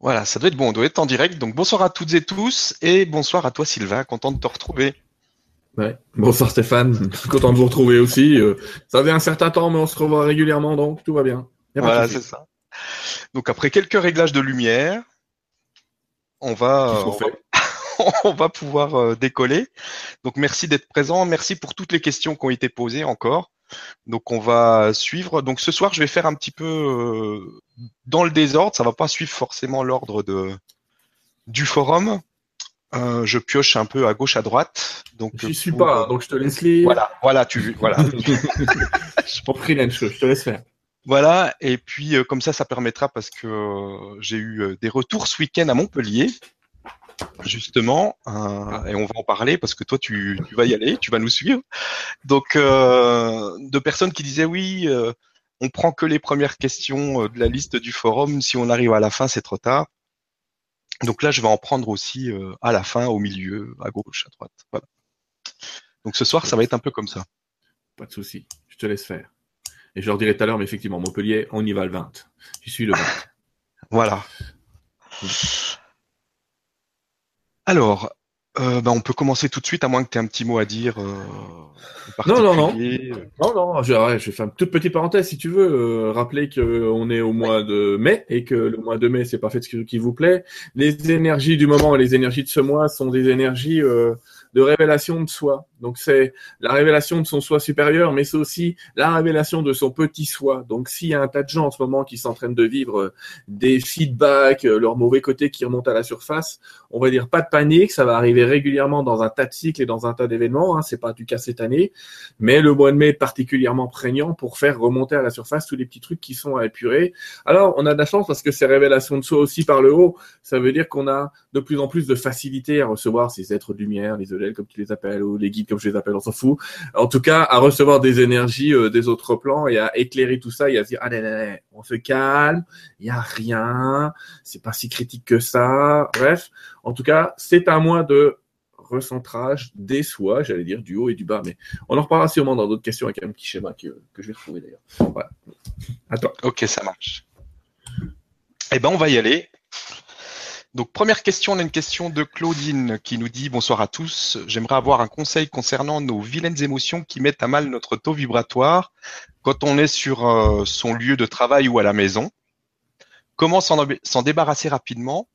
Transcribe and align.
Voilà, 0.00 0.24
ça 0.24 0.38
doit 0.38 0.48
être 0.48 0.56
bon, 0.56 0.68
on 0.68 0.72
doit 0.72 0.84
être 0.84 0.98
en 0.98 1.06
direct. 1.06 1.38
Donc 1.38 1.54
bonsoir 1.54 1.82
à 1.82 1.90
toutes 1.90 2.14
et 2.14 2.22
tous 2.22 2.74
et 2.82 3.06
bonsoir 3.06 3.46
à 3.46 3.50
toi 3.50 3.64
Sylvain, 3.64 4.04
content 4.04 4.32
de 4.32 4.38
te 4.38 4.46
retrouver. 4.46 4.94
Ouais. 5.76 5.96
Bonsoir 6.14 6.50
Stéphane, 6.50 7.10
content 7.30 7.52
de 7.52 7.58
vous 7.58 7.66
retrouver 7.66 7.98
aussi. 7.98 8.38
Euh, 8.38 8.54
ça 8.88 9.02
fait 9.02 9.10
un 9.10 9.18
certain 9.18 9.50
temps, 9.50 9.70
mais 9.70 9.78
on 9.78 9.86
se 9.86 9.98
revoit 9.98 10.24
régulièrement, 10.24 10.76
donc 10.76 11.02
tout 11.04 11.14
va 11.14 11.22
bien. 11.22 11.48
Voilà, 11.74 12.08
c'est 12.08 12.22
ça. 12.22 12.46
Donc 13.34 13.48
après 13.48 13.70
quelques 13.70 14.00
réglages 14.00 14.32
de 14.32 14.40
lumière, 14.40 15.02
on 16.40 16.54
va, 16.54 17.04
on 17.06 17.10
va, 17.10 17.26
on 18.24 18.34
va, 18.34 18.48
pouvoir 18.48 18.94
euh, 18.94 19.16
décoller. 19.16 19.66
Donc 20.24 20.36
merci 20.36 20.68
d'être 20.68 20.88
présent, 20.88 21.24
merci 21.24 21.56
pour 21.56 21.74
toutes 21.74 21.92
les 21.92 22.00
questions 22.00 22.34
qui 22.34 22.44
ont 22.44 22.50
été 22.50 22.68
posées 22.68 23.04
encore. 23.04 23.50
Donc 24.06 24.30
on 24.30 24.38
va 24.38 24.92
suivre. 24.94 25.42
Donc 25.42 25.60
ce 25.60 25.72
soir, 25.72 25.94
je 25.94 26.00
vais 26.00 26.06
faire 26.06 26.26
un 26.26 26.34
petit 26.34 26.50
peu 26.50 26.64
euh, 26.64 27.60
dans 28.06 28.24
le 28.24 28.30
désordre. 28.30 28.74
Ça 28.76 28.84
va 28.84 28.92
pas 28.92 29.08
suivre 29.08 29.30
forcément 29.30 29.82
l'ordre 29.82 30.22
de 30.22 30.56
du 31.46 31.66
forum. 31.66 32.20
Euh, 32.94 33.26
je 33.26 33.38
pioche 33.38 33.76
un 33.76 33.84
peu 33.84 34.06
à 34.06 34.14
gauche, 34.14 34.36
à 34.36 34.42
droite. 34.42 35.04
Donc 35.14 35.32
je 35.36 35.52
suis 35.52 35.72
pas, 35.72 36.06
donc 36.06 36.22
je 36.22 36.28
te 36.28 36.36
laisse 36.36 36.60
lire. 36.62 36.84
Voilà, 36.84 37.10
voilà, 37.22 37.44
tu, 37.44 37.76
voilà. 37.78 37.96
Pour 39.44 39.58
freelance, 39.58 39.94
je 39.94 40.06
te 40.06 40.26
laisse 40.26 40.44
faire. 40.44 40.62
Voilà, 41.04 41.54
et 41.60 41.78
puis 41.78 42.16
euh, 42.16 42.24
comme 42.24 42.40
ça, 42.40 42.52
ça 42.52 42.64
permettra 42.64 43.08
parce 43.08 43.30
que 43.30 44.16
j'ai 44.20 44.38
eu 44.38 44.76
des 44.80 44.88
retours 44.88 45.28
ce 45.28 45.40
week-end 45.40 45.68
à 45.68 45.74
Montpellier 45.74 46.30
justement, 47.44 48.18
euh, 48.26 48.84
et 48.84 48.94
on 48.94 49.06
va 49.06 49.12
en 49.16 49.22
parler 49.22 49.58
parce 49.58 49.74
que 49.74 49.84
toi 49.84 49.98
tu, 49.98 50.38
vas 50.52 50.64
y 50.64 50.74
aller, 50.74 50.98
tu 50.98 51.10
vas 51.10 51.18
nous 51.18 51.28
suivre. 51.28 51.62
Donc, 52.24 52.56
euh, 52.56 53.56
de 53.60 53.78
personnes 53.78 54.12
qui 54.12 54.22
disaient 54.22 54.44
oui, 54.44 54.86
euh, 54.86 55.12
on 55.60 55.68
prend 55.68 55.92
que 55.92 56.06
les 56.06 56.18
premières 56.18 56.58
questions 56.58 57.26
de 57.26 57.38
la 57.38 57.48
liste 57.48 57.76
du 57.76 57.92
forum. 57.92 58.42
Si 58.42 58.56
on 58.56 58.68
arrive 58.68 58.92
à 58.92 59.00
la 59.00 59.10
fin, 59.10 59.28
c'est 59.28 59.42
trop 59.42 59.58
tard. 59.58 59.86
Donc 61.02 61.22
là, 61.22 61.30
je 61.30 61.40
vais 61.42 61.48
en 61.48 61.58
prendre 61.58 61.88
aussi 61.88 62.30
à 62.62 62.72
la 62.72 62.82
fin, 62.82 63.06
au 63.06 63.18
milieu, 63.18 63.74
à 63.82 63.90
gauche, 63.90 64.26
à 64.26 64.30
droite. 64.30 64.52
Voilà. 64.72 64.86
Donc 66.04 66.16
ce 66.16 66.24
soir, 66.24 66.46
ça 66.46 66.56
va 66.56 66.62
être 66.62 66.74
un 66.74 66.78
peu 66.78 66.90
comme 66.90 67.08
ça. 67.08 67.24
Pas 67.96 68.06
de 68.06 68.12
souci, 68.12 68.46
je 68.68 68.76
te 68.76 68.86
laisse 68.86 69.04
faire. 69.04 69.30
Et 69.94 70.02
je 70.02 70.06
leur 70.06 70.18
dirai 70.18 70.36
tout 70.36 70.42
à 70.42 70.46
l'heure, 70.46 70.58
mais 70.58 70.64
effectivement, 70.64 71.00
Montpellier, 71.00 71.48
on 71.52 71.64
y 71.64 71.72
va 71.72 71.86
le 71.86 71.90
20. 71.90 72.12
Je 72.62 72.70
suis 72.70 72.84
le 72.84 72.92
20. 72.92 72.98
voilà. 73.90 74.22
Alors, 77.66 78.12
euh, 78.58 78.80
bah, 78.80 78.90
on 78.94 79.00
peut 79.00 79.12
commencer 79.12 79.48
tout 79.48 79.60
de 79.60 79.66
suite, 79.66 79.84
à 79.84 79.88
moins 79.88 80.02
que 80.02 80.08
tu 80.08 80.18
aies 80.18 80.20
un 80.20 80.26
petit 80.26 80.44
mot 80.44 80.58
à 80.58 80.64
dire. 80.64 80.98
Euh, 80.98 81.12
non, 82.26 82.40
non, 82.40 82.54
non. 82.54 82.72
Non, 83.40 83.54
non, 83.54 83.82
je, 83.82 83.92
vais 83.92 84.18
faire 84.18 84.46
une 84.46 84.52
toute 84.52 84.70
petite 84.70 84.92
parenthèse 84.92 85.28
si 85.28 85.36
tu 85.36 85.48
veux. 85.48 85.68
Euh, 85.68 86.12
rappeler 86.12 86.48
qu'on 86.48 87.10
est 87.10 87.20
au 87.20 87.32
mois 87.32 87.62
de 87.62 87.96
mai 87.98 88.24
et 88.28 88.44
que 88.44 88.54
le 88.54 88.78
mois 88.78 88.96
de 88.96 89.08
mai, 89.08 89.24
c'est 89.24 89.38
pas 89.38 89.50
fait 89.50 89.62
ce 89.62 89.76
qui 89.78 89.98
vous 89.98 90.14
plaît. 90.14 90.44
Les 90.74 91.10
énergies 91.10 91.56
du 91.56 91.66
moment 91.66 91.94
et 91.96 91.98
les 91.98 92.14
énergies 92.14 92.44
de 92.44 92.48
ce 92.48 92.60
mois 92.60 92.88
sont 92.88 93.10
des 93.10 93.28
énergies 93.28 93.82
de 94.56 94.62
révélation 94.62 95.22
de 95.22 95.28
soi. 95.28 95.66
Donc 95.82 95.98
c'est 95.98 96.32
la 96.60 96.72
révélation 96.72 97.20
de 97.20 97.26
son 97.26 97.42
soi 97.42 97.60
supérieur, 97.60 98.14
mais 98.14 98.24
c'est 98.24 98.38
aussi 98.38 98.74
la 98.96 99.14
révélation 99.14 99.60
de 99.60 99.74
son 99.74 99.90
petit 99.90 100.24
soi. 100.24 100.64
Donc 100.66 100.88
s'il 100.88 101.10
y 101.10 101.14
a 101.14 101.20
un 101.20 101.28
tas 101.28 101.42
de 101.42 101.48
gens 101.50 101.66
en 101.66 101.70
ce 101.70 101.82
moment 101.82 102.04
qui 102.04 102.16
s'entraînent 102.16 102.54
de 102.54 102.64
vivre 102.64 102.98
euh, 102.98 103.14
des 103.48 103.80
feedbacks, 103.80 104.64
euh, 104.64 104.78
leur 104.78 104.96
mauvais 104.96 105.20
côté 105.20 105.50
qui 105.50 105.66
remontent 105.66 105.90
à 105.90 105.92
la 105.92 106.02
surface, 106.02 106.58
on 106.90 106.98
va 106.98 107.10
dire 107.10 107.28
pas 107.28 107.42
de 107.42 107.48
panique, 107.50 107.92
ça 107.92 108.06
va 108.06 108.16
arriver 108.16 108.46
régulièrement 108.46 109.02
dans 109.02 109.22
un 109.22 109.28
tas 109.28 109.44
de 109.44 109.52
cycles 109.52 109.82
et 109.82 109.84
dans 109.84 110.06
un 110.06 110.14
tas 110.14 110.26
d'événements. 110.26 110.78
Hein, 110.78 110.80
c'est 110.80 110.96
pas 110.96 111.12
du 111.12 111.26
cas 111.26 111.36
cette 111.36 111.60
année, 111.60 111.92
mais 112.38 112.62
le 112.62 112.72
mois 112.72 112.92
de 112.92 112.96
mai 112.96 113.08
est 113.08 113.12
particulièrement 113.12 113.88
prégnant 113.88 114.32
pour 114.32 114.56
faire 114.56 114.78
remonter 114.80 115.16
à 115.16 115.22
la 115.22 115.28
surface 115.28 115.66
tous 115.66 115.76
les 115.76 115.84
petits 115.84 116.00
trucs 116.00 116.22
qui 116.22 116.32
sont 116.32 116.56
à 116.56 116.64
épurer. 116.64 117.12
Alors 117.44 117.74
on 117.76 117.84
a 117.84 117.92
de 117.92 117.98
la 117.98 118.06
chance 118.06 118.26
parce 118.26 118.40
que 118.40 118.52
ces 118.52 118.64
révélations 118.64 119.18
de 119.18 119.22
soi 119.22 119.36
aussi 119.36 119.66
par 119.66 119.82
le 119.82 119.92
haut, 119.92 120.16
ça 120.42 120.58
veut 120.58 120.72
dire 120.72 120.88
qu'on 120.88 121.08
a 121.08 121.30
de 121.52 121.60
plus 121.60 121.78
en 121.78 121.88
plus 121.88 122.06
de 122.06 122.14
facilité 122.14 122.80
à 122.80 122.86
recevoir 122.86 123.30
ces 123.30 123.52
êtres 123.52 123.74
de 123.74 123.80
lumière, 123.80 124.16
les 124.16 124.32
comme 124.54 124.66
tu 124.66 124.80
les 124.80 124.92
appelles, 124.92 125.22
ou 125.22 125.36
les 125.36 125.50
guides 125.50 125.68
comme 125.68 125.78
je 125.78 125.88
les 125.88 125.96
appelle, 125.96 126.14
on 126.14 126.20
s'en 126.20 126.32
fout. 126.32 126.58
En 126.94 127.06
tout 127.06 127.20
cas, 127.20 127.42
à 127.42 127.58
recevoir 127.58 128.00
des 128.00 128.20
énergies 128.20 128.72
euh, 128.72 128.90
des 128.90 129.08
autres 129.08 129.36
plans 129.36 129.66
et 129.66 129.78
à 129.78 129.96
éclairer 129.96 130.38
tout 130.38 130.50
ça 130.50 130.70
et 130.70 130.78
à 130.78 130.84
se 130.84 130.88
dire, 130.90 130.98
allez, 131.02 131.18
allez, 131.18 131.58
on 131.72 131.82
se 131.82 131.94
calme, 131.94 132.64
il 133.00 133.06
y 133.06 133.10
a 133.10 133.20
rien, 133.20 134.12
c'est 134.44 134.62
pas 134.62 134.72
si 134.72 134.88
critique 134.88 135.24
que 135.24 135.38
ça. 135.38 136.08
Bref, 136.14 136.50
en 136.82 136.92
tout 136.92 137.02
cas, 137.02 137.34
c'est 137.36 137.68
un 137.68 137.80
mois 137.80 138.02
de 138.02 138.36
recentrage 138.76 139.72
des 139.74 140.02
soi, 140.02 140.42
j'allais 140.42 140.64
dire 140.64 140.82
du 140.82 140.96
haut 140.96 141.08
et 141.08 141.14
du 141.14 141.24
bas, 141.24 141.42
mais 141.44 141.56
on 141.88 141.98
en 141.98 142.02
reparlera 142.02 142.28
sûrement 142.28 142.56
dans 142.56 142.68
d'autres 142.68 142.82
questions 142.82 143.06
avec 143.06 143.22
un 143.22 143.30
petit 143.30 143.46
schéma 143.46 143.72
que, 143.72 144.00
que 144.12 144.22
je 144.22 144.28
vais 144.28 144.34
retrouver 144.34 144.60
d'ailleurs. 144.60 144.80
Voilà. 144.98 145.30
Attends. 146.08 146.32
Ok, 146.42 146.64
ça 146.66 146.82
marche. 146.84 147.26
Eh 148.72 148.78
ben, 148.78 148.88
on 148.88 148.96
va 148.96 149.08
y 149.08 149.18
aller. 149.18 149.48
Donc 150.76 150.92
première 150.92 151.22
question, 151.22 151.54
on 151.54 151.58
a 151.58 151.62
une 151.62 151.70
question 151.70 152.10
de 152.10 152.22
Claudine 152.22 152.98
qui 153.02 153.16
nous 153.16 153.30
dit 153.30 153.48
bonsoir 153.48 153.80
à 153.80 153.88
tous. 153.88 154.36
J'aimerais 154.46 154.74
avoir 154.74 155.00
un 155.00 155.08
conseil 155.08 155.48
concernant 155.48 156.02
nos 156.02 156.20
vilaines 156.20 156.62
émotions 156.62 157.02
qui 157.02 157.22
mettent 157.22 157.42
à 157.42 157.48
mal 157.48 157.68
notre 157.70 157.96
taux 157.96 158.12
vibratoire 158.12 158.92
quand 159.40 159.64
on 159.64 159.78
est 159.78 159.86
sur 159.86 160.28
euh, 160.28 160.66
son 160.66 160.92
lieu 160.92 161.16
de 161.16 161.24
travail 161.24 161.66
ou 161.68 161.78
à 161.78 161.82
la 161.82 161.94
maison. 161.94 162.30
Comment 163.36 163.62
s'en 163.62 164.22
débarrasser 164.22 164.68
rapidement? 164.68 165.30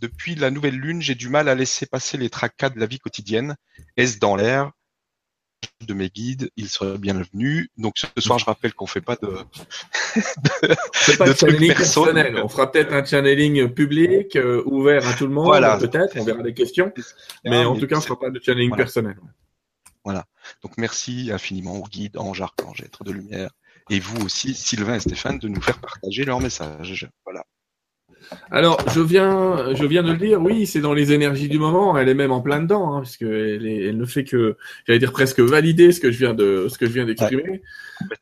Depuis 0.00 0.34
la 0.34 0.50
nouvelle 0.50 0.74
lune, 0.74 1.00
j'ai 1.00 1.14
du 1.14 1.28
mal 1.28 1.48
à 1.48 1.54
laisser 1.54 1.86
passer 1.86 2.18
les 2.18 2.28
tracas 2.28 2.70
de 2.70 2.80
la 2.80 2.86
vie 2.86 2.98
quotidienne. 2.98 3.54
Est-ce 3.96 4.18
dans 4.18 4.34
l'air? 4.34 4.72
De 5.86 5.94
mes 5.94 6.08
guides, 6.08 6.50
il 6.56 6.68
serait 6.68 6.98
bienvenu. 6.98 7.70
Donc 7.76 7.94
ce 7.96 8.06
soir, 8.18 8.38
je 8.38 8.44
rappelle 8.44 8.74
qu'on 8.74 8.86
fait 8.86 9.00
pas 9.00 9.16
de, 9.16 9.28
de, 10.16 11.16
pas 11.16 11.28
de 11.28 11.34
channeling 11.34 11.74
personnel. 11.74 12.40
On 12.42 12.48
fera 12.48 12.70
peut-être 12.70 12.92
un 12.92 13.04
channeling 13.04 13.68
public 13.68 14.36
euh, 14.36 14.62
ouvert 14.66 15.06
à 15.06 15.14
tout 15.14 15.26
le 15.26 15.32
monde. 15.32 15.46
Voilà. 15.46 15.78
Peut-être, 15.78 16.16
on 16.16 16.24
verra 16.24 16.42
les 16.42 16.54
questions. 16.54 16.92
Mais 17.44 17.64
en 17.64 17.76
tout 17.76 17.86
cas, 17.86 17.96
on 17.96 18.00
fera 18.00 18.18
pas 18.18 18.30
de 18.30 18.40
channeling 18.40 18.74
personnel. 18.74 19.16
Voilà. 20.04 20.24
Donc 20.62 20.78
merci 20.78 21.30
infiniment 21.32 21.76
aux 21.76 21.84
guides, 21.84 22.16
Ange, 22.16 22.40
Archange, 22.40 22.80
Être 22.82 23.04
de 23.04 23.12
Lumière, 23.12 23.50
et 23.90 24.00
vous 24.00 24.24
aussi, 24.24 24.54
Sylvain 24.54 24.94
et 24.94 25.00
Stéphane, 25.00 25.38
de 25.38 25.48
nous 25.48 25.60
faire 25.60 25.78
partager 25.78 26.24
leur 26.24 26.40
message. 26.40 27.08
Voilà. 27.24 27.44
Alors, 28.50 28.78
je 28.90 29.00
viens, 29.00 29.74
je 29.74 29.84
viens 29.84 30.02
de 30.02 30.12
le 30.12 30.18
dire, 30.18 30.40
oui, 30.40 30.66
c'est 30.66 30.80
dans 30.80 30.92
les 30.92 31.12
énergies 31.12 31.48
du 31.48 31.58
moment, 31.58 31.96
elle 31.96 32.08
est 32.08 32.14
même 32.14 32.32
en 32.32 32.40
plein 32.40 32.60
dedans, 32.60 32.94
hein, 32.94 32.98
parce 33.00 33.16
qu'elle 33.16 33.66
elle 33.66 33.96
ne 33.96 34.04
fait 34.04 34.24
que, 34.24 34.56
j'allais 34.86 34.98
dire 34.98 35.12
presque 35.12 35.40
valider 35.40 35.92
ce 35.92 36.00
que 36.00 36.10
je 36.10 36.18
viens 36.18 36.34
de, 36.34 36.66
ce 36.68 36.78
que 36.78 36.86
je 36.86 36.92
viens 36.92 37.06
d'exprimer. 37.06 37.62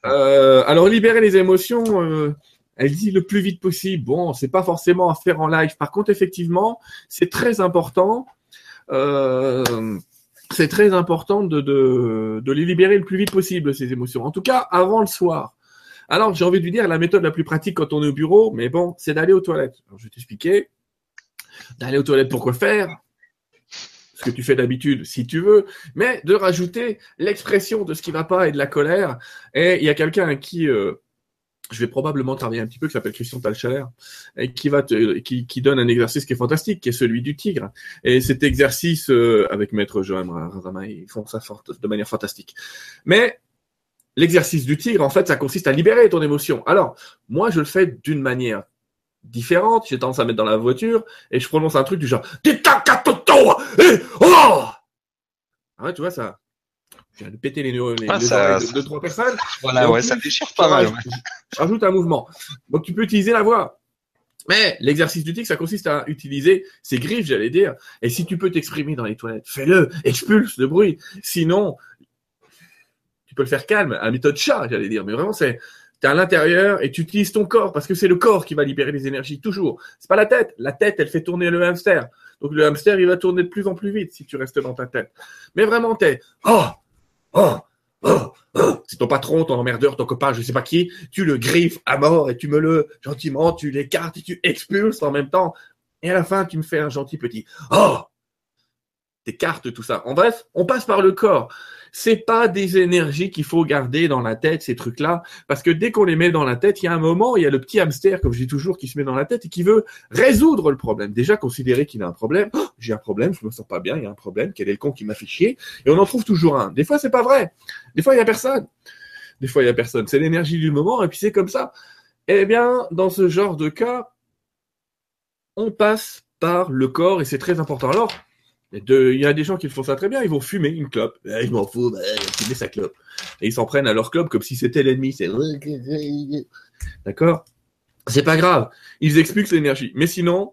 Euh, 0.07 0.65
alors, 0.67 0.89
libérer 0.89 1.21
les 1.21 1.37
émotions, 1.37 2.03
euh, 2.03 2.35
elle 2.77 2.93
dit 2.93 3.11
le 3.11 3.23
plus 3.23 3.41
vite 3.41 3.61
possible. 3.61 4.05
Bon, 4.05 4.33
c'est 4.33 4.49
pas 4.49 4.63
forcément 4.63 5.11
à 5.11 5.15
faire 5.15 5.41
en 5.41 5.49
live. 5.49 5.77
Par 5.79 5.91
contre, 5.91 6.11
effectivement, 6.11 6.79
c'est 7.09 7.31
très 7.31 7.61
important. 7.61 8.27
Euh, 8.91 9.99
c'est 10.53 10.69
très 10.69 10.95
important 10.95 11.43
de, 11.43 11.61
de, 11.61 12.41
de 12.43 12.53
les 12.53 12.65
libérer 12.65 12.97
le 12.97 13.05
plus 13.05 13.19
vite 13.19 13.31
possible, 13.31 13.75
ces 13.75 13.93
émotions. 13.93 14.25
En 14.25 14.31
tout 14.31 14.43
cas, 14.43 14.67
avant 14.71 15.01
le 15.01 15.07
soir. 15.07 15.55
Alors, 16.09 16.35
j'ai 16.35 16.45
envie 16.45 16.59
de 16.59 16.65
lui 16.65 16.73
dire, 16.73 16.89
la 16.89 16.99
méthode 16.99 17.23
la 17.23 17.31
plus 17.31 17.45
pratique 17.45 17.77
quand 17.77 17.93
on 17.93 18.03
est 18.03 18.09
au 18.09 18.13
bureau, 18.13 18.51
mais 18.53 18.69
bon, 18.69 18.95
c'est 18.99 19.15
d'aller 19.15 19.33
aux 19.33 19.41
toilettes. 19.41 19.77
Alors, 19.89 19.99
je 19.99 20.05
vais 20.05 20.11
t'expliquer. 20.11 20.71
D'aller 21.79 21.99
aux 21.99 22.03
toilettes 22.03 22.31
pour 22.31 22.41
quoi 22.41 22.53
faire? 22.53 22.89
Ce 23.71 24.25
que 24.25 24.31
tu 24.31 24.43
fais 24.43 24.57
d'habitude, 24.57 25.05
si 25.05 25.27
tu 25.27 25.41
veux, 25.41 25.67
mais 25.95 26.21
de 26.25 26.35
rajouter 26.35 26.99
l'expression 27.19 27.85
de 27.85 27.95
ce 27.95 28.03
qui 28.03 28.11
va 28.11 28.25
pas 28.25 28.49
et 28.49 28.53
de 28.53 28.59
la 28.59 28.67
colère. 28.67 29.19
Et 29.55 29.77
il 29.77 29.85
y 29.85 29.89
a 29.89 29.95
quelqu'un 29.95 30.35
qui, 30.35 30.67
euh, 30.67 30.95
je 31.71 31.79
vais 31.79 31.87
probablement 31.87 32.35
travailler 32.35 32.61
un 32.61 32.67
petit 32.67 32.79
peu, 32.79 32.89
qui 32.89 32.95
s'appelle 32.95 33.13
Christian 33.13 33.39
Talchaler, 33.41 33.85
et 34.37 34.53
qui 34.53 34.71
va 34.71 34.83
qui, 34.83 35.63
donne 35.63 35.79
un 35.79 35.89
exercice 35.89 36.25
qui 36.25 36.33
est 36.33 36.37
fantastique, 36.37 36.81
qui 36.81 36.89
est 36.89 36.93
celui 36.93 37.23
du 37.23 37.37
tigre. 37.37 37.71
Et 38.03 38.21
cet 38.21 38.43
exercice, 38.43 39.11
euh, 39.11 39.47
avec 39.53 39.73
Maître 39.73 40.03
Johan 40.03 40.49
Razama, 40.49 40.87
ils 40.87 41.09
font 41.09 41.27
ça 41.27 41.41
de 41.81 41.89
manière 41.89 42.09
fantastique. 42.09 42.55
Mais 43.05 43.39
L'exercice 44.19 44.67
du 44.67 44.77
tigre, 44.77 45.05
en 45.05 45.11
fait, 45.11 45.29
ça 45.29 45.37
consiste 45.37 45.69
à 45.69 45.73
libérer 45.73 46.09
ton 46.09 46.21
émotion. 46.21 46.67
Alors, 46.67 46.97
moi, 47.29 47.51
je 47.51 47.61
le 47.61 47.65
fais 47.65 47.87
d'une 47.87 48.21
manière 48.21 48.65
différente. 49.23 49.87
J'ai 49.89 49.97
tendance 49.97 50.19
à 50.19 50.25
mettre 50.25 50.39
dans 50.39 50.45
la 50.45 50.57
voiture 50.57 51.05
et 51.31 51.39
je 51.39 51.47
prononce 51.47 51.77
un 51.77 51.85
truc 51.85 52.01
du 52.01 52.09
genre 52.09 52.27
et 52.45 52.61
oh 54.21 54.65
ah 55.81 55.85
ouais, 55.85 55.95
tu 55.95 56.01
vois 56.01 56.11
ça. 56.11 56.41
Je 57.15 57.21
viens 57.21 57.31
de 57.31 57.37
péter 57.37 57.63
les, 57.63 57.71
les, 57.71 57.79
ah, 58.09 58.19
de 58.19 58.73
deux 58.75 58.83
trois 58.83 59.01
personnes. 59.01 59.37
Voilà, 59.63 59.89
ouais, 59.89 60.03
ça 60.03 60.17
déchire 60.17 60.49
pas 60.57 60.69
mal. 60.69 60.89
Je 61.53 61.59
rajoute 61.61 61.85
un 61.85 61.93
mouvement. 61.93 62.29
Donc 62.69 62.83
tu 62.83 62.95
peux 62.95 63.05
utiliser 63.05 63.31
la 63.31 63.43
voix. 63.43 63.79
Mais 64.49 64.77
l'exercice 64.81 65.23
du 65.23 65.33
tigre, 65.33 65.47
ça 65.47 65.57
consiste 65.57 65.87
à 65.87 66.03
utiliser 66.09 66.65
ses 66.83 66.99
griffes, 66.99 67.27
j'allais 67.27 67.51
dire. 67.51 67.75
Et 68.03 68.09
si 68.09 68.25
tu 68.25 68.37
peux 68.37 68.51
t'exprimer 68.51 68.97
dans 68.97 69.05
les 69.05 69.15
toilettes, 69.15 69.47
fais-le, 69.47 69.91
expulse 70.03 70.57
le 70.57 70.67
bruit. 70.67 70.99
Sinon, 71.23 71.77
peux 73.39 73.45
le 73.45 73.49
faire 73.49 73.67
calme, 73.67 73.97
à 74.01 74.11
méthode 74.11 74.37
chat, 74.37 74.67
j'allais 74.69 74.89
dire. 74.89 75.05
Mais 75.05 75.13
vraiment, 75.13 75.33
c'est, 75.33 75.61
t'es 76.01 76.09
à 76.09 76.15
l'intérieur 76.15 76.83
et 76.83 76.91
tu 76.91 77.03
utilises 77.03 77.31
ton 77.31 77.47
corps 77.47 77.73
parce 77.73 77.87
que 77.87 77.95
c'est 77.95 78.09
le 78.09 78.17
corps 78.17 78.45
qui 78.45 78.55
va 78.55 78.65
libérer 78.65 78.91
les 78.91 79.07
énergies 79.07 79.41
toujours. 79.41 79.81
C'est 80.01 80.09
pas 80.09 80.17
la 80.17 80.27
tête. 80.27 80.55
La 80.59 80.73
tête, 80.73 80.97
elle 80.99 81.07
fait 81.09 81.23
tourner 81.23 81.49
le 81.49 81.63
hamster. 81.65 82.09
Donc 82.41 82.53
le 82.53 82.67
hamster, 82.67 82.99
il 82.99 83.07
va 83.07 83.17
tourner 83.17 83.45
de 83.45 83.49
plus 83.49 83.69
en 83.69 83.77
plus 83.77 83.93
vite 83.93 84.13
si 84.13 84.27
tu 84.27 84.37
restes 84.37 84.59
dans 84.59 84.75
ta 84.75 84.87
tête. 84.87 85.13
Mais 85.55 85.65
vraiment, 85.65 85.95
t'es, 85.95 86.21
oh, 86.45 86.65
oh, 87.33 87.59
oh, 88.03 88.33
oh. 88.55 88.83
C'est 88.89 88.97
ton 88.97 89.07
patron, 89.07 89.45
ton 89.45 89.55
emmerdeur, 89.55 89.97
ton 89.97 90.05
copain, 90.05 90.33
je 90.33 90.43
sais 90.43 90.53
pas 90.53 90.63
qui, 90.63 90.91
tu 91.13 91.25
le 91.25 91.37
griffes 91.37 91.79
à 91.87 91.97
mort 91.97 92.29
et 92.29 92.37
tu 92.37 92.49
me 92.49 92.59
le, 92.59 92.89
gentiment, 93.03 93.53
tu 93.53 93.71
l'écartes 93.71 94.17
et 94.17 94.23
tu 94.23 94.41
expulses 94.43 95.03
en 95.03 95.13
même 95.13 95.31
temps. 95.31 95.55
Et 96.03 96.11
à 96.11 96.15
la 96.15 96.25
fin, 96.25 96.45
tu 96.45 96.57
me 96.59 96.63
fais 96.63 96.81
un 96.81 96.89
gentil 96.89 97.19
petit 97.19 97.45
Oh 97.71 97.99
T'écartes 99.29 99.75
tout 99.75 99.83
ça. 99.83 100.03
En 100.07 100.15
bref, 100.15 100.47
on 100.55 100.65
passe 100.65 100.87
par 100.87 101.03
le 101.03 101.13
corps. 101.13 101.53
C'est 101.93 102.17
pas 102.17 102.49
des 102.49 102.79
énergies 102.79 103.31
qu'il 103.31 103.45
faut 103.45 103.63
garder 103.63 104.09
dans 104.09 104.23
la 104.23 104.37
tête, 104.37 104.63
ces 104.63 104.75
trucs-là, 104.75 105.23
parce 105.49 105.63
que 105.63 105.71
dès 105.71 105.93
qu'on 105.93 106.05
les 106.05 106.17
met 106.17 106.31
dans 106.31 106.45
la 106.45 106.57
tête, 106.57 106.83
il 106.83 106.87
y 106.87 106.89
a 106.89 106.95
un 106.95 106.99
moment, 106.99 107.37
il 107.37 107.43
y 107.43 107.47
a 107.47 107.51
le 107.51 107.61
petit 107.61 107.79
hamster, 107.79 108.23
comme 108.23 108.33
je 108.33 108.39
dis 108.39 108.47
toujours, 108.47 108.79
qui 108.79 108.89
se 108.89 108.97
met 108.97 109.05
dans 109.05 109.15
la 109.15 109.27
tête 109.27 109.45
et 109.45 109.51
qui 109.51 109.63
veut 109.63 109.85
résoudre 110.11 110.71
le 110.71 110.79
problème. 110.79 111.13
Déjà 111.13 111.37
considérer 111.37 111.85
qu'il 111.85 112.03
a 112.03 112.07
un 112.07 112.13
problème. 112.13 112.49
Oh, 112.55 112.69
j'ai 112.79 112.95
un 112.95 112.97
problème, 112.97 113.35
je 113.35 113.45
me 113.45 113.51
sens 113.51 113.67
pas 113.67 113.81
bien, 113.81 113.99
il 113.99 114.05
y 114.05 114.07
a 114.07 114.11
un 114.11 114.15
problème. 114.15 114.55
Quel 114.55 114.71
est 114.71 114.73
le 114.73 114.79
con 114.79 114.93
qui 114.93 115.05
m'a 115.05 115.15
fait 115.15 115.27
chier? 115.27 115.59
Et 115.85 115.91
on 115.91 115.99
en 115.99 116.07
trouve 116.07 116.25
toujours 116.25 116.59
un. 116.59 116.73
Des 116.73 116.85
fois, 116.85 116.99
c'est 116.99 117.11
pas 117.11 117.23
vrai. 117.23 117.53
Des 117.97 118.01
fois, 118.01 118.15
il 118.15 118.17
y 118.17 118.23
a 118.23 118.25
personne. 118.25 118.67
Des 119.43 119.47
fois, 119.47 119.63
il 119.63 119.67
y 119.67 119.69
a 119.69 119.75
personne. 119.75 120.07
C'est 120.07 120.19
l'énergie 120.19 120.59
du 120.59 120.71
moment 120.71 121.03
et 121.03 121.09
puis 121.09 121.19
c'est 121.19 121.33
comme 121.33 121.49
ça. 121.49 121.73
Eh 122.29 122.47
bien, 122.47 122.87
dans 122.93 123.11
ce 123.11 123.29
genre 123.29 123.57
de 123.57 123.69
cas, 123.69 124.09
on 125.55 125.71
passe 125.71 126.23
par 126.41 126.71
le 126.71 126.89
corps 126.89 127.21
et 127.21 127.27
c'est 127.27 127.37
très 127.37 127.61
important. 127.61 127.91
Alors, 127.91 128.11
il 128.73 129.21
y 129.21 129.27
a 129.27 129.33
des 129.33 129.45
gens 129.45 129.57
qui 129.57 129.69
font 129.69 129.83
ça 129.83 129.97
très 129.97 130.09
bien, 130.09 130.23
ils 130.23 130.29
vont 130.29 130.41
fumer 130.41 130.69
une 130.69 130.89
clope. 130.89 131.19
Eh, 131.25 131.47
je 131.47 131.51
m'en 131.51 131.67
fous, 131.67 131.91
bah, 131.91 132.01
fumer 132.37 132.55
sa 132.55 132.69
clope. 132.69 132.95
Et 133.41 133.47
ils 133.47 133.53
s'en 133.53 133.65
prennent 133.65 133.87
à 133.87 133.95
leur 133.95 134.11
clope 134.11 134.29
comme 134.29 134.43
si 134.43 134.57
c'était 134.57 134.83
l'ennemi. 134.83 135.13
C'est 135.13 135.29
D'accord? 137.07 137.45
C'est 138.07 138.23
pas 138.23 138.37
grave. 138.37 138.71
Ils 139.01 139.19
expulsent 139.19 139.53
l'énergie. 139.53 139.93
Mais 139.95 140.07
sinon, 140.07 140.53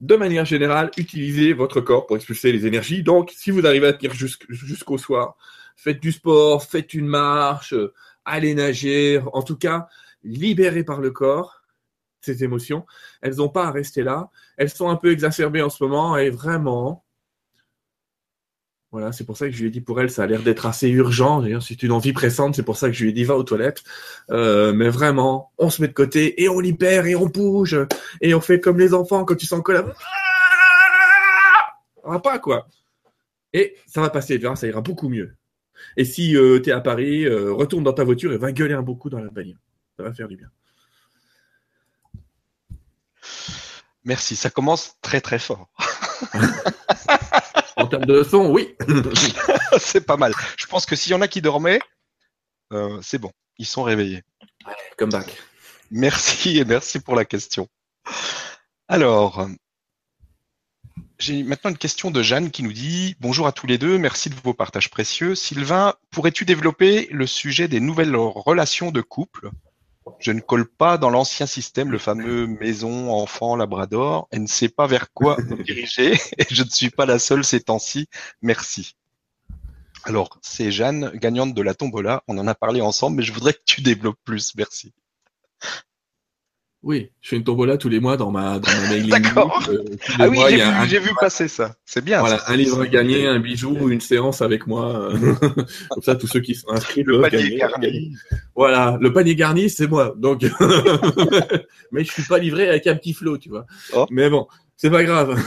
de 0.00 0.16
manière 0.16 0.44
générale, 0.44 0.90
utilisez 0.96 1.52
votre 1.52 1.80
corps 1.80 2.06
pour 2.06 2.16
expulser 2.16 2.52
les 2.52 2.66
énergies. 2.66 3.02
Donc, 3.02 3.32
si 3.34 3.50
vous 3.50 3.66
arrivez 3.66 3.86
à 3.86 3.92
tenir 3.92 4.14
jusqu'au 4.14 4.98
soir, 4.98 5.36
faites 5.76 6.00
du 6.00 6.12
sport, 6.12 6.64
faites 6.64 6.94
une 6.94 7.06
marche, 7.06 7.74
allez 8.24 8.54
nager. 8.54 9.20
En 9.32 9.42
tout 9.42 9.56
cas, 9.56 9.88
libérez 10.22 10.84
par 10.84 11.00
le 11.00 11.10
corps 11.10 11.64
ces 12.24 12.42
émotions. 12.42 12.86
Elles 13.20 13.36
n'ont 13.36 13.48
pas 13.48 13.66
à 13.66 13.70
rester 13.70 14.02
là. 14.02 14.30
Elles 14.56 14.70
sont 14.70 14.88
un 14.88 14.96
peu 14.96 15.12
exacerbées 15.12 15.62
en 15.62 15.70
ce 15.70 15.82
moment 15.84 16.16
et 16.16 16.30
vraiment, 16.30 17.03
voilà, 18.94 19.10
c'est 19.10 19.24
pour 19.24 19.36
ça 19.36 19.48
que 19.48 19.52
je 19.52 19.60
lui 19.60 19.66
ai 19.66 19.70
dit 19.72 19.80
pour 19.80 20.00
elle, 20.00 20.08
ça 20.08 20.22
a 20.22 20.26
l'air 20.26 20.40
d'être 20.40 20.66
assez 20.66 20.88
urgent. 20.88 21.42
C'est 21.60 21.82
une 21.82 21.90
envie 21.90 22.12
pressante, 22.12 22.54
c'est 22.54 22.62
pour 22.62 22.76
ça 22.76 22.86
que 22.86 22.94
je 22.94 23.02
lui 23.02 23.10
ai 23.10 23.12
dit 23.12 23.24
va 23.24 23.34
aux 23.34 23.42
toilettes. 23.42 23.82
Euh, 24.30 24.72
mais 24.72 24.88
vraiment, 24.88 25.50
on 25.58 25.68
se 25.68 25.82
met 25.82 25.88
de 25.88 25.92
côté 25.92 26.40
et 26.44 26.48
on 26.48 26.60
libère 26.60 27.04
et 27.06 27.16
on 27.16 27.26
bouge 27.26 27.76
et 28.20 28.36
on 28.36 28.40
fait 28.40 28.60
comme 28.60 28.78
les 28.78 28.94
enfants 28.94 29.24
quand 29.24 29.34
tu 29.34 29.46
sens 29.46 29.62
que 29.64 29.72
la... 29.72 29.84
On 32.04 32.12
va 32.12 32.20
pas 32.20 32.38
quoi. 32.38 32.68
Et 33.52 33.74
ça 33.88 34.00
va 34.00 34.10
passer, 34.10 34.38
tu 34.38 34.46
ça 34.54 34.68
ira 34.68 34.80
beaucoup 34.80 35.08
mieux. 35.08 35.34
Et 35.96 36.04
si 36.04 36.36
euh, 36.36 36.60
tu 36.60 36.70
es 36.70 36.72
à 36.72 36.80
Paris, 36.80 37.24
euh, 37.24 37.52
retourne 37.52 37.82
dans 37.82 37.94
ta 37.94 38.04
voiture 38.04 38.32
et 38.32 38.36
va 38.38 38.52
gueuler 38.52 38.74
un 38.74 38.84
coup 38.84 39.10
dans 39.10 39.18
la 39.18 39.28
bagnole. 39.28 39.58
Ça 39.96 40.04
va 40.04 40.14
faire 40.14 40.28
du 40.28 40.36
bien. 40.36 40.50
Merci, 44.04 44.36
ça 44.36 44.50
commence 44.50 44.98
très 45.02 45.20
très 45.20 45.40
fort. 45.40 45.68
En 47.76 47.86
termes 47.86 48.06
de 48.06 48.22
son, 48.22 48.50
oui. 48.50 48.74
c'est 49.78 50.06
pas 50.06 50.16
mal. 50.16 50.32
Je 50.56 50.66
pense 50.66 50.86
que 50.86 50.96
s'il 50.96 51.12
y 51.12 51.14
en 51.14 51.20
a 51.20 51.28
qui 51.28 51.42
dormaient, 51.42 51.80
euh, 52.72 52.98
c'est 53.02 53.18
bon. 53.18 53.30
Ils 53.58 53.66
sont 53.66 53.82
réveillés. 53.82 54.22
Come 54.96 55.10
back. 55.10 55.42
Merci 55.90 56.58
et 56.58 56.64
merci 56.64 57.00
pour 57.00 57.14
la 57.14 57.24
question. 57.24 57.68
Alors, 58.88 59.48
j'ai 61.18 61.42
maintenant 61.42 61.70
une 61.70 61.78
question 61.78 62.10
de 62.10 62.22
Jeanne 62.22 62.50
qui 62.50 62.62
nous 62.62 62.72
dit 62.72 63.16
Bonjour 63.20 63.46
à 63.46 63.52
tous 63.52 63.66
les 63.66 63.78
deux, 63.78 63.98
merci 63.98 64.30
de 64.30 64.34
vos 64.42 64.54
partages 64.54 64.90
précieux. 64.90 65.34
Sylvain, 65.34 65.94
pourrais-tu 66.10 66.44
développer 66.44 67.08
le 67.10 67.26
sujet 67.26 67.68
des 67.68 67.80
nouvelles 67.80 68.16
relations 68.16 68.90
de 68.90 69.00
couple? 69.00 69.50
Je 70.18 70.32
ne 70.32 70.40
colle 70.40 70.68
pas 70.68 70.98
dans 70.98 71.10
l'ancien 71.10 71.46
système, 71.46 71.90
le 71.90 71.98
fameux 71.98 72.46
maison, 72.46 73.12
enfant, 73.12 73.56
labrador, 73.56 74.28
et 74.32 74.38
ne 74.38 74.46
sais 74.46 74.68
pas 74.68 74.86
vers 74.86 75.12
quoi 75.12 75.36
me 75.38 75.62
diriger, 75.62 76.14
et 76.38 76.46
je 76.50 76.62
ne 76.62 76.68
suis 76.68 76.90
pas 76.90 77.06
la 77.06 77.18
seule 77.18 77.44
ces 77.44 77.60
temps-ci. 77.60 78.08
Merci. 78.42 78.96
Alors, 80.04 80.38
c'est 80.42 80.70
Jeanne, 80.70 81.10
gagnante 81.14 81.54
de 81.54 81.62
la 81.62 81.74
tombola. 81.74 82.22
On 82.28 82.36
en 82.36 82.46
a 82.46 82.54
parlé 82.54 82.82
ensemble, 82.82 83.16
mais 83.16 83.22
je 83.22 83.32
voudrais 83.32 83.54
que 83.54 83.62
tu 83.64 83.80
développes 83.80 84.18
plus. 84.24 84.54
Merci. 84.54 84.92
Oui, 86.84 87.08
je 87.22 87.30
fais 87.30 87.36
une 87.36 87.44
tombola 87.44 87.78
tous 87.78 87.88
les 87.88 87.98
mois 87.98 88.18
dans 88.18 88.30
ma, 88.30 88.58
dans 88.58 88.70
ma 88.70 88.90
mailing 88.90 89.08
D'accord. 89.22 89.58
Euh, 89.70 89.82
ah 90.18 90.28
oui, 90.28 90.38
j'ai 90.86 90.98
vu, 90.98 91.10
passer 91.18 91.48
ça. 91.48 91.76
C'est 91.86 92.04
bien. 92.04 92.20
Voilà, 92.20 92.42
un 92.46 92.56
livre 92.56 92.84
gagné, 92.84 93.26
un 93.26 93.40
bijou, 93.40 93.88
une 93.88 94.02
séance 94.02 94.42
avec 94.42 94.66
moi. 94.66 95.10
Comme 95.88 96.02
ça, 96.02 96.14
tous 96.14 96.26
ceux 96.26 96.40
qui 96.40 96.54
sont 96.54 96.68
inscrits 96.68 97.02
le 97.02 97.22
panier 97.22 97.56
garni. 97.56 98.14
Voilà, 98.54 98.98
le 99.00 99.10
panier 99.14 99.34
garni, 99.34 99.70
c'est 99.70 99.86
moi. 99.86 100.14
Donc, 100.18 100.42
mais 101.90 102.04
je 102.04 102.12
suis 102.12 102.24
pas 102.24 102.38
livré 102.38 102.68
avec 102.68 102.86
un 102.86 102.96
petit 102.96 103.14
flot, 103.14 103.38
tu 103.38 103.48
vois. 103.48 103.64
Oh. 103.94 104.04
Mais 104.10 104.28
bon, 104.28 104.46
c'est 104.76 104.90
pas 104.90 105.04
grave. 105.04 105.40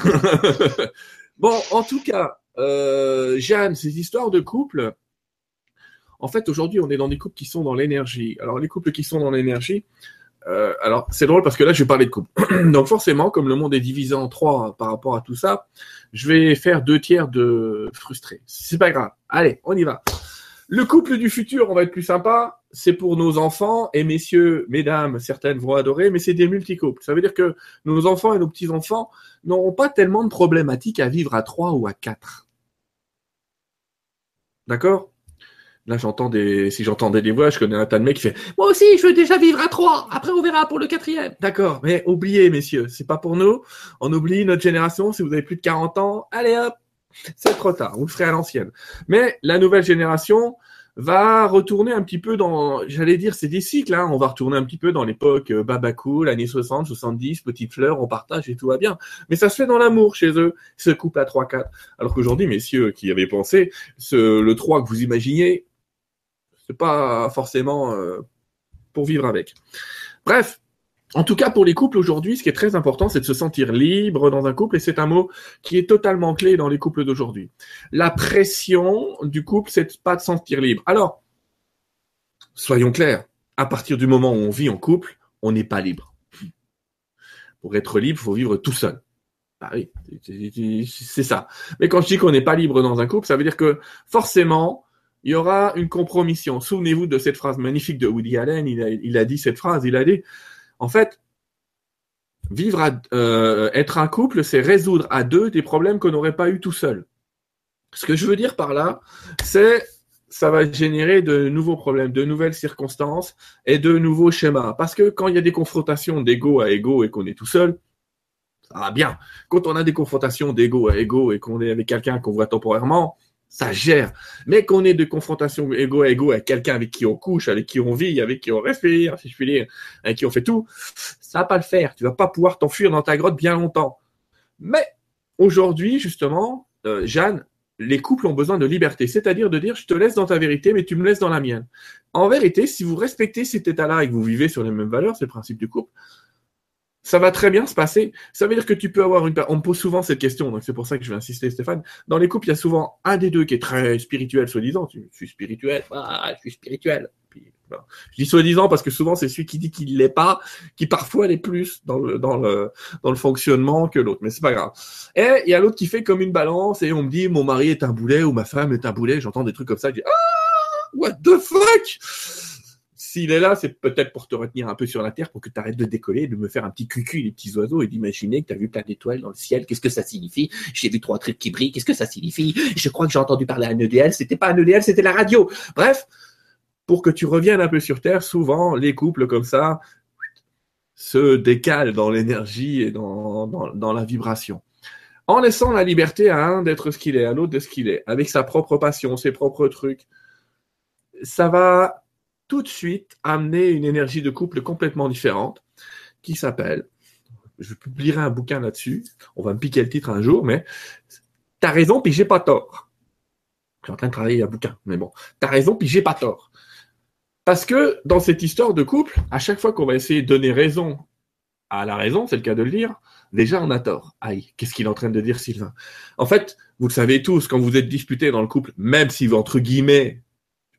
bon, 1.37 1.53
en 1.69 1.83
tout 1.83 2.01
cas, 2.01 2.39
euh, 2.57 3.37
Jeanne, 3.37 3.75
ces 3.75 3.99
histoires 3.99 4.31
de 4.31 4.39
couple. 4.39 4.95
En 6.19 6.27
fait, 6.27 6.49
aujourd'hui, 6.49 6.79
on 6.79 6.89
est 6.89 6.97
dans 6.97 7.09
des 7.09 7.19
couples 7.19 7.35
qui 7.35 7.45
sont 7.45 7.63
dans 7.63 7.75
l'énergie. 7.75 8.37
Alors, 8.39 8.57
les 8.57 8.67
couples 8.67 8.91
qui 8.91 9.03
sont 9.03 9.19
dans 9.19 9.29
l'énergie, 9.29 9.85
euh, 10.47 10.73
alors, 10.81 11.07
c'est 11.11 11.27
drôle 11.27 11.43
parce 11.43 11.57
que 11.57 11.63
là, 11.63 11.73
je 11.73 11.83
vais 11.83 11.87
parler 11.87 12.05
de 12.05 12.11
couple. 12.11 12.29
Donc, 12.71 12.87
forcément, 12.87 13.29
comme 13.29 13.49
le 13.49 13.55
monde 13.55 13.73
est 13.73 13.79
divisé 13.79 14.13
en 14.13 14.27
trois 14.27 14.75
par 14.77 14.89
rapport 14.89 15.15
à 15.15 15.21
tout 15.21 15.35
ça, 15.35 15.67
je 16.13 16.27
vais 16.27 16.55
faire 16.55 16.81
deux 16.81 17.01
tiers 17.01 17.27
de 17.27 17.89
frustrés. 17.93 18.41
C'est 18.45 18.77
pas 18.77 18.91
grave. 18.91 19.11
Allez, 19.29 19.59
on 19.63 19.75
y 19.75 19.83
va. 19.83 20.03
Le 20.69 20.85
couple 20.85 21.17
du 21.17 21.29
futur, 21.29 21.69
on 21.69 21.73
va 21.73 21.83
être 21.83 21.91
plus 21.91 22.03
sympa. 22.03 22.61
C'est 22.71 22.93
pour 22.93 23.15
nos 23.15 23.37
enfants 23.37 23.89
et 23.93 24.03
messieurs, 24.03 24.65
mesdames, 24.69 25.19
certaines 25.19 25.57
vont 25.59 25.75
adorer, 25.75 26.09
mais 26.09 26.19
c'est 26.19 26.33
des 26.33 26.47
multicouples. 26.47 27.01
Ça 27.01 27.13
veut 27.13 27.21
dire 27.21 27.33
que 27.33 27.55
nos 27.85 28.05
enfants 28.05 28.33
et 28.33 28.39
nos 28.39 28.47
petits-enfants 28.47 29.09
n'auront 29.45 29.71
pas 29.71 29.89
tellement 29.89 30.23
de 30.23 30.29
problématiques 30.29 30.99
à 30.99 31.07
vivre 31.07 31.33
à 31.35 31.41
trois 31.43 31.71
ou 31.71 31.87
à 31.87 31.93
quatre. 31.93 32.47
D'accord? 34.67 35.09
Là, 35.87 35.97
j'entends 35.97 36.29
des, 36.29 36.69
si 36.69 36.83
j'entendais 36.83 37.21
des 37.21 37.31
voix, 37.31 37.49
je 37.49 37.59
connais 37.59 37.77
un 37.77 37.85
tas 37.85 37.97
de 37.97 38.03
mecs 38.03 38.17
qui 38.17 38.23
fait, 38.23 38.35
moi 38.57 38.67
aussi, 38.67 38.97
je 38.97 39.07
veux 39.07 39.13
déjà 39.13 39.37
vivre 39.37 39.59
à 39.61 39.69
trois. 39.69 40.07
Après, 40.11 40.31
on 40.31 40.41
verra 40.41 40.67
pour 40.67 40.79
le 40.79 40.87
quatrième. 40.87 41.33
D'accord. 41.39 41.79
Mais 41.81 42.03
oubliez, 42.05 42.49
messieurs, 42.49 42.87
c'est 42.89 43.07
pas 43.07 43.17
pour 43.17 43.37
nous. 43.37 43.63
On 44.01 44.11
oublie 44.11 44.43
notre 44.43 44.61
génération. 44.61 45.13
Si 45.13 45.21
vous 45.21 45.31
avez 45.31 45.43
plus 45.43 45.55
de 45.55 45.61
40 45.61 45.97
ans, 45.97 46.27
allez 46.31 46.57
hop. 46.57 46.73
C'est 47.37 47.57
trop 47.57 47.71
tard. 47.71 47.97
Vous 47.97 48.05
le 48.05 48.11
ferez 48.11 48.25
à 48.25 48.31
l'ancienne. 48.31 48.71
Mais 49.07 49.39
la 49.43 49.59
nouvelle 49.59 49.83
génération 49.83 50.55
va 50.97 51.47
retourner 51.47 51.93
un 51.93 52.01
petit 52.01 52.17
peu 52.17 52.37
dans, 52.37 52.81
j'allais 52.87 53.17
dire, 53.17 53.35
c'est 53.35 53.47
des 53.47 53.61
cycles, 53.61 53.93
hein. 53.93 54.09
On 54.11 54.17
va 54.17 54.27
retourner 54.27 54.57
un 54.57 54.63
petit 54.63 54.77
peu 54.77 54.91
dans 54.91 55.03
l'époque 55.03 55.53
Babacou, 55.53 56.23
l'année 56.23 56.47
60, 56.47 56.87
70, 56.87 57.41
petite 57.41 57.71
fleur, 57.71 58.01
on 58.01 58.07
partage 58.07 58.49
et 58.49 58.56
tout 58.56 58.67
va 58.67 58.77
bien. 58.77 58.97
Mais 59.29 59.35
ça 59.35 59.49
se 59.49 59.56
fait 59.57 59.67
dans 59.67 59.77
l'amour 59.77 60.15
chez 60.15 60.31
eux, 60.39 60.56
ce 60.75 60.89
couple 60.89 61.19
à 61.19 61.25
3-4. 61.25 61.65
Alors 61.99 62.15
qu'aujourd'hui, 62.15 62.47
messieurs 62.47 62.91
qui 62.91 63.11
avaient 63.11 63.27
pensé, 63.27 63.71
ce, 63.99 64.41
le 64.41 64.56
3 64.56 64.83
que 64.83 64.89
vous 64.89 65.03
imaginez, 65.03 65.67
c'est 66.68 66.78
pas 66.78 67.30
forcément 67.30 67.94
euh, 67.94 68.21
pour 68.94 69.06
vivre 69.06 69.26
avec. 69.26 69.56
Bref, 70.26 70.59
en 71.14 71.24
tout 71.24 71.36
cas, 71.36 71.50
pour 71.50 71.64
les 71.64 71.74
couples 71.74 71.97
aujourd'hui, 71.97 72.36
ce 72.36 72.44
qui 72.44 72.50
est 72.50 72.54
très 72.54 72.76
important, 72.76 73.07
c'est 73.07 73.21
de 73.21 73.26
se 73.26 73.33
sentir 73.33 73.71
libre 73.71 74.30
dans 74.30 74.45
un 74.45 74.54
couple, 74.54 74.76
et 74.76 74.80
c'est 74.80 75.00
un 75.00 75.06
mot 75.06 75.31
qui 75.62 75.78
est 75.78 75.88
totalement 75.88 76.36
clé 76.36 76.57
dans 76.57 76.68
les 76.68 76.78
couples 76.78 77.06
d'aujourd'hui. 77.06 77.50
La 77.92 78.09
pression 78.09 79.18
du 79.24 79.45
couple, 79.45 79.71
c'est 79.71 80.02
pas 80.02 80.16
de 80.16 80.19
se 80.19 80.26
sentir 80.26 80.59
libre. 80.59 80.83
Alors, 80.86 81.24
soyons 82.54 82.92
clairs, 82.92 83.24
à 83.56 83.66
partir 83.66 83.97
du 83.97 84.06
moment 84.06 84.33
où 84.33 84.36
on 84.36 84.50
vit 84.50 84.69
en 84.69 84.78
couple, 84.78 85.18
on 85.42 85.54
n'est 85.54 85.64
pas 85.64 85.80
libre. 85.80 86.14
Pour 87.62 87.76
être 87.76 88.00
libre, 88.00 88.19
il 88.19 88.24
faut 88.24 88.33
vivre 88.33 88.57
tout 88.57 88.74
seul. 88.74 89.02
Bah 89.59 89.71
oui, 89.74 89.90
c'est 90.86 91.24
ça. 91.24 91.47
Mais 91.80 91.90
quand 91.90 92.02
je 92.02 92.07
dis 92.07 92.18
qu'on 92.18 92.31
n'est 92.31 92.44
pas 92.44 92.56
libre 92.56 92.83
dans 92.83 93.00
un 93.00 93.07
couple, 93.07 93.26
ça 93.26 93.38
veut 93.38 93.44
dire 93.44 93.57
que 93.57 93.80
forcément, 94.06 94.86
il 95.24 95.31
y 95.31 95.36
aura 95.36 95.74
une 95.76 95.90
compromission. 95.90 96.59
Souvenez-vous 96.59 97.07
de 97.07 97.18
cette 97.18 97.38
phrase 97.38 97.57
magnifique 97.57 97.97
de 97.97 98.07
Woody 98.07 98.38
Allen. 98.38 98.68
Il 98.68 99.18
a, 99.18 99.26
dit 99.26 99.38
cette 99.38 99.57
phrase. 99.57 99.83
Il 99.86 99.95
a 99.95 100.04
dit, 100.04 100.24
en 100.80 100.88
fait, 100.88 101.19
vivre 102.52 103.02
euh, 103.14 103.69
être 103.74 103.97
un 103.97 104.07
couple, 104.07 104.44
c'est 104.44 104.62
résoudre 104.62 105.07
à 105.09 105.24
deux 105.24 105.50
des 105.50 105.62
problèmes 105.62 106.00
qu'on 106.00 106.12
n'aurait 106.12 106.36
pas 106.36 106.50
eu 106.50 106.59
tout 106.59 106.71
seul. 106.71 107.06
Ce 107.94 108.06
que 108.06 108.16
je 108.16 108.26
veux 108.26 108.36
dire 108.36 108.56
par 108.56 108.74
là, 108.74 109.02
c'est 109.44 109.86
ça 110.30 110.52
va 110.52 110.69
générer 110.69 111.21
de 111.21 111.47
nouveaux 111.47 111.78
problèmes, 111.78 112.12
de 112.12 112.26
nouvelles 112.26 112.54
circonstances 112.54 113.36
et 113.66 113.80
de 113.80 113.97
nouveaux 113.97 114.31
schémas. 114.31 114.74
Parce 114.74 114.94
que 114.94 115.09
quand 115.09 115.30
il 115.30 115.36
y 115.36 115.38
a 115.38 115.42
des 115.42 115.54
confrontations 115.54 116.21
d'ego 116.21 116.59
à 116.59 116.69
ego 116.69 117.04
et 117.04 117.09
qu'on 117.09 117.26
est 117.26 117.38
tout 117.38 117.45
seul, 117.45 117.80
ça 118.69 118.80
va 118.80 118.92
bien. 118.92 119.18
Quand 119.47 119.68
on 119.68 119.76
a 119.76 119.83
des 119.83 119.94
confrontations 119.94 120.52
d'ego 120.52 120.90
à 120.90 120.97
ego 120.97 121.31
et 121.31 121.40
qu'on 121.40 121.62
est 121.62 121.71
avec 121.71 121.88
quelqu'un 121.88 122.19
qu'on 122.19 122.31
voit 122.31 122.47
temporairement, 122.47 123.16
ça 123.49 123.71
gère. 123.71 124.11
Mais 124.45 124.66
qu'on 124.66 124.85
ait 124.85 124.94
de 124.94 125.06
confrontation 125.06 125.71
égo 125.73 126.01
à 126.04 126.09
égo 126.09 126.31
avec 126.31 126.45
quelqu'un 126.45 126.75
avec 126.75 126.92
qui 126.92 127.06
on 127.06 127.16
couche, 127.16 127.47
avec 127.47 127.66
qui 127.66 127.80
on 127.80 127.94
vit, 127.94 128.21
avec 128.21 128.42
qui 128.42 128.51
on 128.51 128.59
respire, 128.59 129.16
avec 130.04 130.18
qui 130.18 130.25
on 130.25 130.31
fait 130.31 130.44
tout, 130.44 130.68
ça 131.19 131.39
va 131.39 131.45
pas 131.45 131.57
le 131.57 131.63
faire. 131.63 131.95
Tu 131.95 132.04
vas 132.04 132.11
pas 132.11 132.27
pouvoir 132.27 132.59
t'enfuir 132.59 132.92
dans 132.92 133.01
ta 133.01 133.18
grotte 133.18 133.35
bien 133.35 133.54
longtemps. 133.54 133.97
Mais 134.59 134.85
aujourd'hui, 135.37 135.99
justement, 135.99 136.68
euh, 136.85 137.06
Jeanne, 137.06 137.45
les 137.80 137.99
couples 138.01 138.25
ont 138.27 138.33
besoin 138.33 138.57
de 138.57 138.66
liberté, 138.66 139.07
c'est-à-dire 139.07 139.49
de 139.49 139.59
dire 139.59 139.75
je 139.75 139.85
te 139.85 139.94
laisse 139.94 140.16
dans 140.16 140.25
ta 140.25 140.37
vérité, 140.39 140.73
mais 140.73 140.83
tu 140.83 140.95
me 140.95 141.04
laisses 141.04 141.19
dans 141.19 141.30
la 141.30 141.39
mienne. 141.39 141.68
En 142.13 142.27
vérité, 142.27 142.66
si 142.66 142.83
vous 142.83 142.95
respectez 142.95 143.45
cet 143.45 143.68
état-là 143.68 144.04
et 144.04 144.07
que 144.07 144.13
vous 144.13 144.23
vivez 144.23 144.47
sur 144.47 144.63
les 144.63 144.71
mêmes 144.71 144.89
valeurs, 144.89 145.16
c'est 145.16 145.25
le 145.25 145.30
principe 145.30 145.57
du 145.57 145.69
couple, 145.69 145.92
ça 147.07 147.19
va 147.19 147.31
très 147.31 147.49
bien 147.49 147.66
se 147.66 147.73
passer. 147.73 148.11
Ça 148.33 148.47
veut 148.47 148.56
dire 148.56 148.66
que 148.66 148.73
tu 148.73 148.92
peux 148.92 149.02
avoir 149.02 149.28
une. 149.28 149.33
On 149.47 149.56
me 149.56 149.61
pose 149.61 149.80
souvent 149.80 150.02
cette 150.02 150.19
question, 150.19 150.52
donc 150.52 150.64
c'est 150.64 150.73
pour 150.73 150.87
ça 150.87 150.97
que 150.97 151.06
je 151.06 151.09
vais 151.09 151.16
insister, 151.16 151.49
Stéphane. 151.49 151.81
Dans 152.09 152.18
les 152.18 152.28
couples, 152.28 152.47
il 152.47 152.49
y 152.49 152.54
a 152.54 152.57
souvent 152.57 152.99
un 153.06 153.16
des 153.16 153.30
deux 153.30 153.45
qui 153.45 153.54
est 153.54 153.61
très 153.61 153.97
spirituel, 153.97 154.49
soi-disant. 154.49 154.90
Je 154.94 154.99
suis 155.14 155.30
spirituel, 155.30 155.85
ah, 155.92 156.33
je 156.35 156.40
suis 156.42 156.52
spirituel. 156.52 157.09
Je 157.71 158.23
dis 158.23 158.26
soi-disant 158.26 158.68
parce 158.68 158.81
que 158.81 158.92
souvent 158.92 159.16
c'est 159.16 159.30
celui 159.30 159.45
qui 159.45 159.57
dit 159.57 159.71
qu'il 159.71 159.97
l'est 159.97 160.09
pas, 160.09 160.40
qui 160.76 160.85
parfois 160.85 161.28
l'est 161.28 161.37
plus 161.37 161.81
dans 161.85 161.97
le 161.97 162.19
dans 162.19 162.35
le 162.35 162.71
dans 163.04 163.09
le 163.09 163.18
fonctionnement 163.18 163.87
que 163.87 163.99
l'autre. 163.99 164.19
Mais 164.21 164.30
c'est 164.30 164.42
pas 164.42 164.54
grave. 164.54 164.71
Et 165.16 165.44
il 165.45 165.49
y 165.49 165.54
a 165.54 165.59
l'autre 165.59 165.76
qui 165.76 165.87
fait 165.87 166.04
comme 166.04 166.21
une 166.21 166.33
balance 166.33 166.81
et 166.81 166.92
on 166.92 167.04
me 167.04 167.09
dit 167.09 167.30
mon 167.30 167.45
mari 167.45 167.69
est 167.69 167.83
un 167.83 167.94
boulet 167.94 168.23
ou 168.23 168.33
ma 168.33 168.45
femme 168.45 168.73
est 168.73 168.85
un 168.85 168.92
boulet. 168.92 169.21
J'entends 169.21 169.44
des 169.44 169.54
trucs 169.54 169.68
comme 169.68 169.78
ça. 169.78 169.90
Je 169.90 169.95
dis 169.95 170.04
ah 170.06 170.90
what 170.94 171.14
the 171.23 171.37
fuck? 171.40 172.56
S'il 173.07 173.31
est 173.31 173.40
là, 173.40 173.56
c'est 173.56 173.69
peut-être 173.69 174.11
pour 174.11 174.28
te 174.28 174.35
retenir 174.35 174.68
un 174.68 174.76
peu 174.76 174.85
sur 174.85 175.02
la 175.02 175.11
Terre, 175.11 175.30
pour 175.30 175.40
que 175.40 175.47
tu 175.47 175.57
arrêtes 175.57 175.78
de 175.78 175.85
décoller, 175.85 176.28
de 176.28 176.35
me 176.35 176.49
faire 176.49 176.66
un 176.66 176.69
petit 176.69 176.90
cucu 176.90 177.21
les 177.21 177.31
petits 177.31 177.56
oiseaux 177.57 177.81
et 177.81 177.87
d'imaginer 177.87 178.42
que 178.42 178.47
tu 178.47 178.54
as 178.54 178.57
vu 178.57 178.68
plein 178.68 178.81
d'étoiles 178.85 179.21
dans 179.21 179.30
le 179.30 179.35
ciel. 179.35 179.66
Qu'est-ce 179.66 179.80
que 179.80 179.87
ça 179.87 180.04
signifie? 180.04 180.52
J'ai 180.73 180.90
vu 180.90 180.99
trois 180.99 181.18
trucs 181.18 181.40
qui 181.40 181.49
brillent. 181.49 181.71
Qu'est-ce 181.71 181.85
que 181.85 181.94
ça 181.94 182.06
signifie? 182.06 182.54
Je 182.76 182.90
crois 182.90 183.07
que 183.07 183.14
j'ai 183.14 183.19
entendu 183.19 183.45
parler 183.45 183.68
à 183.68 183.69
un 183.69 183.80
EDL. 183.80 184.11
C'était 184.14 184.35
pas 184.35 184.49
un 184.49 184.57
EDL, 184.57 184.83
c'était 184.83 185.02
la 185.02 185.14
radio. 185.14 185.49
Bref, 185.73 186.06
pour 186.85 187.02
que 187.02 187.09
tu 187.09 187.26
reviennes 187.26 187.61
un 187.61 187.69
peu 187.69 187.80
sur 187.80 188.02
Terre, 188.02 188.21
souvent, 188.21 188.76
les 188.76 188.94
couples 188.94 189.26
comme 189.26 189.45
ça 189.45 189.80
se 190.95 191.37
décalent 191.37 191.94
dans 191.94 192.09
l'énergie 192.09 192.81
et 192.81 192.92
dans, 192.92 193.47
dans 193.47 193.94
la 193.94 194.04
vibration 194.04 194.61
en 195.28 195.40
laissant 195.40 195.71
la 195.71 195.83
liberté 195.83 196.30
à 196.30 196.45
un 196.45 196.64
d'être 196.64 196.92
ce 196.92 196.97
qu'il 196.97 197.16
est, 197.16 197.26
à 197.26 197.33
l'autre 197.33 197.52
de 197.52 197.59
ce 197.59 197.68
qu'il 197.68 197.90
est, 197.90 198.04
avec 198.07 198.30
sa 198.30 198.44
propre 198.44 198.78
passion, 198.78 199.18
ses 199.18 199.31
propres 199.33 199.68
trucs. 199.68 200.07
Ça 201.21 201.49
va 201.49 202.06
tout 202.47 202.61
de 202.61 202.68
suite 202.68 203.18
amener 203.23 203.69
une 203.69 203.85
énergie 203.85 204.21
de 204.21 204.30
couple 204.30 204.61
complètement 204.61 205.09
différente 205.09 205.63
qui 206.21 206.35
s'appelle, 206.35 206.87
je 207.59 207.73
publierai 207.73 208.21
un 208.21 208.30
bouquin 208.30 208.59
là-dessus, 208.59 209.06
on 209.35 209.44
va 209.44 209.54
me 209.54 209.59
piquer 209.59 209.81
le 209.81 209.89
titre 209.89 210.09
un 210.09 210.21
jour, 210.21 210.44
mais 210.44 210.66
t'as 211.59 211.71
raison, 211.71 212.01
puis 212.01 212.13
j'ai 212.13 212.25
pas 212.25 212.39
tort. 212.39 212.89
Je 213.81 213.87
suis 213.87 213.94
en 213.94 213.95
train 213.95 214.07
de 214.07 214.13
travailler 214.13 214.44
un 214.44 214.47
bouquin, 214.47 214.77
mais 214.85 214.97
bon, 214.97 215.11
t'as 215.39 215.47
raison, 215.47 215.75
puis 215.75 215.87
j'ai 215.87 216.01
pas 216.01 216.13
tort. 216.13 216.51
Parce 217.45 217.66
que 217.66 218.01
dans 218.06 218.19
cette 218.19 218.44
histoire 218.44 218.73
de 218.73 218.83
couple, 218.83 219.19
à 219.31 219.39
chaque 219.39 219.59
fois 219.59 219.71
qu'on 219.71 219.85
va 219.85 219.95
essayer 219.95 220.21
de 220.21 220.27
donner 220.27 220.51
raison 220.51 220.99
à 221.69 221.85
la 221.85 221.95
raison, 221.95 222.27
c'est 222.27 222.35
le 222.35 222.42
cas 222.42 222.56
de 222.56 222.63
le 222.63 222.71
dire, 222.71 222.95
déjà 223.33 223.61
on 223.61 223.71
a 223.71 223.80
tort. 223.80 224.16
Aïe, 224.21 224.51
qu'est-ce 224.57 224.73
qu'il 224.73 224.85
est 224.85 224.89
en 224.89 224.94
train 224.94 225.09
de 225.09 225.21
dire 225.21 225.39
Sylvain? 225.39 225.73
En 226.18 226.25
fait, 226.25 226.57
vous 226.80 226.87
le 226.87 226.94
savez 226.94 227.23
tous, 227.23 227.47
quand 227.47 227.59
vous 227.59 227.77
êtes 227.77 227.89
disputé 227.89 228.31
dans 228.31 228.42
le 228.42 228.47
couple, 228.47 228.73
même 228.77 229.09
si 229.09 229.31
entre 229.31 229.59
guillemets 229.59 230.21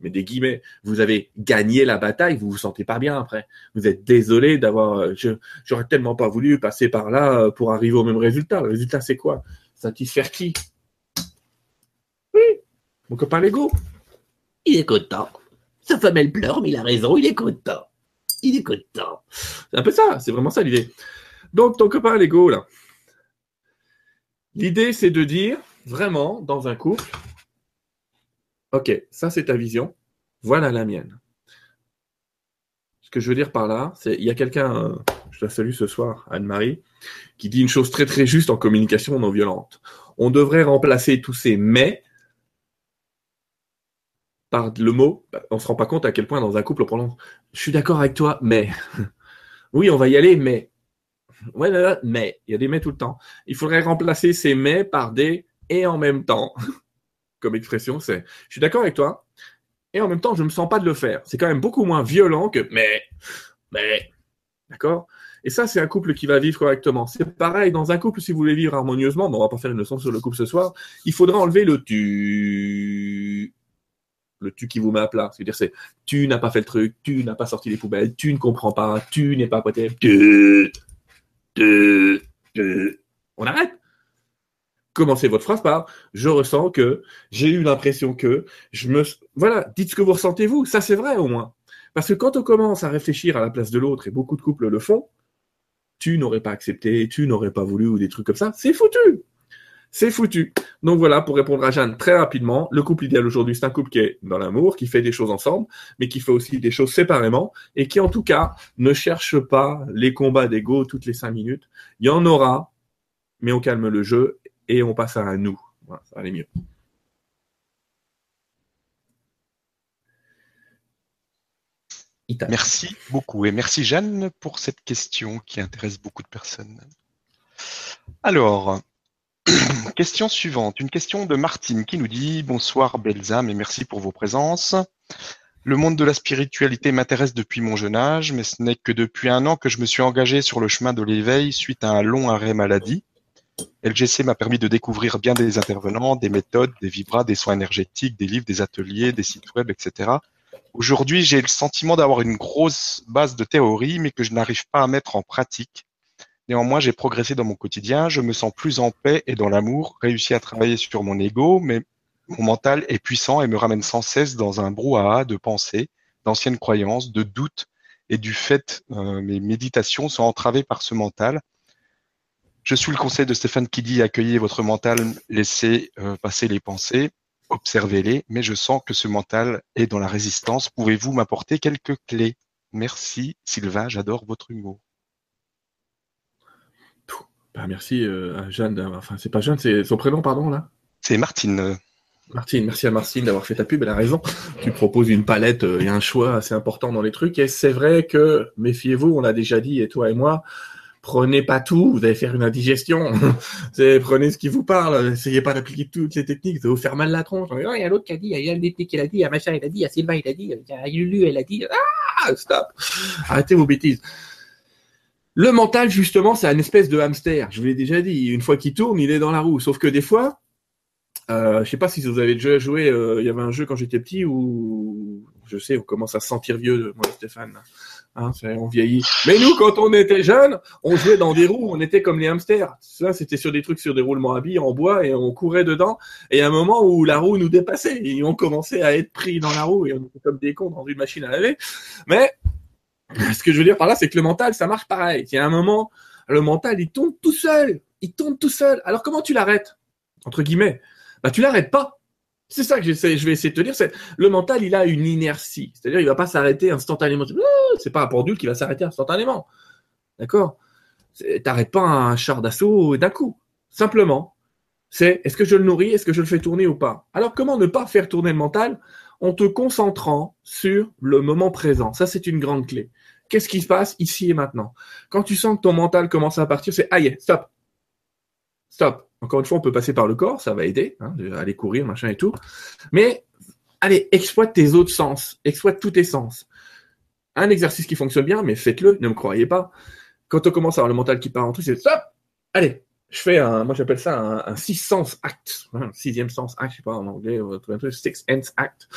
mais 0.01 0.11
des 0.11 0.25
guillemets, 0.25 0.63
vous 0.85 1.01
avez 1.01 1.31
gagné 1.37 1.85
la 1.85 1.99
bataille, 1.99 2.37
vous 2.37 2.51
vous 2.51 2.59
sentez 2.59 2.85
pas 2.85 2.99
bien 2.99 3.19
après. 3.19 3.47
Vous 3.75 3.87
êtes 3.87 4.05
désolé 4.05 4.59
d'avoir, 4.59 4.99
euh, 4.99 5.15
j'aurais 5.65 5.87
tellement 5.87 6.15
pas 6.15 6.29
voulu 6.29 6.61
passer 6.61 6.89
par 6.89 7.11
là 7.11 7.41
euh, 7.41 7.51
pour 7.51 7.73
arriver 7.73 7.97
au 7.97 8.05
même 8.05 8.17
résultat. 8.17 8.61
Le 8.61 8.71
résultat, 8.71 9.01
c'est 9.01 9.17
quoi? 9.17 9.43
Satisfaire 9.75 10.31
qui? 10.31 10.53
Oui, 12.35 12.43
mon 13.11 13.17
copain 13.17 13.41
Lego. 13.41 13.71
Il 14.65 14.77
est 14.77 14.85
content. 14.85 15.29
Sa 15.81 15.99
femme, 15.99 16.17
elle 16.17 16.31
pleure, 16.33 16.61
mais 16.61 16.71
il 16.71 16.77
a 16.77 16.83
raison, 16.83 17.17
il 17.17 17.27
est 17.27 17.35
content. 17.35 17.87
Il 18.43 18.57
est 18.57 18.63
content. 18.63 19.23
C'est 19.31 19.79
un 19.79 19.83
peu 19.83 19.91
ça, 19.91 20.21
c'est 20.21 20.31
vraiment 20.31 20.51
ça 20.51 20.63
l'idée. 20.63 20.93
Donc, 21.53 21.79
ton 21.79 21.89
copain 21.89 22.17
Lego, 22.17 22.51
là. 22.51 22.67
L'idée, 24.55 24.93
c'est 24.93 25.11
de 25.11 25.25
dire, 25.25 25.59
vraiment, 25.87 26.41
dans 26.41 26.69
un 26.69 26.75
couple, 26.77 27.05
Ok, 28.73 28.91
ça 29.11 29.31
c'est 29.31 29.47
ta 29.47 29.57
vision. 29.57 29.95
Voilà 30.43 30.71
la 30.71 30.85
mienne. 30.85 31.19
Ce 33.01 33.11
que 33.11 33.21
je 33.21 33.29
veux 33.31 33.35
dire 33.35 33.53
par 33.53 33.67
là, 33.67 33.93
c'est 33.97 34.15
il 34.15 34.25
y 34.25 34.31
a 34.31 34.35
quelqu'un, 34.35 34.77
euh, 34.77 34.97
je 35.31 35.45
la 35.45 35.51
salue 35.51 35.71
ce 35.73 35.87
soir, 35.87 36.27
Anne-Marie, 36.31 36.83
qui 37.39 37.49
dit 37.49 37.63
une 37.63 37.69
chose 37.69 37.91
très 37.91 38.05
très 38.05 38.27
juste 38.27 38.51
en 38.51 38.59
communication 38.59 39.19
non 39.19 39.31
violente. 39.31 39.81
On 40.19 40.31
devrait 40.31 40.63
remplacer 40.65 41.21
tous 41.23 41.33
ces 41.33 41.57
mais 41.57 42.03
par 44.51 44.73
le 44.79 44.93
mot. 44.93 45.27
On 45.51 45.59
se 45.59 45.67
rend 45.67 45.75
pas 45.75 45.87
compte 45.87 46.05
à 46.05 46.13
quel 46.13 46.27
point 46.27 46.41
dans 46.41 46.57
un 46.57 46.63
couple 46.63 46.83
on 46.83 46.87
prononce. 46.87 47.15
Je 47.53 47.61
suis 47.61 47.73
d'accord 47.73 48.01
avec 48.01 48.15
toi, 48.15 48.39
mais 48.43 48.69
oui, 49.73 49.91
on 49.91 49.97
va 49.97 50.09
y 50.09 50.17
aller, 50.17 50.37
mais 50.37 50.71
ouais, 51.55 51.71
mais 52.03 52.41
il 52.47 52.53
y 52.53 52.55
a 52.55 52.59
des 52.59 52.69
mais 52.69 52.81
tout 52.81 52.91
le 52.91 52.97
temps. 52.97 53.19
Il 53.47 53.57
faudrait 53.57 53.81
remplacer 53.81 54.33
ces 54.33 54.55
mais 54.55 54.85
par 54.85 55.13
des 55.13 55.47
et 55.71 55.87
en 55.87 55.99
même 55.99 56.25
temps. 56.25 56.55
comme 57.41 57.55
expression, 57.55 58.01
c'est 58.01 58.25
je 58.49 58.55
suis 58.55 58.61
d'accord 58.61 58.83
avec 58.83 58.95
toi, 58.95 59.27
et 59.93 60.01
en 60.01 60.09
même 60.09 60.21
temps, 60.21 60.35
je 60.35 60.43
ne 60.43 60.47
me 60.47 60.51
sens 60.51 60.69
pas 60.69 60.79
de 60.79 60.85
le 60.85 60.95
faire. 60.95 61.23
C'est 61.25 61.39
quand 61.39 61.49
même 61.49 61.61
beaucoup 61.61 61.85
moins 61.85 62.03
violent 62.03 62.49
que 62.51 62.69
mais, 62.71 63.03
mais, 63.73 64.11
d'accord? 64.69 65.07
Et 65.45 65.51
ça, 65.51 65.67
c'est 65.67 65.81
un 65.81 65.87
couple 65.87 66.15
qui 66.15 66.27
va 66.27 66.39
vivre 66.39 66.59
correctement. 66.59 67.07
C'est 67.07 67.25
pareil, 67.37 67.73
dans 67.73 67.91
un 67.93 67.99
couple, 67.99 68.21
si 68.21 68.33
vous 68.33 68.39
voulez 68.39 68.55
vivre 68.55 68.75
harmonieusement, 68.75 69.31
bon, 69.31 69.39
on 69.39 69.43
va 69.43 69.49
pas 69.49 69.57
faire 69.57 69.71
une 69.71 69.79
leçon 69.79 69.99
sur 69.99 70.13
le 70.13 70.21
couple 70.21 70.37
ce 70.37 70.47
soir, 70.47 70.75
il 71.05 71.13
faudra 71.13 71.39
enlever 71.39 71.65
le 71.65 71.83
tu. 71.83 73.55
Le 74.41 74.53
tu 74.53 74.69
qui 74.69 74.79
vous 74.79 74.93
met 74.93 75.01
à 75.01 75.09
plat. 75.09 75.31
C'est-à-dire, 75.33 75.55
c'est 75.55 75.73
tu 76.07 76.29
n'as 76.29 76.39
pas 76.39 76.51
fait 76.51 76.61
le 76.61 76.65
truc, 76.65 76.95
tu 77.03 77.25
n'as 77.25 77.35
pas 77.35 77.47
sorti 77.47 77.71
les 77.71 77.77
poubelles, 77.77 78.15
tu 78.15 78.33
ne 78.33 78.39
comprends 78.39 78.73
pas, 78.73 79.01
tu 79.11 79.37
n'es 79.37 79.49
pas 79.49 79.63
poté, 79.63 79.91
tu, 80.01 80.71
tu, 81.55 82.21
tu. 82.55 83.01
On 83.37 83.47
arrête 83.47 83.78
commencez 84.99 85.29
votre 85.29 85.45
phrase 85.45 85.63
par 85.63 85.87
je 86.13 86.29
ressens 86.29 86.71
que, 86.71 87.03
j'ai 87.31 87.49
eu 87.49 87.63
l'impression 87.63 88.15
que, 88.15 88.45
je 88.73 88.89
me. 88.89 89.03
Voilà, 89.37 89.73
dites 89.77 89.91
ce 89.91 89.95
que 89.95 90.03
vous 90.03 90.13
ressentez 90.13 90.47
vous. 90.47 90.65
Ça, 90.67 90.81
c'est 90.81 90.97
vrai 90.97 91.17
au 91.17 91.29
moins. 91.29 91.55
Parce 91.95 92.09
que 92.09 92.15
quand 92.15 92.37
on 92.37 92.43
commence 92.43 92.85
à 92.85 92.91
réfléchir 92.91 93.37
à 93.37 93.41
la 93.41 93.51
place 93.51 93.71
de 93.71 93.79
l'autre, 93.79 94.09
et 94.09 94.11
beaucoup 94.11 94.37
de 94.37 94.43
couples 94.43 94.69
le 94.69 94.79
font, 94.79 95.09
tu 95.99 96.19
n'aurais 96.19 96.41
pas 96.41 96.51
accepté, 96.51 97.09
tu 97.09 97.27
n'aurais 97.27 97.53
pas 97.53 97.65
voulu, 97.65 97.87
ou 97.87 97.99
des 97.99 98.09
trucs 98.09 98.27
comme 98.27 98.37
ça, 98.37 98.53
c'est 98.55 98.73
foutu. 98.73 99.23
C'est 99.91 100.11
foutu. 100.11 100.53
Donc 100.83 100.99
voilà, 100.99 101.23
pour 101.23 101.37
répondre 101.37 101.65
à 101.65 101.71
Jeanne 101.71 101.97
très 101.97 102.17
rapidement, 102.17 102.69
le 102.73 102.83
couple 102.83 103.07
idéal 103.07 103.27
aujourd'hui, 103.27 103.55
c'est 103.57 103.65
un 103.65 103.71
couple 103.71 103.91
qui 103.91 104.01
est 104.01 104.19
dans 104.23 104.39
l'amour, 104.39 104.77
qui 104.77 104.87
fait 104.87 105.01
des 105.03 105.13
choses 105.13 105.31
ensemble, 105.31 105.67
mais 105.99 106.09
qui 106.09 106.21
fait 106.21 106.33
aussi 106.33 106.61
des 106.61 106.71
choses 106.71 106.93
séparément, 106.93 107.53
et 107.75 107.89
qui 107.89 108.01
en 108.01 108.09
tout 108.09 108.23
cas 108.23 108.53
ne 108.77 108.93
cherche 108.93 109.39
pas 109.39 109.87
les 109.93 110.13
combats 110.13 110.47
d'ego 110.47 110.85
toutes 110.85 111.07
les 111.07 111.15
cinq 111.15 111.31
minutes. 111.31 111.69
Il 112.01 112.07
y 112.07 112.11
en 112.11 112.27
aura, 112.27 112.73
mais 113.41 113.53
on 113.53 113.61
calme 113.61 113.89
le 113.89 114.03
jeu 114.03 114.41
et 114.69 114.83
on 114.83 114.95
passe 114.95 115.17
à 115.17 115.37
nous. 115.37 115.61
Voilà, 115.87 116.03
ça 116.05 116.21
aller 116.21 116.33
mieux. 116.33 116.47
Merci 122.49 122.95
beaucoup 123.11 123.47
et 123.47 123.53
merci 123.53 123.85
Jeanne 123.85 124.31
pour 124.39 124.59
cette 124.59 124.83
question 124.83 125.39
qui 125.47 125.63
intéresse 125.63 125.99
beaucoup 125.99 126.23
de 126.23 126.29
personnes. 126.29 126.79
Alors, 128.23 128.81
question 129.97 130.29
suivante, 130.29 130.79
une 130.79 130.91
question 130.91 131.25
de 131.25 131.37
Martine 131.37 131.87
qui 131.87 131.97
nous 131.97 132.07
dit 132.07 132.43
Bonsoir 132.43 132.99
Belzam 132.99 133.49
et 133.49 133.55
merci 133.55 133.87
pour 133.87 134.01
vos 134.01 134.13
présences. 134.13 134.77
Le 135.65 135.77
monde 135.77 135.97
de 135.97 136.05
la 136.05 136.15
spiritualité 136.15 136.93
m'intéresse 136.93 137.35
depuis 137.35 137.63
mon 137.63 137.77
jeune 137.77 137.97
âge, 137.97 138.33
mais 138.33 138.45
ce 138.45 138.63
n'est 138.63 138.77
que 138.77 138.93
depuis 138.93 139.31
un 139.31 139.47
an 139.47 139.57
que 139.57 139.69
je 139.71 139.79
me 139.79 139.87
suis 139.87 140.03
engagé 140.03 140.43
sur 140.43 140.61
le 140.61 140.69
chemin 140.69 140.93
de 140.93 141.03
l'éveil 141.03 141.53
suite 141.53 141.83
à 141.83 141.91
un 141.91 142.03
long 142.03 142.29
arrêt 142.29 142.55
maladie. 142.55 143.05
LGC 143.83 144.25
m'a 144.25 144.35
permis 144.35 144.59
de 144.59 144.69
découvrir 144.69 145.19
bien 145.19 145.35
des 145.35 145.59
intervenants, 145.59 146.17
des 146.17 146.29
méthodes, 146.29 146.73
des 146.83 146.89
vibras, 146.89 147.25
des 147.25 147.35
soins 147.35 147.55
énergétiques, 147.55 148.17
des 148.17 148.27
livres, 148.27 148.45
des 148.45 148.61
ateliers, 148.61 149.13
des 149.13 149.23
sites 149.23 149.55
web, 149.55 149.71
etc. 149.71 150.11
Aujourd'hui, 150.75 151.23
j'ai 151.23 151.41
le 151.41 151.49
sentiment 151.49 151.97
d'avoir 151.97 152.21
une 152.21 152.37
grosse 152.37 153.03
base 153.09 153.37
de 153.37 153.45
théorie, 153.45 153.99
mais 153.99 154.11
que 154.11 154.25
je 154.25 154.33
n'arrive 154.33 154.69
pas 154.71 154.83
à 154.83 154.87
mettre 154.87 155.17
en 155.17 155.23
pratique. 155.23 155.87
Néanmoins, 156.49 156.81
j'ai 156.81 156.93
progressé 156.93 157.35
dans 157.35 157.45
mon 157.45 157.55
quotidien, 157.55 158.09
je 158.09 158.21
me 158.21 158.33
sens 158.33 158.53
plus 158.55 158.79
en 158.79 158.91
paix 158.91 159.23
et 159.27 159.35
dans 159.35 159.49
l'amour, 159.49 159.99
réussi 160.01 160.35
à 160.35 160.41
travailler 160.41 160.77
sur 160.77 161.03
mon 161.03 161.19
ego, 161.19 161.61
mais 161.61 161.83
mon 162.29 162.45
mental 162.45 162.85
est 162.89 162.99
puissant 162.99 163.43
et 163.43 163.47
me 163.47 163.57
ramène 163.57 163.83
sans 163.83 164.03
cesse 164.03 164.37
dans 164.37 164.61
un 164.61 164.71
brouhaha 164.71 165.25
de 165.25 165.37
pensées, 165.37 165.89
d'anciennes 166.25 166.59
croyances, 166.59 167.13
de 167.13 167.23
doutes, 167.23 167.67
et 168.11 168.19
du 168.19 168.33
fait, 168.33 168.83
euh, 168.91 169.21
mes 169.21 169.41
méditations 169.41 170.09
sont 170.09 170.23
entravées 170.23 170.63
par 170.63 170.81
ce 170.81 170.95
mental 170.95 171.41
je 172.69 172.75
suis 172.75 172.93
le 172.93 172.99
conseil 172.99 173.25
de 173.25 173.33
Stéphane 173.33 173.67
qui 173.67 173.81
dit 173.81 174.03
accueillez 174.03 174.37
votre 174.37 174.63
mental, 174.63 174.99
laissez 175.31 175.91
euh, 175.99 176.17
passer 176.21 176.49
les 176.49 176.61
pensées, 176.61 177.09
observez-les, 177.49 178.27
mais 178.29 178.43
je 178.43 178.53
sens 178.53 178.83
que 178.85 178.93
ce 178.93 179.09
mental 179.09 179.63
est 179.75 179.87
dans 179.87 179.99
la 179.99 180.07
résistance. 180.07 180.69
Pouvez-vous 180.69 181.15
m'apporter 181.15 181.59
quelques 181.59 181.97
clés? 182.07 182.35
Merci 182.75 183.37
Sylvain, 183.47 183.89
j'adore 183.89 184.27
votre 184.27 184.51
humour. 184.51 184.81
Bah, 187.55 187.67
merci 187.67 188.05
euh, 188.05 188.51
Jeanne, 188.51 188.79
enfin 188.95 189.17
c'est 189.17 189.31
pas 189.31 189.41
Jeanne, 189.41 189.59
c'est 189.59 189.83
son 189.83 189.97
prénom 189.97 190.21
pardon 190.21 190.51
là? 190.51 190.69
C'est 191.01 191.17
Martine. 191.17 191.79
Martine, 192.35 192.67
merci 192.67 192.87
à 192.87 192.91
Martine 192.91 193.25
d'avoir 193.25 193.47
fait 193.47 193.55
ta 193.55 193.65
pub, 193.65 193.83
elle 193.83 193.89
a 193.89 193.95
raison. 193.95 194.21
Tu 194.61 194.73
proposes 194.73 195.09
une 195.09 195.25
palette 195.25 195.65
euh, 195.65 195.81
et 195.81 195.89
un 195.89 196.01
choix 196.01 196.37
assez 196.37 196.53
important 196.53 196.93
dans 196.93 197.01
les 197.01 197.13
trucs. 197.13 197.39
Et 197.39 197.49
c'est 197.49 197.73
vrai 197.73 198.05
que, 198.05 198.53
méfiez-vous, 198.59 199.09
on 199.17 199.23
l'a 199.23 199.33
déjà 199.33 199.59
dit, 199.61 199.81
et 199.81 199.89
toi 199.89 200.11
et 200.11 200.15
moi, 200.15 200.45
prenez 201.09 201.43
pas 201.43 201.59
tout, 201.59 201.93
vous 201.93 202.05
allez 202.05 202.15
faire 202.15 202.35
une 202.35 202.43
indigestion. 202.43 203.13
prenez 204.03 204.31
ce 204.31 204.37
qui 204.37 204.49
vous 204.49 204.63
parle, 204.63 205.15
essayez 205.15 205.41
pas 205.41 205.55
d'appliquer 205.55 205.89
toutes 205.91 206.15
les 206.15 206.25
techniques, 206.27 206.59
ça 206.59 206.69
va 206.69 206.75
vous 206.75 206.81
faire 206.81 206.97
mal 206.97 207.11
la 207.11 207.25
tronche. 207.25 207.49
Oh, 207.51 207.57
il 207.75 207.81
y 207.81 207.83
a 207.83 207.89
l'autre 207.89 208.05
qui 208.05 208.13
a 208.13 208.19
dit, 208.19 208.27
il 208.27 208.33
y 208.33 208.35
a 208.35 208.41
Yann 208.41 208.61
qui 208.61 209.01
a 209.01 209.07
dit, 209.07 209.11
il 209.15 209.21
y 209.21 209.25
a 209.25 209.31
machin, 209.31 209.55
il 209.55 209.65
a 209.65 209.69
dit, 209.71 209.79
il 209.79 209.81
y 209.81 209.87
a 209.87 209.89
Sylvain, 209.89 210.21
il 210.23 210.29
a 210.29 210.35
dit, 210.35 210.53
il 210.53 210.69
y 210.69 210.73
a 210.73 210.87
Lulu, 210.87 211.25
elle 211.25 211.39
a 211.39 211.43
dit, 211.43 211.65
ah, 211.71 212.37
stop. 212.37 212.67
Arrêtez 213.27 213.55
vos 213.55 213.65
bêtises. 213.65 214.03
Le 215.33 215.51
mental, 215.51 215.89
justement, 215.89 216.35
c'est 216.35 216.53
une 216.53 216.61
espèce 216.61 216.91
de 216.91 216.99
hamster. 216.99 217.49
Je 217.51 217.61
vous 217.61 217.67
l'ai 217.69 217.75
déjà 217.75 218.03
dit. 218.03 218.27
Une 218.27 218.43
fois 218.43 218.59
qu'il 218.59 218.75
tourne, 218.75 219.01
il 219.01 219.11
est 219.11 219.19
dans 219.19 219.31
la 219.31 219.41
roue. 219.41 219.61
Sauf 219.61 219.79
que 219.79 219.87
des 219.87 220.03
fois, 220.03 220.41
euh, 221.31 221.65
je 221.65 221.71
sais 221.71 221.77
pas 221.79 221.89
si 221.89 222.03
vous 222.03 222.19
avez 222.19 222.35
déjà 222.35 222.59
joué. 222.59 222.91
euh, 222.91 223.21
Il 223.21 223.27
y 223.27 223.31
avait 223.31 223.41
un 223.41 223.53
jeu 223.53 223.65
quand 223.65 223.77
j'étais 223.77 224.01
petit 224.01 224.25
où 224.25 225.25
je 225.49 225.59
sais, 225.59 225.79
on 225.79 225.83
commence 225.83 226.15
à 226.15 226.21
se 226.21 226.29
sentir 226.29 226.59
vieux, 226.59 226.93
moi, 226.95 227.05
et 227.09 227.13
Stéphane. 227.13 227.55
Hein, 228.21 228.33
on 228.43 228.67
vieillit. 228.67 229.05
Mais 229.27 229.39
nous, 229.39 229.55
quand 229.57 229.79
on 229.79 229.93
était 229.93 230.25
jeunes, 230.25 230.59
on 230.83 230.97
jouait 230.97 231.17
dans 231.17 231.35
des 231.35 231.47
roues. 231.47 231.69
On 231.71 231.81
était 231.81 232.03
comme 232.03 232.19
les 232.19 232.27
hamsters. 232.27 232.75
Ça, 232.81 233.13
c'était 233.13 233.37
sur 233.37 233.53
des 233.53 233.63
trucs 233.63 233.79
sur 233.79 233.95
des 233.95 234.01
roulements 234.01 234.35
à 234.35 234.41
billes 234.41 234.59
en 234.59 234.73
bois 234.73 235.07
et 235.07 235.15
on 235.15 235.33
courait 235.33 235.63
dedans. 235.63 235.99
Et 236.33 236.43
a 236.43 236.49
un 236.49 236.51
moment 236.51 236.83
où 236.83 237.05
la 237.05 237.19
roue 237.19 237.39
nous 237.39 237.49
dépassait 237.49 238.01
et 238.03 238.25
on 238.25 238.35
commençait 238.35 238.83
à 238.83 238.97
être 238.97 239.13
pris 239.13 239.39
dans 239.39 239.53
la 239.53 239.63
roue 239.63 239.87
et 239.87 239.93
on 239.93 240.05
était 240.05 240.19
comme 240.19 240.39
des 240.39 240.53
cons 240.53 240.71
dans 240.71 240.85
une 240.87 240.99
machine 240.99 241.23
à 241.23 241.31
laver. 241.31 241.57
Mais 242.09 242.33
ce 243.33 243.43
que 243.43 243.53
je 243.53 243.59
veux 243.59 243.65
dire 243.65 243.77
par 243.77 243.87
là, 243.87 243.95
c'est 243.95 244.09
que 244.09 244.17
le 244.17 244.23
mental, 244.23 244.53
ça 244.53 244.67
marche 244.67 244.87
pareil. 244.87 245.25
Il 245.31 245.35
y 245.37 245.39
a 245.39 245.45
un 245.45 245.51
moment, 245.51 245.91
le 246.27 246.41
mental, 246.41 246.81
il 246.81 246.91
tourne 246.91 247.13
tout 247.23 247.33
seul. 247.33 247.81
Il 248.01 248.15
tourne 248.15 248.37
tout 248.37 248.51
seul. 248.51 248.83
Alors 248.85 249.05
comment 249.05 249.23
tu 249.23 249.33
l'arrêtes? 249.33 249.77
Entre 250.25 250.43
guillemets. 250.43 250.81
Bah 251.23 251.31
tu 251.31 251.41
l'arrêtes 251.41 251.71
pas. 251.71 251.98
C'est 252.49 252.65
ça 252.65 252.79
que 252.79 252.85
j'essaie, 252.85 253.19
je 253.19 253.27
vais 253.27 253.33
essayer 253.33 253.51
de 253.51 253.55
te 253.55 253.61
dire. 253.61 253.75
Le 254.17 254.29
mental, 254.31 254.63
il 254.63 254.75
a 254.75 254.87
une 254.87 255.07
inertie. 255.07 255.73
C'est-à-dire, 255.75 256.01
il 256.01 256.07
va 256.07 256.15
pas 256.15 256.27
s'arrêter 256.27 256.71
instantanément. 256.71 257.25
Ah, 257.31 257.77
C'est 257.79 257.91
pas 257.91 258.03
un 258.03 258.07
pendule 258.07 258.39
qui 258.39 258.47
va 258.47 258.55
s'arrêter 258.55 258.85
instantanément. 258.85 259.47
D'accord? 260.19 260.57
T'arrêtes 261.45 261.71
pas 261.71 261.81
un 261.81 262.17
char 262.17 262.41
d'assaut 262.41 262.97
d'un 262.97 263.11
coup. 263.11 263.39
Simplement, 263.71 264.35
c'est 264.91 265.21
est-ce 265.25 265.37
que 265.37 265.45
je 265.45 265.57
le 265.57 265.65
nourris, 265.65 265.91
est-ce 265.91 266.07
que 266.07 266.13
je 266.13 266.21
le 266.21 266.27
fais 266.27 266.39
tourner 266.39 266.67
ou 266.67 266.75
pas? 266.75 267.07
Alors 267.13 267.35
comment 267.35 267.59
ne 267.59 267.67
pas 267.67 267.87
faire 267.87 268.09
tourner 268.09 268.33
le 268.33 268.39
mental 268.39 268.81
en 269.21 269.33
te 269.33 269.45
concentrant 269.45 270.37
sur 270.43 270.91
le 271.01 271.21
moment 271.21 271.51
présent? 271.51 271.93
Ça, 271.93 272.07
c'est 272.07 272.27
une 272.27 272.41
grande 272.41 272.67
clé. 272.67 272.91
Qu'est-ce 273.29 273.49
qui 273.49 273.61
se 273.61 273.67
passe 273.67 273.95
ici 273.99 274.31
et 274.31 274.35
maintenant? 274.35 274.75
Quand 275.11 275.23
tu 275.23 275.37
sens 275.37 275.57
que 275.57 275.63
ton 275.63 275.75
mental 275.75 276.09
commence 276.09 276.39
à 276.39 276.47
partir, 276.47 276.73
c'est 276.73 276.89
aïe, 276.91 277.17
stop, 277.21 277.51
stop. 278.71 279.08
Encore 279.21 279.41
une 279.41 279.47
fois, 279.47 279.59
on 279.59 279.61
peut 279.61 279.73
passer 279.73 279.93
par 279.93 280.07
le 280.07 280.15
corps, 280.15 280.41
ça 280.41 280.55
va 280.55 280.65
aider, 280.65 280.97
hein, 281.01 281.15
aller 281.37 281.57
courir, 281.57 281.85
machin 281.85 282.09
et 282.09 282.17
tout. 282.17 282.33
Mais 282.93 283.25
allez, 283.81 284.09
exploite 284.13 284.55
tes 284.55 284.75
autres 284.75 284.93
sens, 284.93 285.41
exploite 285.45 285.81
tous 285.81 285.91
tes 285.91 286.05
sens. 286.05 286.47
Un 287.35 287.51
exercice 287.51 287.87
qui 287.87 287.97
fonctionne 287.97 288.25
bien, 288.25 288.43
mais 288.43 288.55
faites-le, 288.55 288.99
ne 289.01 289.09
me 289.09 289.15
croyez 289.15 289.47
pas. 289.47 289.71
Quand 290.29 290.47
on 290.47 290.51
commence 290.51 290.79
à 290.79 290.83
avoir 290.83 290.89
le 290.89 290.95
mental 290.95 291.21
qui 291.21 291.31
part 291.31 291.47
en 291.47 291.53
truc, 291.53 291.65
c'est 291.65 291.77
stop, 291.77 292.01
allez, 292.53 292.85
je 293.11 293.19
fais 293.19 293.39
un, 293.39 293.65
moi 293.65 293.75
j'appelle 293.75 293.99
ça 293.99 294.45
un, 294.47 294.57
six 294.57 294.75
sens 294.75 295.19
act, 295.23 295.67
un 295.73 295.93
sixième 295.93 296.29
sens 296.29 296.55
act, 296.59 296.73
je 296.73 296.77
sais 296.77 296.83
pas 296.83 296.95
en 296.95 297.07
anglais, 297.07 297.39
tout 297.39 297.73
un 297.73 297.79
truc, 297.79 297.93
six 297.95 298.25
sense 298.29 298.53
act. 298.57 298.89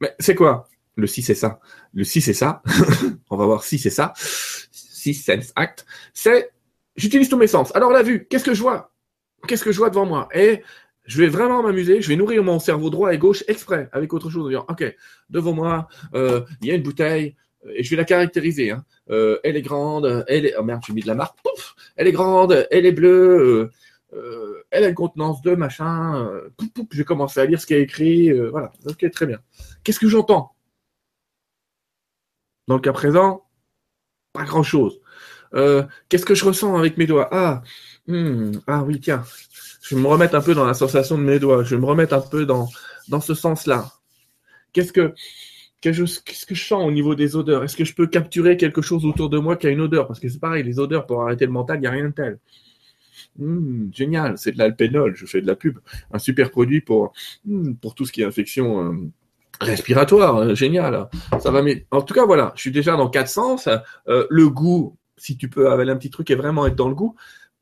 Mais 0.00 0.14
c'est 0.18 0.34
quoi? 0.34 0.68
Le 0.96 1.06
6 1.06 1.22
c'est 1.22 1.34
ça. 1.34 1.60
Le 1.92 2.04
6 2.04 2.20
c'est 2.20 2.34
ça. 2.34 2.62
On 3.30 3.36
va 3.36 3.46
voir 3.46 3.64
si 3.64 3.78
c'est 3.78 3.90
ça. 3.90 4.12
Six 4.16 5.14
sense 5.14 5.52
act. 5.56 5.84
C'est, 6.12 6.50
j'utilise 6.96 7.28
tous 7.28 7.36
mes 7.36 7.46
sens. 7.46 7.74
Alors 7.74 7.90
la 7.90 8.02
vue, 8.02 8.26
qu'est-ce 8.28 8.44
que 8.44 8.54
je 8.54 8.62
vois? 8.62 8.93
Qu'est-ce 9.46 9.64
que 9.64 9.72
je 9.72 9.78
vois 9.78 9.90
devant 9.90 10.06
moi? 10.06 10.28
Et 10.34 10.62
je 11.04 11.20
vais 11.20 11.28
vraiment 11.28 11.62
m'amuser, 11.62 12.00
je 12.00 12.08
vais 12.08 12.16
nourrir 12.16 12.42
mon 12.42 12.58
cerveau 12.58 12.90
droit 12.90 13.12
et 13.12 13.18
gauche 13.18 13.44
exprès 13.46 13.88
avec 13.92 14.12
autre 14.12 14.30
chose 14.30 14.54
ok, 14.68 14.96
devant 15.30 15.52
moi, 15.52 15.88
euh, 16.14 16.42
il 16.62 16.68
y 16.68 16.70
a 16.70 16.74
une 16.74 16.82
bouteille, 16.82 17.36
euh, 17.66 17.72
et 17.74 17.82
je 17.82 17.90
vais 17.90 17.96
la 17.96 18.04
caractériser. 18.04 18.70
Hein. 18.70 18.84
Euh, 19.10 19.38
elle 19.44 19.56
est 19.56 19.62
grande, 19.62 20.24
elle 20.28 20.46
est... 20.46 20.54
Oh 20.58 20.62
merde, 20.62 20.82
j'ai 20.86 20.94
mis 20.94 21.02
de 21.02 21.06
la 21.06 21.14
marque. 21.14 21.38
Pouf 21.42 21.74
elle 21.96 22.08
est 22.08 22.12
grande, 22.12 22.66
elle 22.70 22.86
est 22.86 22.92
bleue, 22.92 23.70
elle 24.70 24.84
a 24.84 24.88
une 24.88 24.94
contenance 24.94 25.42
de 25.42 25.54
machin. 25.54 26.28
Pouf, 26.56 26.72
pouf, 26.72 26.86
je 26.90 26.98
vais 26.98 27.04
commencer 27.04 27.40
à 27.40 27.44
lire 27.44 27.60
ce 27.60 27.66
qui 27.66 27.74
est 27.74 27.82
écrit. 27.82 28.32
voilà, 28.32 28.72
ok, 28.86 29.08
très 29.10 29.26
bien. 29.26 29.38
Qu'est-ce 29.84 30.00
que 30.00 30.08
j'entends? 30.08 30.54
Dans 32.66 32.74
le 32.76 32.80
cas 32.80 32.92
présent, 32.92 33.46
pas 34.32 34.44
grand-chose. 34.44 35.00
Qu'est-ce 35.52 36.24
que 36.24 36.34
je 36.34 36.44
ressens 36.44 36.76
avec 36.76 36.96
mes 36.96 37.06
doigts? 37.06 37.28
Ah, 37.30 37.62
hmm, 38.06 38.52
ah 38.66 38.82
oui, 38.82 39.00
tiens. 39.00 39.24
Je 39.82 39.94
vais 39.94 40.00
me 40.00 40.06
remettre 40.06 40.34
un 40.34 40.40
peu 40.40 40.54
dans 40.54 40.64
la 40.64 40.74
sensation 40.74 41.18
de 41.18 41.22
mes 41.22 41.38
doigts. 41.38 41.62
Je 41.62 41.74
vais 41.74 41.80
me 41.80 41.86
remettre 41.86 42.14
un 42.14 42.20
peu 42.20 42.46
dans, 42.46 42.68
ce 43.20 43.34
sens-là. 43.34 43.92
Qu'est-ce 44.72 44.92
que 44.92 45.14
qu'est-ce 45.80 46.00
que, 46.00 46.24
qu'est-ce 46.24 46.46
que 46.46 46.54
je 46.54 46.64
sens 46.64 46.86
au 46.86 46.90
niveau 46.90 47.14
des 47.14 47.36
odeurs? 47.36 47.64
Est-ce 47.64 47.76
que 47.76 47.84
je 47.84 47.94
peux 47.94 48.06
capturer 48.06 48.56
quelque 48.56 48.80
chose 48.82 49.04
autour 49.04 49.28
de 49.28 49.38
moi 49.38 49.56
qui 49.56 49.66
a 49.66 49.70
une 49.70 49.82
odeur? 49.82 50.06
Parce 50.06 50.20
que 50.20 50.28
c'est 50.28 50.40
pareil, 50.40 50.64
les 50.64 50.78
odeurs 50.78 51.06
pour 51.06 51.22
arrêter 51.22 51.44
le 51.44 51.52
mental, 51.52 51.78
il 51.78 51.80
n'y 51.82 51.86
a 51.86 51.90
rien 51.90 52.08
de 52.08 52.14
tel. 52.14 52.38
Hmm, 53.38 53.90
génial, 53.92 54.38
c'est 54.38 54.52
de 54.52 54.58
l'alpénol, 54.58 55.14
je 55.16 55.26
fais 55.26 55.40
de 55.40 55.46
la 55.46 55.56
pub. 55.56 55.78
Un 56.12 56.18
super 56.18 56.50
produit 56.50 56.80
pour, 56.80 57.12
hmm, 57.44 57.74
pour 57.74 57.94
tout 57.94 58.06
ce 58.06 58.12
qui 58.12 58.22
est 58.22 58.24
infection 58.24 58.92
euh, 58.92 58.96
respiratoire. 59.60 60.36
euh, 60.36 60.54
génial. 60.54 61.08
Ça 61.40 61.50
va 61.50 61.62
mais 61.62 61.86
En 61.90 62.02
tout 62.02 62.14
cas, 62.14 62.24
voilà, 62.24 62.52
je 62.56 62.62
suis 62.62 62.70
déjà 62.70 62.96
dans 62.96 63.08
quatre 63.08 63.28
sens. 63.28 63.68
Euh, 64.08 64.26
le 64.30 64.48
goût, 64.48 64.96
si 65.16 65.36
tu 65.36 65.48
peux 65.48 65.70
avaler 65.70 65.92
un 65.92 65.96
petit 65.96 66.10
truc 66.10 66.30
et 66.30 66.34
vraiment 66.34 66.66
être 66.66 66.76
dans 66.76 66.88
le 66.88 66.94
goût, 66.94 67.14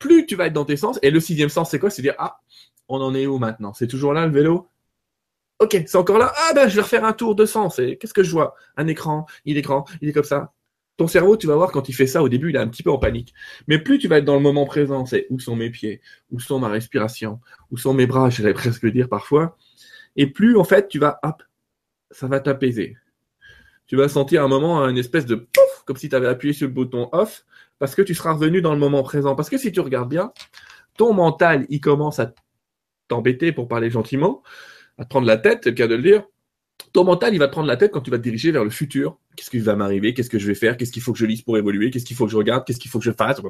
plus 0.03 0.25
tu 0.25 0.35
vas 0.35 0.47
être 0.47 0.53
dans 0.53 0.65
tes 0.65 0.75
sens. 0.75 0.99
Et 1.01 1.11
le 1.11 1.21
sixième 1.21 1.47
sens, 1.47 1.71
c'est 1.71 1.79
quoi? 1.79 1.89
C'est 1.89 2.01
dire, 2.01 2.15
ah, 2.17 2.41
on 2.89 2.99
en 3.01 3.15
est 3.15 3.25
où 3.25 3.37
maintenant? 3.37 3.73
C'est 3.73 3.87
toujours 3.87 4.13
là 4.13 4.27
le 4.27 4.33
vélo? 4.33 4.67
Ok, 5.59 5.81
c'est 5.87 5.95
encore 5.95 6.17
là? 6.17 6.33
Ah 6.35 6.53
ben, 6.53 6.67
je 6.67 6.75
vais 6.75 6.81
refaire 6.81 7.05
un 7.05 7.13
tour 7.13 7.35
de 7.35 7.45
sens. 7.45 7.79
Et 7.79 7.97
qu'est-ce 7.97 8.13
que 8.13 8.21
je 8.21 8.31
vois? 8.31 8.53
Un 8.75 8.87
écran, 8.87 9.25
il 9.45 9.57
est 9.57 9.61
grand, 9.61 9.85
il 10.01 10.09
est 10.09 10.11
comme 10.11 10.25
ça. 10.25 10.51
Ton 10.97 11.07
cerveau, 11.07 11.37
tu 11.37 11.47
vas 11.47 11.55
voir 11.55 11.71
quand 11.71 11.87
il 11.87 11.93
fait 11.93 12.05
ça, 12.05 12.21
au 12.21 12.27
début, 12.27 12.49
il 12.49 12.55
est 12.57 12.59
un 12.59 12.67
petit 12.67 12.83
peu 12.83 12.91
en 12.91 12.97
panique. 12.97 13.33
Mais 13.67 13.79
plus 13.79 13.97
tu 13.97 14.09
vas 14.09 14.17
être 14.17 14.25
dans 14.25 14.35
le 14.35 14.41
moment 14.41 14.65
présent, 14.65 15.05
c'est 15.05 15.25
où 15.29 15.39
sont 15.39 15.55
mes 15.55 15.69
pieds, 15.69 16.01
où 16.31 16.39
sont 16.41 16.59
ma 16.59 16.67
respiration, 16.67 17.39
où 17.71 17.77
sont 17.77 17.93
mes 17.93 18.05
bras, 18.05 18.29
j'allais 18.29 18.53
presque 18.53 18.85
dire 18.87 19.07
parfois. 19.07 19.57
Et 20.17 20.27
plus, 20.27 20.57
en 20.57 20.65
fait, 20.65 20.89
tu 20.89 20.99
vas, 20.99 21.19
hop, 21.23 21.41
ça 22.11 22.27
va 22.27 22.41
t'apaiser. 22.41 22.97
Tu 23.87 23.95
vas 23.95 24.09
sentir 24.09 24.43
un 24.43 24.49
moment 24.49 24.83
une 24.85 24.97
espèce 24.97 25.25
de 25.25 25.35
pouf, 25.35 25.72
comme 25.85 25.97
si 25.97 26.09
tu 26.09 26.15
avais 26.15 26.27
appuyé 26.27 26.53
sur 26.53 26.67
le 26.67 26.73
bouton 26.73 27.09
off, 27.11 27.45
parce 27.79 27.95
que 27.95 28.01
tu 28.01 28.13
seras 28.13 28.33
revenu 28.33 28.61
dans 28.61 28.73
le 28.73 28.79
moment 28.79 29.03
présent. 29.03 29.35
Parce 29.35 29.49
que 29.49 29.57
si 29.57 29.71
tu 29.71 29.79
regardes 29.79 30.09
bien, 30.09 30.31
ton 30.97 31.13
mental, 31.13 31.65
il 31.69 31.81
commence 31.81 32.19
à 32.19 32.33
t'embêter, 33.07 33.51
pour 33.51 33.67
parler 33.67 33.89
gentiment, 33.89 34.43
à 34.97 35.03
te 35.05 35.09
prendre 35.09 35.27
la 35.27 35.37
tête, 35.37 35.61
c'est 35.63 35.71
le 35.71 35.75
cas 35.75 35.87
de 35.87 35.95
le 35.95 36.03
dire. 36.03 36.23
Ton 36.91 37.03
mental, 37.03 37.33
il 37.33 37.39
va 37.39 37.47
te 37.47 37.51
prendre 37.51 37.67
la 37.67 37.77
tête 37.77 37.91
quand 37.91 38.01
tu 38.01 38.11
vas 38.11 38.17
te 38.17 38.23
diriger 38.23 38.51
vers 38.51 38.63
le 38.63 38.69
futur. 38.69 39.17
Qu'est-ce 39.35 39.49
qui 39.49 39.59
va 39.59 39.75
m'arriver? 39.75 40.13
Qu'est-ce 40.13 40.29
que 40.29 40.37
je 40.37 40.47
vais 40.47 40.55
faire? 40.55 40.77
Qu'est-ce 40.77 40.91
qu'il 40.91 41.01
faut 41.01 41.11
que 41.11 41.17
je 41.19 41.25
lise 41.25 41.41
pour 41.41 41.57
évoluer? 41.57 41.89
Qu'est-ce 41.89 42.05
qu'il 42.05 42.15
faut 42.15 42.25
que 42.25 42.31
je 42.31 42.37
regarde? 42.37 42.65
Qu'est-ce 42.65 42.79
qu'il 42.79 42.91
faut 42.91 42.99
que 42.99 43.05
je 43.05 43.11
fasse? 43.11 43.41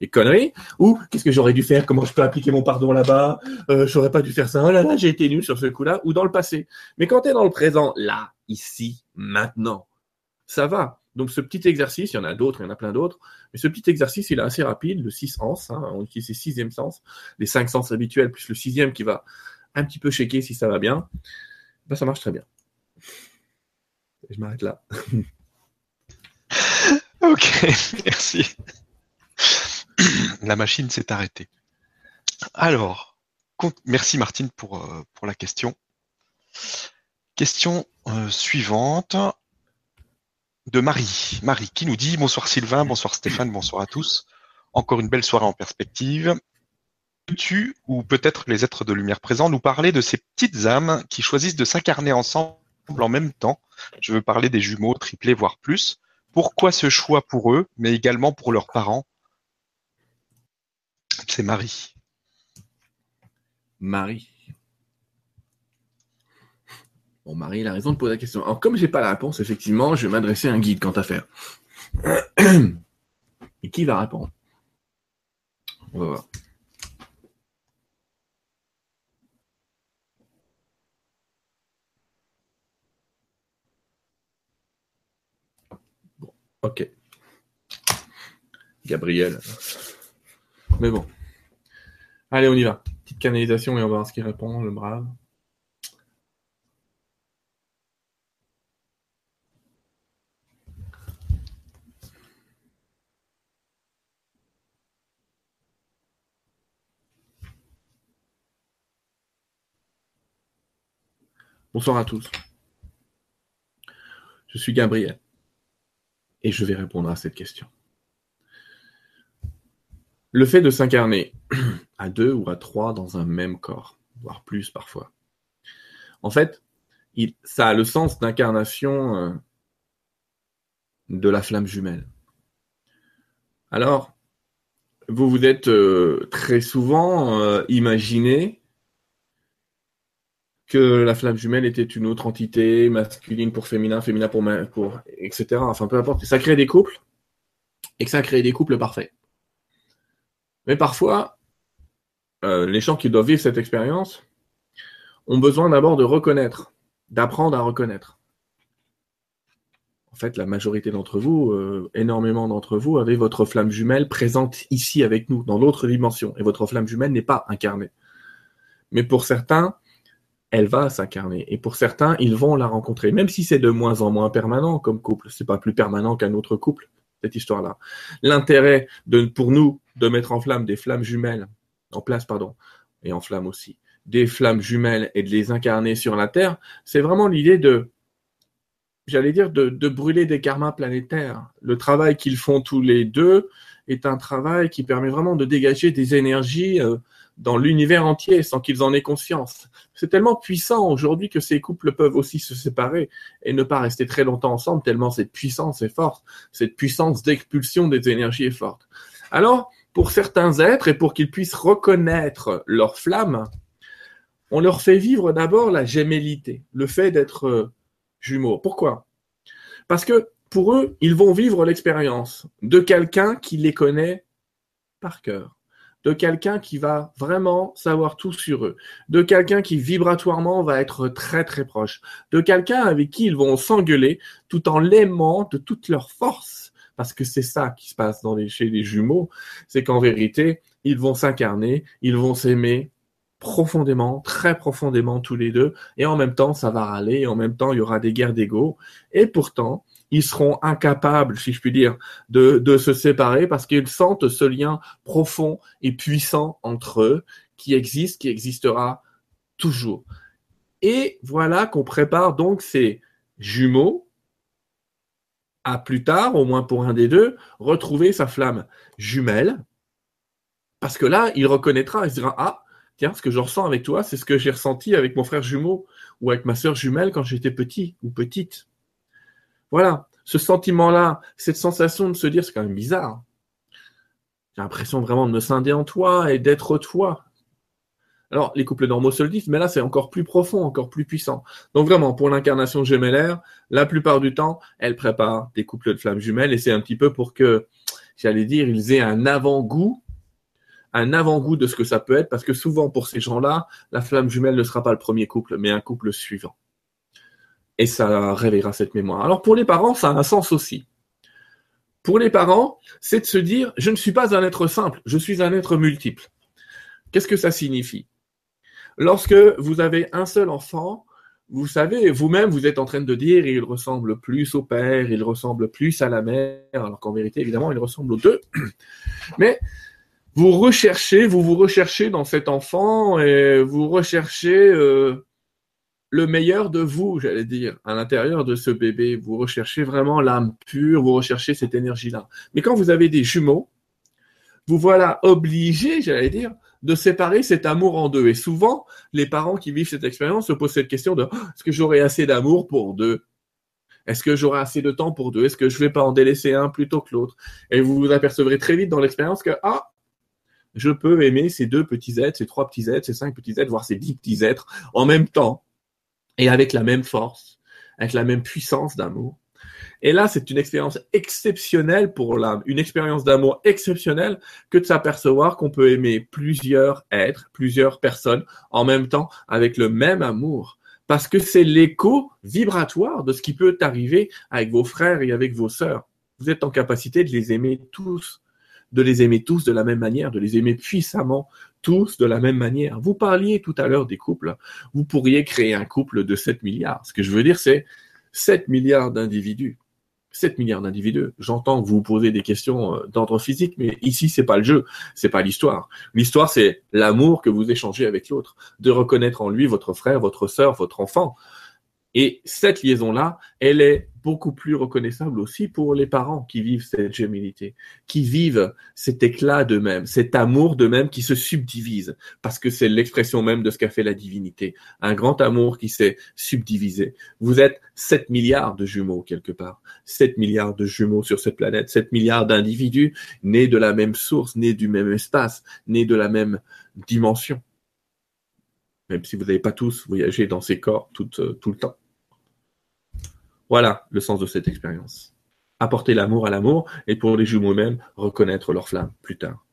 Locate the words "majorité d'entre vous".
160.46-161.50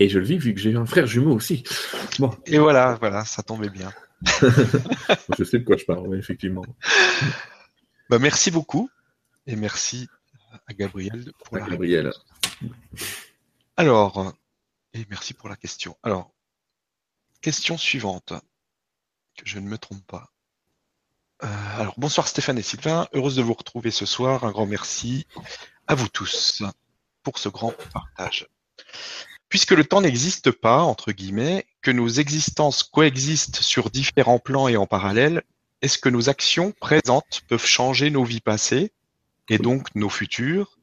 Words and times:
Et 0.00 0.08
je 0.08 0.18
le 0.18 0.24
vis 0.24 0.38
vu 0.38 0.54
que 0.54 0.60
j'ai 0.60 0.76
un 0.76 0.86
frère 0.86 1.06
jumeau 1.06 1.34
aussi. 1.34 1.64
Bon. 2.18 2.30
Et 2.46 2.58
voilà, 2.58 2.94
voilà, 3.00 3.24
ça 3.24 3.42
tombait 3.42 3.68
bien. 3.68 3.90
je 5.38 5.44
sais 5.44 5.58
de 5.58 5.64
quoi 5.64 5.76
je 5.76 5.84
parle, 5.84 6.16
effectivement. 6.16 6.64
Bah, 8.08 8.18
merci 8.18 8.50
beaucoup 8.50 8.88
et 9.46 9.56
merci 9.56 10.08
à 10.66 10.72
Gabriel 10.72 11.32
pour 11.44 11.56
à 11.56 11.68
Gabriel. 11.68 12.12
Alors, 13.78 14.34
et 14.92 15.06
merci 15.08 15.34
pour 15.34 15.48
la 15.48 15.54
question. 15.54 15.96
Alors, 16.02 16.32
question 17.40 17.78
suivante, 17.78 18.32
que 19.36 19.44
je 19.44 19.60
ne 19.60 19.68
me 19.68 19.78
trompe 19.78 20.04
pas. 20.04 20.32
Euh, 21.44 21.78
alors, 21.78 21.94
bonsoir 21.96 22.26
Stéphane 22.26 22.58
et 22.58 22.62
Sylvain, 22.62 23.06
heureuse 23.12 23.36
de 23.36 23.42
vous 23.42 23.54
retrouver 23.54 23.92
ce 23.92 24.04
soir. 24.04 24.42
Un 24.42 24.50
grand 24.50 24.66
merci 24.66 25.28
à 25.86 25.94
vous 25.94 26.08
tous 26.08 26.64
pour 27.22 27.38
ce 27.38 27.48
grand 27.48 27.72
partage. 27.92 28.48
Puisque 29.48 29.70
le 29.70 29.84
temps 29.84 30.00
n'existe 30.00 30.50
pas, 30.50 30.82
entre 30.82 31.12
guillemets, 31.12 31.64
que 31.80 31.92
nos 31.92 32.08
existences 32.08 32.82
coexistent 32.82 33.60
sur 33.60 33.90
différents 33.90 34.40
plans 34.40 34.66
et 34.66 34.76
en 34.76 34.88
parallèle, 34.88 35.44
est-ce 35.82 35.98
que 35.98 36.08
nos 36.08 36.28
actions 36.28 36.72
présentes 36.72 37.42
peuvent 37.46 37.64
changer 37.64 38.10
nos 38.10 38.24
vies 38.24 38.40
passées 38.40 38.92
et 39.48 39.58
donc 39.58 39.94
nos 39.94 40.08
futures? 40.08 40.80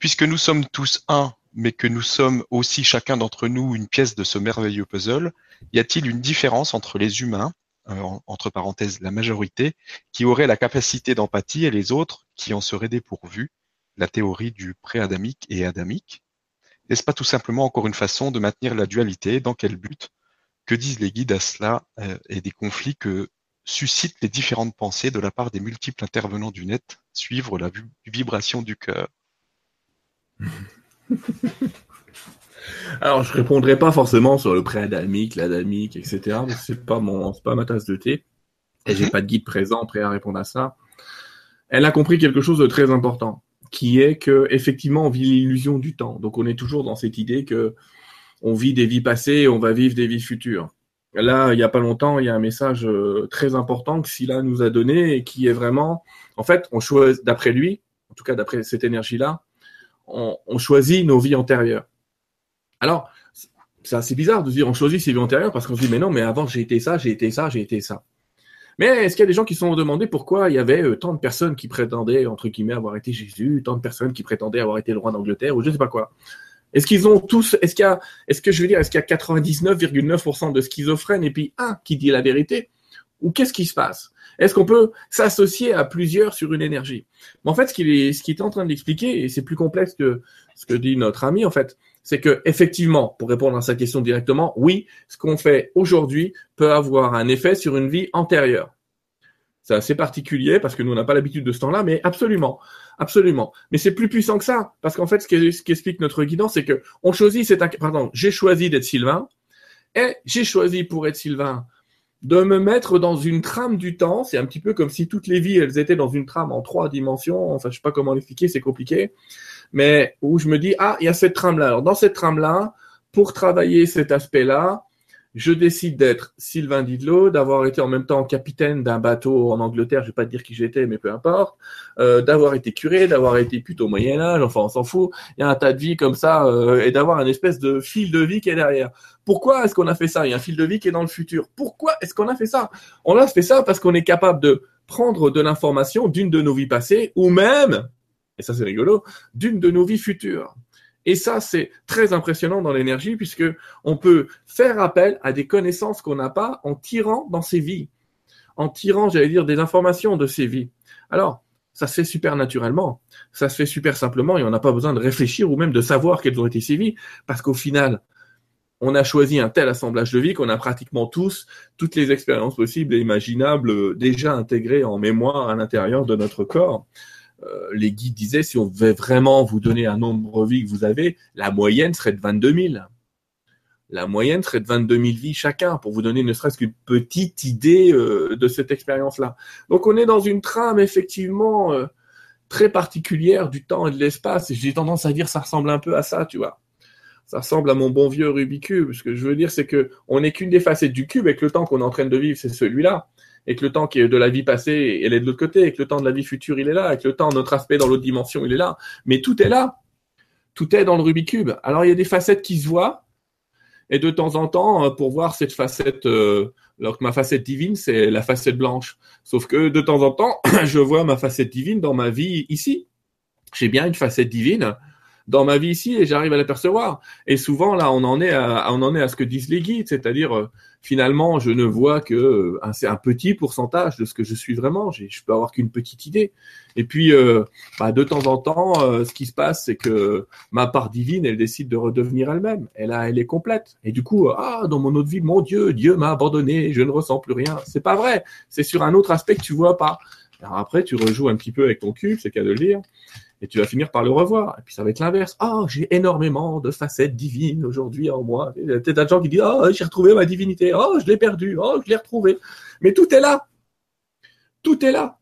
Puisque 0.00 0.24
nous 0.24 0.36
sommes 0.36 0.66
tous 0.66 1.04
un 1.06 1.32
mais 1.54 1.72
que 1.72 1.86
nous 1.86 2.02
sommes 2.02 2.44
aussi 2.50 2.84
chacun 2.84 3.16
d'entre 3.16 3.48
nous 3.48 3.74
une 3.74 3.88
pièce 3.88 4.14
de 4.14 4.24
ce 4.24 4.38
merveilleux 4.38 4.86
puzzle, 4.86 5.32
y 5.72 5.78
a-t-il 5.78 6.06
une 6.06 6.20
différence 6.20 6.74
entre 6.74 6.98
les 6.98 7.20
humains, 7.20 7.52
euh, 7.88 8.02
entre 8.26 8.50
parenthèses 8.50 9.00
la 9.00 9.10
majorité, 9.10 9.74
qui 10.12 10.24
auraient 10.24 10.46
la 10.46 10.56
capacité 10.56 11.14
d'empathie 11.14 11.64
et 11.64 11.70
les 11.70 11.92
autres 11.92 12.26
qui 12.36 12.54
en 12.54 12.60
seraient 12.60 12.88
dépourvus, 12.88 13.50
la 13.96 14.08
théorie 14.08 14.52
du 14.52 14.74
pré-adamique 14.74 15.46
et 15.48 15.64
adamique. 15.64 16.22
N'est-ce 16.88 17.02
pas 17.02 17.12
tout 17.12 17.24
simplement 17.24 17.64
encore 17.64 17.86
une 17.86 17.94
façon 17.94 18.30
de 18.30 18.38
maintenir 18.38 18.74
la 18.74 18.86
dualité? 18.86 19.40
Dans 19.40 19.54
quel 19.54 19.76
but? 19.76 20.10
Que 20.66 20.74
disent 20.74 21.00
les 21.00 21.10
guides 21.10 21.32
à 21.32 21.40
cela 21.40 21.84
euh, 21.98 22.18
et 22.28 22.40
des 22.40 22.50
conflits 22.50 22.96
que 22.96 23.28
suscitent 23.64 24.20
les 24.22 24.28
différentes 24.28 24.74
pensées 24.76 25.10
de 25.10 25.18
la 25.18 25.30
part 25.30 25.50
des 25.50 25.60
multiples 25.60 26.04
intervenants 26.04 26.50
du 26.50 26.66
net? 26.66 26.98
Suivre 27.12 27.58
la 27.58 27.70
vibration 28.06 28.62
du 28.62 28.76
cœur 28.76 29.08
Alors, 33.00 33.22
je 33.22 33.32
répondrai 33.32 33.78
pas 33.78 33.92
forcément 33.92 34.38
sur 34.38 34.54
le 34.54 34.62
pré-adamique, 34.62 35.36
l'adamique, 35.36 35.96
etc. 35.96 36.40
C'est 36.58 36.84
pas 36.84 37.00
mon, 37.00 37.32
c'est 37.32 37.42
pas 37.42 37.54
ma 37.54 37.64
tasse 37.64 37.84
de 37.84 37.96
thé. 37.96 38.24
Et 38.86 38.94
j'ai 38.94 39.04
mhm. 39.04 39.10
pas 39.10 39.20
de 39.20 39.26
guide 39.26 39.44
présent 39.44 39.84
prêt 39.86 40.00
à 40.00 40.10
répondre 40.10 40.38
à 40.38 40.44
ça. 40.44 40.76
Elle 41.68 41.84
a 41.84 41.90
compris 41.90 42.18
quelque 42.18 42.40
chose 42.40 42.58
de 42.58 42.66
très 42.66 42.90
important, 42.90 43.42
qui 43.70 44.00
est 44.00 44.16
que 44.16 44.46
effectivement 44.50 45.06
on 45.06 45.10
vit 45.10 45.24
l'illusion 45.24 45.78
du 45.78 45.94
temps. 45.96 46.18
Donc 46.18 46.38
on 46.38 46.46
est 46.46 46.58
toujours 46.58 46.84
dans 46.84 46.96
cette 46.96 47.18
idée 47.18 47.44
que 47.44 47.74
on 48.40 48.54
vit 48.54 48.72
des 48.72 48.86
vies 48.86 49.00
passées 49.00 49.32
et 49.32 49.48
on 49.48 49.58
va 49.58 49.72
vivre 49.72 49.94
des 49.94 50.06
vies 50.06 50.20
futures. 50.20 50.68
Là, 51.14 51.52
il 51.52 51.58
y 51.58 51.62
a 51.62 51.68
pas 51.68 51.80
longtemps, 51.80 52.18
il 52.18 52.26
y 52.26 52.28
a 52.28 52.34
un 52.34 52.38
message 52.38 52.86
euh, 52.86 53.26
très 53.30 53.54
important 53.54 54.00
que 54.02 54.08
Silla 54.08 54.42
nous 54.42 54.62
a 54.62 54.70
donné 54.70 55.14
et 55.14 55.24
qui 55.24 55.46
est 55.48 55.52
vraiment, 55.52 56.04
en 56.36 56.42
fait, 56.42 56.68
on 56.70 56.80
choisit, 56.80 57.24
d'après 57.24 57.50
lui, 57.50 57.80
en 58.10 58.14
tout 58.14 58.24
cas 58.24 58.34
d'après 58.34 58.62
cette 58.62 58.84
énergie-là, 58.84 59.42
on, 60.08 60.58
choisit 60.58 61.06
nos 61.06 61.18
vies 61.18 61.34
antérieures. 61.34 61.86
Alors, 62.80 63.10
c'est 63.82 63.96
assez 63.96 64.14
bizarre 64.14 64.42
de 64.42 64.50
dire 64.50 64.68
on 64.68 64.74
choisit 64.74 65.00
ses 65.00 65.12
vies 65.12 65.18
antérieures 65.18 65.52
parce 65.52 65.66
qu'on 65.66 65.76
se 65.76 65.80
dit 65.80 65.88
mais 65.90 65.98
non, 65.98 66.10
mais 66.10 66.20
avant 66.20 66.46
j'ai 66.46 66.60
été 66.60 66.80
ça, 66.80 66.98
j'ai 66.98 67.10
été 67.10 67.30
ça, 67.30 67.48
j'ai 67.48 67.60
été 67.60 67.80
ça. 67.80 68.04
Mais 68.78 68.86
est-ce 68.86 69.16
qu'il 69.16 69.22
y 69.22 69.24
a 69.24 69.26
des 69.26 69.32
gens 69.32 69.44
qui 69.44 69.54
se 69.54 69.60
sont 69.60 69.74
demandé 69.74 70.06
pourquoi 70.06 70.50
il 70.50 70.54
y 70.54 70.58
avait 70.58 70.82
euh, 70.82 70.96
tant 70.96 71.12
de 71.12 71.18
personnes 71.18 71.56
qui 71.56 71.66
prétendaient, 71.66 72.26
entre 72.26 72.48
guillemets, 72.48 72.74
avoir 72.74 72.94
été 72.94 73.12
Jésus, 73.12 73.62
tant 73.64 73.74
de 73.74 73.80
personnes 73.80 74.12
qui 74.12 74.22
prétendaient 74.22 74.60
avoir 74.60 74.78
été 74.78 74.92
le 74.92 74.98
roi 74.98 75.10
d'Angleterre, 75.10 75.56
ou 75.56 75.62
je 75.62 75.68
ne 75.68 75.72
sais 75.72 75.78
pas 75.78 75.88
quoi? 75.88 76.12
Est-ce 76.72 76.86
qu'ils 76.86 77.08
ont 77.08 77.18
tous, 77.18 77.56
est-ce 77.60 77.74
qu'il 77.74 77.82
y 77.82 77.86
a, 77.86 77.98
est-ce 78.28 78.40
que 78.40 78.52
je 78.52 78.62
veux 78.62 78.68
dire, 78.68 78.78
est-ce 78.78 78.90
qu'il 78.90 79.00
y 79.00 79.02
a 79.02 79.16
99,9% 79.16 80.52
de 80.52 80.60
schizophrènes 80.60 81.24
et 81.24 81.32
puis 81.32 81.52
un 81.58 81.78
qui 81.82 81.96
dit 81.96 82.10
la 82.10 82.22
vérité? 82.22 82.70
Ou 83.20 83.32
qu'est-ce 83.32 83.52
qui 83.52 83.66
se 83.66 83.74
passe? 83.74 84.12
Est-ce 84.38 84.54
qu'on 84.54 84.64
peut 84.64 84.92
s'associer 85.10 85.72
à 85.72 85.84
plusieurs 85.84 86.34
sur 86.34 86.52
une 86.52 86.62
énergie? 86.62 87.06
En 87.44 87.54
fait, 87.54 87.68
ce 87.68 87.74
qu'il 87.74 87.88
est, 87.90 88.28
est 88.28 88.40
en 88.40 88.50
train 88.50 88.66
d'expliquer, 88.66 89.24
et 89.24 89.28
c'est 89.28 89.42
plus 89.42 89.56
complexe 89.56 89.94
que 89.94 90.22
ce 90.54 90.66
que 90.66 90.74
dit 90.74 90.96
notre 90.96 91.24
ami, 91.24 91.44
en 91.44 91.50
fait, 91.50 91.76
c'est 92.02 92.20
que 92.20 92.40
effectivement, 92.44 93.16
pour 93.18 93.28
répondre 93.28 93.56
à 93.56 93.60
sa 93.60 93.74
question 93.74 94.00
directement, 94.00 94.54
oui, 94.56 94.86
ce 95.08 95.16
qu'on 95.18 95.36
fait 95.36 95.72
aujourd'hui 95.74 96.32
peut 96.56 96.72
avoir 96.72 97.14
un 97.14 97.28
effet 97.28 97.54
sur 97.54 97.76
une 97.76 97.88
vie 97.88 98.08
antérieure. 98.12 98.74
C'est 99.62 99.74
assez 99.74 99.94
particulier 99.94 100.60
parce 100.60 100.74
que 100.74 100.82
nous 100.82 100.92
on 100.92 100.94
n'a 100.94 101.04
pas 101.04 101.12
l'habitude 101.12 101.44
de 101.44 101.52
ce 101.52 101.58
temps-là, 101.58 101.82
mais 101.82 102.00
absolument, 102.02 102.58
absolument. 102.96 103.52
Mais 103.70 103.76
c'est 103.76 103.92
plus 103.92 104.08
puissant 104.08 104.38
que 104.38 104.44
ça 104.44 104.72
parce 104.80 104.96
qu'en 104.96 105.06
fait, 105.06 105.20
ce 105.20 105.28
qu'explique 105.62 106.00
notre 106.00 106.24
guidance, 106.24 106.54
c'est 106.54 106.64
que 106.64 106.82
on 107.02 107.12
choisit 107.12 107.44
c'est 107.44 107.58
pardon, 107.78 108.08
j'ai 108.14 108.30
choisi 108.30 108.70
d'être 108.70 108.84
Sylvain 108.84 109.28
et 109.94 110.16
j'ai 110.24 110.44
choisi 110.44 110.84
pour 110.84 111.06
être 111.06 111.16
Sylvain 111.16 111.66
de 112.22 112.42
me 112.42 112.58
mettre 112.58 112.98
dans 112.98 113.16
une 113.16 113.42
trame 113.42 113.76
du 113.76 113.96
temps. 113.96 114.24
C'est 114.24 114.38
un 114.38 114.46
petit 114.46 114.60
peu 114.60 114.74
comme 114.74 114.90
si 114.90 115.08
toutes 115.08 115.26
les 115.26 115.40
vies, 115.40 115.58
elles 115.58 115.78
étaient 115.78 115.96
dans 115.96 116.08
une 116.08 116.26
trame 116.26 116.52
en 116.52 116.62
trois 116.62 116.88
dimensions. 116.88 117.52
Enfin, 117.52 117.70
je 117.70 117.76
sais 117.76 117.82
pas 117.82 117.92
comment 117.92 118.14
l'expliquer, 118.14 118.48
c'est 118.48 118.60
compliqué. 118.60 119.12
Mais 119.72 120.16
où 120.22 120.38
je 120.38 120.48
me 120.48 120.58
dis, 120.58 120.74
ah, 120.78 120.96
il 121.00 121.04
y 121.04 121.08
a 121.08 121.14
cette 121.14 121.34
trame-là. 121.34 121.68
Alors, 121.68 121.82
dans 121.82 121.94
cette 121.94 122.14
trame-là, 122.14 122.74
pour 123.12 123.32
travailler 123.32 123.86
cet 123.86 124.12
aspect-là, 124.12 124.84
je 125.34 125.52
décide 125.52 125.96
d'être 125.96 126.34
Sylvain 126.38 126.82
Didlot, 126.82 127.30
d'avoir 127.30 127.66
été 127.66 127.80
en 127.80 127.88
même 127.88 128.06
temps 128.06 128.24
capitaine 128.24 128.82
d'un 128.82 128.98
bateau 128.98 129.52
en 129.52 129.60
Angleterre, 129.60 130.02
je 130.02 130.08
vais 130.08 130.12
pas 130.12 130.24
te 130.24 130.30
dire 130.30 130.42
qui 130.42 130.54
j'étais, 130.54 130.86
mais 130.86 130.98
peu 130.98 131.12
importe, 131.12 131.56
euh, 131.98 132.22
d'avoir 132.22 132.54
été 132.54 132.72
curé, 132.72 133.08
d'avoir 133.08 133.36
été 133.36 133.60
plutôt 133.60 133.84
au 133.84 133.88
Moyen 133.88 134.20
Âge, 134.20 134.42
enfin 134.42 134.60
on 134.60 134.68
s'en 134.68 134.84
fout, 134.84 135.10
il 135.36 135.42
y 135.42 135.44
a 135.44 135.48
un 135.48 135.54
tas 135.54 135.72
de 135.72 135.78
vie 135.78 135.96
comme 135.96 136.14
ça, 136.14 136.46
euh, 136.46 136.82
et 136.82 136.90
d'avoir 136.90 137.18
un 137.18 137.26
espèce 137.26 137.58
de 137.58 137.80
fil 137.80 138.10
de 138.10 138.20
vie 138.20 138.40
qui 138.40 138.50
est 138.50 138.54
derrière. 138.54 138.90
Pourquoi 139.24 139.64
est-ce 139.64 139.74
qu'on 139.74 139.86
a 139.86 139.94
fait 139.94 140.08
ça? 140.08 140.26
Il 140.26 140.30
y 140.30 140.32
a 140.32 140.36
un 140.36 140.40
fil 140.40 140.56
de 140.56 140.64
vie 140.64 140.80
qui 140.80 140.88
est 140.88 140.92
dans 140.92 141.02
le 141.02 141.08
futur. 141.08 141.48
Pourquoi 141.54 141.92
est-ce 142.00 142.14
qu'on 142.14 142.28
a 142.28 142.36
fait 142.36 142.46
ça? 142.46 142.70
On 143.04 143.16
a 143.16 143.26
fait 143.26 143.42
ça 143.42 143.62
parce 143.62 143.80
qu'on 143.80 143.94
est 143.94 144.04
capable 144.04 144.40
de 144.40 144.62
prendre 144.86 145.30
de 145.30 145.40
l'information 145.40 146.08
d'une 146.08 146.30
de 146.30 146.40
nos 146.40 146.54
vies 146.54 146.66
passées, 146.66 147.12
ou 147.14 147.28
même, 147.28 147.88
et 148.38 148.42
ça 148.42 148.54
c'est 148.54 148.64
rigolo, 148.64 149.04
d'une 149.34 149.60
de 149.60 149.70
nos 149.70 149.84
vies 149.84 149.98
futures. 149.98 150.54
Et 151.06 151.14
ça, 151.14 151.40
c'est 151.40 151.70
très 151.86 152.12
impressionnant 152.12 152.62
dans 152.62 152.72
l'énergie 152.72 153.16
puisque 153.16 153.44
on 153.84 153.96
peut 153.96 154.28
faire 154.46 154.78
appel 154.80 155.18
à 155.22 155.32
des 155.32 155.46
connaissances 155.46 156.02
qu'on 156.02 156.16
n'a 156.16 156.30
pas 156.30 156.60
en 156.64 156.74
tirant 156.74 157.28
dans 157.30 157.42
ses 157.42 157.60
vies, 157.60 157.88
en 158.56 158.68
tirant, 158.68 159.08
j'allais 159.08 159.28
dire, 159.28 159.44
des 159.44 159.58
informations 159.58 160.16
de 160.16 160.26
ses 160.26 160.46
vies. 160.46 160.70
Alors, 161.10 161.44
ça 161.72 161.86
se 161.86 161.94
fait 161.94 162.04
super 162.04 162.34
naturellement, 162.34 163.00
ça 163.32 163.48
se 163.48 163.54
fait 163.54 163.66
super 163.66 163.96
simplement 163.96 164.36
et 164.36 164.42
on 164.42 164.50
n'a 164.50 164.58
pas 164.58 164.72
besoin 164.72 164.92
de 164.92 164.98
réfléchir 164.98 165.50
ou 165.50 165.56
même 165.56 165.72
de 165.72 165.80
savoir 165.80 166.20
quelles 166.20 166.40
ont 166.40 166.46
été 166.46 166.60
ses 166.60 166.76
vies 166.76 166.96
parce 167.26 167.40
qu'au 167.40 167.54
final, 167.54 168.02
on 168.80 168.94
a 168.94 169.04
choisi 169.04 169.38
un 169.38 169.48
tel 169.48 169.68
assemblage 169.68 170.12
de 170.12 170.18
vie 170.18 170.34
qu'on 170.34 170.48
a 170.48 170.56
pratiquement 170.56 171.06
tous 171.06 171.46
toutes 171.76 171.94
les 171.94 172.10
expériences 172.10 172.56
possibles 172.56 172.94
et 172.94 172.98
imaginables 172.98 173.96
déjà 173.96 174.34
intégrées 174.34 174.84
en 174.84 174.98
mémoire 174.98 175.48
à 175.48 175.54
l'intérieur 175.54 176.04
de 176.04 176.16
notre 176.16 176.44
corps. 176.44 176.86
Euh, 177.44 177.68
les 177.72 177.92
guides 177.92 178.14
disaient, 178.14 178.42
si 178.42 178.58
on 178.58 178.66
devait 178.66 178.92
vraiment 178.92 179.44
vous 179.44 179.60
donner 179.60 179.86
un 179.86 179.98
nombre 179.98 180.44
de 180.44 180.50
vies 180.50 180.64
que 180.64 180.70
vous 180.70 180.84
avez, 180.84 181.16
la 181.34 181.50
moyenne 181.50 181.94
serait 181.94 182.12
de 182.12 182.20
22 182.20 182.52
000. 182.52 182.84
La 183.90 184.06
moyenne 184.06 184.42
serait 184.42 184.60
de 184.60 184.66
22 184.66 184.96
000 184.96 185.16
vies 185.16 185.34
chacun, 185.34 185.78
pour 185.78 185.92
vous 185.92 186.02
donner 186.02 186.22
ne 186.22 186.32
serait-ce 186.32 186.58
qu'une 186.58 186.74
petite 186.84 187.44
idée 187.44 187.92
euh, 187.92 188.36
de 188.36 188.48
cette 188.48 188.70
expérience-là. 188.70 189.36
Donc 189.70 189.86
on 189.86 189.96
est 189.96 190.04
dans 190.04 190.20
une 190.20 190.40
trame 190.40 190.78
effectivement 190.78 191.72
euh, 191.72 191.86
très 192.48 192.68
particulière 192.68 193.48
du 193.48 193.64
temps 193.64 193.86
et 193.86 193.90
de 193.90 193.98
l'espace, 193.98 194.52
j'ai 194.52 194.74
tendance 194.74 195.06
à 195.06 195.12
dire 195.12 195.28
ça 195.28 195.40
ressemble 195.40 195.70
un 195.70 195.78
peu 195.78 195.96
à 195.96 196.02
ça, 196.02 196.26
tu 196.26 196.38
vois. 196.38 196.60
Ça 197.26 197.38
ressemble 197.38 197.70
à 197.70 197.74
mon 197.74 197.90
bon 197.90 198.08
vieux 198.08 198.30
Rubik's 198.30 198.66
Cube. 198.66 198.92
Ce 198.92 199.02
que 199.02 199.14
je 199.14 199.26
veux 199.26 199.36
dire, 199.36 199.50
c'est 199.50 199.66
que 199.66 199.90
on 200.08 200.20
n'est 200.20 200.32
qu'une 200.32 200.48
des 200.50 200.60
facettes 200.60 200.94
du 200.94 201.06
cube, 201.06 201.28
et 201.28 201.36
que 201.36 201.44
le 201.44 201.50
temps 201.50 201.66
qu'on 201.66 201.80
est 201.80 201.84
en 201.84 201.90
train 201.90 202.06
de 202.06 202.16
vivre, 202.16 202.38
c'est 202.38 202.48
celui-là 202.48 203.08
et 203.48 203.56
que 203.56 203.64
le 203.64 203.72
temps 203.72 203.86
qui 203.86 203.98
est 203.98 204.08
de 204.08 204.16
la 204.18 204.28
vie 204.28 204.42
passée, 204.42 205.00
elle 205.02 205.14
est 205.14 205.20
de 205.20 205.26
l'autre 205.26 205.38
côté, 205.38 205.62
et 205.62 205.72
que 205.72 205.80
le 205.80 205.88
temps 205.88 205.98
de 205.98 206.04
la 206.04 206.12
vie 206.12 206.22
future, 206.22 206.60
il 206.60 206.68
est 206.68 206.74
là, 206.74 206.92
et 206.92 206.98
que 206.98 207.08
le 207.08 207.16
temps, 207.16 207.30
notre 207.30 207.54
aspect 207.54 207.78
dans 207.78 207.88
l'autre 207.88 208.02
dimension, 208.02 208.44
il 208.44 208.52
est 208.52 208.58
là. 208.58 208.76
Mais 209.06 209.22
tout 209.22 209.42
est 209.42 209.48
là. 209.48 209.78
tout 210.54 210.76
est 210.76 210.84
dans 210.84 210.96
le 210.96 211.02
Rubik's 211.02 211.30
Cube. 211.30 211.52
Alors 211.62 211.84
il 211.84 211.88
y 211.88 211.92
a 211.92 211.94
des 211.94 212.04
facettes 212.04 212.42
qui 212.42 212.58
se 212.58 212.68
voient, 212.68 213.06
et 213.88 213.98
de 213.98 214.10
temps 214.10 214.34
en 214.34 214.48
temps, 214.48 214.84
euh, 214.84 214.90
pour 214.90 215.10
voir 215.10 215.34
cette 215.34 215.54
facette, 215.54 216.04
euh, 216.04 216.52
alors 216.78 216.98
que 216.98 217.04
ma 217.04 217.12
facette 217.12 217.42
divine, 217.42 217.74
c'est 217.74 218.10
la 218.10 218.20
facette 218.20 218.58
blanche. 218.58 218.98
Sauf 219.24 219.46
que 219.46 219.68
de 219.68 219.80
temps 219.80 220.02
en 220.02 220.10
temps, 220.10 220.40
je 220.64 220.78
vois 220.78 221.04
ma 221.04 221.16
facette 221.16 221.50
divine 221.50 221.80
dans 221.80 221.94
ma 221.94 222.10
vie 222.10 222.44
ici. 222.50 222.86
J'ai 223.54 223.70
bien 223.70 223.86
une 223.86 223.94
facette 223.94 224.28
divine 224.28 224.76
dans 225.26 225.44
ma 225.46 225.56
vie 225.56 225.70
ici 225.70 225.96
et 225.96 226.04
j'arrive 226.04 226.34
à 226.34 226.36
l'apercevoir. 226.36 227.00
Et 227.26 227.38
souvent, 227.38 227.74
là, 227.74 227.90
on 227.92 228.04
en 228.04 228.20
est 228.20 228.30
à, 228.30 228.70
on 228.72 228.82
en 228.82 228.94
est 228.94 229.00
à 229.00 229.08
ce 229.08 229.16
que 229.16 229.24
disent 229.24 229.48
les 229.48 229.62
guides, 229.62 229.88
c'est-à-dire, 229.88 230.36
euh, 230.36 230.50
finalement, 230.88 231.38
je 231.38 231.50
ne 231.50 231.64
vois 231.64 232.00
que 232.00 232.14
euh, 232.14 232.60
un, 232.62 232.96
petit 232.96 233.34
pourcentage 233.34 233.98
de 233.98 234.06
ce 234.06 234.14
que 234.14 234.24
je 234.24 234.34
suis 234.34 234.54
vraiment. 234.54 234.90
Je 234.90 235.22
peux 235.22 235.34
avoir 235.34 235.52
qu'une 235.52 235.68
petite 235.68 236.06
idée. 236.06 236.32
Et 236.76 236.84
puis, 236.84 237.12
euh, 237.12 237.44
bah, 237.78 237.92
de 237.92 238.02
temps 238.04 238.26
en 238.26 238.38
temps, 238.38 238.72
ce 239.04 239.12
qui 239.12 239.26
se 239.26 239.34
passe, 239.34 239.66
c'est 239.66 239.76
que 239.76 240.26
ma 240.50 240.66
part 240.66 240.88
divine, 240.88 241.26
elle 241.26 241.36
décide 241.36 241.68
de 241.68 241.76
redevenir 241.76 242.32
elle-même. 242.32 242.68
Elle, 242.74 243.18
est 243.18 243.26
complète. 243.26 243.76
Et 243.84 243.92
du 243.92 244.02
coup, 244.02 244.30
ah, 244.30 244.62
dans 244.66 244.78
mon 244.78 244.94
autre 244.94 245.10
vie, 245.10 245.20
mon 245.20 245.42
Dieu, 245.42 245.74
Dieu 245.74 245.94
m'a 245.94 246.10
abandonné, 246.10 246.72
je 246.72 246.80
ne 246.80 246.90
ressens 246.90 247.18
plus 247.18 247.34
rien. 247.34 247.58
C'est 247.66 247.82
pas 247.82 247.94
vrai. 247.94 248.24
C'est 248.48 248.62
sur 248.62 248.82
un 248.82 248.94
autre 248.94 249.10
aspect 249.10 249.36
que 249.36 249.42
tu 249.42 249.52
vois 249.52 249.76
pas. 249.76 249.98
Alors 250.40 250.56
après, 250.56 250.84
tu 250.84 250.94
rejoues 250.96 251.28
un 251.28 251.36
petit 251.36 251.52
peu 251.52 251.64
avec 251.64 251.80
ton 251.80 251.92
cube, 251.92 252.18
c'est 252.22 252.30
qu'à 252.30 252.42
de 252.42 252.48
le 252.48 252.54
dire 252.54 252.80
et 253.40 253.48
tu 253.48 253.58
vas 253.58 253.66
finir 253.66 253.90
par 253.90 254.02
le 254.02 254.10
revoir. 254.10 254.56
Et 254.58 254.62
puis 254.62 254.74
ça 254.74 254.82
va 254.82 254.90
être 254.90 254.98
l'inverse. 254.98 255.36
Oh, 255.40 255.66
j'ai 255.68 255.94
énormément 255.94 256.60
de 256.60 256.70
facettes 256.70 257.14
divines 257.14 257.64
aujourd'hui 257.64 258.10
en 258.10 258.22
moi. 258.22 258.52
Peut-être 258.54 258.98
un 258.98 259.06
gens 259.06 259.20
qui 259.20 259.28
disent, 259.28 259.44
oh, 259.44 259.68
j'ai 259.70 259.84
retrouvé 259.84 260.14
ma 260.14 260.24
divinité. 260.24 260.72
Oh, 260.74 260.98
je 261.00 261.06
l'ai 261.06 261.16
perdu. 261.16 261.56
Oh, 261.60 261.80
je 261.84 261.90
l'ai 261.90 261.96
retrouvé. 261.96 262.38
Mais 262.80 262.92
tout 262.92 263.12
est 263.14 263.20
là. 263.20 263.46
Tout 264.62 264.84
est 264.84 264.92
là. 264.92 265.18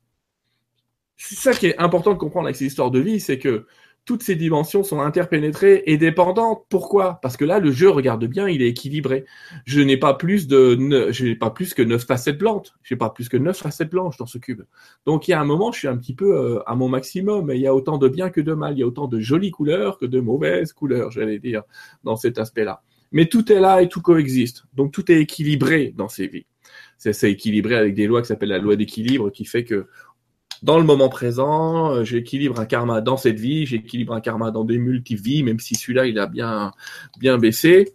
C'est 1.16 1.34
ça 1.34 1.52
qui 1.52 1.66
est 1.66 1.78
important 1.78 2.12
de 2.12 2.18
comprendre 2.18 2.46
avec 2.46 2.56
ces 2.56 2.66
histoires 2.66 2.90
de 2.90 2.98
vie, 2.98 3.20
c'est 3.20 3.38
que 3.38 3.66
toutes 4.06 4.22
ces 4.22 4.36
dimensions 4.36 4.84
sont 4.84 5.00
interpénétrées 5.00 5.82
et 5.86 5.98
dépendantes. 5.98 6.64
Pourquoi? 6.68 7.18
Parce 7.22 7.36
que 7.36 7.44
là, 7.44 7.58
le 7.58 7.72
jeu, 7.72 7.90
regarde 7.90 8.24
bien, 8.24 8.48
il 8.48 8.62
est 8.62 8.68
équilibré. 8.68 9.24
Je 9.64 9.80
n'ai 9.80 9.96
pas 9.96 10.14
plus 10.14 10.46
de, 10.46 11.10
je 11.10 11.24
n'ai 11.24 11.34
pas 11.34 11.50
plus 11.50 11.74
que 11.74 11.82
neuf 11.82 12.06
facettes 12.06 12.38
blanches. 12.38 12.68
Je 12.84 12.94
n'ai 12.94 12.98
pas 12.98 13.10
plus 13.10 13.28
que 13.28 13.36
neuf 13.36 13.58
facettes 13.58 13.90
blanches 13.90 14.16
dans 14.16 14.26
ce 14.26 14.38
cube. 14.38 14.62
Donc, 15.06 15.26
il 15.26 15.32
y 15.32 15.34
a 15.34 15.40
un 15.40 15.44
moment, 15.44 15.72
je 15.72 15.80
suis 15.80 15.88
un 15.88 15.96
petit 15.96 16.14
peu 16.14 16.38
euh, 16.38 16.62
à 16.66 16.76
mon 16.76 16.88
maximum. 16.88 17.50
Et 17.50 17.56
il 17.56 17.60
y 17.62 17.66
a 17.66 17.74
autant 17.74 17.98
de 17.98 18.08
bien 18.08 18.30
que 18.30 18.40
de 18.40 18.54
mal. 18.54 18.74
Il 18.74 18.78
y 18.78 18.82
a 18.84 18.86
autant 18.86 19.08
de 19.08 19.18
jolies 19.18 19.50
couleurs 19.50 19.98
que 19.98 20.06
de 20.06 20.20
mauvaises 20.20 20.72
couleurs, 20.72 21.10
j'allais 21.10 21.40
dire, 21.40 21.64
dans 22.04 22.14
cet 22.14 22.38
aspect-là. 22.38 22.82
Mais 23.10 23.26
tout 23.26 23.52
est 23.52 23.60
là 23.60 23.82
et 23.82 23.88
tout 23.88 24.02
coexiste. 24.02 24.66
Donc, 24.74 24.92
tout 24.92 25.10
est 25.10 25.20
équilibré 25.20 25.92
dans 25.96 26.08
ces 26.08 26.28
vies. 26.28 26.46
C'est 26.98 27.30
équilibré 27.30 27.74
avec 27.74 27.94
des 27.94 28.06
lois 28.06 28.22
qui 28.22 28.28
s'appellent 28.28 28.50
la 28.50 28.58
loi 28.58 28.76
d'équilibre, 28.76 29.30
qui 29.30 29.44
fait 29.44 29.64
que 29.64 29.88
dans 30.62 30.78
le 30.78 30.84
moment 30.84 31.08
présent, 31.08 31.92
euh, 31.92 32.04
j'équilibre 32.04 32.58
un 32.60 32.66
karma 32.66 33.00
dans 33.00 33.16
cette 33.16 33.38
vie, 33.38 33.66
j'équilibre 33.66 34.14
un 34.14 34.20
karma 34.20 34.50
dans 34.50 34.64
des 34.64 34.78
multi-vies, 34.78 35.42
même 35.42 35.60
si 35.60 35.74
celui-là, 35.74 36.06
il 36.06 36.18
a 36.18 36.26
bien, 36.26 36.72
bien 37.18 37.38
baissé. 37.38 37.92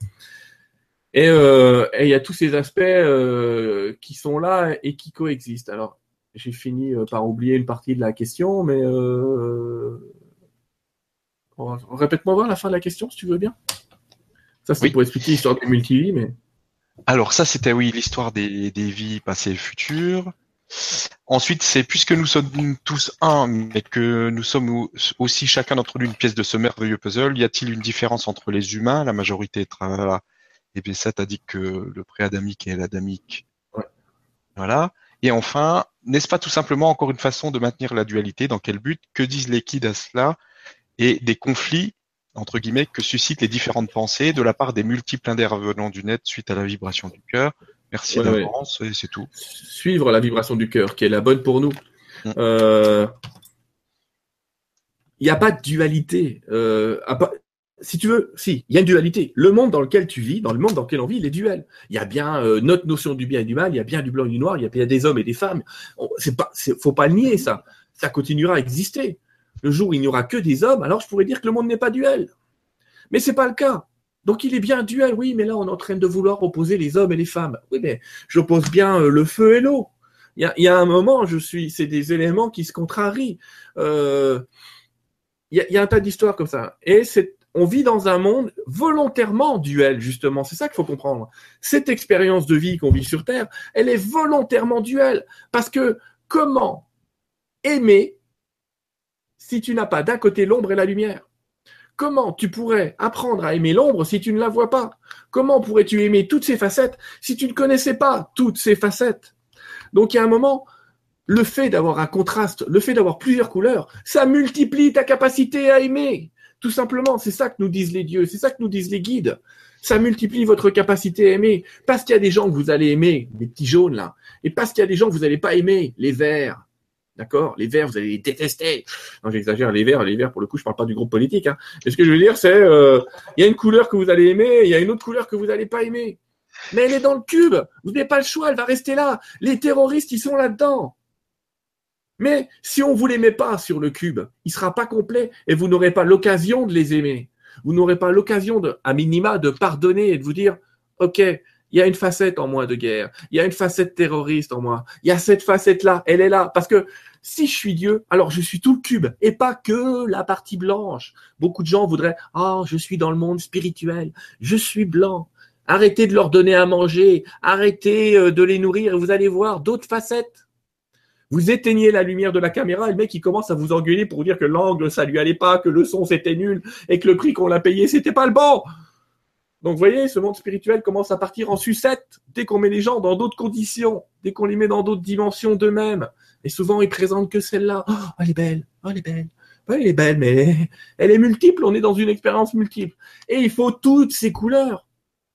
Et 1.14 1.28
euh, 1.28 1.88
il 2.00 2.08
y 2.08 2.14
a 2.14 2.20
tous 2.20 2.34
ces 2.34 2.56
aspects 2.56 2.80
euh, 2.80 3.94
qui 4.02 4.14
sont 4.14 4.40
là 4.40 4.78
et 4.84 4.96
qui 4.96 5.12
coexistent. 5.12 5.70
Alors, 5.70 6.00
j'ai 6.36 6.54
fini 6.54 6.94
par 7.10 7.28
oublier 7.28 7.56
une 7.56 7.66
partie 7.66 7.96
de 7.96 8.00
la 8.00 8.14
question, 8.14 8.64
mais 8.64 8.82
répète-moi 11.58 12.36
voir 12.36 12.48
la 12.48 12.56
fin 12.56 12.70
de 12.70 12.74
la 12.74 12.80
question, 12.80 13.10
si 13.10 13.18
tu 13.18 13.26
veux 13.26 13.38
bien. 13.38 13.54
Ça, 14.64 14.76
c'est 14.76 14.90
pour 14.92 15.02
expliquer 15.02 15.32
l'histoire 15.32 15.60
des 15.60 15.68
multi-vies, 15.68 16.14
mais... 16.14 16.34
Alors 17.08 17.34
ça, 17.34 17.46
c'était 17.46 17.74
oui 17.74 17.92
l'histoire 17.92 18.32
des, 18.32 18.72
des 18.72 18.90
vies 18.90 19.20
passées 19.20 19.52
et 19.52 19.56
futures. 19.56 20.32
Ensuite, 21.26 21.64
c'est 21.64 21.84
puisque 21.84 22.12
nous 22.12 22.26
sommes 22.26 22.78
tous 22.84 23.12
un, 23.22 23.48
mais 23.48 23.82
que 23.82 24.30
nous 24.30 24.44
sommes 24.44 24.88
aussi 25.20 25.48
chacun 25.48 25.76
d'entre 25.76 26.00
nous 26.00 26.06
une 26.06 26.16
pièce 26.16 26.36
de 26.36 26.44
ce 26.44 26.58
merveilleux 26.58 26.98
puzzle, 26.98 27.38
y 27.38 27.44
a-t-il 27.44 27.72
une 27.72 27.80
différence 27.80 28.28
entre 28.28 28.52
les 28.52 28.76
humains, 28.76 29.04
la 29.04 29.14
majorité 29.14 29.68
là 29.80 30.22
et 30.76 30.82
bien 30.82 30.94
ça 30.94 31.12
t'a 31.12 31.26
dit 31.26 31.42
que 31.46 31.58
le 31.58 32.04
pré-adamique 32.04 32.68
et 32.68 32.76
l'adamique. 32.76 33.48
Voilà. 34.56 34.94
Et 35.22 35.32
enfin, 35.32 35.86
n'est-ce 36.06 36.28
pas 36.28 36.40
tout 36.40 36.50
simplement 36.50 36.90
encore 36.90 37.12
une 37.12 37.18
façon 37.18 37.52
de 37.52 37.60
maintenir 37.60 37.94
la 37.94 38.06
dualité? 38.06 38.48
Dans 38.48 38.60
quel 38.60 38.80
but? 38.80 39.02
Que 39.14 39.24
disent 39.24 39.50
les 39.50 39.62
kids 39.62 39.86
à 39.86 39.94
cela? 39.94 40.38
Et 40.98 41.20
des 41.20 41.36
conflits, 41.36 41.94
entre 42.36 42.60
guillemets, 42.60 42.86
que 42.86 43.02
suscitent 43.02 43.42
les 43.42 43.48
différentes 43.48 43.92
pensées 43.92 44.34
de 44.34 44.42
la 44.42 44.54
part 44.54 44.74
des 44.74 44.84
multiples 44.84 45.36
d'air 45.36 45.58
venant 45.58 45.90
du 45.90 46.04
net 46.04 46.22
suite 46.24 46.50
à 46.52 46.56
la 46.56 46.66
vibration 46.66 47.10
du 47.10 47.22
cœur 47.22 47.54
Merci 47.92 48.20
d'avance 48.20 48.80
et 48.82 48.94
c'est 48.94 49.10
tout. 49.10 49.28
Suivre 49.34 50.12
la 50.12 50.20
vibration 50.20 50.56
du 50.56 50.70
cœur, 50.70 50.96
qui 50.96 51.06
est 51.06 51.10
la 51.10 51.22
bonne 51.22 51.44
pour 51.44 51.60
nous. 51.60 51.72
Mm. 52.26 52.32
Euh, 52.38 53.08
il 55.20 55.26
n'y 55.26 55.30
a 55.30 55.36
pas 55.36 55.52
de 55.52 55.62
dualité. 55.62 56.42
Euh, 56.50 57.00
si 57.82 57.98
tu 57.98 58.08
veux, 58.08 58.34
si, 58.36 58.66
il 58.70 58.76
y 58.76 58.78
a 58.78 58.80
une 58.80 58.86
dualité. 58.86 59.34
Le 59.36 59.52
monde 59.52 59.72
dans 59.72 59.82
lequel 59.82 60.08
tu 60.08 60.22
vis, 60.22 60.42
dans 60.42 60.54
le 60.54 60.60
monde 60.60 60.74
dans 60.74 60.84
lequel 60.84 61.02
on 61.02 61.06
vit, 61.06 61.18
il 61.18 61.26
est 61.26 61.32
duel. 61.32 61.66
Il 61.90 61.96
y 61.96 62.00
a 62.00 62.06
bien 62.06 62.42
euh, 62.44 62.62
notre 62.62 62.88
notion 62.88 63.14
du 63.14 63.26
bien 63.26 63.42
et 63.42 63.46
du 63.46 63.56
mal, 63.56 63.74
il 63.74 63.78
y 63.78 63.80
a 63.80 63.84
bien 63.84 64.02
du 64.02 64.12
blanc 64.12 64.26
et 64.26 64.30
du 64.30 64.40
noir, 64.40 64.58
il 64.58 64.64
y 64.64 64.66
a 64.66 64.70
bien 64.70 64.86
des 64.86 65.06
hommes 65.06 65.18
et 65.18 65.24
des 65.24 65.34
femmes. 65.34 65.64
C'est 66.18 66.36
pas, 66.36 66.52
faut 66.80 66.94
pas 66.94 67.08
le 67.08 67.16
nier 67.16 67.38
ça. 67.38 67.64
Ça 67.94 68.10
continuera 68.10 68.56
à 68.56 68.60
exister. 68.60 69.20
Le 69.64 69.70
jour 69.70 69.90
où 69.90 69.94
il 69.94 70.02
n'y 70.02 70.08
aura 70.08 70.24
que 70.24 70.38
des 70.38 70.64
hommes, 70.64 70.82
alors 70.82 71.02
je 71.02 71.08
pourrais 71.08 71.26
dire 71.26 71.42
que 71.42 71.48
le 71.48 71.54
monde 71.54 71.68
n'est 71.68 71.78
pas 71.78 71.92
duel. 71.92 72.30
Mais 73.12 73.20
c'est 73.20 73.34
pas 73.34 73.48
le 73.48 73.54
cas. 73.54 73.86
Donc 74.26 74.44
il 74.44 74.54
est 74.54 74.60
bien 74.60 74.84
duel, 74.84 75.14
oui, 75.16 75.34
mais 75.36 75.46
là 75.46 75.56
on 75.58 75.68
est 75.68 75.72
en 75.72 75.78
train 75.78 75.96
de 75.96 76.08
vouloir 76.08 76.44
opposer 76.44 76.78
les 76.78 76.98
hommes 76.98 77.12
et 77.12 77.16
les 77.16 77.26
femmes. 77.26 77.58
Oui, 77.72 77.80
mais 77.82 78.02
j'oppose 78.28 78.70
bien 78.70 79.00
euh, 79.00 79.10
le 79.10 79.26
feu 79.26 79.56
et 79.56 79.62
l'eau. 79.62 79.90
Il 80.38 80.50
y 80.58 80.68
a, 80.68 80.78
un 80.78 80.86
moment, 80.86 81.26
je 81.26 81.38
suis, 81.38 81.70
c'est 81.70 81.88
des 81.88 82.14
éléments 82.14 82.50
qui 82.50 82.64
se 82.64 82.72
contrarient. 82.72 83.38
Euh, 83.78 84.40
il, 85.52 85.66
y 85.70 85.78
a, 85.78 85.82
un 85.82 85.88
tas 85.88 86.00
d'histoires 86.00 86.38
comme 86.38 86.48
ça. 86.48 86.78
Et 86.84 87.04
on 87.54 87.66
vit 87.66 87.84
dans 87.84 88.08
un 88.08 88.18
monde 88.18 88.54
volontairement 88.66 89.58
duel, 89.58 90.00
justement. 90.00 90.46
C'est 90.46 90.56
ça 90.56 90.70
qu'il 90.70 90.76
faut 90.76 90.86
comprendre. 90.86 91.30
Cette 91.60 91.90
expérience 91.90 92.46
de 92.46 92.56
vie 92.56 92.78
qu'on 92.78 92.92
vit 92.92 93.04
sur 93.04 93.26
Terre, 93.26 93.48
elle 93.74 93.90
est 93.90 93.98
volontairement 93.98 94.80
duel. 94.80 95.26
Parce 95.52 95.70
que 95.70 96.00
comment 96.30 96.88
aimer 97.64 98.18
si 99.38 99.60
tu 99.60 99.76
n'as 99.76 99.86
pas 99.86 100.04
d'un 100.04 100.18
côté 100.18 100.46
l'ombre 100.46 100.72
et 100.72 100.76
la 100.76 100.86
lumière? 100.86 101.28
Comment 102.02 102.34
tu 102.34 102.50
pourrais 102.50 102.96
apprendre 102.98 103.46
à 103.46 103.54
aimer 103.54 103.74
l'ombre 103.74 104.06
si 104.06 104.20
tu 104.20 104.34
ne 104.34 104.40
la 104.40 104.50
vois 104.50 104.72
pas? 104.72 104.98
Comment 105.30 105.62
pourrais-tu 105.62 106.02
aimer 106.02 106.28
toutes 106.28 106.44
ces 106.44 106.58
facettes 106.58 106.98
si 107.22 107.36
tu 107.36 107.46
ne 107.46 107.54
connaissais 107.54 107.94
pas 107.94 108.32
toutes 108.34 108.58
ces 108.58 108.76
facettes? 108.76 109.36
Donc 109.94 110.12
il 110.12 110.18
y 110.18 110.20
a 110.20 110.24
un 110.24 110.28
moment, 110.28 110.66
le 111.28 111.44
fait 111.44 111.70
d'avoir 111.70 112.00
un 112.00 112.08
contraste, 112.08 112.66
le 112.68 112.80
fait 112.80 112.96
d'avoir 112.96 113.20
plusieurs 113.20 113.52
couleurs, 113.52 113.88
ça 114.04 114.26
multiplie 114.26 114.92
ta 114.94 115.04
capacité 115.04 115.70
à 115.70 115.80
aimer. 115.80 116.32
Tout 116.60 116.72
simplement, 116.72 117.20
c'est 117.20 117.30
ça 117.30 117.52
que 117.52 117.58
nous 117.60 117.70
disent 117.70 117.94
les 117.94 118.04
dieux, 118.04 118.26
c'est 118.26 118.40
ça 118.40 118.50
que 118.50 118.64
nous 118.64 118.68
disent 118.68 118.90
les 118.90 119.02
guides. 119.02 119.40
Ça 119.84 120.00
multiplie 120.00 120.44
votre 120.44 120.72
capacité 120.72 121.30
à 121.30 121.34
aimer. 121.36 121.66
Parce 121.86 122.04
qu'il 122.04 122.14
y 122.14 122.18
a 122.18 122.20
des 122.20 122.32
gens 122.32 122.50
que 122.50 122.56
vous 122.56 122.72
allez 122.72 122.90
aimer, 122.90 123.30
les 123.40 123.46
petits 123.46 123.68
jaunes 123.68 123.94
là, 123.94 124.16
et 124.44 124.50
parce 124.50 124.74
qu'il 124.74 124.82
y 124.82 124.86
a 124.86 124.88
des 124.88 124.96
gens 124.96 125.08
que 125.08 125.14
vous 125.14 125.20
n'allez 125.20 125.38
pas 125.38 125.54
aimer, 125.54 125.94
les 126.00 126.14
verts, 126.14 126.66
D'accord? 127.18 127.56
Les 127.58 127.68
verts, 127.68 127.88
vous 127.88 127.98
allez 127.98 128.10
les 128.10 128.18
détester. 128.18 128.86
Non, 129.24 129.32
j'exagère, 129.32 129.72
les 129.72 129.84
verts, 129.84 130.04
les 130.04 130.16
verts, 130.16 130.32
pour 130.32 130.42
le 130.42 130.48
coup, 130.48 130.58
je 130.58 130.64
parle 130.64 130.76
pas 130.76 130.86
du 130.86 130.96
groupe 130.96 131.12
politique. 131.12 131.48
Hein. 131.48 131.58
Ce 131.86 131.96
que 131.96 132.04
je 132.04 132.12
veux 132.12 132.18
dire, 132.18 132.38
c'est, 132.38 132.54
euh, 132.54 133.02
il 133.38 133.42
y 133.42 133.44
a 133.44 133.48
une 133.48 133.56
couleur 133.56 133.90
que 133.90 133.98
vous 133.98 134.10
allez 134.10 134.28
aimer, 134.28 134.62
il 134.64 134.70
y 134.70 134.76
a 134.76 134.80
une 134.80 134.90
autre 134.92 135.04
couleur 135.04 135.28
que 135.28 135.36
vous 135.36 135.46
n'allez 135.46 135.66
pas 135.66 135.84
aimer. 135.84 136.20
Mais 136.74 136.84
elle 136.84 136.94
est 136.94 137.00
dans 137.00 137.14
le 137.14 137.22
cube. 137.22 137.56
Vous 137.84 137.92
n'avez 137.92 138.08
pas 138.08 138.18
le 138.18 138.24
choix, 138.24 138.50
elle 138.50 138.56
va 138.56 138.66
rester 138.66 138.96
là. 138.96 139.20
Les 139.42 139.60
terroristes, 139.60 140.12
ils 140.12 140.20
sont 140.20 140.36
là-dedans. 140.36 140.96
Mais 142.20 142.50
si 142.62 142.84
on 142.84 142.94
vous 142.94 143.08
les 143.08 143.18
met 143.18 143.32
pas 143.32 143.58
sur 143.58 143.80
le 143.80 143.90
cube, 143.90 144.22
il 144.46 144.52
sera 144.52 144.76
pas 144.76 144.86
complet 144.86 145.32
et 145.48 145.56
vous 145.56 145.68
n'aurez 145.68 145.92
pas 145.92 146.04
l'occasion 146.04 146.68
de 146.68 146.74
les 146.74 146.94
aimer. 146.94 147.30
Vous 147.64 147.74
n'aurez 147.74 147.98
pas 147.98 148.12
l'occasion 148.12 148.62
à 148.84 148.94
minima, 148.94 149.38
de 149.38 149.50
pardonner 149.50 150.12
et 150.12 150.18
de 150.18 150.24
vous 150.24 150.34
dire, 150.34 150.58
OK, 151.00 151.22
il 151.72 151.80
y 151.80 151.82
a 151.82 151.88
une 151.88 151.96
facette 151.96 152.40
en 152.40 152.48
moi 152.48 152.66
de 152.68 152.76
guerre, 152.76 153.10
il 153.32 153.38
y 153.38 153.40
a 153.40 153.46
une 153.46 153.52
facette 153.52 153.96
terroriste 153.96 154.54
en 154.54 154.62
moi, 154.62 154.86
il 155.04 155.10
y 155.10 155.12
a 155.12 155.18
cette 155.18 155.44
facette-là, 155.44 156.04
elle 156.06 156.22
est 156.22 156.30
là. 156.30 156.52
Parce 156.54 156.68
que 156.68 156.86
si 157.22 157.48
je 157.48 157.56
suis 157.56 157.76
Dieu, 157.76 158.04
alors 158.10 158.32
je 158.32 158.42
suis 158.42 158.60
tout 158.60 158.76
le 158.76 158.82
cube 158.82 159.08
et 159.22 159.32
pas 159.32 159.54
que 159.56 160.06
la 160.08 160.24
partie 160.24 160.58
blanche. 160.58 161.14
Beaucoup 161.40 161.62
de 161.64 161.68
gens 161.68 161.86
voudraient 161.86 162.16
"Ah, 162.34 162.62
je 162.66 162.78
suis 162.78 162.98
dans 162.98 163.12
le 163.12 163.18
monde 163.18 163.40
spirituel, 163.40 164.12
je 164.40 164.56
suis 164.56 164.86
blanc." 164.86 165.30
Arrêtez 165.68 166.08
de 166.08 166.14
leur 166.14 166.30
donner 166.32 166.56
à 166.56 166.66
manger, 166.66 167.24
arrêtez 167.42 168.18
euh, 168.18 168.32
de 168.32 168.44
les 168.44 168.60
nourrir 168.60 168.94
et 168.94 168.98
vous 168.98 169.12
allez 169.12 169.28
voir 169.28 169.62
d'autres 169.62 169.88
facettes. 169.88 170.48
Vous 171.30 171.50
éteignez 171.50 171.92
la 171.92 172.04
lumière 172.04 172.34
de 172.34 172.40
la 172.40 172.50
caméra 172.50 172.88
et 172.88 172.92
le 172.92 172.98
mec 172.98 173.14
il 173.14 173.22
commence 173.22 173.52
à 173.52 173.56
vous 173.56 173.72
engueuler 173.72 174.06
pour 174.06 174.24
dire 174.24 174.38
que 174.38 174.44
l'angle 174.46 174.92
ça 174.92 175.06
lui 175.06 175.18
allait 175.20 175.36
pas, 175.36 175.60
que 175.60 175.70
le 175.70 175.86
son 175.86 176.04
c'était 176.04 176.36
nul 176.36 176.62
et 176.90 177.00
que 177.00 177.08
le 177.08 177.16
prix 177.16 177.34
qu'on 177.34 177.48
l'a 177.48 177.60
payé 177.62 177.88
c'était 177.88 178.12
pas 178.12 178.26
le 178.26 178.34
bon. 178.34 178.64
Donc, 179.62 179.74
vous 179.74 179.80
voyez, 179.80 180.08
ce 180.08 180.20
monde 180.20 180.36
spirituel 180.36 180.82
commence 180.82 181.12
à 181.12 181.18
partir 181.18 181.52
en 181.52 181.58
sucette 181.58 182.20
dès 182.34 182.46
qu'on 182.46 182.58
met 182.58 182.70
les 182.70 182.82
gens 182.82 183.00
dans 183.00 183.16
d'autres 183.16 183.38
conditions, 183.38 184.04
dès 184.24 184.34
qu'on 184.34 184.46
les 184.46 184.56
met 184.56 184.68
dans 184.68 184.82
d'autres 184.82 185.04
dimensions 185.04 185.56
d'eux-mêmes. 185.56 186.08
Et 186.44 186.50
souvent, 186.50 186.82
ils 186.82 186.90
présentent 186.90 187.32
que 187.32 187.40
celle-là. 187.40 187.86
Oh, 187.88 187.94
elle 188.20 188.32
est 188.32 188.34
belle. 188.34 188.68
Oh, 188.84 188.90
elle 188.90 188.98
est 188.98 189.06
belle. 189.06 189.28
elle 189.70 189.88
est 189.88 189.94
belle, 189.94 190.18
mais 190.18 190.70
elle 190.98 191.12
est, 191.12 191.20
multiple. 191.20 191.64
On 191.64 191.76
est 191.76 191.82
dans 191.82 191.94
une 191.94 192.10
expérience 192.10 192.56
multiple. 192.56 192.96
Et 193.30 193.36
il 193.36 193.52
faut 193.52 193.72
toutes 193.72 194.14
ces 194.14 194.32
couleurs. 194.32 194.88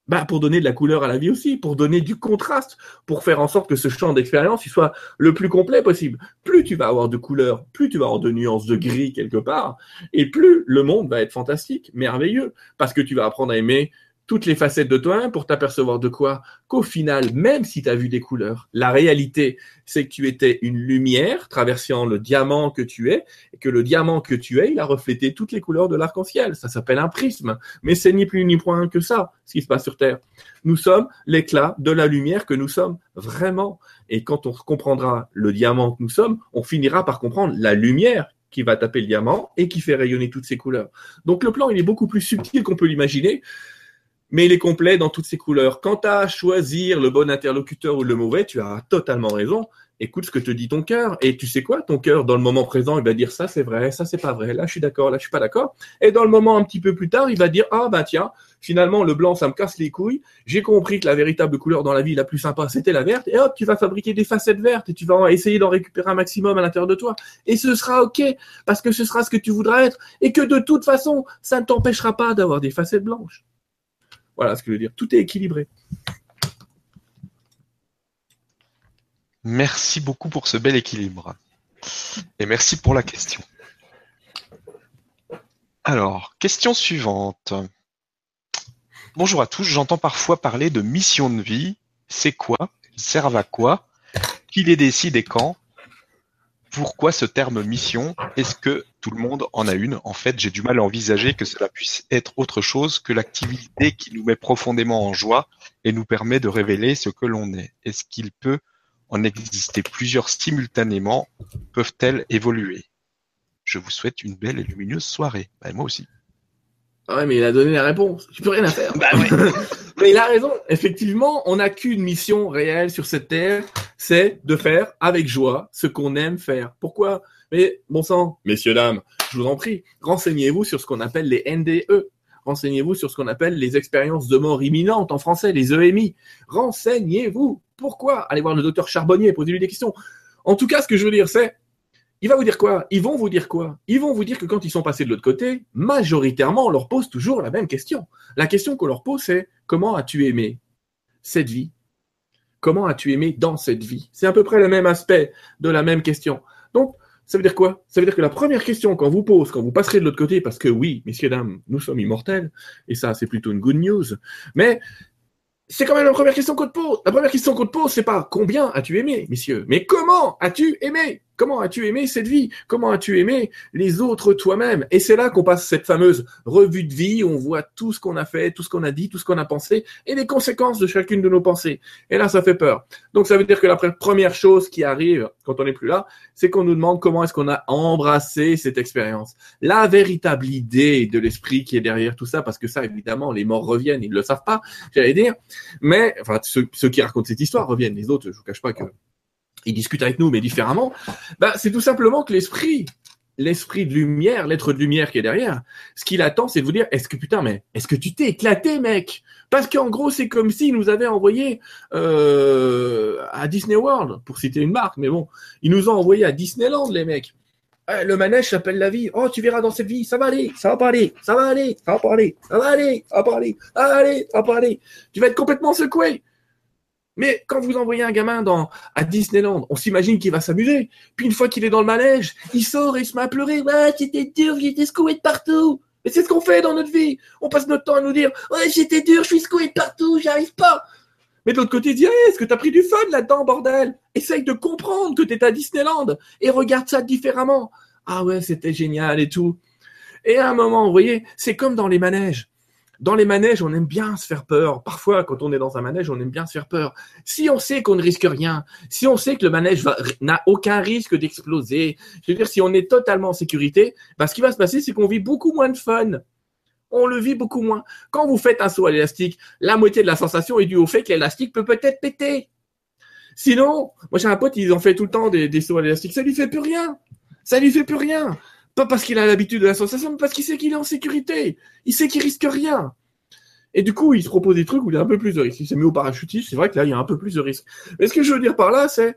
bah, 0.09 0.25
pour 0.25 0.41
donner 0.41 0.59
de 0.59 0.65
la 0.65 0.73
couleur 0.73 1.05
à 1.05 1.09
la 1.09 1.19
vie 1.19 1.31
aussi, 1.31 1.57
pour 1.57 1.77
donner 1.77 2.01
du 2.01 2.17
contraste, 2.17 2.79
pour 3.07 3.23
faire 3.23 3.41
en 3.41 3.49
sorte 3.49 3.69
que 3.69 3.77
ce 3.77 3.89
champ 3.89 4.13
d'expérience 4.13 4.65
soit 4.65 4.93
le 5.19 5.35
plus 5.35 5.49
complet 5.49 5.83
possible. 5.83 6.19
Plus 6.43 6.65
tu 6.65 6.75
vas 6.75 6.89
avoir 6.89 7.09
de 7.09 7.17
couleurs, 7.17 7.65
plus 7.73 7.89
tu 7.89 7.99
vas 7.99 8.07
avoir 8.07 8.21
de 8.21 8.33
nuances 8.33 8.67
de 8.67 8.77
gris 8.77 9.13
quelque 9.13 9.37
part, 9.37 9.77
et 10.13 10.31
plus 10.31 10.65
le 10.67 10.83
monde 10.83 11.09
va 11.09 11.23
être 11.23 11.33
fantastique, 11.33 11.91
merveilleux, 11.95 12.55
parce 12.79 12.93
que 12.93 13.01
tu 13.01 13.15
vas 13.15 13.25
apprendre 13.25 13.53
à 13.53 13.57
aimer 13.57 13.91
toutes 14.27 14.47
les 14.47 14.57
facettes 14.57 14.89
de 14.89 14.97
toi 14.97 15.31
pour 15.31 15.47
t'apercevoir 15.47 15.99
de 15.99 16.09
quoi 16.09 16.43
Qu'au 16.67 16.83
final, 16.83 17.33
même 17.33 17.65
si 17.65 17.83
tu 17.83 17.89
as 17.89 17.95
vu 17.95 18.09
des 18.09 18.21
couleurs, 18.21 18.69
la 18.73 18.91
réalité, 18.91 19.57
c'est 19.85 20.05
que 20.05 20.13
tu 20.13 20.27
étais 20.27 20.59
une 20.63 20.77
lumière 20.77 21.49
traversant 21.49 22.07
le 22.07 22.19
diamant 22.19 22.71
que 22.71 22.83
tu 22.83 23.13
es, 23.13 23.25
et 23.53 23.59
que 23.59 23.69
le 23.69 23.85
diamant 23.85 24.21
que 24.21 24.35
tu 24.35 24.59
es, 24.61 24.73
il 24.73 24.81
a 24.81 24.85
reflété 24.85 25.33
toutes 25.33 25.53
les 25.53 25.61
couleurs 25.61 25.89
de 25.89 25.97
l'arc-en-ciel. 25.97 26.57
Ça 26.57 26.69
s'appelle 26.69 26.99
un 26.99 27.09
prisme. 27.09 27.59
Mais 27.83 27.95
c'est 27.95 28.13
ni 28.13 28.27
plus 28.27 28.45
ni 28.45 28.59
moins 28.67 28.89
que 28.89 29.01
ça, 29.01 29.33
ce 29.45 29.53
qui 29.53 29.63
se 29.63 29.69
passe 29.69 29.85
sur 29.85 29.97
Terre. 29.97 30.19
Nous 30.65 30.77
sommes 30.77 31.07
l'éclat 31.27 31.77
de 31.79 31.93
la 31.93 32.07
lumière 32.07 32.47
que 32.47 32.55
nous 32.55 32.69
sommes 32.69 32.99
vraiment. 33.15 33.79
Et 34.09 34.25
quand 34.25 34.47
on 34.47 34.53
comprendra 34.53 35.29
le 35.33 35.53
diamant 35.53 35.93
que 35.93 36.03
nous 36.03 36.09
sommes, 36.09 36.39
on 36.53 36.65
finira 36.65 37.05
par 37.05 37.21
comprendre 37.21 37.55
la 37.59 37.75
lumière 37.75 38.27
qui 38.51 38.63
va 38.63 38.77
taper 38.77 39.03
le 39.03 39.07
diamant 39.07 39.51
et 39.57 39.69
qui 39.69 39.81
fait 39.81 39.95
rayonner 39.95 40.31
toutes 40.31 40.47
ces 40.47 40.57
couleurs. 40.57 40.89
Donc 41.25 41.45
le 41.45 41.53
plan, 41.53 41.69
il 41.69 41.79
est 41.79 41.83
beaucoup 41.83 42.07
plus 42.07 42.21
subtil 42.21 42.63
qu'on 42.63 42.77
peut 42.77 42.87
l'imaginer 42.87 43.43
mais 44.31 44.47
il 44.47 44.53
est 44.53 44.59
complet 44.59 44.99
dans 44.99 45.09
toutes 45.09 45.27
ses 45.27 45.39
couleurs. 45.39 45.81
Quant 45.81 46.01
à 46.05 46.27
choisir 46.29 47.01
le 47.01 47.11
bon 47.11 47.31
interlocuteur 47.31 47.97
ou 47.97 48.03
le 48.03 48.15
mauvais, 48.17 48.45
tu 48.45 48.61
as 48.61 48.85
totalement 48.89 49.29
raison. 49.29 49.67
Écoute 49.99 50.27
ce 50.27 50.31
que 50.31 50.39
te 50.39 50.51
dit 50.51 50.69
ton 50.69 50.83
cœur. 50.83 51.17
Et 51.23 51.39
tu 51.39 51.47
sais 51.47 51.63
quoi, 51.63 51.81
ton 51.81 51.99
cœur, 51.99 52.27
dans 52.27 52.37
le 52.37 52.43
moment 52.43 52.65
présent, 52.65 52.99
il 52.99 53.05
va 53.05 53.15
dire 53.15 53.33
ça 53.33 53.49
c'est 53.49 53.63
vrai, 53.63 53.91
ça 53.91 54.05
c'est 54.05 54.19
pas 54.19 54.35
vrai, 54.35 54.53
là 54.53 54.67
je 54.67 54.73
suis 54.73 54.81
d'accord, 54.81 55.11
là 55.11 55.17
je 55.17 55.23
suis 55.23 55.31
pas 55.31 55.41
d'accord. 55.41 55.75
Et 56.03 56.13
dans 56.13 56.23
le 56.23 56.29
moment 56.29 56.59
un 56.59 56.65
petit 56.65 56.81
peu 56.81 56.95
plus 56.95 57.09
tard, 57.09 57.31
il 57.31 57.39
va 57.39 57.49
dire 57.49 57.65
ah 57.71 57.89
bah 57.91 58.03
tiens, 58.03 58.31
finalement 58.61 59.05
le 59.05 59.15
blanc 59.15 59.35
ça 59.35 59.49
me 59.49 59.55
casse 59.55 59.79
les 59.79 59.91
couilles. 59.91 60.21
J'ai 60.45 60.61
compris 60.61 61.01
que 61.01 61.07
la 61.07 61.15
véritable 61.15 61.57
couleur 61.57 61.83
dans 61.83 61.95
la 61.95 62.03
vie 62.03 62.15
la 62.15 62.25
plus 62.25 62.37
sympa 62.39 62.69
c'était 62.69 62.93
la 62.93 63.05
verte. 63.05 63.27
Et 63.29 63.39
hop, 63.39 63.55
tu 63.57 63.65
vas 63.65 63.77
fabriquer 63.77 64.13
des 64.13 64.25
facettes 64.25 64.61
vertes 64.61 64.91
et 64.91 64.95
tu 64.95 65.07
vas 65.07 65.33
essayer 65.33 65.59
d'en 65.59 65.71
récupérer 65.71 66.11
un 66.11 66.15
maximum 66.15 66.59
à 66.59 66.61
l'intérieur 66.61 66.87
de 66.87 66.95
toi. 66.95 67.17
Et 67.47 67.57
ce 67.57 67.75
sera 67.75 68.03
ok 68.03 68.21
parce 68.67 68.83
que 68.83 68.93
ce 68.93 69.07
sera 69.07 69.23
ce 69.23 69.31
que 69.31 69.39
tu 69.39 69.51
voudras 69.51 69.85
être 69.87 69.97
et 70.21 70.31
que 70.31 70.43
de 70.43 70.59
toute 70.59 70.85
façon 70.85 71.25
ça 71.41 71.59
ne 71.61 71.65
t'empêchera 71.65 72.15
pas 72.19 72.35
d'avoir 72.35 72.61
des 72.61 72.71
facettes 72.71 73.05
blanches. 73.05 73.47
Voilà 74.37 74.55
ce 74.57 74.63
que 74.63 74.71
je 74.71 74.73
veux 74.73 74.79
dire. 74.79 74.93
Tout 74.95 75.15
est 75.15 75.19
équilibré. 75.19 75.69
Merci 79.45 80.01
beaucoup 80.01 80.29
pour 80.29 80.49
ce 80.49 80.57
bel 80.57 80.77
équilibre. 80.77 81.37
Et 82.39 82.47
merci 82.47 82.77
pour 82.77 82.95
la 82.95 83.03
question. 83.03 83.43
Alors, 85.85 86.35
question 86.39 86.75
suivante. 86.75 87.55
Bonjour 89.15 89.41
à 89.41 89.47
tous, 89.47 89.63
j'entends 89.63 89.99
parfois 89.99 90.43
parler 90.43 90.69
de 90.69 90.83
mission 90.83 91.31
de 91.31 91.41
vie. 91.41 91.77
C'est 92.09 92.33
quoi? 92.33 92.71
Ils 92.95 93.01
servent 93.01 93.37
à 93.37 93.45
quoi? 93.45 93.87
Qui 94.51 94.65
les 94.65 94.77
décide 94.77 95.17
et 95.17 95.23
quand? 95.23 95.57
Pourquoi 96.71 97.13
ce 97.13 97.25
terme 97.25 97.63
mission? 97.63 98.17
Est-ce 98.37 98.57
que 98.57 98.85
tout 99.07 99.15
le 99.15 99.23
monde 99.23 99.45
en 99.53 99.69
a 99.69 99.75
une 99.75 100.01
En 100.03 100.13
fait, 100.13 100.37
j'ai 100.41 100.51
du 100.51 100.63
mal 100.63 100.81
à 100.81 100.83
envisager 100.83 101.35
que 101.35 101.45
cela 101.45 101.69
puisse 101.69 102.05
être 102.11 102.33
autre 102.39 102.61
chose 102.61 102.99
que 102.99 103.13
l'activité 103.13 103.93
qui 103.93 104.13
nous 104.13 104.25
met 104.25 104.35
profondément 104.35 105.07
en 105.07 105.13
joie 105.13 105.49
et 105.85 105.93
nous 105.93 106.05
permet 106.05 106.41
de 106.41 106.49
révéler 106.49 106.97
ce 106.97 107.09
que 107.09 107.25
l'on 107.25 107.55
est. 107.55 107.73
Est-ce 107.85 108.03
qu'il 108.11 108.33
peut 108.33 108.59
en 109.09 109.23
exister 109.23 109.85
plusieurs 109.85 110.29
simultanément? 110.29 111.29
Peuvent-elles 111.73 112.27
évoluer? 112.31 112.87
Je 113.63 113.79
vous 113.79 113.91
souhaite 113.91 114.25
une 114.25 114.35
belle 114.35 114.59
et 114.59 114.65
lumineuse 114.65 115.05
soirée. 115.05 115.51
Bah, 115.63 115.73
moi 115.73 115.85
aussi. 115.85 116.09
Ah 117.07 117.19
ouais, 117.19 117.27
mais 117.27 117.37
il 117.37 117.45
a 117.45 117.53
donné 117.53 117.75
la 117.75 117.85
réponse. 117.85 118.27
Je 118.33 118.43
peux 118.43 118.51
rien 118.51 118.65
à 118.65 118.73
faire. 118.73 118.93
Bah 118.97 119.11
ouais. 119.15 119.29
mais 120.01 120.11
il 120.11 120.17
a 120.17 120.27
raison. 120.27 120.51
Effectivement, 120.69 121.49
on 121.49 121.57
n'a 121.57 121.71
qu'une 121.71 122.03
mission 122.03 122.49
réelle 122.49 122.91
sur 122.91 123.07
cette 123.07 123.29
terre, 123.29 123.63
c'est 123.99 124.41
de 124.43 124.57
faire 124.57 124.89
avec 124.99 125.29
joie 125.29 125.69
ce 125.71 125.87
qu'on 125.87 126.17
aime 126.17 126.39
faire. 126.39 126.75
Pourquoi 126.81 127.23
Mais 127.53 127.81
bon 127.89 128.03
sang, 128.03 128.39
messieurs 128.45 128.75
dames, 128.75 129.03
je 129.31 129.39
vous 129.39 129.47
en 129.47 129.57
prie, 129.57 129.85
renseignez-vous 130.01 130.65
sur 130.65 130.81
ce 130.81 130.87
qu'on 130.87 131.01
appelle 131.01 131.29
les 131.29 131.45
NDE. 131.47 132.09
Renseignez-vous 132.45 132.95
sur 132.95 133.11
ce 133.11 133.17
qu'on 133.17 133.27
appelle 133.27 133.59
les 133.59 133.77
expériences 133.77 134.29
de 134.29 134.39
mort 134.39 134.63
imminente 134.63 135.11
en 135.11 135.19
français, 135.19 135.53
les 135.53 135.73
EMI. 135.73 136.15
Renseignez-vous. 136.49 137.61
Pourquoi? 137.77 138.21
Allez 138.21 138.41
voir 138.41 138.55
le 138.55 138.63
docteur 138.63 138.87
Charbonnier, 138.89 139.33
posez-lui 139.33 139.59
des 139.59 139.67
questions. 139.67 139.93
En 140.45 140.55
tout 140.55 140.69
cas, 140.69 140.81
ce 140.81 140.87
que 140.87 140.97
je 140.97 141.05
veux 141.05 141.11
dire, 141.11 141.29
c'est 141.29 141.57
il 142.23 142.29
va 142.29 142.37
vous 142.37 142.45
dire 142.45 142.57
quoi? 142.57 142.87
Ils 142.91 143.03
vont 143.03 143.17
vous 143.17 143.29
dire 143.29 143.47
quoi? 143.47 143.79
Ils 143.89 144.01
vont 144.01 144.15
vous 144.15 144.25
dire 144.25 144.39
que 144.39 144.47
quand 144.47 144.65
ils 144.65 144.71
sont 144.71 144.83
passés 144.83 145.05
de 145.05 145.11
l'autre 145.11 145.23
côté, 145.23 145.65
majoritairement, 145.75 146.67
on 146.67 146.71
leur 146.71 146.89
pose 146.89 147.11
toujours 147.11 147.43
la 147.43 147.51
même 147.51 147.67
question. 147.67 148.07
La 148.37 148.47
question 148.47 148.77
qu'on 148.77 148.87
leur 148.87 149.03
pose, 149.03 149.23
c'est 149.23 149.49
comment 149.67 149.97
as-tu 149.97 150.27
aimé 150.27 150.59
cette 151.23 151.51
vie? 151.51 151.73
Comment 152.61 152.87
as-tu 152.87 153.13
aimé 153.13 153.35
dans 153.37 153.57
cette 153.57 153.85
vie? 153.85 154.09
C'est 154.13 154.27
à 154.27 154.33
peu 154.33 154.45
près 154.45 154.59
le 154.59 154.69
même 154.69 154.87
aspect 154.87 155.33
de 155.61 155.69
la 155.69 155.83
même 155.83 156.03
question. 156.03 156.41
Donc, 156.73 156.97
ça 157.27 157.39
veut 157.39 157.43
dire 157.43 157.55
quoi? 157.55 157.85
Ça 157.89 158.01
veut 158.01 158.07
dire 158.07 158.15
que 158.15 158.23
la 158.23 158.29
première 158.29 158.65
question 158.65 158.95
qu'on 158.97 159.11
vous 159.11 159.23
pose, 159.23 159.51
quand 159.51 159.61
vous 159.61 159.73
passerez 159.73 160.01
de 160.01 160.05
l'autre 160.05 160.17
côté, 160.17 160.41
parce 160.41 160.59
que 160.59 160.69
oui, 160.69 161.03
messieurs, 161.05 161.29
dames, 161.29 161.61
nous 161.69 161.81
sommes 161.81 162.01
immortels, 162.01 162.51
et 162.89 162.95
ça, 162.95 163.15
c'est 163.15 163.27
plutôt 163.27 163.51
une 163.53 163.61
good 163.61 163.77
news, 163.77 164.05
mais 164.55 164.81
c'est 165.69 165.85
quand 165.85 165.97
même 165.97 166.05
la 166.05 166.13
première 166.13 166.35
question 166.35 166.55
qu'on 166.55 166.69
te 166.69 166.73
pose. 166.73 166.99
La 167.05 167.11
première 167.13 167.31
question 167.31 167.55
qu'on 167.55 167.67
te 167.67 167.73
pose, 167.73 167.93
c'est 167.93 168.05
pas 168.05 168.27
combien 168.31 168.71
as-tu 168.71 168.99
aimé, 168.99 169.27
messieurs, 169.29 169.65
mais 169.69 169.85
comment 169.85 170.39
as-tu 170.39 170.79
aimé? 170.81 171.23
Comment 171.37 171.61
as-tu 171.61 171.87
aimé 171.87 172.07
cette 172.07 172.29
vie? 172.29 172.51
Comment 172.67 172.91
as-tu 172.91 173.19
aimé 173.19 173.51
les 173.73 174.01
autres 174.01 174.33
toi-même? 174.35 174.87
Et 174.91 174.99
c'est 174.99 175.17
là 175.17 175.31
qu'on 175.31 175.45
passe 175.45 175.67
cette 175.67 175.87
fameuse 175.87 176.25
revue 176.45 176.85
de 176.85 176.95
vie, 176.95 177.23
où 177.23 177.31
on 177.31 177.37
voit 177.37 177.63
tout 177.63 177.93
ce 177.93 178.01
qu'on 178.01 178.17
a 178.17 178.25
fait, 178.25 178.53
tout 178.53 178.63
ce 178.63 178.69
qu'on 178.69 178.83
a 178.83 178.93
dit, 178.93 179.09
tout 179.09 179.19
ce 179.19 179.25
qu'on 179.25 179.39
a 179.39 179.45
pensé, 179.45 179.85
et 180.07 180.15
les 180.15 180.27
conséquences 180.27 180.79
de 180.79 180.87
chacune 180.87 181.21
de 181.23 181.29
nos 181.29 181.41
pensées. 181.41 181.81
Et 182.11 182.19
là, 182.19 182.29
ça 182.29 182.43
fait 182.43 182.55
peur. 182.55 182.87
Donc 183.15 183.27
ça 183.27 183.37
veut 183.37 183.45
dire 183.45 183.61
que 183.61 183.67
la 183.67 183.77
première 183.77 184.35
chose 184.35 184.69
qui 184.69 184.85
arrive 184.85 185.29
quand 185.45 185.61
on 185.61 185.65
n'est 185.65 185.73
plus 185.73 185.89
là, 185.89 186.07
c'est 186.35 186.51
qu'on 186.51 186.65
nous 186.65 186.75
demande 186.75 187.01
comment 187.01 187.25
est-ce 187.25 187.33
qu'on 187.33 187.49
a 187.49 187.65
embrassé 187.67 188.57
cette 188.57 188.79
expérience. 188.79 189.35
La 189.61 189.87
véritable 189.87 190.47
idée 190.47 191.07
de 191.07 191.19
l'esprit 191.19 191.65
qui 191.65 191.77
est 191.77 191.81
derrière 191.81 192.17
tout 192.17 192.27
ça, 192.27 192.43
parce 192.43 192.59
que 192.59 192.69
ça, 192.69 192.85
évidemment, 192.85 193.33
les 193.33 193.45
morts 193.45 193.65
reviennent, 193.65 194.03
ils 194.03 194.11
ne 194.11 194.15
le 194.15 194.23
savent 194.23 194.45
pas, 194.45 194.61
j'allais 194.95 195.15
dire. 195.15 195.35
Mais, 195.81 196.15
enfin, 196.21 196.41
ceux, 196.43 196.65
qui 196.65 197.03
racontent 197.03 197.27
cette 197.27 197.41
histoire 197.41 197.67
reviennent. 197.67 197.95
Les 197.95 198.11
autres, 198.11 198.31
je 198.31 198.37
vous 198.37 198.43
cache 198.43 198.61
pas 198.61 198.73
que 198.73 198.85
il 199.67 199.75
discute 199.75 200.03
avec 200.03 200.19
nous, 200.19 200.31
mais 200.31 200.41
différemment, 200.41 200.93
bah, 201.39 201.53
c'est 201.57 201.71
tout 201.71 201.81
simplement 201.81 202.23
que 202.23 202.33
l'esprit, 202.33 202.87
l'esprit 203.39 203.87
de 203.87 203.93
lumière, 203.93 204.47
l'être 204.47 204.73
de 204.73 204.79
lumière 204.79 205.11
qui 205.11 205.19
est 205.19 205.23
derrière, 205.23 205.63
ce 205.95 206.05
qu'il 206.05 206.23
attend, 206.23 206.49
c'est 206.49 206.61
de 206.61 206.65
vous 206.65 206.73
dire, 206.73 206.87
est-ce 206.91 207.09
que 207.09 207.17
putain, 207.17 207.43
mais 207.43 207.63
est-ce 207.75 207.87
que 207.87 207.97
tu 207.97 208.15
t'es 208.15 208.29
éclaté, 208.29 208.81
mec? 208.81 209.23
Parce 209.51 209.69
qu'en 209.69 209.91
gros, 209.91 210.11
c'est 210.11 210.29
comme 210.29 210.51
s'il 210.51 210.75
nous 210.75 210.89
avait 210.89 211.07
envoyé 211.07 211.61
euh, 211.93 213.19
à 213.31 213.47
Disney 213.49 213.77
World, 213.77 214.23
pour 214.25 214.39
citer 214.39 214.61
une 214.61 214.73
marque, 214.73 214.97
mais 214.97 215.09
bon, 215.09 215.29
ils 215.63 215.71
nous 215.71 215.89
ont 215.89 215.95
envoyé 215.95 216.25
à 216.25 216.33
Disneyland, 216.33 216.91
les 216.91 217.05
mecs. 217.05 217.35
Eh, 217.89 218.05
le 218.05 218.17
manège 218.17 218.49
s'appelle 218.51 218.79
la 218.79 218.91
vie. 218.91 219.11
Oh, 219.15 219.29
tu 219.29 219.41
verras 219.41 219.61
dans 219.61 219.71
cette 219.71 219.87
vie, 219.87 220.05
ça 220.05 220.19
va 220.19 220.27
aller, 220.27 220.53
ça 220.57 220.71
va 220.71 220.77
pas 220.77 220.89
aller, 220.89 221.15
ça 221.23 221.37
va 221.37 221.47
aller, 221.47 221.77
ça 221.85 221.93
va 221.93 221.99
pas 222.01 222.13
aller, 222.15 222.37
ça 222.49 222.59
va 222.59 222.67
aller, 222.67 223.05
ça 223.09 223.17
va 223.17 223.23
pas 223.23 223.37
aller, 223.37 223.57
ça 223.75 223.89
va 223.89 223.97
aller, 223.97 224.27
ça 224.31 224.39
va 224.39 224.43
pas 224.43 224.57
aller. 224.57 224.81
Tu 225.13 225.21
vas 225.21 225.29
être 225.29 225.37
complètement 225.37 225.73
secoué. 225.73 226.23
Mais 227.17 227.45
quand 227.47 227.61
vous 227.61 227.77
envoyez 227.77 228.03
un 228.03 228.13
gamin 228.13 228.43
dans, 228.43 228.69
à 228.95 229.05
Disneyland, 229.05 229.67
on 229.71 229.77
s'imagine 229.77 230.19
qu'il 230.19 230.31
va 230.31 230.41
s'amuser. 230.41 230.91
Puis 231.17 231.27
une 231.27 231.33
fois 231.33 231.49
qu'il 231.49 231.65
est 231.65 231.71
dans 231.71 231.81
le 231.81 231.87
manège, 231.87 232.35
il 232.53 232.65
sort 232.65 232.97
et 232.97 233.01
il 233.01 233.07
se 233.07 233.17
met 233.17 233.23
à 233.23 233.29
pleurer. 233.29 233.63
Ouais, 233.63 233.93
c'était 233.97 234.31
dur, 234.35 234.59
j'étais 234.61 234.87
secoué 234.87 235.15
de 235.15 235.21
partout. 235.21 235.81
Mais 236.05 236.11
c'est 236.11 236.23
ce 236.23 236.29
qu'on 236.29 236.41
fait 236.41 236.61
dans 236.61 236.75
notre 236.75 236.93
vie. 236.93 237.19
On 237.41 237.49
passe 237.49 237.67
notre 237.67 237.85
temps 237.85 237.95
à 237.95 238.01
nous 238.01 238.13
dire, 238.13 238.31
ouais, 238.51 238.71
j'étais 238.71 239.03
dur, 239.03 239.23
je 239.25 239.29
suis 239.29 239.41
secoué 239.41 239.69
de 239.69 239.73
partout, 239.73 240.19
j'y 240.19 240.29
arrive 240.29 240.55
pas. 240.55 240.85
Mais 241.47 241.53
de 241.53 241.59
l'autre 241.59 241.71
côté, 241.71 241.91
il 241.91 241.95
dit, 241.97 242.05
hey, 242.05 242.29
est-ce 242.29 242.39
que 242.39 242.45
t'as 242.45 242.57
pris 242.57 242.71
du 242.71 242.83
fun 242.83 242.97
là-dedans, 243.11 243.45
bordel? 243.45 243.99
Essaye 244.15 244.43
de 244.43 244.53
comprendre 244.53 245.15
que 245.15 245.23
t'es 245.23 245.43
à 245.43 245.53
Disneyland 245.53 246.07
et 246.41 246.51
regarde 246.51 246.89
ça 246.89 247.03
différemment. 247.03 247.71
Ah 248.05 248.25
ouais, 248.25 248.41
c'était 248.41 248.73
génial 248.73 249.21
et 249.21 249.29
tout. 249.29 249.57
Et 250.25 250.39
à 250.39 250.51
un 250.51 250.55
moment, 250.55 250.87
vous 250.87 250.93
voyez, 250.93 251.25
c'est 251.37 251.57
comme 251.57 251.77
dans 251.77 251.89
les 251.89 251.99
manèges. 252.01 252.49
Dans 253.01 253.15
les 253.15 253.25
manèges, 253.25 253.63
on 253.63 253.73
aime 253.73 253.87
bien 253.87 254.17
se 254.17 254.27
faire 254.27 254.47
peur. 254.47 254.83
Parfois, 254.83 255.25
quand 255.25 255.43
on 255.43 255.53
est 255.53 255.59
dans 255.59 255.77
un 255.77 255.81
manège, 255.81 256.11
on 256.11 256.19
aime 256.19 256.31
bien 256.31 256.47
se 256.47 256.53
faire 256.53 256.67
peur. 256.67 256.95
Si 257.25 257.51
on 257.51 257.59
sait 257.59 257.83
qu'on 257.83 257.95
ne 257.95 258.03
risque 258.03 258.27
rien, 258.29 258.65
si 258.89 259.07
on 259.07 259.17
sait 259.17 259.37
que 259.37 259.45
le 259.45 259.51
manège 259.51 259.85
n'a 260.21 260.43
aucun 260.47 260.81
risque 260.81 261.17
d'exploser, 261.17 261.97
je 262.23 262.33
veux 262.33 262.37
dire, 262.37 262.47
si 262.49 262.61
on 262.61 262.73
est 262.73 262.91
totalement 262.91 263.31
en 263.31 263.33
sécurité, 263.33 263.95
bah, 264.19 264.27
ce 264.27 264.35
qui 264.35 264.41
va 264.41 264.53
se 264.53 264.57
passer, 264.57 264.81
c'est 264.81 264.93
qu'on 264.93 265.09
vit 265.09 265.21
beaucoup 265.21 265.53
moins 265.53 265.69
de 265.69 265.77
fun. 265.77 266.13
On 266.91 267.07
le 267.07 267.19
vit 267.19 267.35
beaucoup 267.35 267.63
moins. 267.63 267.83
Quand 268.11 268.27
vous 268.27 268.39
faites 268.39 268.61
un 268.61 268.69
saut 268.69 268.87
à 268.87 268.91
l'élastique, 268.91 269.39
la 269.61 269.77
moitié 269.77 270.03
de 270.03 270.07
la 270.07 270.17
sensation 270.17 270.59
est 270.59 270.67
due 270.67 270.77
au 270.77 270.87
fait 270.87 271.03
que 271.03 271.13
l'élastique 271.13 271.53
peut 271.53 271.65
peut-être 271.65 272.01
péter. 272.01 272.49
Sinon, 273.35 273.91
moi 274.11 274.19
j'ai 274.19 274.29
un 274.29 274.37
pote, 274.37 274.57
ils 274.57 274.73
ont 274.73 274.79
fait 274.79 274.95
tout 274.95 275.05
le 275.05 275.11
temps 275.11 275.29
des, 275.29 275.49
des 275.49 275.61
sauts 275.61 275.79
à 275.79 275.83
l'élastique, 275.83 276.15
ça 276.15 276.23
lui 276.23 276.35
fait 276.35 276.49
plus 276.49 276.61
rien. 276.61 276.99
Ça 277.45 277.61
lui 277.61 277.71
fait 277.71 277.85
plus 277.85 277.97
rien. 277.97 278.39
Pas 278.77 278.87
parce 278.87 279.05
qu'il 279.05 279.19
a 279.19 279.27
l'habitude 279.27 279.63
de 279.63 279.67
la 279.67 279.75
sensation, 279.75 280.13
mais 280.13 280.19
parce 280.19 280.35
qu'il 280.35 280.45
sait 280.45 280.59
qu'il 280.59 280.73
est 280.73 280.77
en 280.77 280.85
sécurité. 280.85 281.57
Il 281.87 281.95
sait 281.95 282.09
qu'il 282.09 282.23
risque 282.23 282.47
rien. 282.49 282.93
Et 283.73 283.83
du 283.83 283.95
coup, 283.95 284.15
il 284.15 284.23
se 284.23 284.29
propose 284.29 284.55
des 284.55 284.67
trucs 284.67 284.83
où 284.85 284.91
il 284.91 284.95
y 284.95 284.97
a 284.97 285.01
un 285.01 285.07
peu 285.07 285.19
plus 285.19 285.35
de 285.35 285.41
risque. 285.41 285.61
Il 285.61 285.67
s'est 285.67 285.77
mis 285.77 285.85
au 285.85 285.93
parachutisme, 285.93 286.47
c'est 286.49 286.57
vrai 286.57 286.71
que 286.71 286.77
là, 286.77 286.85
il 286.85 286.91
y 286.91 286.93
a 286.93 286.99
un 286.99 287.05
peu 287.05 287.19
plus 287.19 287.35
de 287.35 287.41
risque. 287.41 287.65
Mais 287.99 288.07
ce 288.07 288.13
que 288.13 288.23
je 288.23 288.33
veux 288.33 288.41
dire 288.41 288.55
par 288.55 288.71
là, 288.71 288.87
c'est, 288.87 289.17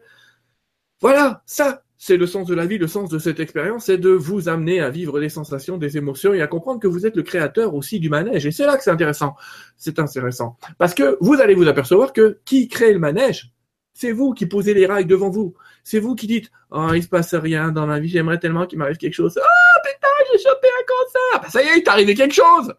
voilà, 1.02 1.44
ça, 1.46 1.84
c'est 1.98 2.16
le 2.16 2.26
sens 2.26 2.48
de 2.48 2.56
la 2.56 2.66
vie, 2.66 2.78
le 2.78 2.88
sens 2.88 3.10
de 3.10 3.20
cette 3.20 3.42
expérience, 3.42 3.86
c'est 3.86 3.98
de 3.98 4.10
vous 4.10 4.48
amener 4.48 4.80
à 4.80 4.90
vivre 4.90 5.20
des 5.20 5.28
sensations, 5.28 5.78
des 5.78 5.98
émotions 5.98 6.34
et 6.34 6.42
à 6.42 6.48
comprendre 6.48 6.80
que 6.80 6.88
vous 6.88 7.06
êtes 7.06 7.18
le 7.18 7.24
créateur 7.24 7.76
aussi 7.76 8.00
du 8.00 8.10
manège. 8.10 8.46
Et 8.46 8.52
c'est 8.52 8.66
là 8.66 8.78
que 8.78 8.84
c'est 8.84 8.92
intéressant. 8.92 9.36
C'est 9.76 10.00
intéressant. 10.00 10.58
Parce 10.78 10.94
que 10.94 11.18
vous 11.20 11.34
allez 11.34 11.56
vous 11.56 11.68
apercevoir 11.68 12.14
que 12.14 12.40
qui 12.46 12.70
crée 12.70 12.94
le 12.94 13.00
manège, 13.00 13.52
c'est 13.94 14.12
vous 14.12 14.34
qui 14.34 14.46
posez 14.46 14.74
les 14.74 14.86
rails 14.86 15.06
devant 15.06 15.30
vous. 15.30 15.54
C'est 15.84 16.00
vous 16.00 16.16
qui 16.16 16.28
dites, 16.28 16.52
oh, 16.72 16.92
il 16.94 17.04
se 17.04 17.08
passe 17.10 17.34
rien 17.34 17.72
dans 17.72 17.86
ma 17.86 18.00
vie, 18.00 18.10
j'aimerais 18.10 18.40
tellement 18.40 18.66
qu'il 18.66 18.80
m'arrive 18.80 18.98
quelque 18.98 19.14
chose. 19.14 19.38
Oh, 19.38 19.80
putain, 19.84 20.08
j'ai 20.32 20.44
chopé 20.44 20.68
un 20.68 20.86
cancer. 20.86 21.42
Bah, 21.42 21.50
ça 21.50 21.64
y 21.64 21.68
est, 21.68 21.78
il 21.80 21.84
t'est 21.84 21.90
arrivé 21.90 22.16
quelque 22.16 22.34
chose. 22.34 22.74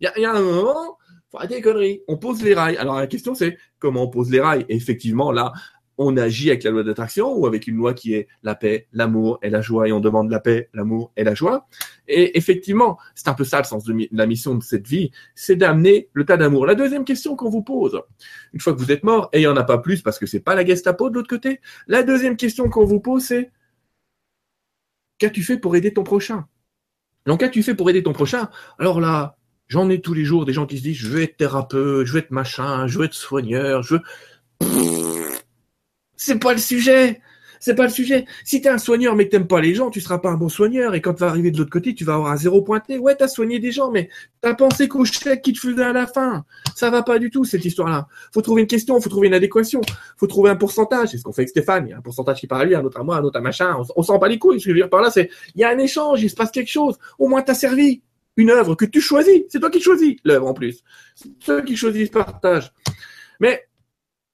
Il 0.00 0.10
y 0.16 0.24
a, 0.24 0.32
un 0.32 0.40
moment, 0.40 0.98
faut 1.30 1.38
arrêter 1.38 1.56
les 1.56 1.62
conneries. 1.62 2.02
On 2.08 2.16
pose 2.16 2.42
les 2.42 2.54
rails. 2.54 2.76
Alors, 2.76 2.96
la 2.96 3.06
question, 3.06 3.34
c'est 3.34 3.56
comment 3.78 4.04
on 4.04 4.08
pose 4.08 4.30
les 4.30 4.40
rails? 4.40 4.66
Effectivement, 4.68 5.32
là, 5.32 5.52
on 5.98 6.16
agit 6.16 6.50
avec 6.50 6.62
la 6.62 6.70
loi 6.70 6.82
d'attraction 6.82 7.32
ou 7.32 7.46
avec 7.46 7.66
une 7.66 7.76
loi 7.76 7.94
qui 7.94 8.14
est 8.14 8.28
la 8.42 8.54
paix, 8.54 8.88
l'amour 8.92 9.38
et 9.42 9.50
la 9.50 9.60
joie 9.60 9.88
et 9.88 9.92
on 9.92 10.00
demande 10.00 10.30
la 10.30 10.40
paix, 10.40 10.68
l'amour 10.74 11.12
et 11.16 11.24
la 11.24 11.34
joie. 11.34 11.66
Et 12.08 12.36
effectivement, 12.36 12.98
c'est 13.14 13.28
un 13.28 13.34
peu 13.34 13.44
ça 13.44 13.58
le 13.58 13.64
sens 13.64 13.84
de 13.84 14.08
la 14.12 14.26
mission 14.26 14.54
de 14.54 14.62
cette 14.62 14.86
vie, 14.86 15.10
c'est 15.34 15.56
d'amener 15.56 16.08
le 16.12 16.24
tas 16.24 16.36
d'amour. 16.36 16.66
La 16.66 16.74
deuxième 16.74 17.04
question 17.04 17.36
qu'on 17.36 17.48
vous 17.48 17.62
pose, 17.62 18.00
une 18.52 18.60
fois 18.60 18.74
que 18.74 18.78
vous 18.78 18.92
êtes 18.92 19.04
mort, 19.04 19.28
et 19.32 19.38
il 19.38 19.42
n'y 19.42 19.46
en 19.46 19.56
a 19.56 19.64
pas 19.64 19.78
plus 19.78 20.02
parce 20.02 20.18
que 20.18 20.26
c'est 20.26 20.40
pas 20.40 20.54
la 20.54 20.64
Gestapo 20.64 21.10
de 21.10 21.14
l'autre 21.14 21.28
côté, 21.28 21.60
la 21.86 22.02
deuxième 22.02 22.36
question 22.36 22.68
qu'on 22.68 22.84
vous 22.84 23.00
pose 23.00 23.24
c'est 23.24 23.50
qu'as-tu 25.18 25.42
fait 25.42 25.58
pour 25.58 25.76
aider 25.76 25.92
ton 25.92 26.04
prochain? 26.04 26.46
Donc 27.24 27.40
qu'as-tu 27.40 27.62
fait 27.62 27.74
pour 27.74 27.90
aider 27.90 28.02
ton 28.02 28.12
prochain? 28.12 28.50
Alors 28.78 29.00
là, 29.00 29.36
j'en 29.68 29.90
ai 29.90 30.00
tous 30.00 30.14
les 30.14 30.24
jours 30.24 30.44
des 30.44 30.52
gens 30.52 30.66
qui 30.66 30.78
se 30.78 30.82
disent 30.82 30.96
je 30.96 31.08
veux 31.08 31.22
être 31.22 31.36
thérapeute, 31.36 32.06
je 32.06 32.12
veux 32.12 32.18
être 32.18 32.30
machin, 32.30 32.86
je 32.86 32.98
veux 32.98 33.06
être 33.06 33.14
soigneur, 33.14 33.82
je 33.82 33.94
veux 33.94 34.02
c'est 36.16 36.38
pas 36.38 36.52
le 36.52 36.58
sujet. 36.58 37.20
C'est 37.58 37.74
pas 37.74 37.84
le 37.84 37.90
sujet. 37.90 38.26
Si 38.44 38.60
t'es 38.60 38.68
un 38.68 38.78
soigneur 38.78 39.16
mais 39.16 39.26
que 39.26 39.30
t'aimes 39.30 39.46
pas 39.46 39.60
les 39.60 39.74
gens, 39.74 39.90
tu 39.90 40.00
seras 40.00 40.18
pas 40.18 40.30
un 40.30 40.36
bon 40.36 40.48
soigneur. 40.48 40.94
Et 40.94 41.00
quand 41.00 41.14
tu 41.14 41.20
vas 41.20 41.28
arriver 41.28 41.50
de 41.50 41.58
l'autre 41.58 41.70
côté, 41.70 41.94
tu 41.94 42.04
vas 42.04 42.14
avoir 42.14 42.32
un 42.32 42.36
zéro 42.36 42.62
pointé. 42.62 42.98
Ouais, 42.98 43.14
t'as 43.14 43.28
soigné 43.28 43.58
des 43.58 43.72
gens, 43.72 43.90
mais 43.90 44.08
t'as 44.40 44.54
pensé 44.54 44.88
qu'au 44.88 45.04
chèque 45.04 45.42
qui 45.42 45.52
te 45.52 45.58
faisait 45.58 45.82
à 45.82 45.92
la 45.92 46.06
fin. 46.06 46.44
Ça 46.74 46.90
va 46.90 47.02
pas 47.02 47.18
du 47.18 47.30
tout, 47.30 47.44
cette 47.44 47.64
histoire-là. 47.64 48.08
Faut 48.32 48.42
trouver 48.42 48.62
une 48.62 48.68
question, 48.68 49.00
faut 49.00 49.08
trouver 49.08 49.28
une 49.28 49.34
adéquation, 49.34 49.80
faut 50.16 50.26
trouver 50.26 50.50
un 50.50 50.56
pourcentage. 50.56 51.10
C'est 51.10 51.18
ce 51.18 51.22
qu'on 51.22 51.32
fait 51.32 51.42
avec 51.42 51.50
Stéphane. 51.50 51.86
Il 51.86 51.90
y 51.90 51.92
a 51.94 51.98
un 51.98 52.02
pourcentage 52.02 52.40
qui 52.40 52.46
part 52.46 52.60
à 52.60 52.64
lui, 52.64 52.74
un 52.74 52.84
autre 52.84 53.00
à 53.00 53.04
moi, 53.04 53.16
un 53.16 53.22
autre 53.22 53.38
à 53.38 53.42
machin. 53.42 53.76
On, 53.96 54.02
s'en 54.02 54.18
bat 54.18 54.28
les 54.28 54.38
couilles. 54.38 54.60
Ce 54.60 54.66
que 54.66 54.70
je 54.70 54.74
veux 54.74 54.80
dire 54.80 54.90
par 54.90 55.00
là, 55.00 55.10
c'est, 55.10 55.30
il 55.54 55.60
y 55.60 55.64
a 55.64 55.70
un 55.70 55.78
échange, 55.78 56.22
il 56.22 56.30
se 56.30 56.34
passe 56.34 56.50
quelque 56.50 56.70
chose. 56.70 56.98
Au 57.18 57.28
moins 57.28 57.42
t'as 57.42 57.54
servi 57.54 58.02
une 58.36 58.50
œuvre 58.50 58.74
que 58.74 58.84
tu 58.84 59.00
choisis. 59.00 59.42
C'est 59.48 59.60
toi 59.60 59.70
qui 59.70 59.80
choisis 59.80 60.16
l'œuvre 60.24 60.46
en 60.46 60.54
plus. 60.54 60.82
C'est 61.14 61.38
toi 61.38 61.62
qui 61.62 61.76
choisis 61.76 62.06
ce 62.06 62.12
partage. 62.12 62.72
Mais 63.40 63.66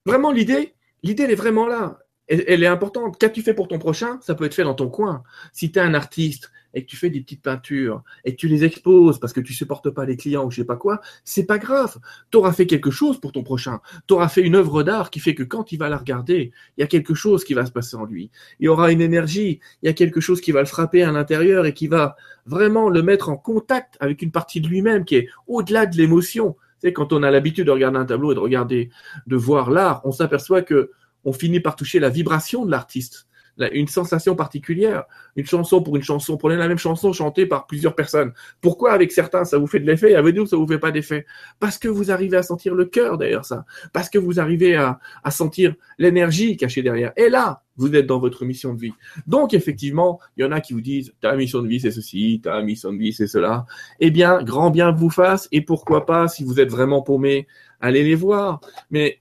vraiment, 0.04 0.32
l'idée, 0.32 0.74
l'idée, 1.02 1.24
elle 1.24 1.30
est 1.30 1.36
vraiment 1.36 1.66
là 1.66 1.98
elle, 2.28 2.62
est 2.62 2.68
importante. 2.68 3.18
Qu'as-tu 3.18 3.42
fait 3.42 3.54
pour 3.54 3.68
ton 3.68 3.78
prochain? 3.78 4.18
Ça 4.22 4.34
peut 4.34 4.44
être 4.44 4.54
fait 4.54 4.64
dans 4.64 4.74
ton 4.74 4.88
coin. 4.88 5.22
Si 5.52 5.72
tu 5.72 5.78
es 5.78 5.82
un 5.82 5.94
artiste 5.94 6.50
et 6.74 6.82
que 6.84 6.88
tu 6.88 6.96
fais 6.96 7.10
des 7.10 7.20
petites 7.20 7.42
peintures 7.42 8.02
et 8.24 8.32
que 8.32 8.36
tu 8.36 8.48
les 8.48 8.64
exposes 8.64 9.20
parce 9.20 9.32
que 9.32 9.40
tu 9.40 9.52
supportes 9.52 9.90
pas 9.90 10.06
les 10.06 10.16
clients 10.16 10.46
ou 10.46 10.50
je 10.50 10.56
sais 10.56 10.64
pas 10.64 10.76
quoi, 10.76 11.00
c'est 11.24 11.44
pas 11.44 11.58
grave. 11.58 11.98
Tu 12.30 12.38
auras 12.38 12.52
fait 12.52 12.66
quelque 12.66 12.90
chose 12.90 13.20
pour 13.20 13.32
ton 13.32 13.42
prochain. 13.42 13.80
Tu 14.06 14.14
auras 14.14 14.28
fait 14.28 14.40
une 14.40 14.54
œuvre 14.54 14.82
d'art 14.82 15.10
qui 15.10 15.20
fait 15.20 15.34
que 15.34 15.42
quand 15.42 15.72
il 15.72 15.78
va 15.78 15.88
la 15.88 15.98
regarder, 15.98 16.52
il 16.76 16.80
y 16.80 16.84
a 16.84 16.86
quelque 16.86 17.14
chose 17.14 17.44
qui 17.44 17.54
va 17.54 17.66
se 17.66 17.72
passer 17.72 17.96
en 17.96 18.04
lui. 18.04 18.30
Il 18.60 18.68
aura 18.68 18.92
une 18.92 19.02
énergie, 19.02 19.60
il 19.82 19.86
y 19.86 19.88
a 19.90 19.92
quelque 19.92 20.20
chose 20.20 20.40
qui 20.40 20.52
va 20.52 20.60
le 20.60 20.66
frapper 20.66 21.02
à 21.02 21.12
l'intérieur 21.12 21.66
et 21.66 21.74
qui 21.74 21.88
va 21.88 22.16
vraiment 22.46 22.88
le 22.88 23.02
mettre 23.02 23.28
en 23.28 23.36
contact 23.36 23.96
avec 24.00 24.22
une 24.22 24.30
partie 24.30 24.60
de 24.60 24.68
lui-même 24.68 25.04
qui 25.04 25.16
est 25.16 25.28
au-delà 25.46 25.86
de 25.86 25.96
l'émotion. 25.96 26.56
Quand 26.82 27.12
on 27.12 27.22
a 27.22 27.30
l'habitude 27.30 27.66
de 27.66 27.70
regarder 27.70 27.98
un 27.98 28.04
tableau 28.04 28.32
et 28.32 28.34
de 28.34 28.40
regarder, 28.40 28.90
de 29.26 29.36
voir 29.36 29.70
l'art, 29.70 30.00
on 30.04 30.12
s'aperçoit 30.12 30.62
que 30.62 30.90
on 31.24 31.32
finit 31.32 31.60
par 31.60 31.76
toucher 31.76 32.00
la 32.00 32.08
vibration 32.08 32.64
de 32.64 32.70
l'artiste, 32.70 33.28
une 33.72 33.88
sensation 33.88 34.34
particulière. 34.34 35.04
Une 35.36 35.46
chanson 35.46 35.82
pour 35.82 35.96
une 35.96 36.02
chanson, 36.02 36.36
prenez 36.36 36.56
la 36.56 36.68
même 36.68 36.78
chanson 36.78 37.12
chantée 37.12 37.46
par 37.46 37.66
plusieurs 37.66 37.94
personnes. 37.94 38.32
Pourquoi 38.60 38.92
avec 38.92 39.12
certains 39.12 39.44
ça 39.44 39.58
vous 39.58 39.66
fait 39.66 39.80
de 39.80 39.86
l'effet 39.86 40.12
et 40.12 40.16
avec 40.16 40.34
d'autres 40.34 40.50
ça 40.50 40.56
vous 40.56 40.66
fait 40.66 40.78
pas 40.78 40.90
d'effet? 40.90 41.26
Parce 41.60 41.78
que 41.78 41.88
vous 41.88 42.10
arrivez 42.10 42.36
à 42.36 42.42
sentir 42.42 42.74
le 42.74 42.86
cœur 42.86 43.18
derrière 43.18 43.44
ça, 43.44 43.64
parce 43.92 44.08
que 44.08 44.18
vous 44.18 44.40
arrivez 44.40 44.76
à, 44.76 44.98
sentir 45.30 45.74
l'énergie 45.98 46.56
cachée 46.56 46.82
derrière. 46.82 47.12
Et 47.16 47.28
là, 47.28 47.61
vous 47.76 47.94
êtes 47.94 48.06
dans 48.06 48.18
votre 48.18 48.44
mission 48.44 48.74
de 48.74 48.80
vie. 48.80 48.92
Donc 49.26 49.54
effectivement, 49.54 50.20
il 50.36 50.42
y 50.42 50.44
en 50.44 50.52
a 50.52 50.60
qui 50.60 50.72
vous 50.72 50.80
disent 50.80 51.14
ta 51.20 51.34
mission 51.36 51.62
de 51.62 51.68
vie 51.68 51.80
c'est 51.80 51.90
ceci, 51.90 52.40
ta 52.42 52.62
mission 52.62 52.92
de 52.92 52.98
vie 52.98 53.12
c'est 53.12 53.26
cela. 53.26 53.66
Eh 54.00 54.10
bien, 54.10 54.42
grand 54.42 54.70
bien 54.70 54.92
vous 54.92 55.10
fasse 55.10 55.48
et 55.52 55.62
pourquoi 55.62 56.06
pas 56.06 56.28
si 56.28 56.44
vous 56.44 56.60
êtes 56.60 56.70
vraiment 56.70 57.02
paumé, 57.02 57.46
allez 57.80 58.02
les 58.02 58.14
voir. 58.14 58.60
Mais 58.90 59.18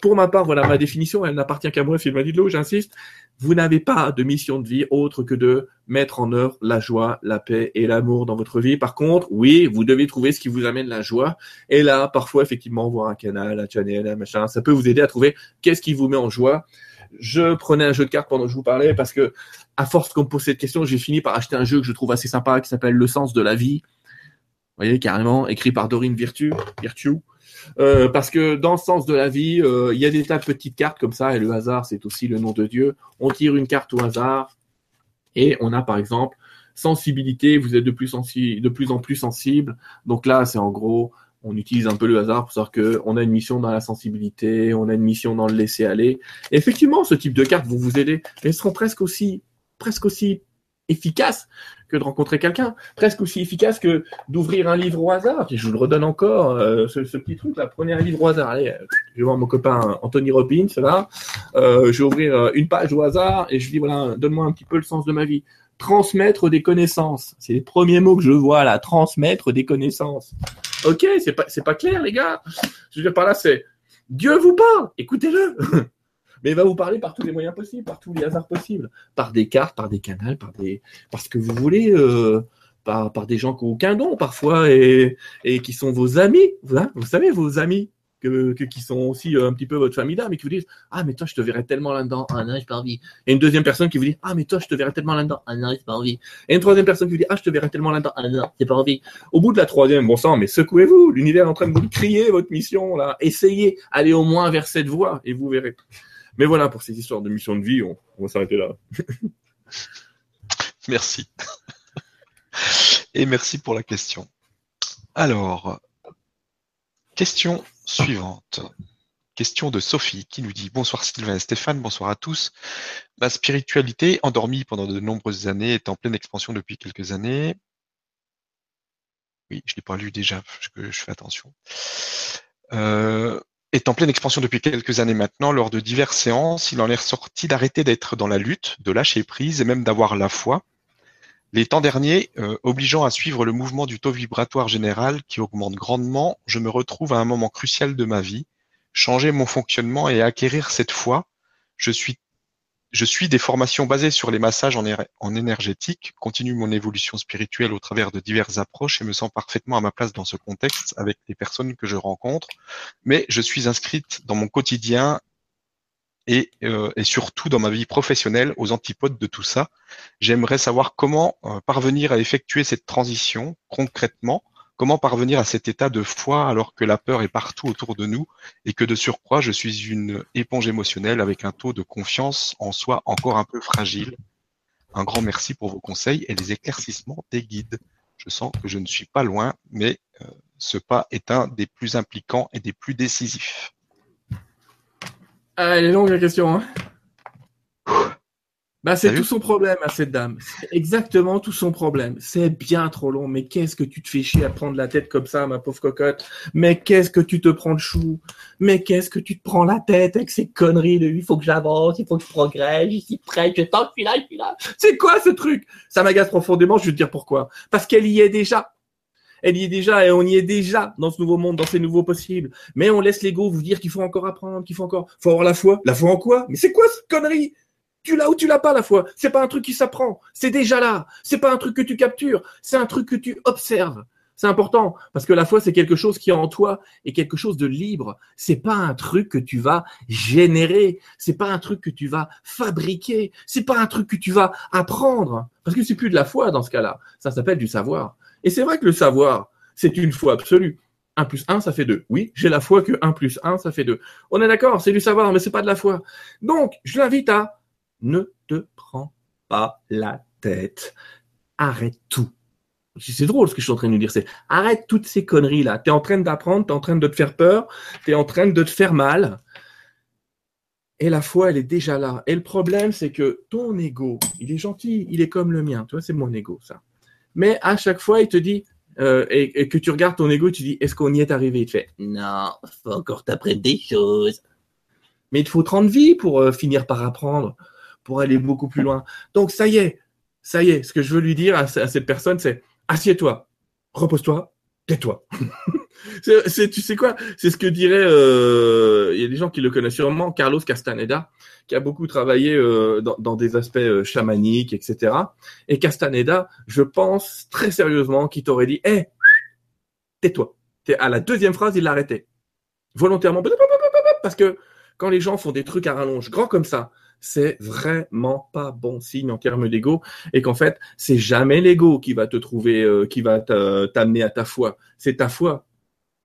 pour 0.00 0.14
ma 0.14 0.28
part, 0.28 0.44
voilà 0.44 0.66
ma 0.66 0.78
définition, 0.78 1.24
elle 1.24 1.34
n'appartient 1.34 1.70
qu'à 1.70 1.82
moi, 1.82 1.98
Phil 1.98 2.12
l'eau, 2.12 2.48
j'insiste. 2.48 2.92
Vous 3.38 3.54
n'avez 3.54 3.80
pas 3.80 4.12
de 4.12 4.22
mission 4.22 4.60
de 4.60 4.68
vie 4.68 4.86
autre 4.90 5.22
que 5.22 5.34
de 5.34 5.68
mettre 5.86 6.20
en 6.20 6.32
œuvre 6.32 6.56
la 6.62 6.80
joie, 6.80 7.18
la 7.22 7.38
paix 7.38 7.70
et 7.74 7.86
l'amour 7.86 8.24
dans 8.24 8.36
votre 8.36 8.60
vie. 8.60 8.76
Par 8.76 8.94
contre, 8.94 9.28
oui, 9.30 9.66
vous 9.66 9.84
devez 9.84 10.06
trouver 10.06 10.32
ce 10.32 10.40
qui 10.40 10.48
vous 10.48 10.64
amène 10.64 10.86
la 10.86 11.02
joie. 11.02 11.36
Et 11.68 11.82
là, 11.82 12.08
parfois, 12.08 12.42
effectivement, 12.42 12.88
voir 12.88 13.08
un 13.08 13.14
canal, 13.14 13.60
un 13.60 13.66
channel, 13.68 14.06
un 14.06 14.16
machin, 14.16 14.48
ça 14.48 14.62
peut 14.62 14.70
vous 14.70 14.88
aider 14.88 15.02
à 15.02 15.06
trouver 15.06 15.34
qu'est-ce 15.60 15.82
qui 15.82 15.92
vous 15.92 16.08
met 16.08 16.16
en 16.16 16.30
joie. 16.30 16.66
Je 17.18 17.54
prenais 17.54 17.84
un 17.84 17.92
jeu 17.92 18.04
de 18.04 18.10
cartes 18.10 18.28
pendant 18.28 18.44
que 18.44 18.50
je 18.50 18.54
vous 18.54 18.62
parlais 18.62 18.94
parce 18.94 19.12
que, 19.12 19.32
à 19.76 19.86
force 19.86 20.12
qu'on 20.12 20.22
me 20.22 20.28
pose 20.28 20.42
cette 20.42 20.58
question, 20.58 20.84
j'ai 20.84 20.98
fini 20.98 21.20
par 21.20 21.34
acheter 21.34 21.56
un 21.56 21.64
jeu 21.64 21.80
que 21.80 21.86
je 21.86 21.92
trouve 21.92 22.12
assez 22.12 22.28
sympa 22.28 22.60
qui 22.60 22.68
s'appelle 22.68 22.94
Le 22.94 23.06
sens 23.06 23.32
de 23.32 23.42
la 23.42 23.54
vie. 23.54 23.82
Vous 23.84 24.84
voyez, 24.84 24.98
carrément, 24.98 25.48
écrit 25.48 25.72
par 25.72 25.88
Dorine 25.88 26.14
Virtue. 26.14 26.52
Euh, 27.78 28.08
parce 28.08 28.30
que 28.30 28.54
dans 28.56 28.72
le 28.72 28.78
sens 28.78 29.06
de 29.06 29.14
la 29.14 29.28
vie, 29.28 29.60
euh, 29.62 29.94
il 29.94 30.00
y 30.00 30.06
a 30.06 30.10
des 30.10 30.22
tas 30.22 30.38
de 30.38 30.44
petites 30.44 30.76
cartes 30.76 30.98
comme 30.98 31.12
ça, 31.12 31.34
et 31.34 31.38
le 31.38 31.50
hasard, 31.50 31.86
c'est 31.86 32.04
aussi 32.06 32.28
le 32.28 32.38
nom 32.38 32.52
de 32.52 32.66
Dieu. 32.66 32.96
On 33.18 33.30
tire 33.30 33.56
une 33.56 33.66
carte 33.66 33.92
au 33.94 34.02
hasard, 34.02 34.56
et 35.34 35.56
on 35.60 35.72
a 35.72 35.82
par 35.82 35.98
exemple 35.98 36.36
sensibilité, 36.74 37.56
vous 37.56 37.74
êtes 37.74 37.84
de 37.84 37.90
plus 37.90 38.14
en 38.14 38.98
plus 38.98 39.16
sensible. 39.16 39.76
Donc 40.04 40.26
là, 40.26 40.44
c'est 40.44 40.58
en 40.58 40.70
gros, 40.70 41.12
on 41.42 41.56
utilise 41.56 41.86
un 41.86 41.96
peu 41.96 42.06
le 42.06 42.18
hasard 42.18 42.44
pour 42.44 42.52
savoir 42.52 42.72
qu'on 42.72 43.16
a 43.16 43.22
une 43.22 43.30
mission 43.30 43.60
dans 43.60 43.70
la 43.70 43.80
sensibilité, 43.80 44.74
on 44.74 44.88
a 44.88 44.94
une 44.94 45.02
mission 45.02 45.34
dans 45.34 45.46
le 45.46 45.54
laisser 45.54 45.84
aller. 45.84 46.18
effectivement, 46.50 47.04
ce 47.04 47.14
type 47.14 47.34
de 47.34 47.44
cartes 47.44 47.66
vont 47.66 47.76
vous 47.76 47.98
aider. 47.98 48.22
Elles 48.42 48.54
seront 48.54 48.72
presque 48.72 49.00
aussi, 49.00 49.42
presque 49.78 50.04
aussi 50.04 50.42
efficace 50.88 51.48
que 51.88 51.96
de 51.96 52.02
rencontrer 52.02 52.38
quelqu'un, 52.38 52.74
presque 52.96 53.20
aussi 53.20 53.40
efficace 53.40 53.78
que 53.78 54.04
d'ouvrir 54.28 54.68
un 54.68 54.76
livre 54.76 55.02
au 55.02 55.10
hasard. 55.10 55.46
je 55.50 55.66
vous 55.66 55.72
le 55.72 55.78
redonne 55.78 56.04
encore, 56.04 56.52
euh, 56.52 56.88
ce, 56.88 57.00
petit 57.00 57.36
truc 57.36 57.56
là, 57.56 57.66
prenez 57.66 57.92
un 57.92 58.00
livre 58.00 58.22
au 58.22 58.28
hasard. 58.28 58.50
Allez, 58.50 58.68
euh, 58.68 58.86
je 59.12 59.18
vais 59.18 59.24
voir 59.24 59.38
mon 59.38 59.46
copain 59.46 59.98
Anthony 60.02 60.30
Robbins, 60.30 60.66
là. 60.76 61.08
Euh, 61.54 61.92
je 61.92 61.98
vais 61.98 62.04
ouvrir 62.04 62.50
une 62.54 62.68
page 62.68 62.92
au 62.92 63.02
hasard 63.02 63.46
et 63.50 63.60
je 63.60 63.70
dis 63.70 63.78
voilà, 63.78 64.16
donne-moi 64.16 64.44
un 64.46 64.52
petit 64.52 64.64
peu 64.64 64.76
le 64.76 64.82
sens 64.82 65.04
de 65.04 65.12
ma 65.12 65.24
vie. 65.24 65.44
Transmettre 65.78 66.48
des 66.48 66.62
connaissances. 66.62 67.34
C'est 67.38 67.52
les 67.52 67.60
premiers 67.60 68.00
mots 68.00 68.16
que 68.16 68.22
je 68.22 68.32
vois 68.32 68.64
là. 68.64 68.78
Transmettre 68.78 69.52
des 69.52 69.64
connaissances. 69.64 70.34
Ok, 70.84 71.06
c'est 71.22 71.32
pas, 71.32 71.46
pas 71.64 71.74
clair, 71.74 72.02
les 72.02 72.12
gars. 72.12 72.42
Je 72.90 73.00
veux 73.00 73.02
dire 73.02 73.14
par 73.14 73.26
là, 73.26 73.34
c'est 73.34 73.64
Dieu 74.08 74.36
vous 74.38 74.54
parle. 74.54 74.90
Écoutez-le. 74.98 75.56
mais 76.42 76.50
il 76.50 76.56
va 76.56 76.64
vous 76.64 76.74
parler 76.74 76.98
par 76.98 77.14
tous 77.14 77.26
les 77.26 77.32
moyens 77.32 77.54
possibles, 77.54 77.84
par 77.84 77.98
tous 77.98 78.12
les 78.14 78.24
hasards 78.24 78.46
possibles, 78.46 78.90
par 79.14 79.32
des 79.32 79.48
cartes, 79.48 79.76
par 79.76 79.88
des 79.88 79.98
canaux, 79.98 80.36
par 80.36 80.52
des, 80.52 80.82
parce 81.10 81.28
que 81.28 81.38
vous 81.38 81.54
voulez, 81.54 81.90
euh, 81.90 82.42
par, 82.84 83.10
des 83.26 83.38
gens 83.38 83.54
qui 83.54 83.64
n'ont 83.64 83.72
aucun 83.72 83.96
don 83.96 84.16
parfois 84.16 84.70
et, 84.70 85.16
et 85.44 85.60
qui 85.60 85.72
sont 85.72 85.90
vos 85.90 86.18
amis, 86.18 86.52
vous, 86.62 86.76
hein, 86.76 86.90
vous 86.94 87.06
savez, 87.06 87.30
vos 87.30 87.58
amis. 87.58 87.90
Que, 88.20 88.54
qui 88.54 88.80
sont 88.80 88.96
aussi 88.96 89.36
euh, 89.36 89.46
un 89.46 89.52
petit 89.52 89.66
peu 89.66 89.76
votre 89.76 89.94
famille 89.94 90.16
d'âme 90.16 90.32
et 90.32 90.36
qui 90.36 90.44
vous 90.44 90.48
disent 90.48 90.66
Ah, 90.90 91.04
mais 91.04 91.14
toi, 91.14 91.26
je 91.26 91.34
te 91.34 91.40
verrais 91.40 91.62
tellement 91.64 91.92
là-dedans. 91.92 92.26
Ah 92.30 92.44
non, 92.44 92.56
j'ai 92.58 92.64
pas. 92.64 92.82
Et 92.86 93.32
une 93.32 93.38
deuxième 93.38 93.62
personne 93.62 93.88
qui 93.88 93.98
vous 93.98 94.04
dit 94.04 94.16
Ah, 94.22 94.34
mais 94.34 94.44
toi, 94.44 94.58
je 94.58 94.66
te 94.66 94.74
verrais 94.74 94.92
tellement 94.92 95.14
là-dedans. 95.14 95.42
Ah 95.46 95.54
non, 95.54 95.70
j'ai 95.70 95.84
pas. 95.84 96.00
Et 96.48 96.54
une 96.54 96.60
troisième 96.60 96.86
personne 96.86 97.08
qui 97.08 97.12
vous 97.12 97.18
dit 97.18 97.26
Ah, 97.28 97.36
je 97.36 97.42
te 97.42 97.50
verrais 97.50 97.68
tellement 97.68 97.90
là-dedans. 97.90 98.12
Ah 98.16 98.28
non, 98.28 98.50
j'ai 98.58 98.66
pas. 98.66 98.82
Au 99.32 99.40
bout 99.40 99.52
de 99.52 99.58
la 99.58 99.66
troisième, 99.66 100.06
bon 100.06 100.16
sang, 100.16 100.36
mais 100.36 100.46
secouez-vous. 100.46 101.12
L'univers 101.12 101.46
est 101.46 101.48
en 101.48 101.54
train 101.54 101.68
de 101.68 101.78
vous 101.78 101.88
crier 101.88 102.30
votre 102.30 102.50
mission, 102.50 102.96
là. 102.96 103.16
Essayez. 103.20 103.78
Allez 103.92 104.12
au 104.12 104.24
moins 104.24 104.50
vers 104.50 104.66
cette 104.66 104.88
voie 104.88 105.20
et 105.24 105.32
vous 105.32 105.48
verrez. 105.48 105.76
Mais 106.38 106.46
voilà, 106.46 106.68
pour 106.68 106.82
ces 106.82 106.98
histoires 106.98 107.22
de 107.22 107.30
mission 107.30 107.56
de 107.56 107.64
vie, 107.64 107.82
on, 107.82 107.96
va 108.18 108.28
s'arrêter 108.28 108.56
là. 108.56 108.76
merci. 110.88 111.28
Et 113.14 113.26
merci 113.26 113.58
pour 113.58 113.74
la 113.74 113.82
question. 113.82 114.28
Alors, 115.14 115.80
question 117.14 117.64
suivante. 117.86 118.60
Question 119.34 119.70
de 119.70 119.80
Sophie 119.80 120.26
qui 120.26 120.42
nous 120.42 120.52
dit 120.52 120.70
Bonsoir 120.70 121.04
Sylvain 121.04 121.36
et 121.36 121.38
Stéphane, 121.38 121.80
bonsoir 121.80 122.10
à 122.10 122.16
tous. 122.16 122.52
Ma 123.20 123.30
spiritualité, 123.30 124.18
endormie 124.22 124.64
pendant 124.64 124.86
de 124.86 124.98
nombreuses 125.00 125.46
années, 125.46 125.74
est 125.74 125.88
en 125.88 125.94
pleine 125.94 126.14
expansion 126.14 126.52
depuis 126.52 126.78
quelques 126.78 127.12
années. 127.12 127.54
Oui, 129.50 129.62
je 129.64 129.72
ne 129.72 129.76
l'ai 129.76 129.82
pas 129.82 129.96
lu 129.96 130.10
déjà, 130.10 130.42
je, 130.60 130.90
je 130.90 131.00
fais 131.00 131.12
attention. 131.12 131.52
Euh, 132.72 133.40
est 133.72 133.88
en 133.88 133.94
pleine 133.94 134.10
expansion 134.10 134.40
depuis 134.40 134.60
quelques 134.60 135.00
années 135.00 135.14
maintenant. 135.14 135.52
Lors 135.52 135.70
de 135.70 135.80
diverses 135.80 136.16
séances, 136.16 136.72
il 136.72 136.80
en 136.80 136.90
est 136.90 136.96
ressorti 136.96 137.46
d'arrêter 137.46 137.84
d'être 137.84 138.16
dans 138.16 138.26
la 138.26 138.38
lutte, 138.38 138.76
de 138.80 138.90
lâcher 138.90 139.22
prise 139.22 139.60
et 139.60 139.64
même 139.64 139.84
d'avoir 139.84 140.16
la 140.16 140.28
foi. 140.28 140.62
Les 141.52 141.66
temps 141.66 141.80
derniers, 141.80 142.30
euh, 142.38 142.58
obligeant 142.64 143.04
à 143.04 143.10
suivre 143.10 143.44
le 143.44 143.52
mouvement 143.52 143.86
du 143.86 144.00
taux 144.00 144.10
vibratoire 144.10 144.68
général 144.68 145.22
qui 145.24 145.40
augmente 145.40 145.74
grandement, 145.74 146.38
je 146.46 146.58
me 146.58 146.68
retrouve 146.68 147.12
à 147.12 147.18
un 147.18 147.24
moment 147.24 147.48
crucial 147.48 147.94
de 147.94 148.04
ma 148.04 148.20
vie, 148.20 148.46
changer 148.92 149.30
mon 149.30 149.46
fonctionnement 149.46 150.08
et 150.08 150.22
acquérir 150.22 150.70
cette 150.70 150.90
foi. 150.90 151.26
Je 151.76 151.90
suis 151.90 152.18
Je 152.92 153.04
suis 153.04 153.28
des 153.28 153.38
formations 153.38 153.86
basées 153.86 154.10
sur 154.10 154.30
les 154.30 154.38
massages 154.38 154.76
en, 154.76 155.34
énergétique, 155.34 156.14
continue 156.18 156.54
mon 156.54 156.70
évolution 156.72 157.18
spirituelle 157.18 157.72
au 157.72 157.78
travers 157.78 158.10
de 158.10 158.20
diverses 158.20 158.58
approches 158.58 159.00
et 159.00 159.04
me 159.04 159.12
sens 159.12 159.30
parfaitement 159.30 159.76
à 159.76 159.80
ma 159.80 159.92
place 159.92 160.12
dans 160.12 160.24
ce 160.24 160.36
contexte 160.36 160.94
avec 160.96 161.18
les 161.28 161.34
personnes 161.34 161.76
que 161.76 161.86
je 161.86 161.96
rencontre. 161.96 162.48
Mais 163.04 163.26
je 163.28 163.40
suis 163.40 163.68
inscrite 163.68 164.24
dans 164.26 164.34
mon 164.34 164.48
quotidien 164.48 165.20
et, 166.26 166.50
euh, 166.64 166.90
et 166.96 167.04
surtout 167.04 167.48
dans 167.48 167.58
ma 167.58 167.70
vie 167.70 167.86
professionnelle 167.86 168.52
aux 168.56 168.72
antipodes 168.72 169.18
de 169.18 169.26
tout 169.26 169.42
ça. 169.42 169.68
J'aimerais 170.20 170.58
savoir 170.58 170.94
comment 170.96 171.36
euh, 171.44 171.60
parvenir 171.66 172.12
à 172.12 172.18
effectuer 172.18 172.64
cette 172.64 172.86
transition 172.86 173.56
concrètement 173.68 174.42
Comment 174.76 174.98
parvenir 174.98 175.38
à 175.38 175.44
cet 175.44 175.68
état 175.68 175.88
de 175.88 176.02
foi 176.02 176.50
alors 176.50 176.74
que 176.74 176.84
la 176.84 176.98
peur 176.98 177.22
est 177.22 177.28
partout 177.28 177.66
autour 177.66 177.96
de 177.96 178.04
nous 178.04 178.26
et 178.66 178.74
que 178.74 178.84
de 178.84 178.94
surcroît 178.94 179.40
je 179.40 179.50
suis 179.50 179.86
une 179.86 180.22
éponge 180.34 180.68
émotionnelle 180.68 181.22
avec 181.22 181.46
un 181.46 181.52
taux 181.52 181.72
de 181.72 181.80
confiance 181.80 182.54
en 182.58 182.72
soi 182.72 183.00
encore 183.06 183.38
un 183.38 183.44
peu 183.44 183.62
fragile 183.62 184.18
Un 184.92 185.04
grand 185.04 185.22
merci 185.22 185.54
pour 185.54 185.70
vos 185.70 185.80
conseils 185.80 186.26
et 186.28 186.34
les 186.34 186.52
éclaircissements 186.52 187.24
des 187.30 187.42
guides. 187.42 187.78
Je 188.18 188.28
sens 188.28 188.52
que 188.62 188.68
je 188.68 188.78
ne 188.78 188.84
suis 188.84 189.06
pas 189.06 189.22
loin, 189.22 189.54
mais 189.70 189.98
euh, 190.20 190.26
ce 190.58 190.76
pas 190.76 191.06
est 191.10 191.30
un 191.30 191.48
des 191.48 191.66
plus 191.66 191.96
impliquants 191.96 192.50
et 192.52 192.60
des 192.60 192.74
plus 192.74 192.94
décisifs. 192.94 193.72
Ah, 195.58 195.78
elle 195.78 195.86
est 195.86 195.92
longue 195.92 196.10
la 196.10 196.18
question. 196.18 196.48
Hein 196.54 196.62
bah, 198.84 198.94
c'est 198.94 199.14
tout 199.14 199.24
son 199.24 199.40
problème 199.40 199.78
à 199.82 199.88
cette 199.88 200.10
dame. 200.10 200.36
C'est 200.60 200.68
exactement 200.70 201.40
tout 201.40 201.50
son 201.50 201.72
problème. 201.72 202.16
C'est 202.20 202.50
bien 202.50 202.88
trop 202.90 203.10
long. 203.10 203.26
Mais 203.26 203.46
qu'est-ce 203.46 203.74
que 203.74 203.82
tu 203.82 204.02
te 204.02 204.08
fais 204.08 204.22
chier 204.22 204.44
à 204.44 204.50
prendre 204.50 204.76
la 204.76 204.86
tête 204.86 205.08
comme 205.08 205.26
ça, 205.26 205.46
ma 205.46 205.58
pauvre 205.58 205.80
cocotte? 205.80 206.28
Mais 206.52 206.78
qu'est-ce 206.78 207.08
que 207.08 207.20
tu 207.20 207.40
te 207.40 207.48
prends 207.48 207.72
le 207.72 207.78
chou? 207.78 208.20
Mais 208.60 208.84
qu'est-ce 208.84 209.08
que 209.08 209.18
tu 209.18 209.38
te 209.38 209.42
prends 209.42 209.64
la 209.64 209.80
tête 209.80 210.16
avec 210.16 210.30
ces 210.30 210.48
conneries 210.48 210.98
de 210.98 211.08
il 211.08 211.24
faut 211.24 211.38
que 211.38 211.44
j'avance, 211.44 211.98
il 211.98 212.06
faut 212.06 212.18
que 212.18 212.24
je 212.24 212.28
progresse, 212.28 212.92
je 212.92 212.98
suis 212.98 213.18
prête, 213.18 213.54
je 213.56 213.62
je 213.62 213.68
suis 213.96 214.04
là, 214.04 214.14
je 214.16 214.26
suis 214.26 214.36
là. 214.36 214.54
C'est 214.76 214.98
quoi 214.98 215.18
ce 215.20 215.30
truc? 215.30 215.66
Ça 215.88 216.02
m'agace 216.02 216.28
profondément. 216.28 216.76
Je 216.76 216.84
vais 216.84 216.92
te 216.92 216.96
dire 216.96 217.10
pourquoi. 217.10 217.48
Parce 217.70 217.86
qu'elle 217.86 218.06
y 218.06 218.20
est 218.20 218.28
déjà. 218.28 218.75
Elle 219.42 219.56
y 219.56 219.64
est 219.64 219.68
déjà 219.68 220.06
et 220.06 220.10
on 220.10 220.22
y 220.22 220.36
est 220.36 220.42
déjà 220.42 220.94
dans 220.98 221.10
ce 221.10 221.20
nouveau 221.20 221.36
monde, 221.36 221.56
dans 221.56 221.66
ces 221.66 221.80
nouveaux 221.80 222.02
possibles. 222.02 222.50
Mais 222.74 222.90
on 222.90 223.00
laisse 223.00 223.22
l'ego 223.22 223.50
vous 223.50 223.62
dire 223.62 223.80
qu'il 223.80 223.90
faut 223.90 224.02
encore 224.02 224.26
apprendre, 224.26 224.64
qu'il 224.64 224.76
faut 224.76 224.84
encore, 224.84 225.08
faut 225.20 225.30
avoir 225.30 225.44
la 225.44 225.54
foi. 225.54 225.80
La 225.84 225.94
foi 225.94 226.10
en 226.10 226.16
quoi? 226.16 226.46
Mais 226.48 226.56
c'est 226.56 226.72
quoi 226.72 226.86
cette 226.88 227.08
connerie? 227.08 227.54
Tu 228.02 228.16
l'as 228.16 228.30
ou 228.30 228.34
tu 228.34 228.46
l'as 228.46 228.60
pas 228.60 228.72
la 228.72 228.82
foi? 228.82 229.06
C'est 229.16 229.30
pas 229.30 229.42
un 229.42 229.48
truc 229.48 229.64
qui 229.64 229.72
s'apprend. 229.72 230.20
C'est 230.32 230.50
déjà 230.50 230.80
là. 230.80 231.06
C'est 231.22 231.38
pas 231.38 231.52
un 231.52 231.56
truc 231.56 231.76
que 231.76 231.82
tu 231.82 231.96
captures. 231.96 232.42
C'est 232.62 232.76
un 232.76 232.86
truc 232.86 233.08
que 233.08 233.16
tu 233.16 233.40
observes. 233.44 234.04
C'est 234.36 234.46
important 234.46 234.94
parce 235.14 235.24
que 235.24 235.32
la 235.32 235.46
foi 235.46 235.60
c'est 235.60 235.72
quelque 235.72 235.96
chose 235.96 236.18
qui 236.18 236.28
est 236.28 236.34
en 236.34 236.46
toi 236.46 236.80
et 237.06 237.14
quelque 237.14 237.38
chose 237.38 237.56
de 237.56 237.66
libre. 237.66 238.18
C'est 238.36 238.56
pas 238.56 238.74
un 238.74 238.94
truc 238.94 239.30
que 239.30 239.38
tu 239.38 239.58
vas 239.58 239.84
générer. 240.08 241.00
C'est 241.16 241.38
pas 241.38 241.50
un 241.50 241.58
truc 241.58 241.80
que 241.80 241.90
tu 241.90 242.06
vas 242.06 242.28
fabriquer. 242.44 243.32
C'est 243.46 243.64
pas 243.64 243.78
un 243.78 243.86
truc 243.86 244.08
que 244.08 244.16
tu 244.16 244.30
vas 244.30 244.52
apprendre 244.72 245.48
parce 245.64 245.74
que 245.74 245.82
c'est 245.82 245.94
plus 245.94 246.10
de 246.10 246.14
la 246.14 246.26
foi 246.26 246.50
dans 246.50 246.62
ce 246.62 246.70
cas-là. 246.70 247.00
Ça 247.18 247.30
s'appelle 247.30 247.58
du 247.58 247.66
savoir. 247.66 248.16
Et 248.46 248.50
c'est 248.50 248.62
vrai 248.62 248.78
que 248.78 248.86
le 248.86 248.92
savoir 248.92 249.50
c'est 249.76 249.96
une 249.98 250.12
foi 250.12 250.32
absolue. 250.32 250.80
1 251.16 251.24
plus 251.26 251.44
1, 251.48 251.60
ça 251.60 251.72
fait 251.72 251.84
2. 251.84 252.04
Oui, 252.10 252.32
j'ai 252.34 252.48
la 252.48 252.60
foi 252.60 252.82
que 252.82 252.92
1 253.00 253.12
plus 253.12 253.38
1, 253.42 253.58
ça 253.58 253.72
fait 253.72 253.84
2. 253.84 254.00
On 254.30 254.42
est 254.42 254.48
d'accord, 254.48 254.80
c'est 254.82 254.92
du 254.92 255.00
savoir, 255.00 255.32
mais 255.32 255.38
c'est 255.38 255.50
pas 255.50 255.62
de 255.62 255.66
la 255.66 255.76
foi. 255.76 256.02
Donc, 256.42 256.74
je 256.84 256.98
l'invite 256.98 257.28
à 257.28 257.60
ne 258.02 258.32
te 258.48 258.66
prends 258.74 259.14
pas 259.48 259.82
la 259.88 260.24
tête. 260.40 260.94
Arrête 261.56 261.98
tout. 262.08 262.30
C'est 262.98 263.26
drôle 263.26 263.48
ce 263.48 263.54
que 263.54 263.60
je 263.60 263.66
suis 263.66 263.72
en 263.72 263.76
train 263.76 263.88
de 263.88 263.92
nous 263.92 263.98
dire, 263.98 264.10
c'est 264.10 264.26
arrête 264.48 264.86
toutes 264.88 265.06
ces 265.06 265.24
conneries 265.24 265.62
là. 265.62 265.78
Tu 265.78 265.90
es 265.90 265.92
en 265.92 266.00
train 266.00 266.18
d'apprendre, 266.18 266.66
tu 266.66 266.72
es 266.72 266.76
en 266.76 266.80
train 266.80 266.96
de 266.96 267.06
te 267.06 267.16
faire 267.16 267.36
peur, 267.36 267.68
tu 268.04 268.10
es 268.10 268.14
en 268.14 268.24
train 268.24 268.46
de 268.46 268.62
te 268.62 268.70
faire 268.70 268.94
mal. 268.94 269.40
Et 270.98 271.10
la 271.10 271.20
foi, 271.20 271.50
elle 271.50 271.58
est 271.58 271.62
déjà 271.62 271.98
là. 271.98 272.22
Et 272.26 272.34
le 272.34 272.42
problème, 272.42 272.92
c'est 272.92 273.12
que 273.12 273.44
ton 273.50 273.76
ego, 273.78 274.18
il 274.40 274.50
est 274.50 274.58
gentil, 274.58 275.06
il 275.10 275.20
est 275.20 275.28
comme 275.28 275.52
le 275.52 275.62
mien. 275.62 275.84
Tu 275.86 275.94
vois, 275.94 276.02
c'est 276.02 276.14
mon 276.14 276.32
ego, 276.32 276.58
ça. 276.62 276.82
Mais 277.36 277.58
à 277.62 277.76
chaque 277.76 278.00
fois, 278.00 278.20
il 278.20 278.28
te 278.28 278.36
dit, 278.36 278.64
euh, 278.98 279.26
et, 279.30 279.68
que 279.68 279.78
tu 279.78 279.90
regardes 279.90 280.16
ton 280.16 280.28
ego, 280.30 280.50
tu 280.50 280.62
dis, 280.62 280.78
est-ce 280.80 280.94
qu'on 280.94 281.12
y 281.14 281.20
est 281.20 281.30
arrivé? 281.30 281.60
Il 281.60 281.66
te 281.66 281.72
fait, 281.72 281.90
non, 281.98 282.50
faut 282.82 282.92
encore 282.92 283.22
t'apprendre 283.22 283.60
des 283.60 283.78
choses. 283.78 284.42
Mais 285.30 285.40
il 285.40 285.44
te 285.44 285.50
faut 285.50 285.62
30 285.62 285.88
vies 285.88 286.14
pour 286.14 286.40
euh, 286.40 286.50
finir 286.50 286.86
par 286.86 287.02
apprendre 287.02 287.56
pour 288.04 288.20
aller 288.20 288.38
beaucoup 288.38 288.68
plus 288.68 288.82
loin. 288.82 289.04
Donc 289.34 289.50
ça 289.50 289.66
y 289.66 289.76
est, 289.76 289.98
ça 290.40 290.62
y 290.62 290.70
est, 290.70 290.82
ce 290.82 290.92
que 290.92 291.02
je 291.02 291.14
veux 291.14 291.20
lui 291.20 291.34
dire 291.34 291.56
à, 291.56 291.66
cette 291.66 292.06
personne, 292.06 292.38
c'est 292.38 292.62
assieds-toi, 292.88 293.48
repose-toi, 293.92 294.54
tais-toi. 294.86 295.26
c'est, 296.22 296.70
tu 296.70 296.80
sais 296.80 296.96
quoi? 296.96 297.16
C'est 297.36 297.50
ce 297.50 297.56
que 297.56 297.66
dirait, 297.66 298.04
euh, 298.04 299.12
il 299.14 299.20
y 299.20 299.24
a 299.24 299.28
des 299.28 299.36
gens 299.36 299.50
qui 299.50 299.60
le 299.60 299.70
connaissent 299.70 299.94
sûrement, 299.94 300.32
Carlos 300.32 300.60
Castaneda, 300.60 301.30
qui 301.66 301.74
a 301.74 301.80
beaucoup 301.80 302.06
travaillé 302.06 302.54
euh, 302.54 303.00
dans, 303.00 303.36
des 303.36 303.56
aspects 303.56 303.76
euh, 303.76 304.04
chamaniques, 304.04 304.72
etc. 304.72 305.14
Et 305.68 305.78
Castaneda, 305.78 306.48
je 306.66 306.82
pense 306.82 307.48
très 307.50 307.70
sérieusement 307.70 308.28
qu'il 308.28 308.44
t'aurait 308.44 308.66
dit, 308.66 308.80
hé, 308.84 309.06
tais-toi. 310.20 310.56
À 310.98 311.08
la 311.08 311.20
deuxième 311.20 311.54
phrase, 311.54 311.76
il 311.76 311.84
l'arrêtait. 311.84 312.26
Volontairement. 312.94 313.42
Parce 314.22 314.36
que 314.36 314.56
quand 314.96 315.10
les 315.10 315.20
gens 315.20 315.36
font 315.36 315.52
des 315.52 315.64
trucs 315.64 315.86
à 315.86 315.94
rallonge 315.94 316.30
grand 316.30 316.46
comme 316.46 316.64
ça, 316.64 316.90
c'est 317.20 317.56
vraiment 317.60 318.48
pas 318.52 318.70
bon 318.70 319.00
signe 319.00 319.30
en 319.30 319.38
termes 319.38 319.68
d'ego 319.68 320.02
et 320.32 320.42
qu'en 320.42 320.54
fait, 320.54 320.78
c'est 320.96 321.18
jamais 321.18 321.60
l'ego 321.60 321.98
qui 321.98 322.12
va 322.12 322.26
te 322.26 322.36
trouver, 322.36 322.82
euh, 322.82 323.06
qui 323.06 323.20
va 323.20 323.40
t'amener 323.40 324.22
à 324.22 324.30
ta 324.30 324.44
foi. 324.44 324.76
C'est 324.98 325.16
ta 325.16 325.28
foi 325.28 325.66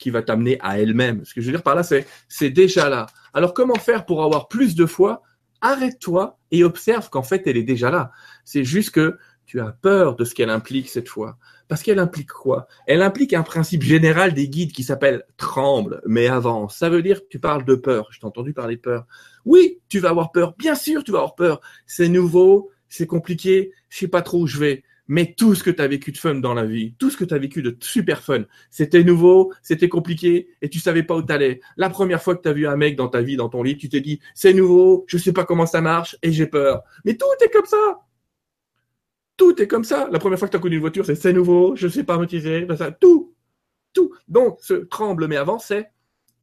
qui 0.02 0.10
va 0.10 0.24
t'amener 0.24 0.58
à 0.62 0.80
elle-même. 0.80 1.24
Ce 1.24 1.34
que 1.34 1.42
je 1.42 1.46
veux 1.46 1.52
dire 1.52 1.64
par 1.64 1.76
là, 1.76 1.84
c'est, 1.84 2.08
c'est 2.28 2.50
déjà 2.50 2.90
là. 2.90 3.06
Alors, 3.34 3.54
comment 3.54 3.76
faire 3.76 4.06
pour 4.06 4.24
avoir 4.24 4.48
plus 4.48 4.76
de 4.76 4.86
foi? 4.86 5.22
Arrête-toi 5.62 6.40
et 6.50 6.64
observe 6.64 7.10
qu'en 7.10 7.22
fait, 7.22 7.44
elle 7.46 7.56
est 7.56 7.64
déjà 7.64 7.92
là. 7.92 8.12
C'est 8.44 8.64
juste 8.64 8.90
que 8.90 9.20
tu 9.46 9.62
as 9.62 9.72
peur 9.72 10.16
de 10.16 10.26
ce 10.26 10.34
qu'elle 10.34 10.50
implique 10.50 10.90
cette 10.90 11.08
fois. 11.08 11.38
Parce 11.68 11.84
qu'elle 11.84 12.00
implique 12.00 12.32
quoi? 12.32 12.68
Elle 12.88 13.04
implique 13.04 13.34
un 13.34 13.44
principe 13.44 13.84
général 13.84 14.34
des 14.34 14.50
guides 14.50 14.72
qui 14.72 14.84
s'appelle 14.84 15.24
tremble, 15.38 16.02
mais 16.08 16.28
avance. 16.28 16.78
Ça 16.78 16.90
veut 16.90 17.04
dire 17.04 17.22
que 17.22 17.28
tu 17.30 17.40
parles 17.40 17.64
de 17.64 17.76
peur. 17.76 18.08
Je 18.12 18.20
t'ai 18.20 18.26
entendu 18.26 18.54
parler 18.54 18.78
de 18.78 18.82
peur. 18.82 19.06
Oui, 19.46 19.80
tu 19.88 20.00
vas 20.00 20.10
avoir 20.10 20.32
peur. 20.32 20.56
Bien 20.58 20.74
sûr, 20.74 21.04
tu 21.04 21.12
vas 21.12 21.20
avoir 21.20 21.36
peur. 21.36 21.62
C'est 21.86 22.10
nouveau, 22.10 22.72
c'est 22.90 23.06
compliqué, 23.06 23.72
je 23.90 24.00
sais 24.00 24.08
pas 24.08 24.24
trop 24.24 24.42
où 24.42 24.48
je 24.48 24.58
vais. 24.58 24.84
Mais 25.12 25.36
tout 25.38 25.56
ce 25.56 25.64
que 25.66 25.72
tu 25.72 25.82
as 25.82 25.90
vécu 25.90 26.14
de 26.14 26.18
fun 26.18 26.36
dans 26.36 26.54
la 26.54 26.64
vie, 26.64 26.96
tout 26.98 27.10
ce 27.10 27.18
que 27.18 27.26
tu 27.26 27.34
as 27.34 27.38
vécu 27.38 27.62
de 27.62 27.76
super 27.82 28.24
fun, 28.24 28.46
c'était 28.70 29.04
nouveau, 29.04 29.52
c'était 29.62 29.90
compliqué 29.90 30.48
et 30.62 30.70
tu 30.70 30.80
savais 30.80 31.04
pas 31.04 31.18
où 31.18 31.22
t'allais. 31.22 31.60
La 31.76 31.90
première 31.90 32.24
fois 32.24 32.34
que 32.34 32.42
tu 32.42 32.48
as 32.48 32.54
vu 32.54 32.66
un 32.66 32.78
mec 32.78 32.96
dans 32.96 33.10
ta 33.10 33.22
vie, 33.22 33.36
dans 33.36 33.50
ton 33.50 33.62
lit, 33.62 33.76
tu 33.76 33.90
t'es 33.90 34.00
dit, 34.00 34.22
c'est 34.34 34.54
nouveau, 34.54 35.04
je 35.08 35.18
sais 35.18 35.34
pas 35.34 35.44
comment 35.44 35.66
ça 35.66 35.82
marche 35.82 36.16
et 36.22 36.32
j'ai 36.32 36.48
peur. 36.48 36.84
Mais 37.04 37.18
tout 37.18 37.26
est 37.44 37.50
comme 37.50 37.66
ça. 37.66 38.00
Tout 39.36 39.62
est 39.62 39.68
comme 39.68 39.84
ça. 39.84 40.08
La 40.14 40.20
première 40.20 40.40
fois 40.40 40.48
que 40.48 40.54
tu 40.54 40.58
as 40.58 40.62
connu 40.62 40.76
une 40.76 40.82
voiture, 40.82 41.06
c'est 41.06 41.16
c'est 41.16 41.34
nouveau, 41.34 41.76
je 41.76 41.90
sais 41.90 42.06
pas 42.06 42.18
motiver, 42.18 42.66
ça, 42.78 42.94
tout, 42.94 43.36
tout. 43.92 44.14
Donc, 44.30 44.60
ce 44.62 44.76
tremble 44.76 45.28
mais 45.28 45.36
avance, 45.36 45.66
c'est 45.68 45.92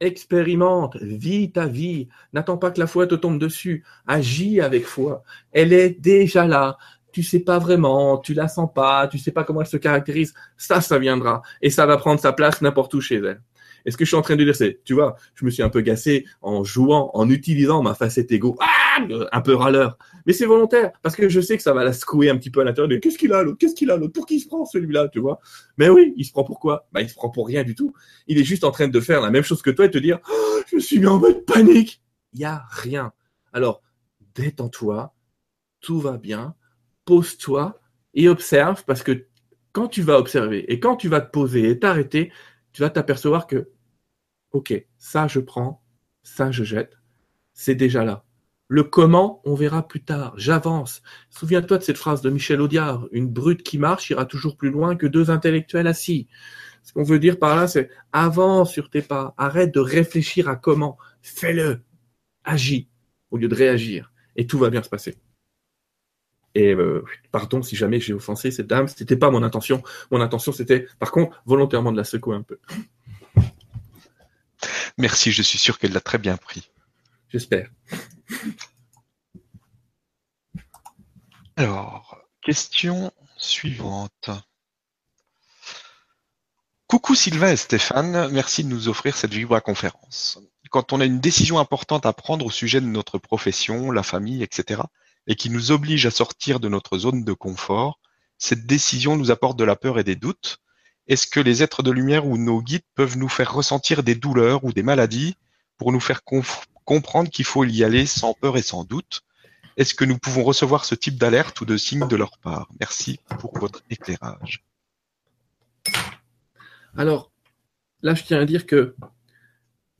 expérimente, 0.01 0.97
vis 1.01 1.53
ta 1.53 1.67
vie. 1.67 2.09
N'attends 2.33 2.59
pas 2.59 2.71
que 2.71 2.81
la 2.81 2.87
foi 2.87 3.07
te 3.07 3.15
tombe 3.15 3.39
dessus. 3.39 3.85
Agis 4.07 4.61
avec 4.61 4.85
foi. 4.85 5.23
Elle 5.53 5.73
est 5.73 5.91
déjà 5.91 6.47
là. 6.47 6.79
Tu 7.13 7.23
sais 7.23 7.41
pas 7.41 7.59
vraiment, 7.59 8.19
tu 8.19 8.35
la 8.35 8.49
sens 8.49 8.69
pas, 8.73 9.09
tu 9.09 9.19
sais 9.19 9.33
pas 9.33 9.45
comment 9.45 9.61
elle 9.61 9.67
se 9.67 9.77
caractérise. 9.77 10.35
Ça, 10.57 10.81
ça 10.81 10.99
viendra. 10.99 11.43
Et 11.63 11.71
ça 11.71 11.87
va 11.87 11.97
prendre 11.97 12.21
sa 12.21 12.33
place 12.33 12.61
n'importe 12.61 12.95
où 12.95 13.01
chez 13.01 13.17
elle. 13.17 13.43
Et 13.85 13.91
ce 13.91 13.97
que 13.97 14.05
je 14.05 14.11
suis 14.11 14.17
en 14.17 14.23
train 14.23 14.37
de 14.37 14.45
dire, 14.45 14.55
c'est, 14.55 14.81
tu 14.85 14.95
vois, 14.95 15.17
je 15.35 15.45
me 15.45 15.51
suis 15.51 15.63
un 15.63 15.71
peu 15.71 15.81
gassé 15.81 16.27
en 16.43 16.65
jouant, 16.65 17.11
en 17.15 17.31
utilisant 17.31 17.83
ma 17.83 17.95
facette 17.95 18.31
égo, 18.33 18.57
ah, 18.61 19.07
un 19.33 19.41
peu 19.41 19.55
râleur. 19.55 19.97
Mais 20.27 20.33
c'est 20.33 20.45
volontaire, 20.45 20.93
parce 21.03 21.17
que 21.17 21.29
je 21.29 21.41
sais 21.41 21.57
que 21.57 21.63
ça 21.63 21.73
va 21.73 21.85
la 21.85 21.93
secouer 21.93 22.29
un 22.29 22.37
petit 22.37 22.51
peu 22.51 22.61
à 22.61 22.65
l'intérieur 22.65 23.01
qu'est-ce 23.01 23.17
qu'il 23.17 23.33
a 23.33 23.43
l'autre, 23.43 23.59
qu'est-ce 23.59 23.75
qu'il 23.75 23.91
a 23.91 23.97
l'autre, 23.97 24.13
pour 24.13 24.27
qui 24.27 24.37
il 24.37 24.41
se 24.41 24.49
prend 24.49 24.65
celui-là, 24.65 25.09
tu 25.09 25.21
vois? 25.21 25.39
Mais 25.79 25.89
oui, 25.89 26.13
il 26.17 26.25
se 26.25 26.33
prend 26.33 26.45
pourquoi 26.45 26.87
Bah, 26.93 27.01
il 27.01 27.09
se 27.09 27.15
prend 27.15 27.31
pour 27.31 27.47
rien 27.47 27.63
du 27.63 27.75
tout. 27.75 27.95
Il 28.27 28.39
est 28.39 28.45
juste 28.45 28.65
en 28.65 28.71
train 28.71 28.89
de 28.89 29.01
faire 29.01 29.21
la 29.21 29.31
même 29.31 29.43
chose 29.43 29.63
que 29.63 29.71
toi 29.71 29.87
et 29.87 29.91
te 29.91 29.99
dire, 29.99 30.19
oh, 30.31 30.61
je 30.71 30.79
suis 30.79 30.99
mis 30.99 31.07
en 31.07 31.19
mode 31.19 31.45
panique. 31.45 32.03
Il 32.35 32.41
y 32.41 32.45
a 32.45 32.65
rien. 32.69 33.13
Alors, 33.53 33.81
détends-toi, 34.35 35.15
tout 35.81 36.01
va 36.01 36.19
bien, 36.19 36.55
pose-toi 37.09 37.81
et 38.13 38.29
observe, 38.29 38.85
parce 38.85 39.03
que 39.03 39.27
quand 39.73 39.89
tu 39.89 40.03
vas 40.03 40.19
observer 40.19 40.71
et 40.71 40.79
quand 40.79 40.97
tu 40.97 41.09
vas 41.09 41.23
te 41.23 41.31
poser 41.31 41.71
et 41.71 41.79
t'arrêter, 41.79 42.31
tu 42.73 42.83
vas 42.83 42.91
t'apercevoir 42.91 43.47
que, 43.47 43.71
ok, 44.53 44.75
ça 44.99 45.27
je 45.27 45.41
prends, 45.41 45.83
ça 46.23 46.51
je 46.51 46.65
jette, 46.65 46.99
c'est 47.55 47.75
déjà 47.75 48.05
là. 48.05 48.27
Le 48.69 48.83
comment, 48.83 49.41
on 49.47 49.55
verra 49.55 49.89
plus 49.89 50.05
tard. 50.05 50.35
J'avance. 50.37 51.01
Souviens-toi 51.31 51.79
de 51.79 51.83
cette 51.83 51.97
phrase 51.97 52.21
de 52.21 52.29
Michel 52.29 52.61
Audiard. 52.61 53.09
Une 53.13 53.27
brute 53.27 53.63
qui 53.63 53.79
marche 53.79 54.11
ira 54.11 54.27
toujours 54.27 54.59
plus 54.59 54.69
loin 54.71 54.95
que 54.95 55.07
deux 55.07 55.31
intellectuels 55.31 55.87
assis. 55.87 56.29
Ce 56.83 56.93
qu'on 56.93 57.05
veut 57.05 57.19
dire 57.19 57.39
par 57.39 57.57
là, 57.57 57.67
c'est 57.69 57.89
avance 58.13 58.71
sur 58.71 58.91
tes 58.91 59.01
pas. 59.01 59.35
Arrête 59.39 59.73
de 59.73 59.81
réfléchir 59.81 60.51
à 60.51 60.57
comment. 60.57 60.99
Fais-le. 61.23 61.81
Agis 62.45 62.91
au 63.31 63.39
lieu 63.39 63.49
de 63.49 63.55
réagir. 63.55 64.13
Et 64.37 64.47
tout 64.47 64.59
va 64.59 64.69
bien 64.69 64.83
se 64.83 64.91
passer. 64.91 65.17
Et 66.55 66.75
euh, 66.75 67.05
pardon 67.31 67.63
si 67.63 67.77
jamais 67.77 68.01
j'ai 68.01 68.15
offensé 68.15 68.51
cette 68.51 68.67
dame, 68.67 68.89
c'était 68.89 69.17
pas 69.17 69.31
mon 69.31 69.43
intention. 69.43 69.83
Mon 70.11 70.21
intention, 70.21 70.53
c'était, 70.53 70.87
par 70.99 71.13
contre, 71.13 71.41
volontairement 71.47 71.93
de 71.93 71.97
la 71.97 72.05
secouer 72.05 72.37
un 72.37 72.43
peu. 72.43 72.59
Merci, 74.99 75.31
je 75.31 75.43
suis 75.43 75.59
sûr 75.59 75.79
qu'elle 75.79 75.93
l'a 75.93 76.01
très 76.01 76.19
bien 76.19 76.37
pris. 76.37 76.71
J'espère. 77.29 77.71
Alors, 81.57 82.19
question 82.43 83.13
suivante. 83.37 84.31
Coucou 86.87 87.15
Sylvain 87.15 87.53
et 87.53 87.57
Stéphane, 87.57 88.29
merci 88.33 88.65
de 88.65 88.69
nous 88.69 88.89
offrir 88.89 89.17
cette 89.17 89.35
vibra-conférence. 89.35 90.41
Quand 90.71 90.93
on 90.93 91.01
a 91.01 91.05
une 91.05 91.21
décision 91.21 91.59
importante 91.59 92.07
à 92.07 92.13
prendre 92.13 92.47
au 92.47 92.51
sujet 92.51 92.81
de 92.81 92.87
notre 92.87 93.19
profession, 93.19 93.91
la 93.91 94.03
famille, 94.03 94.43
etc., 94.43 94.83
et 95.29 95.37
qui 95.37 95.51
nous 95.51 95.71
oblige 95.71 96.07
à 96.07 96.11
sortir 96.11 96.59
de 96.59 96.69
notre 96.69 96.99
zone 96.99 97.23
de 97.23 97.33
confort, 97.35 98.01
cette 98.39 98.67
décision 98.67 99.17
nous 99.17 99.31
apporte 99.31 99.59
de 99.59 99.65
la 99.65 99.77
peur 99.77 99.99
et 99.99 100.05
des 100.05 100.17
doutes. 100.17 100.59
Est-ce 101.07 101.27
que 101.27 101.39
les 101.39 101.63
êtres 101.63 101.83
de 101.83 101.91
lumière 101.91 102.27
ou 102.27 102.39
nos 102.39 102.63
guides 102.63 102.83
peuvent 102.95 103.17
nous 103.17 103.29
faire 103.29 103.53
ressentir 103.53 104.03
des 104.03 104.15
douleurs 104.15 104.65
ou 104.65 104.73
des 104.73 104.83
maladies 104.83 105.37
pour 105.77 105.93
nous 105.93 106.01
faire 106.01 106.23
comprendre 106.85 107.31
qu'il 107.31 107.45
faut 107.45 107.65
y 107.65 107.85
aller 107.85 108.07
sans 108.07 108.35
peur 108.35 108.57
et 108.57 108.63
sans 108.63 108.85
doute? 108.85 109.23
Est-ce 109.77 109.95
que 109.95 110.05
nous 110.05 110.19
pouvons 110.19 110.45
recevoir 110.45 110.85
ce 110.85 110.95
type 110.95 111.19
d'alerte 111.19 111.61
ou 111.61 111.65
de 111.65 111.77
signe 111.77 112.09
de 112.09 112.17
leur 112.17 112.39
part? 112.39 112.69
Merci 112.81 113.21
pour 113.39 113.57
votre 113.59 113.83
éclairage. 113.91 114.65
Alors, 116.97 117.31
là, 118.03 118.15
je 118.15 118.25
tiens 118.25 118.41
à 118.41 118.45
dire 118.45 118.67
que 118.67 118.97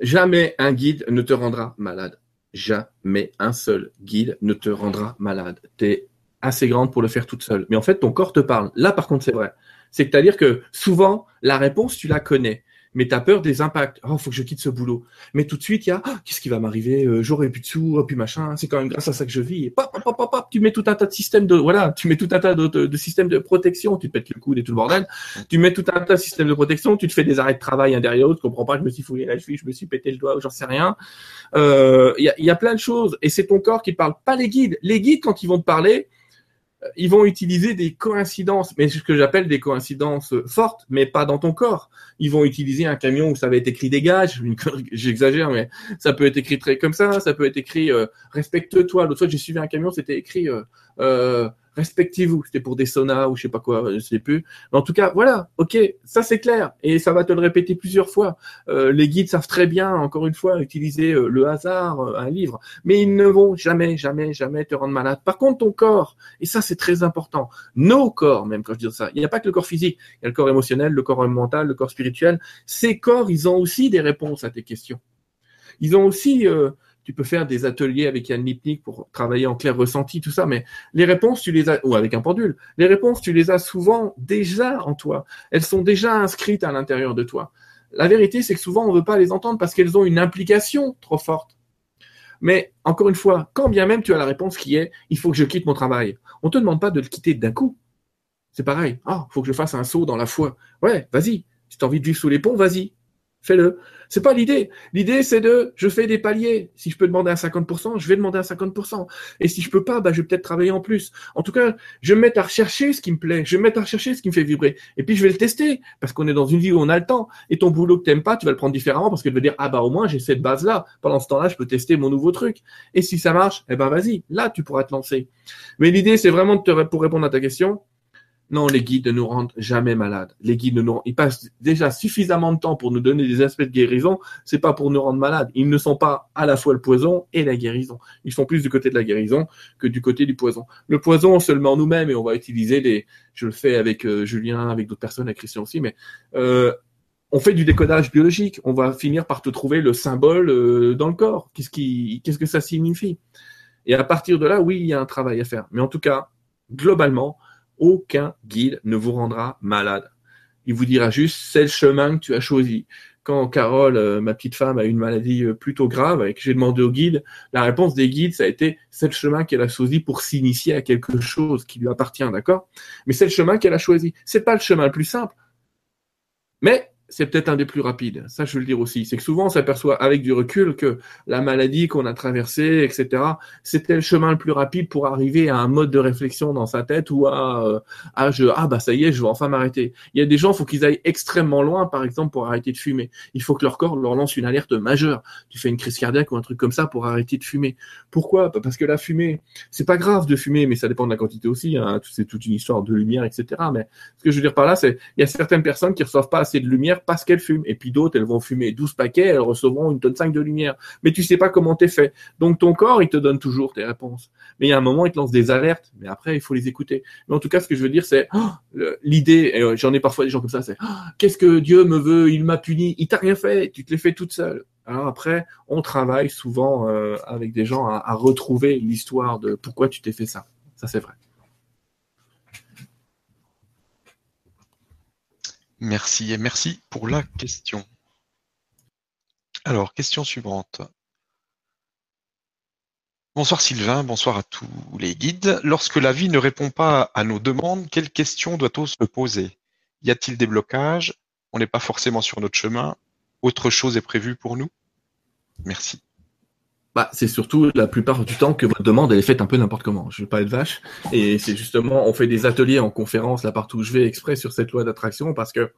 jamais 0.01 0.55
un 0.59 0.73
guide 0.73 1.05
ne 1.09 1.23
te 1.23 1.33
rendra 1.33 1.75
malade. 1.79 2.18
Jamais 2.53 3.33
un 3.39 3.53
seul 3.53 3.93
guide 4.01 4.39
ne 4.41 4.55
te 4.55 4.71
rendra 4.71 5.17
malade. 5.19 5.61
Tu 5.77 5.87
es 5.87 6.09
assez 6.41 6.69
grande 6.69 6.93
pour 6.93 7.03
le 7.03 7.09
faire 7.09 7.27
toute 7.27 7.43
seule. 7.43 7.67
Mais 7.69 7.77
en 7.77 7.83
fait, 7.83 8.01
ton 8.01 8.13
corps 8.13 8.33
te 8.33 8.41
parle. 8.41 8.71
Là, 8.75 8.93
par 8.93 9.07
contre, 9.07 9.25
c'est 9.25 9.33
vrai. 9.33 9.53
C'est-à-dire 9.91 10.37
que 10.37 10.63
souvent, 10.73 11.27
la 11.43 11.59
réponse, 11.59 11.97
tu 11.97 12.09
la 12.09 12.21
connais 12.21 12.65
mais 12.95 13.07
tu 13.07 13.15
as 13.15 13.21
peur 13.21 13.43
des 13.43 13.61
impacts. 13.61 14.01
Oh, 14.03 14.19
faut 14.19 14.31
que 14.31 14.37
je 14.37 14.43
quitte 14.43 14.61
ce 14.61 14.69
boulot. 14.69 15.05
Mais 15.35 15.45
tout 15.45 15.57
de 15.57 15.63
suite, 15.63 15.87
il 15.87 15.91
y 15.91 15.93
a 15.93 16.03
oh, 16.07 16.11
qu'est-ce 16.25 16.41
qui 16.41 16.49
va 16.49 16.59
m'arriver? 16.59 17.05
Euh, 17.05 17.23
J'aurai 17.23 17.51
plus 17.51 17.61
de 17.61 17.67
sous, 17.67 17.97
oh, 17.99 18.05
puis 18.05 18.17
machin. 18.17 18.57
C'est 18.57 18.67
quand 18.69 18.79
même 18.79 18.89
grâce 18.89 19.09
à 19.09 19.13
ça 19.13 19.25
que 19.25 19.31
je 19.31 19.41
vis. 19.41 19.67
Et 19.67 19.71
pop, 19.71 19.91
pop, 19.93 20.17
pop, 20.17 20.31
pop, 20.31 20.47
tu 20.51 20.61
mets 20.61 20.73
tout 20.73 20.85
un 20.87 20.95
tas 20.95 21.07
de 21.07 21.13
systèmes 21.13 21.47
de 21.47 21.55
voilà, 21.55 21.93
tu 21.93 22.09
mets 22.09 22.17
tout 22.17 22.29
un 22.31 22.41
tas 22.41 22.55
de, 22.55 22.67
de, 22.67 22.97
systèmes 22.97 23.29
de 23.29 23.39
protection. 23.39 23.97
Tu 23.97 24.09
te 24.09 24.13
pètes 24.13 24.31
le 24.35 24.41
coude 24.41 24.59
et 24.59 24.65
tout 24.65 24.73
le 24.73 24.77
bordel. 24.77 25.07
Tu 25.49 25.59
mets 25.59 25.73
tout 25.73 25.85
un 25.93 26.01
tas 26.01 26.15
de 26.15 26.21
systèmes 26.21 26.49
de 26.49 26.55
protection. 26.55 26.97
Tu 26.97 27.09
te 27.09 27.13
fais 27.13 27.25
des 27.25 27.39
arrêts 27.39 27.55
de 27.55 27.59
travail 27.59 27.95
un 27.95 28.01
derrière 28.01 28.27
l'autre. 28.27 28.41
Tu 28.41 28.49
comprends 28.49 28.65
pas 28.65 28.79
Je 28.79 28.83
me 28.83 28.91
suis 28.91 29.03
fouillé 29.03 29.27
la 29.27 29.39
cheville, 29.39 29.59
je 29.59 29.67
me 29.67 29.73
suis 29.73 29.87
pété 29.87 30.11
le 30.11 30.17
doigt, 30.17 30.37
j'en 30.41 30.51
sais 30.51 30.65
rien. 30.65 30.97
Euh, 31.55 32.15
il 32.19 32.25
y, 32.25 32.29
a, 32.29 32.35
y 32.39 32.51
a 32.51 32.57
plein 32.57 32.75
de 32.75 32.81
choses. 32.81 33.19
Et 33.23 33.29
c'est 33.29 33.47
ton 33.47 33.61
corps 33.61 33.83
qui 33.83 33.93
parle, 33.93 34.15
pas 34.25 34.37
les 34.37 34.49
guides. 34.49 34.79
Les 34.83 35.01
guides, 35.01 35.21
quand 35.23 35.43
ils 35.43 35.47
vont 35.47 35.59
te 35.59 35.65
parler, 35.65 36.09
ils 36.97 37.11
vont 37.11 37.25
utiliser 37.25 37.75
des 37.75 37.95
coïncidences, 37.95 38.77
mais 38.77 38.89
ce 38.89 39.03
que 39.03 39.17
j'appelle 39.17 39.49
des 39.49 39.61
coïncidences 39.61 40.35
fortes, 40.47 40.87
mais 40.89 41.07
pas 41.07 41.25
dans 41.25 41.39
ton 41.39 41.53
corps. 41.53 41.91
Ils 42.19 42.31
vont 42.31 42.45
utiliser 42.45 42.87
un 42.87 42.97
camion 42.97 43.31
où 43.31 43.37
ça 43.37 43.49
va 43.49 43.57
être 43.57 43.69
écrit 43.69 43.91
dégage, 43.91 44.43
j'exagère, 44.93 45.51
mais 45.51 45.71
ça 45.99 46.13
peut 46.13 46.27
être 46.27 46.37
écrit 46.37 46.59
très 46.59 46.79
comme 46.79 46.93
ça, 46.93 47.21
ça 47.21 47.35
peut 47.35 47.47
être 47.47 47.57
écrit 47.57 47.91
euh, 47.91 48.07
respecte-toi. 48.33 49.07
L'autre 49.07 49.19
fois 49.19 49.29
j'ai 49.29 49.39
suivi 49.39 49.59
un 49.59 49.67
camion, 49.67 49.91
c'était 49.91 50.19
écrit 50.19 50.49
euh, 50.49 50.63
euh 51.01 51.49
respectez-vous. 51.79 52.43
C'était 52.45 52.61
pour 52.61 52.75
des 52.75 52.87
saunas 52.87 53.29
ou 53.29 53.37
je 53.37 53.43
sais 53.43 53.49
pas 53.49 53.61
quoi, 53.61 53.93
je 53.93 54.01
sais 54.01 54.19
plus. 54.19 54.45
Mais 54.73 54.79
en 54.79 54.83
tout 54.83 54.93
cas, 54.93 55.13
voilà, 55.15 55.49
ok, 55.59 55.79
ça 56.05 56.23
c'est 56.23 56.41
clair 56.41 56.73
et 56.83 56.99
ça 56.99 57.13
va 57.13 57.25
te 57.25 57.33
le 57.33 57.41
répéter 57.41 57.77
plusieurs 57.77 58.11
fois. 58.11 58.37
Euh, 58.69 58.91
les 58.93 59.09
guides 59.09 59.29
savent 59.29 59.47
très 59.47 59.67
bien, 59.67 59.95
encore 59.95 60.27
une 60.27 60.35
fois, 60.35 60.61
utiliser 60.61 61.13
euh, 61.13 61.29
le 61.29 61.47
hasard, 61.49 62.01
euh, 62.01 62.19
un 62.19 62.31
livre, 62.31 62.59
mais 62.85 63.01
ils 63.01 63.15
ne 63.15 63.27
vont 63.27 63.55
jamais, 63.55 63.97
jamais, 63.97 64.33
jamais 64.33 64.65
te 64.65 64.75
rendre 64.75 64.93
malade. 64.93 65.21
Par 65.25 65.39
contre, 65.39 65.59
ton 65.59 65.73
corps, 65.73 66.17
et 66.41 66.47
ça 66.47 66.61
c'est 66.61 66.77
très 66.77 67.03
important, 67.05 67.49
nos 67.77 68.11
corps, 68.11 68.47
même 68.47 68.65
quand 68.65 68.75
je 68.75 68.89
dis 68.89 68.93
ça, 68.93 69.11
il 69.15 69.21
n'y 69.21 69.25
a 69.25 69.29
pas 69.29 69.39
que 69.39 69.47
le 69.47 69.53
corps 69.53 69.67
physique, 69.67 69.99
il 70.21 70.25
y 70.25 70.27
a 70.27 70.29
le 70.29 70.35
corps 70.35 70.49
émotionnel, 70.49 70.93
le 70.93 71.03
corps 71.03 71.27
mental, 71.29 71.69
le 71.69 71.75
corps 71.75 71.91
spirituel. 71.91 72.41
Ces 72.67 72.99
corps, 72.99 73.31
ils 73.31 73.49
ont 73.49 73.57
aussi 73.57 73.89
des 73.91 74.01
réponses 74.01 74.43
à 74.43 74.51
tes 74.51 74.63
questions. 74.63 75.01
Ils 75.81 75.97
ont 75.97 76.05
aussi 76.05 76.47
tu 77.09 77.15
peux 77.15 77.25
faire 77.25 77.47
des 77.47 77.65
ateliers 77.65 78.07
avec 78.07 78.29
Yann 78.29 78.45
Lipnik 78.45 78.83
pour 78.83 79.09
travailler 79.13 79.47
en 79.47 79.55
clair 79.55 79.75
ressenti, 79.75 80.21
tout 80.21 80.31
ça, 80.31 80.45
mais 80.45 80.67
les 80.93 81.07
réponses, 81.07 81.41
tu 81.41 81.53
les 81.53 81.71
as, 81.71 81.81
ou 81.83 81.95
avec 81.95 82.13
un 82.13 82.21
pendule, 82.21 82.59
les 82.77 82.85
réponses, 82.85 83.23
tu 83.23 83.33
les 83.33 83.51
as 83.51 83.59
souvent 83.59 84.13
déjà 84.19 84.83
en 84.83 84.93
toi. 84.93 85.25
Elles 85.51 85.65
sont 85.65 85.81
déjà 85.81 86.15
inscrites 86.21 86.65
à 86.65 86.71
l'intérieur 86.71 87.15
de 87.15 87.23
toi. 87.23 87.51
La 87.93 88.09
vérité, 88.09 88.43
c'est 88.43 88.55
que 88.55 88.61
souvent, 88.61 88.85
on 88.85 88.93
ne 88.93 88.99
veut 88.99 89.05
pas 89.05 89.17
les 89.17 89.33
entendre 89.33 89.57
parce 89.57 89.73
qu'elles 89.73 89.97
ont 89.97 90.05
une 90.05 90.19
implication 90.19 90.99
trop 91.01 91.17
forte. 91.17 91.57
Mais 92.43 92.75
encore 92.85 93.09
une 93.09 93.15
fois, 93.15 93.51
quand 93.55 93.71
bien 93.71 93.87
même 93.87 94.03
tu 94.03 94.13
as 94.13 94.19
la 94.19 94.27
réponse 94.27 94.59
qui 94.59 94.77
est 94.77 94.93
il 95.09 95.19
faut 95.19 95.31
que 95.31 95.37
je 95.39 95.45
quitte 95.45 95.65
mon 95.65 95.73
travail, 95.73 96.19
on 96.43 96.51
te 96.51 96.59
demande 96.59 96.79
pas 96.79 96.91
de 96.91 97.01
le 97.01 97.09
quitter 97.09 97.33
d'un 97.33 97.53
coup. 97.53 97.79
C'est 98.53 98.65
pareil. 98.65 98.99
Ah, 99.07 99.29
il 99.31 99.33
faut 99.33 99.41
que 99.41 99.49
je 99.49 99.55
fasse 99.55 99.73
un 99.73 99.83
saut 99.83 100.05
dans 100.05 100.19
la 100.19 100.27
foi. 100.27 100.59
Ouais, 100.83 101.09
vas-y. 101.11 101.47
Si 101.71 101.79
tu 101.79 101.85
as 101.87 101.89
envie 101.89 102.01
de 102.01 102.05
vivre 102.05 102.19
sous 102.19 102.29
les 102.29 102.39
ponts, 102.39 102.55
vas-y. 102.55 102.93
Fais-le. 103.41 103.79
C'est 104.09 104.23
pas 104.23 104.33
l'idée. 104.33 104.71
L'idée, 104.93 105.23
c'est 105.23 105.41
de, 105.41 105.73
je 105.77 105.89
fais 105.89 106.07
des 106.07 106.19
paliers. 106.19 106.71
Si 106.77 106.91
je 106.91 106.97
peux 106.97 107.07
demander 107.07 107.31
à 107.31 107.35
50%, 107.35 107.99
je 107.99 108.09
vais 108.09 108.17
demander 108.17 108.39
à 108.39 108.43
50%. 108.43 109.07
Et 109.41 109.49
si 109.49 109.61
je 109.61 109.71
peux 109.71 109.85
pas, 109.85 110.01
bah, 110.01 110.13
je 110.13 110.23
vais 110.23 110.27
peut-être 110.27 110.43
travailler 110.43 110.71
en 110.71 110.81
plus. 110.81 111.13
En 111.35 111.43
tout 111.43 111.53
cas, 111.53 111.77
je 112.01 112.13
vais 112.13 112.17
me 112.17 112.23
mettre 112.23 112.41
à 112.41 112.43
rechercher 112.43 112.93
ce 112.93 113.03
qui 113.03 113.13
me 113.13 113.19
plaît. 113.19 113.45
Je 113.45 113.57
vais 113.57 113.59
me 113.59 113.65
mettre 113.65 113.79
à 113.79 113.83
rechercher 113.83 114.15
ce 114.15 114.23
qui 114.23 114.29
me 114.29 114.35
fait 114.35 114.45
vibrer. 114.45 114.77
Et 114.97 115.03
puis, 115.03 115.15
je 115.15 115.23
vais 115.23 115.29
le 115.29 115.37
tester. 115.37 115.81
Parce 116.01 116.13
qu'on 116.13 116.27
est 116.27 116.35
dans 116.35 116.47
une 116.47 116.59
vie 116.59 116.73
où 116.73 116.81
on 116.81 116.89
a 116.89 116.99
le 116.99 117.07
temps. 117.07 117.29
Et 117.51 117.59
ton 117.59 117.71
boulot 117.71 117.99
que 117.99 118.05
t'aimes 118.05 118.23
pas, 118.23 118.37
tu 118.37 118.47
vas 118.47 118.53
le 118.53 118.57
prendre 118.57 118.73
différemment 118.73 119.11
parce 119.11 119.23
que 119.23 119.29
tu 119.29 119.35
vas 119.35 119.41
dire, 119.41 119.55
ah, 119.59 119.69
bah, 119.69 119.83
au 119.83 119.91
moins, 119.91 120.09
j'ai 120.09 120.19
cette 120.19 120.41
base-là. 120.41 120.87
Pendant 121.03 121.21
ce 121.21 121.29
temps-là, 121.29 121.49
je 121.49 121.57
peux 121.57 121.67
tester 121.67 121.97
mon 121.97 122.09
nouveau 122.09 122.33
truc. 122.33 122.59
Et 122.95 123.03
si 123.03 123.19
ça 123.19 123.33
marche, 123.33 123.65
eh 123.69 123.77
ben, 123.77 123.89
vas-y. 123.89 124.25
Là, 124.31 124.51
tu 124.51 124.65
pourras 124.65 124.85
te 124.85 124.95
lancer. 124.95 125.29
Mais 125.79 125.91
l'idée, 125.91 126.17
c'est 126.17 126.31
vraiment 126.31 126.57
de 126.57 126.63
te, 126.63 126.83
pour 126.85 127.03
répondre 127.03 127.27
à 127.27 127.31
ta 127.31 127.41
question, 127.41 127.83
non, 128.51 128.67
les 128.67 128.83
guides 128.83 129.07
ne 129.07 129.13
nous 129.13 129.27
rendent 129.27 129.53
jamais 129.57 129.95
malades. 129.95 130.33
Les 130.41 130.57
guides 130.57 130.77
ne 130.77 130.83
nous, 130.83 131.01
ils 131.05 131.15
passent 131.15 131.51
déjà 131.61 131.91
suffisamment 131.91 132.53
de 132.53 132.59
temps 132.59 132.77
pour 132.77 132.91
nous 132.91 133.01
donner 133.01 133.27
des 133.27 133.43
aspects 133.43 133.63
de 133.63 133.67
guérison. 133.67 134.19
C'est 134.45 134.59
pas 134.59 134.73
pour 134.73 134.91
nous 134.91 135.03
rendre 135.03 135.19
malades. 135.19 135.51
Ils 135.55 135.69
ne 135.69 135.79
sont 135.79 135.97
pas 135.97 136.31
à 136.35 136.47
la 136.47 136.57
fois 136.57 136.73
le 136.73 136.81
poison 136.81 137.27
et 137.33 137.45
la 137.45 137.57
guérison. 137.57 137.99
Ils 138.25 138.33
sont 138.33 138.47
plus 138.47 138.63
du 138.63 138.71
côté 138.71 138.89
de 138.89 138.95
la 138.95 139.05
guérison 139.05 139.47
que 139.79 139.87
du 139.87 140.01
côté 140.01 140.25
du 140.25 140.35
poison. 140.35 140.65
Le 140.89 141.01
poison, 141.01 141.35
on 141.35 141.41
se 141.41 141.53
le 141.53 141.61
met 141.61 141.69
en 141.69 141.77
nous-mêmes 141.77 142.11
et 142.11 142.15
on 142.15 142.25
va 142.25 142.35
utiliser 142.35 142.81
les, 142.81 143.07
je 143.35 143.47
le 143.47 143.53
fais 143.53 143.77
avec 143.77 144.07
euh, 144.07 144.25
Julien, 144.25 144.71
avec 144.71 144.87
d'autres 144.87 145.01
personnes, 145.01 145.29
avec 145.29 145.39
Christian 145.39 145.63
aussi, 145.63 145.81
mais, 145.81 145.95
euh, 146.35 146.73
on 147.31 147.41
fait 147.41 147.53
du 147.53 147.67
décodage 147.67 148.11
biologique. 148.11 148.59
On 148.65 148.73
va 148.73 148.95
finir 148.95 149.27
par 149.27 149.43
te 149.43 149.51
trouver 149.51 149.83
le 149.83 149.93
symbole 149.93 150.49
euh, 150.49 150.95
dans 150.95 151.09
le 151.09 151.15
corps. 151.15 151.51
Qu'est-ce 151.53 151.69
qui, 151.69 152.23
qu'est-ce 152.25 152.39
que 152.39 152.47
ça 152.47 152.63
signifie? 152.63 153.19
Et 153.85 153.95
à 153.95 154.03
partir 154.03 154.39
de 154.39 154.47
là, 154.47 154.63
oui, 154.63 154.79
il 154.81 154.87
y 154.87 154.95
a 154.95 155.01
un 155.01 155.05
travail 155.05 155.39
à 155.39 155.45
faire. 155.45 155.67
Mais 155.71 155.83
en 155.83 155.89
tout 155.89 156.01
cas, 156.01 156.31
globalement, 156.73 157.37
aucun 157.79 158.35
guide 158.47 158.81
ne 158.85 158.97
vous 158.97 159.13
rendra 159.13 159.59
malade. 159.61 160.11
Il 160.67 160.75
vous 160.75 160.85
dira 160.85 161.11
juste, 161.11 161.37
c'est 161.51 161.63
le 161.63 161.69
chemin 161.69 162.19
que 162.19 162.25
tu 162.25 162.35
as 162.35 162.41
choisi. 162.41 162.87
Quand 163.23 163.49
Carole, 163.49 163.97
euh, 163.97 164.21
ma 164.21 164.35
petite 164.35 164.55
femme, 164.55 164.79
a 164.79 164.85
une 164.85 164.97
maladie 164.97 165.45
euh, 165.45 165.55
plutôt 165.55 165.89
grave 165.89 166.27
et 166.27 166.35
que 166.35 166.41
j'ai 166.41 166.55
demandé 166.55 166.83
au 166.83 166.91
guide, 166.91 167.25
la 167.53 167.63
réponse 167.63 167.95
des 167.95 168.09
guides, 168.09 168.35
ça 168.35 168.45
a 168.45 168.47
été, 168.47 168.79
c'est 168.91 169.07
le 169.07 169.13
chemin 169.13 169.45
qu'elle 169.45 169.61
a 169.61 169.69
choisi 169.69 170.01
pour 170.01 170.23
s'initier 170.23 170.75
à 170.75 170.83
quelque 170.83 171.21
chose 171.21 171.65
qui 171.65 171.79
lui 171.79 171.89
appartient, 171.89 172.31
d'accord? 172.31 172.69
Mais 173.07 173.13
c'est 173.13 173.27
le 173.27 173.31
chemin 173.31 173.59
qu'elle 173.59 173.75
a 173.75 173.79
choisi. 173.79 174.15
C'est 174.25 174.43
pas 174.43 174.55
le 174.55 174.61
chemin 174.61 174.87
le 174.87 174.93
plus 174.93 175.05
simple. 175.05 175.35
Mais 176.63 176.91
c'est 177.09 177.27
peut-être 177.27 177.49
un 177.49 177.57
des 177.57 177.65
plus 177.65 177.81
rapides. 177.81 178.25
Ça, 178.29 178.45
je 178.45 178.55
veux 178.55 178.61
le 178.61 178.67
dire 178.67 178.79
aussi. 178.81 179.07
C'est 179.07 179.17
que 179.17 179.23
souvent, 179.23 179.47
on 179.47 179.49
s'aperçoit 179.49 179.97
avec 180.03 180.23
du 180.23 180.33
recul 180.33 180.77
que 180.77 180.99
la 181.27 181.41
maladie 181.41 181.89
qu'on 181.89 182.05
a 182.07 182.13
traversée, 182.13 182.85
etc., 182.85 183.23
c'était 183.63 183.95
le 183.95 184.01
chemin 184.01 184.31
le 184.31 184.39
plus 184.39 184.53
rapide 184.53 184.89
pour 184.89 185.07
arriver 185.07 185.49
à 185.49 185.57
un 185.57 185.69
mode 185.69 185.91
de 185.91 185.99
réflexion 185.99 186.53
dans 186.53 186.67
sa 186.67 186.83
tête 186.83 187.11
ou 187.11 187.27
à, 187.27 187.67
euh, 187.67 187.81
à 188.15 188.31
je, 188.31 188.47
ah 188.55 188.67
bah 188.67 188.79
ça 188.79 188.93
y 188.93 189.05
est, 189.05 189.13
je 189.13 189.23
vais 189.23 189.29
enfin 189.29 189.49
m'arrêter. 189.49 189.95
Il 190.15 190.21
y 190.21 190.23
a 190.23 190.27
des 190.27 190.37
gens, 190.37 190.53
il 190.53 190.57
faut 190.57 190.67
qu'ils 190.67 190.85
aillent 190.85 191.01
extrêmement 191.05 191.63
loin, 191.63 191.87
par 191.87 192.05
exemple, 192.05 192.31
pour 192.31 192.47
arrêter 192.47 192.73
de 192.73 192.79
fumer. 192.79 193.11
Il 193.33 193.43
faut 193.43 193.55
que 193.55 193.65
leur 193.65 193.79
corps 193.79 193.97
leur 193.97 194.15
lance 194.15 194.37
une 194.37 194.45
alerte 194.45 194.73
majeure. 194.73 195.23
Tu 195.49 195.59
fais 195.59 195.71
une 195.71 195.79
crise 195.79 195.99
cardiaque 195.99 196.31
ou 196.33 196.37
un 196.37 196.43
truc 196.43 196.59
comme 196.59 196.73
ça 196.73 196.87
pour 196.87 197.07
arrêter 197.07 197.39
de 197.39 197.45
fumer. 197.45 197.77
Pourquoi? 198.11 198.53
Parce 198.53 198.77
que 198.77 198.85
la 198.85 198.99
fumée, 198.99 199.41
c'est 199.71 199.87
pas 199.87 199.97
grave 199.97 200.27
de 200.27 200.37
fumer, 200.37 200.67
mais 200.67 200.77
ça 200.77 200.89
dépend 200.89 201.07
de 201.07 201.11
la 201.11 201.17
quantité 201.17 201.49
aussi. 201.49 201.79
Hein. 201.79 202.01
C'est 202.03 202.27
toute 202.27 202.45
une 202.45 202.53
histoire 202.53 202.83
de 202.83 202.93
lumière, 202.93 203.25
etc. 203.25 203.47
Mais 203.73 203.89
ce 204.19 204.25
que 204.25 204.31
je 204.31 204.37
veux 204.37 204.43
dire 204.43 204.55
par 204.55 204.67
là, 204.67 204.77
c'est 204.77 204.99
il 205.17 205.21
y 205.21 205.25
a 205.25 205.27
certaines 205.27 205.63
personnes 205.63 205.95
qui 205.95 206.03
reçoivent 206.03 206.29
pas 206.29 206.41
assez 206.41 206.61
de 206.61 206.69
lumière 206.69 206.98
parce 207.05 207.25
qu'elles 207.25 207.41
fument. 207.41 207.63
Et 207.67 207.75
puis 207.75 207.91
d'autres, 207.91 208.19
elles 208.19 208.25
vont 208.25 208.41
fumer 208.41 208.73
12 208.73 208.95
paquets, 208.95 209.27
elles 209.27 209.41
recevront 209.41 209.91
une 209.91 210.01
tonne 210.01 210.17
5 210.17 210.33
de 210.33 210.41
lumière. 210.41 210.75
Mais 211.03 211.13
tu 211.13 211.23
sais 211.23 211.37
pas 211.37 211.49
comment 211.49 211.75
t'es 211.75 211.89
fait. 211.89 212.13
Donc 212.39 212.59
ton 212.59 212.73
corps, 212.73 213.03
il 213.03 213.09
te 213.09 213.17
donne 213.17 213.39
toujours 213.39 213.73
tes 213.73 213.85
réponses. 213.85 214.31
Mais 214.61 214.67
il 214.67 214.71
y 214.71 214.73
a 214.73 214.79
un 214.79 214.83
moment, 214.83 215.07
il 215.07 215.13
te 215.13 215.19
lance 215.19 215.31
des 215.31 215.51
alertes. 215.51 215.93
Mais 215.99 216.09
après, 216.09 216.37
il 216.37 216.41
faut 216.41 216.55
les 216.55 216.69
écouter. 216.69 217.03
Mais 217.29 217.35
en 217.35 217.39
tout 217.39 217.49
cas, 217.49 217.61
ce 217.61 217.69
que 217.69 217.75
je 217.75 217.83
veux 217.83 217.89
dire, 217.89 218.05
c'est 218.05 218.29
oh, 218.35 218.51
l'idée, 219.03 219.53
euh, 219.57 219.77
j'en 219.77 219.93
ai 219.93 220.01
parfois 220.01 220.25
des 220.25 220.31
gens 220.31 220.41
comme 220.41 220.49
ça, 220.49 220.63
c'est 220.63 220.77
oh, 220.83 220.87
qu'est-ce 221.19 221.39
que 221.39 221.59
Dieu 221.59 221.85
me 221.85 221.99
veut? 221.99 222.31
Il 222.31 222.45
m'a 222.45 222.59
puni. 222.59 222.95
Il 222.99 223.09
t'a 223.09 223.19
rien 223.19 223.35
fait. 223.35 223.71
Tu 223.71 223.85
te 223.85 223.91
l'es 223.91 223.99
fait 223.99 224.13
toute 224.13 224.33
seule. 224.33 224.65
Alors 224.87 225.07
après, 225.07 225.47
on 225.69 225.83
travaille 225.83 226.31
souvent 226.31 226.89
euh, 226.89 227.17
avec 227.27 227.53
des 227.53 227.67
gens 227.67 227.87
à 227.87 228.15
retrouver 228.15 228.79
l'histoire 228.79 229.39
de 229.39 229.55
pourquoi 229.55 229.89
tu 229.89 230.01
t'es 230.01 230.13
fait 230.13 230.25
ça. 230.25 230.47
Ça, 230.77 230.87
c'est 230.87 231.01
vrai. 231.01 231.13
Merci 235.81 236.33
et 236.33 236.39
merci 236.39 236.81
pour 236.91 237.09
la 237.09 237.23
question. 237.23 237.85
Alors, 239.65 239.95
question 239.95 240.25
suivante. 240.25 240.83
Bonsoir 243.37 243.61
Sylvain, 243.61 244.03
bonsoir 244.03 244.37
à 244.37 244.43
tous 244.43 244.67
les 244.99 245.15
guides. 245.15 245.61
Lorsque 245.63 245.97
la 245.97 246.13
vie 246.13 246.29
ne 246.29 246.39
répond 246.39 246.71
pas 246.71 247.13
à 247.15 247.23
nos 247.23 247.39
demandes, 247.39 247.89
quelles 247.89 248.11
questions 248.11 248.57
doit-on 248.57 248.87
se 248.87 248.97
poser? 249.05 249.57
Y 250.03 250.11
a-t-il 250.11 250.37
des 250.37 250.49
blocages? 250.49 251.15
On 251.53 251.61
n'est 251.61 251.69
pas 251.69 251.79
forcément 251.79 252.23
sur 252.23 252.41
notre 252.41 252.59
chemin 252.59 252.97
Autre 253.43 253.71
chose 253.71 253.97
est 253.97 254.03
prévue 254.03 254.35
pour 254.35 254.57
nous? 254.57 254.71
Merci. 255.65 256.03
Bah, 256.95 257.11
c'est 257.13 257.29
surtout 257.29 257.71
la 257.75 257.87
plupart 257.87 258.25
du 258.25 258.35
temps 258.35 258.55
que 258.55 258.67
votre 258.67 258.83
demande 258.83 259.13
est 259.13 259.23
faite 259.23 259.41
un 259.41 259.47
peu 259.47 259.57
n'importe 259.57 259.83
comment. 259.83 260.11
Je 260.11 260.23
veux 260.23 260.29
pas 260.29 260.43
être 260.43 260.49
vache. 260.49 260.81
Et 261.13 261.39
c'est 261.39 261.57
justement, 261.57 262.09
on 262.09 262.13
fait 262.13 262.27
des 262.27 262.47
ateliers 262.47 262.79
en 262.79 262.91
conférence 262.91 263.45
là 263.45 263.53
partout 263.53 263.79
où 263.79 263.83
je 263.83 263.93
vais 263.93 264.07
exprès 264.07 264.37
sur 264.37 264.53
cette 264.53 264.73
loi 264.73 264.85
d'attraction 264.85 265.35
parce 265.35 265.53
que 265.53 265.71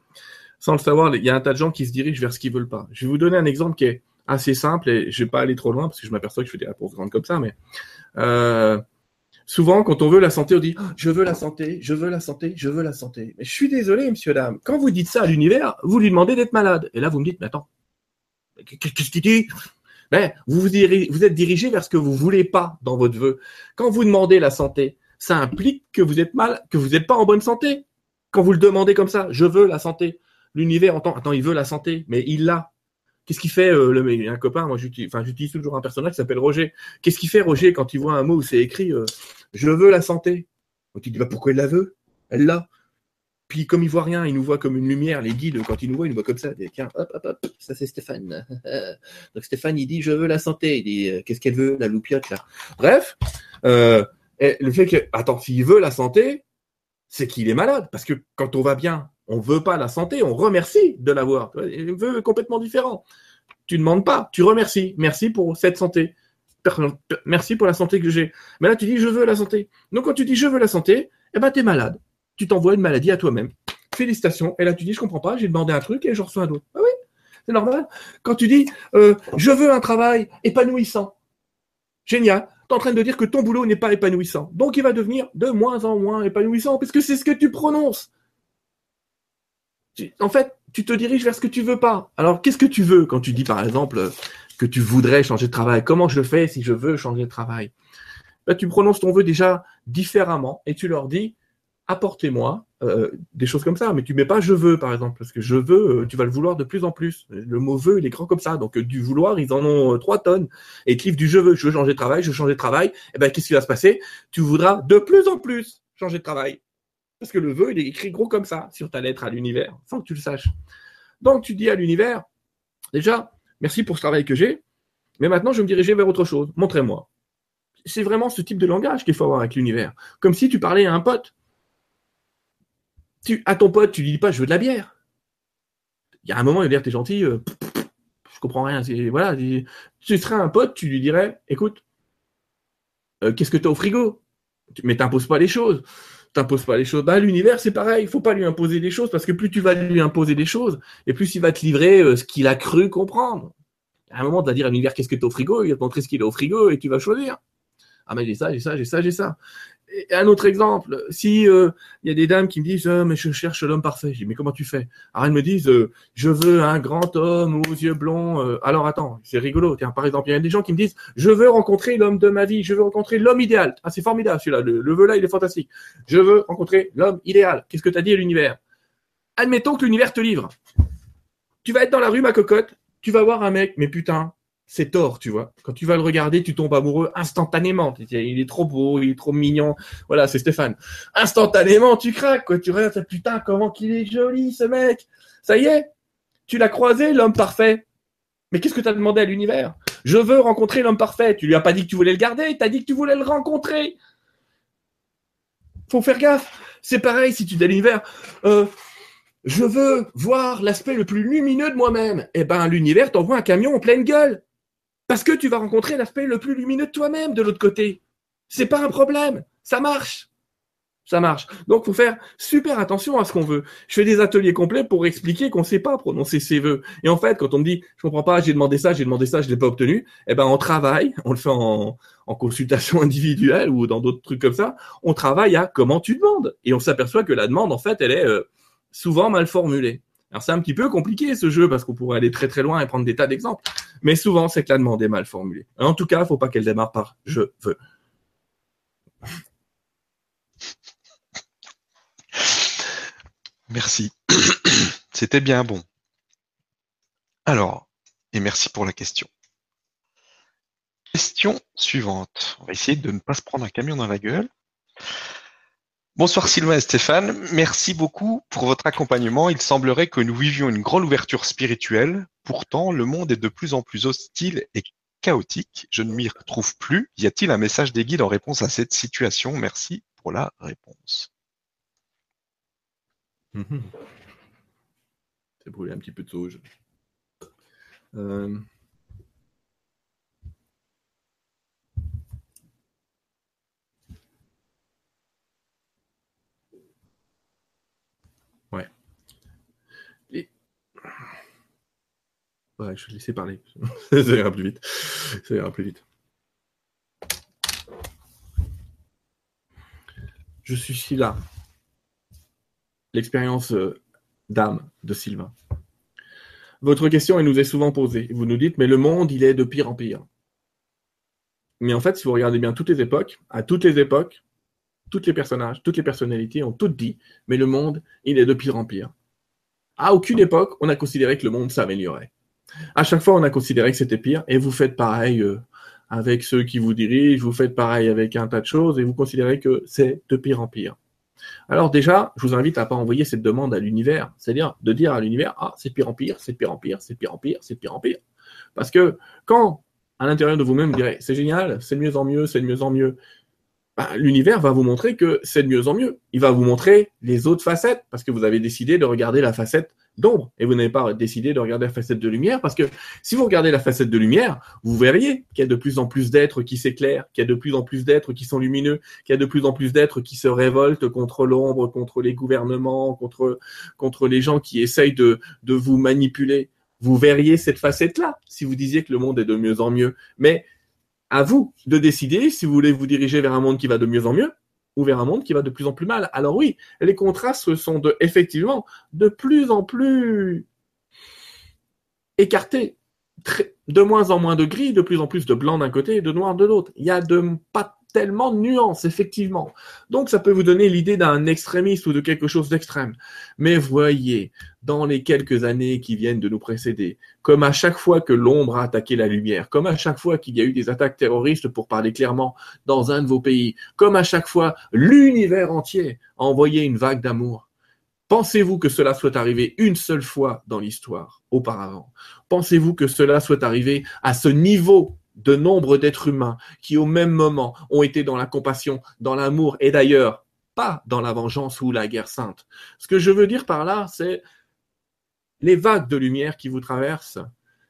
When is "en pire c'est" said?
346.09-346.53, 346.73-347.15, 347.35-347.77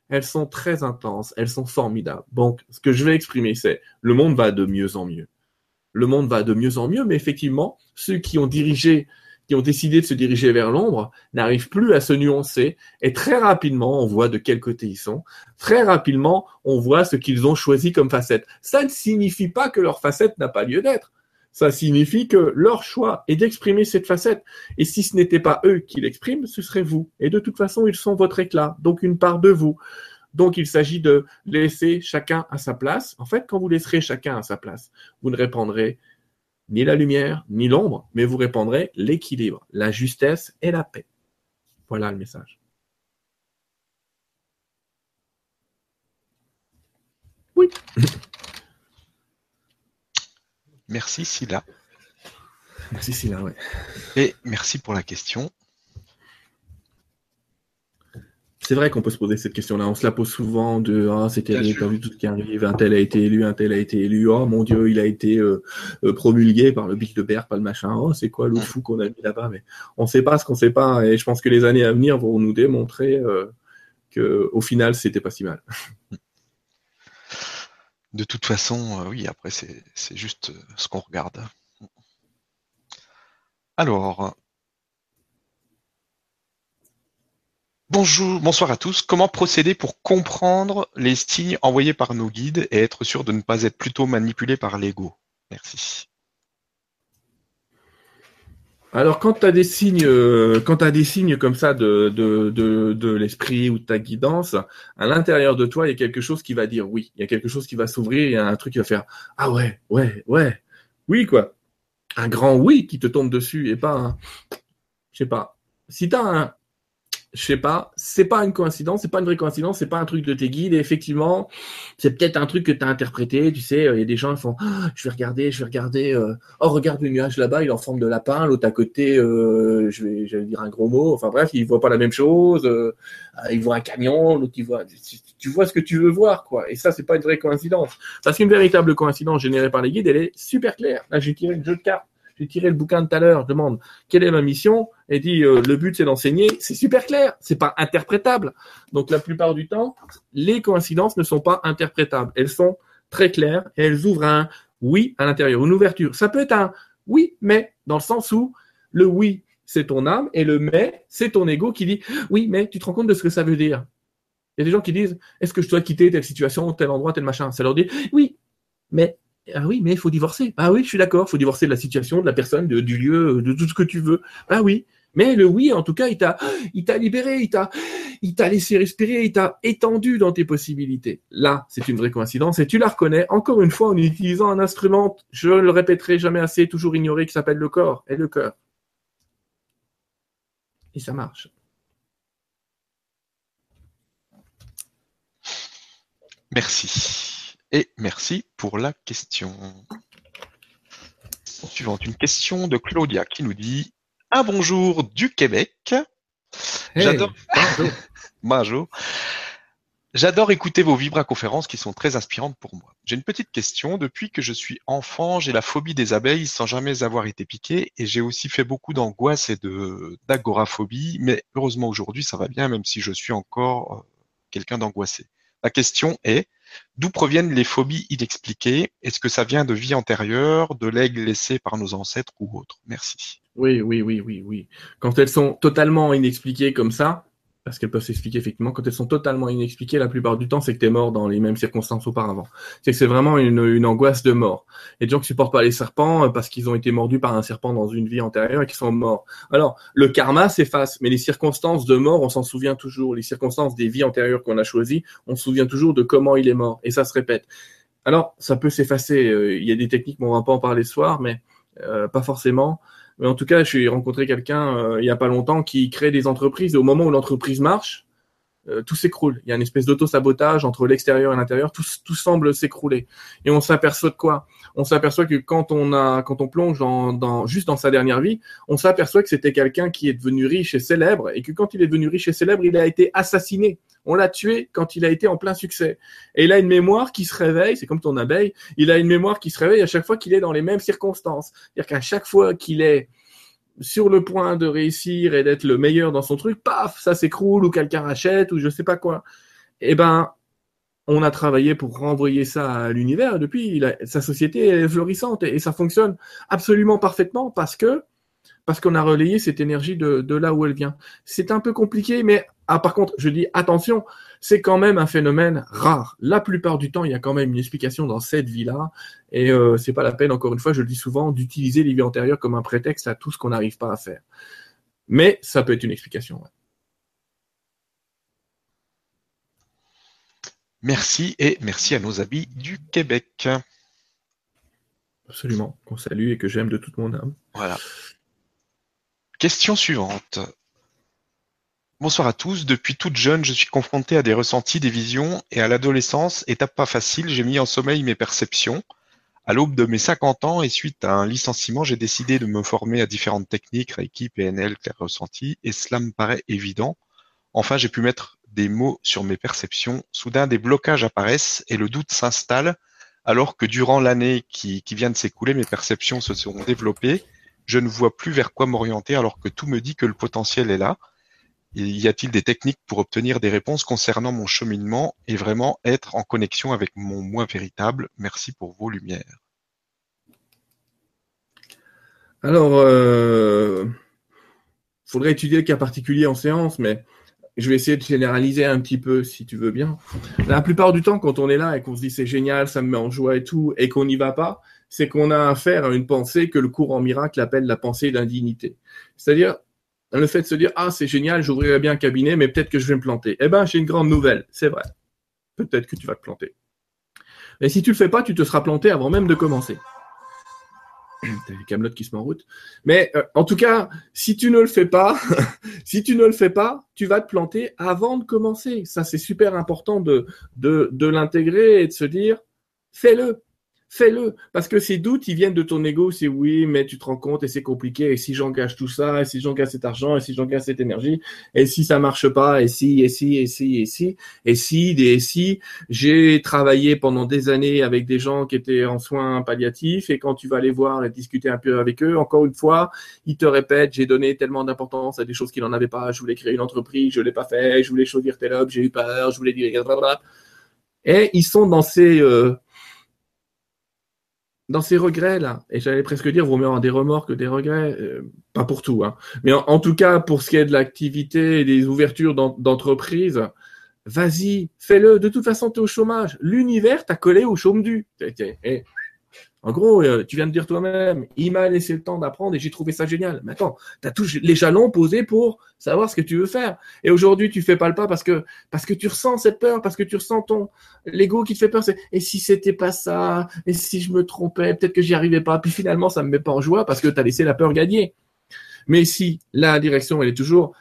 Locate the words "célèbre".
280.79-281.31, 282.35-282.65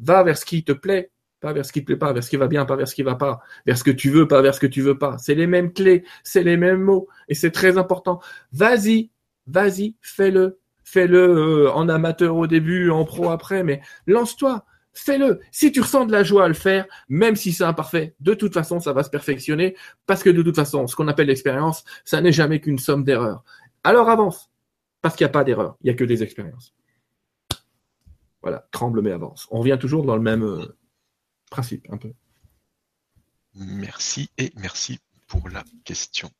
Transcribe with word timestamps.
va 0.00 0.22
vers 0.22 0.36
ce 0.38 0.44
qui 0.44 0.62
te 0.64 0.72
plaît, 0.72 1.10
pas 1.40 1.52
vers 1.52 1.64
ce 1.64 1.72
qui 1.72 1.80
te 1.80 1.86
plaît 1.86 1.96
pas, 1.96 2.12
vers 2.12 2.22
ce 2.22 2.30
qui 2.30 2.36
va 2.36 2.48
bien, 2.48 2.64
pas 2.64 2.76
vers 2.76 2.88
ce 2.88 2.94
qui 2.94 3.02
va 3.02 3.14
pas, 3.14 3.40
vers 3.66 3.78
ce 3.78 3.84
que 3.84 3.90
tu 3.90 4.10
veux, 4.10 4.26
pas 4.26 4.42
vers 4.42 4.54
ce 4.54 4.60
que 4.60 4.66
tu 4.66 4.82
veux 4.82 4.98
pas. 4.98 5.18
C'est 5.18 5.34
les 5.34 5.46
mêmes 5.46 5.72
clés, 5.72 6.04
c'est 6.22 6.42
les 6.42 6.56
mêmes 6.56 6.82
mots, 6.82 7.08
et 7.28 7.34
c'est 7.34 7.50
très 7.50 7.78
important. 7.78 8.20
Vas-y, 8.52 9.10
vas-y, 9.46 9.94
fais-le, 10.00 10.58
fais-le 10.84 11.18
euh, 11.18 11.72
en 11.72 11.88
amateur 11.88 12.36
au 12.36 12.46
début, 12.46 12.90
en 12.90 13.04
pro 13.04 13.30
après, 13.30 13.62
mais 13.62 13.80
lance-toi, 14.06 14.64
fais-le. 14.92 15.40
Si 15.52 15.70
tu 15.70 15.80
ressens 15.80 16.06
de 16.06 16.12
la 16.12 16.22
joie 16.22 16.44
à 16.44 16.48
le 16.48 16.54
faire, 16.54 16.86
même 17.08 17.36
si 17.36 17.52
c'est 17.52 17.64
imparfait, 17.64 18.14
de 18.20 18.34
toute 18.34 18.54
façon, 18.54 18.80
ça 18.80 18.92
va 18.92 19.02
se 19.02 19.10
perfectionner, 19.10 19.76
parce 20.06 20.22
que 20.22 20.30
de 20.30 20.42
toute 20.42 20.56
façon, 20.56 20.86
ce 20.86 20.96
qu'on 20.96 21.08
appelle 21.08 21.28
l'expérience, 21.28 21.84
ça 22.04 22.20
n'est 22.20 22.32
jamais 22.32 22.60
qu'une 22.60 22.78
somme 22.78 23.04
d'erreurs. 23.04 23.44
Alors 23.84 24.08
avance, 24.08 24.50
parce 25.02 25.14
qu'il 25.14 25.24
n'y 25.24 25.30
a 25.30 25.32
pas 25.32 25.44
d'erreur, 25.44 25.76
il 25.82 25.84
n'y 25.84 25.90
a 25.90 25.94
que 25.94 26.04
des 26.04 26.22
expériences. 26.22 26.74
Voilà, 28.42 28.66
tremble 28.70 29.02
mais 29.02 29.12
avance. 29.12 29.48
On 29.50 29.58
revient 29.60 29.78
toujours 29.80 30.04
dans 30.04 30.16
le 30.16 30.22
même, 30.22 30.42
euh, 30.42 30.76
principe, 31.48 31.86
un 31.90 31.96
peu. 31.96 32.12
Merci 33.54 34.30
et 34.38 34.52
merci 34.56 35.00
pour 35.26 35.48
la 35.48 35.64
question. 35.84 36.30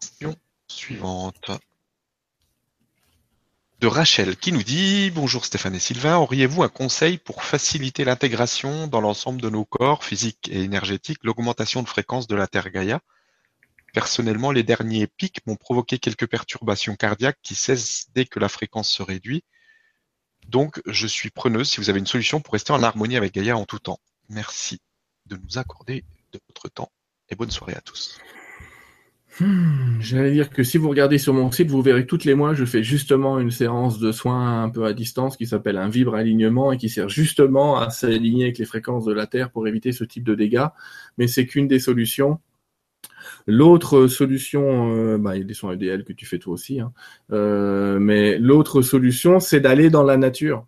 Question 0.00 0.36
suivante. 0.68 1.50
De 3.80 3.86
Rachel 3.86 4.36
qui 4.36 4.52
nous 4.52 4.62
dit 4.62 5.10
Bonjour 5.10 5.44
Stéphane 5.44 5.74
et 5.74 5.78
Sylvain, 5.78 6.16
auriez-vous 6.16 6.62
un 6.62 6.68
conseil 6.68 7.18
pour 7.18 7.42
faciliter 7.42 8.04
l'intégration 8.04 8.86
dans 8.86 9.00
l'ensemble 9.00 9.40
de 9.40 9.50
nos 9.50 9.64
corps 9.64 10.04
physiques 10.04 10.48
et 10.50 10.62
énergétiques, 10.62 11.22
l'augmentation 11.22 11.82
de 11.82 11.88
fréquence 11.88 12.26
de 12.26 12.34
la 12.34 12.46
Terre 12.46 12.70
Gaïa? 12.70 13.00
Personnellement, 13.92 14.52
les 14.52 14.62
derniers 14.62 15.06
pics 15.06 15.46
m'ont 15.46 15.56
provoqué 15.56 15.98
quelques 15.98 16.26
perturbations 16.26 16.96
cardiaques 16.96 17.38
qui 17.42 17.54
cessent 17.54 18.06
dès 18.14 18.24
que 18.24 18.40
la 18.40 18.48
fréquence 18.48 18.90
se 18.90 19.02
réduit 19.02 19.44
donc, 20.48 20.80
je 20.86 21.06
suis 21.06 21.30
preneuse 21.30 21.68
si 21.68 21.80
vous 21.80 21.90
avez 21.90 21.98
une 21.98 22.06
solution 22.06 22.40
pour 22.40 22.52
rester 22.52 22.72
en 22.72 22.82
harmonie 22.82 23.16
avec 23.16 23.34
Gaïa 23.34 23.56
en 23.56 23.64
tout 23.64 23.78
temps. 23.78 24.00
Merci 24.28 24.80
de 25.26 25.36
nous 25.36 25.58
accorder 25.58 26.04
de 26.32 26.40
votre 26.48 26.68
temps 26.68 26.90
et 27.30 27.34
bonne 27.34 27.50
soirée 27.50 27.74
à 27.74 27.80
tous. 27.80 28.18
Hmm, 29.40 30.00
j'allais 30.00 30.30
dire 30.30 30.48
que 30.48 30.62
si 30.62 30.78
vous 30.78 30.88
regardez 30.88 31.18
sur 31.18 31.34
mon 31.34 31.50
site, 31.50 31.68
vous 31.68 31.82
verrez 31.82 32.06
toutes 32.06 32.24
les 32.24 32.36
mois, 32.36 32.54
je 32.54 32.64
fais 32.64 32.84
justement 32.84 33.40
une 33.40 33.50
séance 33.50 33.98
de 33.98 34.12
soins 34.12 34.62
un 34.62 34.68
peu 34.68 34.84
à 34.84 34.92
distance 34.92 35.36
qui 35.36 35.46
s'appelle 35.46 35.76
un 35.76 35.88
vibre 35.88 36.14
alignement 36.14 36.70
et 36.70 36.76
qui 36.76 36.88
sert 36.88 37.08
justement 37.08 37.76
à 37.76 37.90
s'aligner 37.90 38.44
avec 38.44 38.58
les 38.58 38.64
fréquences 38.64 39.04
de 39.04 39.12
la 39.12 39.26
Terre 39.26 39.50
pour 39.50 39.66
éviter 39.66 39.90
ce 39.90 40.04
type 40.04 40.22
de 40.22 40.36
dégâts. 40.36 40.66
Mais 41.18 41.26
c'est 41.26 41.46
qu'une 41.46 41.66
des 41.66 41.80
solutions. 41.80 42.38
L'autre 43.46 44.06
solution, 44.06 44.94
euh, 44.94 45.18
bah, 45.18 45.36
il 45.36 45.40
y 45.40 45.42
a 45.42 45.46
des 45.46 45.54
soins 45.54 45.72
EDL 45.72 46.04
que 46.04 46.12
tu 46.12 46.26
fais 46.26 46.38
toi 46.38 46.54
aussi, 46.54 46.80
hein. 46.80 46.92
euh, 47.32 47.98
mais 47.98 48.38
l'autre 48.38 48.82
solution, 48.82 49.40
c'est 49.40 49.60
d'aller 49.60 49.90
dans 49.90 50.02
la 50.02 50.16
nature. 50.16 50.66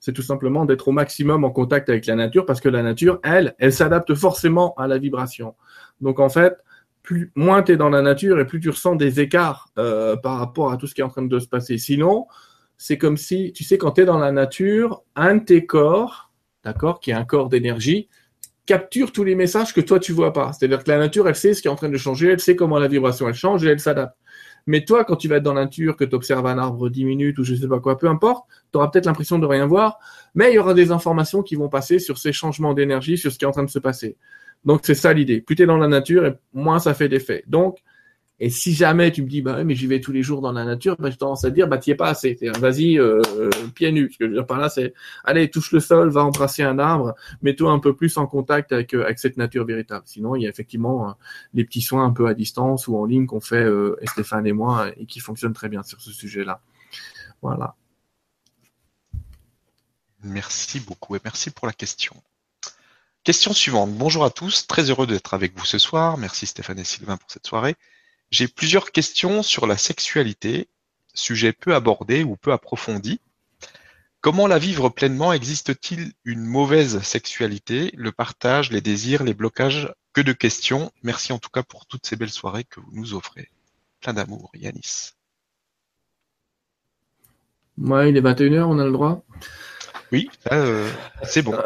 C'est 0.00 0.12
tout 0.12 0.22
simplement 0.22 0.66
d'être 0.66 0.88
au 0.88 0.92
maximum 0.92 1.44
en 1.44 1.50
contact 1.50 1.88
avec 1.88 2.06
la 2.06 2.14
nature 2.14 2.44
parce 2.44 2.60
que 2.60 2.68
la 2.68 2.82
nature, 2.82 3.20
elle, 3.22 3.54
elle 3.58 3.72
s'adapte 3.72 4.14
forcément 4.14 4.74
à 4.74 4.86
la 4.86 4.98
vibration. 4.98 5.54
Donc 6.00 6.20
en 6.20 6.28
fait, 6.28 6.58
plus, 7.02 7.32
moins 7.36 7.62
tu 7.62 7.72
es 7.72 7.76
dans 7.76 7.90
la 7.90 8.02
nature 8.02 8.40
et 8.40 8.46
plus 8.46 8.60
tu 8.60 8.70
ressens 8.70 8.96
des 8.96 9.20
écarts 9.20 9.68
euh, 9.78 10.16
par 10.16 10.38
rapport 10.38 10.72
à 10.72 10.76
tout 10.76 10.86
ce 10.86 10.94
qui 10.94 11.00
est 11.00 11.04
en 11.04 11.08
train 11.08 11.22
de 11.22 11.38
se 11.38 11.46
passer. 11.48 11.78
Sinon, 11.78 12.26
c'est 12.76 12.98
comme 12.98 13.16
si, 13.16 13.52
tu 13.52 13.62
sais, 13.62 13.78
quand 13.78 13.92
tu 13.92 14.00
es 14.00 14.04
dans 14.04 14.18
la 14.18 14.32
nature, 14.32 15.02
un 15.14 15.36
de 15.36 15.44
tes 15.44 15.66
corps, 15.66 16.32
d'accord, 16.64 17.00
qui 17.00 17.10
est 17.10 17.14
un 17.14 17.24
corps 17.24 17.48
d'énergie, 17.48 18.08
capture 18.66 19.12
tous 19.12 19.24
les 19.24 19.34
messages 19.34 19.74
que 19.74 19.80
toi 19.80 19.98
tu 19.98 20.12
vois 20.12 20.32
pas. 20.32 20.52
C'est-à-dire 20.52 20.82
que 20.82 20.90
la 20.90 20.98
nature, 20.98 21.28
elle 21.28 21.36
sait 21.36 21.54
ce 21.54 21.62
qui 21.62 21.68
est 21.68 21.70
en 21.70 21.76
train 21.76 21.88
de 21.88 21.96
changer, 21.96 22.28
elle 22.28 22.40
sait 22.40 22.56
comment 22.56 22.78
la 22.78 22.88
vibration 22.88 23.28
elle 23.28 23.34
change 23.34 23.64
et 23.64 23.68
elle 23.68 23.80
s'adapte. 23.80 24.16
Mais 24.66 24.84
toi, 24.84 25.04
quand 25.04 25.16
tu 25.16 25.28
vas 25.28 25.36
être 25.36 25.42
dans 25.42 25.52
la 25.52 25.64
nature, 25.64 25.94
que 25.96 26.04
tu 26.04 26.14
observes 26.14 26.46
un 26.46 26.56
arbre 26.56 26.88
10 26.88 27.04
minutes 27.04 27.38
ou 27.38 27.44
je 27.44 27.54
sais 27.54 27.68
pas 27.68 27.80
quoi, 27.80 27.98
peu 27.98 28.08
importe, 28.08 28.46
tu 28.72 28.78
auras 28.78 28.88
peut-être 28.88 29.04
l'impression 29.04 29.38
de 29.38 29.46
rien 29.46 29.66
voir, 29.66 29.98
mais 30.34 30.52
il 30.52 30.54
y 30.54 30.58
aura 30.58 30.72
des 30.72 30.90
informations 30.90 31.42
qui 31.42 31.54
vont 31.54 31.68
passer 31.68 31.98
sur 31.98 32.16
ces 32.16 32.32
changements 32.32 32.72
d'énergie, 32.72 33.18
sur 33.18 33.30
ce 33.30 33.38
qui 33.38 33.44
est 33.44 33.48
en 33.48 33.52
train 33.52 33.64
de 33.64 33.70
se 33.70 33.78
passer. 33.78 34.16
Donc 34.64 34.80
c'est 34.84 34.94
ça 34.94 35.12
l'idée. 35.12 35.42
Plus 35.42 35.56
tu 35.56 35.62
es 35.62 35.66
dans 35.66 35.76
la 35.76 35.88
nature, 35.88 36.24
et 36.24 36.34
moins 36.54 36.78
ça 36.78 36.94
fait 36.94 37.08
d'effet. 37.08 37.44
Donc 37.46 37.78
et 38.40 38.50
si 38.50 38.74
jamais 38.74 39.12
tu 39.12 39.22
me 39.22 39.28
dis, 39.28 39.42
bah 39.42 39.62
mais 39.62 39.76
j'y 39.76 39.86
vais 39.86 40.00
tous 40.00 40.10
les 40.10 40.22
jours 40.22 40.40
dans 40.40 40.50
la 40.50 40.64
nature, 40.64 40.96
bah, 40.98 41.08
j'ai 41.08 41.16
tendance 41.16 41.44
à 41.44 41.50
dire, 41.50 41.68
bah 41.68 41.78
t'y 41.78 41.92
es 41.92 41.94
pas 41.94 42.08
assez. 42.08 42.36
Vas-y, 42.58 42.98
euh, 42.98 43.22
pieds 43.76 43.92
nus. 43.92 44.10
Ce 44.12 44.18
que 44.18 44.24
je 44.24 44.30
veux 44.30 44.36
dire 44.36 44.46
par 44.46 44.58
là, 44.58 44.68
c'est, 44.68 44.92
allez, 45.22 45.48
touche 45.50 45.70
le 45.70 45.78
sol, 45.78 46.10
va 46.10 46.24
embrasser 46.24 46.64
un 46.64 46.80
arbre, 46.80 47.14
mets-toi 47.42 47.70
un 47.70 47.78
peu 47.78 47.94
plus 47.94 48.16
en 48.16 48.26
contact 48.26 48.72
avec, 48.72 48.92
euh, 48.94 49.08
cette 49.16 49.36
nature 49.36 49.64
véritable. 49.64 50.02
Sinon, 50.06 50.34
il 50.34 50.42
y 50.42 50.46
a 50.46 50.48
effectivement 50.48 51.08
euh, 51.08 51.12
les 51.52 51.64
petits 51.64 51.80
soins 51.80 52.04
un 52.04 52.10
peu 52.10 52.26
à 52.26 52.34
distance 52.34 52.88
ou 52.88 52.96
en 52.96 53.04
ligne 53.04 53.26
qu'on 53.26 53.40
fait 53.40 53.64
Stéphane 54.04 54.46
et 54.46 54.52
moi 54.52 54.88
et 54.96 55.06
qui 55.06 55.20
fonctionnent 55.20 55.52
très 55.52 55.68
bien 55.68 55.84
sur 55.84 56.00
ce 56.00 56.10
sujet-là. 56.10 56.60
Voilà. 57.40 57.76
Merci 60.24 60.80
beaucoup 60.80 61.14
et 61.14 61.20
merci 61.22 61.50
pour 61.50 61.66
la 61.68 61.72
question. 61.72 62.16
Question 63.22 63.52
suivante. 63.52 63.92
Bonjour 63.94 64.24
à 64.24 64.30
tous, 64.30 64.66
très 64.66 64.90
heureux 64.90 65.06
d'être 65.06 65.34
avec 65.34 65.56
vous 65.56 65.64
ce 65.64 65.78
soir. 65.78 66.18
Merci 66.18 66.46
Stéphane 66.46 66.78
et 66.78 66.84
Sylvain 66.84 67.16
pour 67.16 67.30
cette 67.30 67.46
soirée. 67.46 67.76
J'ai 68.34 68.48
plusieurs 68.48 68.90
questions 68.90 69.44
sur 69.44 69.64
la 69.64 69.76
sexualité, 69.76 70.66
sujet 71.14 71.52
peu 71.52 71.72
abordé 71.72 72.24
ou 72.24 72.34
peu 72.34 72.50
approfondi. 72.50 73.20
Comment 74.20 74.48
la 74.48 74.58
vivre 74.58 74.88
pleinement? 74.88 75.32
Existe-t-il 75.32 76.10
une 76.24 76.44
mauvaise 76.44 77.00
sexualité? 77.02 77.92
Le 77.96 78.10
partage, 78.10 78.72
les 78.72 78.80
désirs, 78.80 79.22
les 79.22 79.34
blocages? 79.34 79.94
Que 80.14 80.20
de 80.20 80.32
questions. 80.32 80.90
Merci 81.04 81.32
en 81.32 81.38
tout 81.38 81.48
cas 81.48 81.62
pour 81.62 81.86
toutes 81.86 82.06
ces 82.06 82.16
belles 82.16 82.28
soirées 82.28 82.64
que 82.64 82.80
vous 82.80 82.90
nous 82.90 83.14
offrez. 83.14 83.50
Plein 84.00 84.14
d'amour, 84.14 84.50
Yanis. 84.54 85.12
Ouais, 87.78 88.10
il 88.10 88.16
est 88.16 88.20
21h, 88.20 88.64
on 88.64 88.80
a 88.80 88.84
le 88.84 88.90
droit? 88.90 89.22
Oui, 90.10 90.28
euh, 90.50 90.90
c'est 91.22 91.42
bon. 91.42 91.56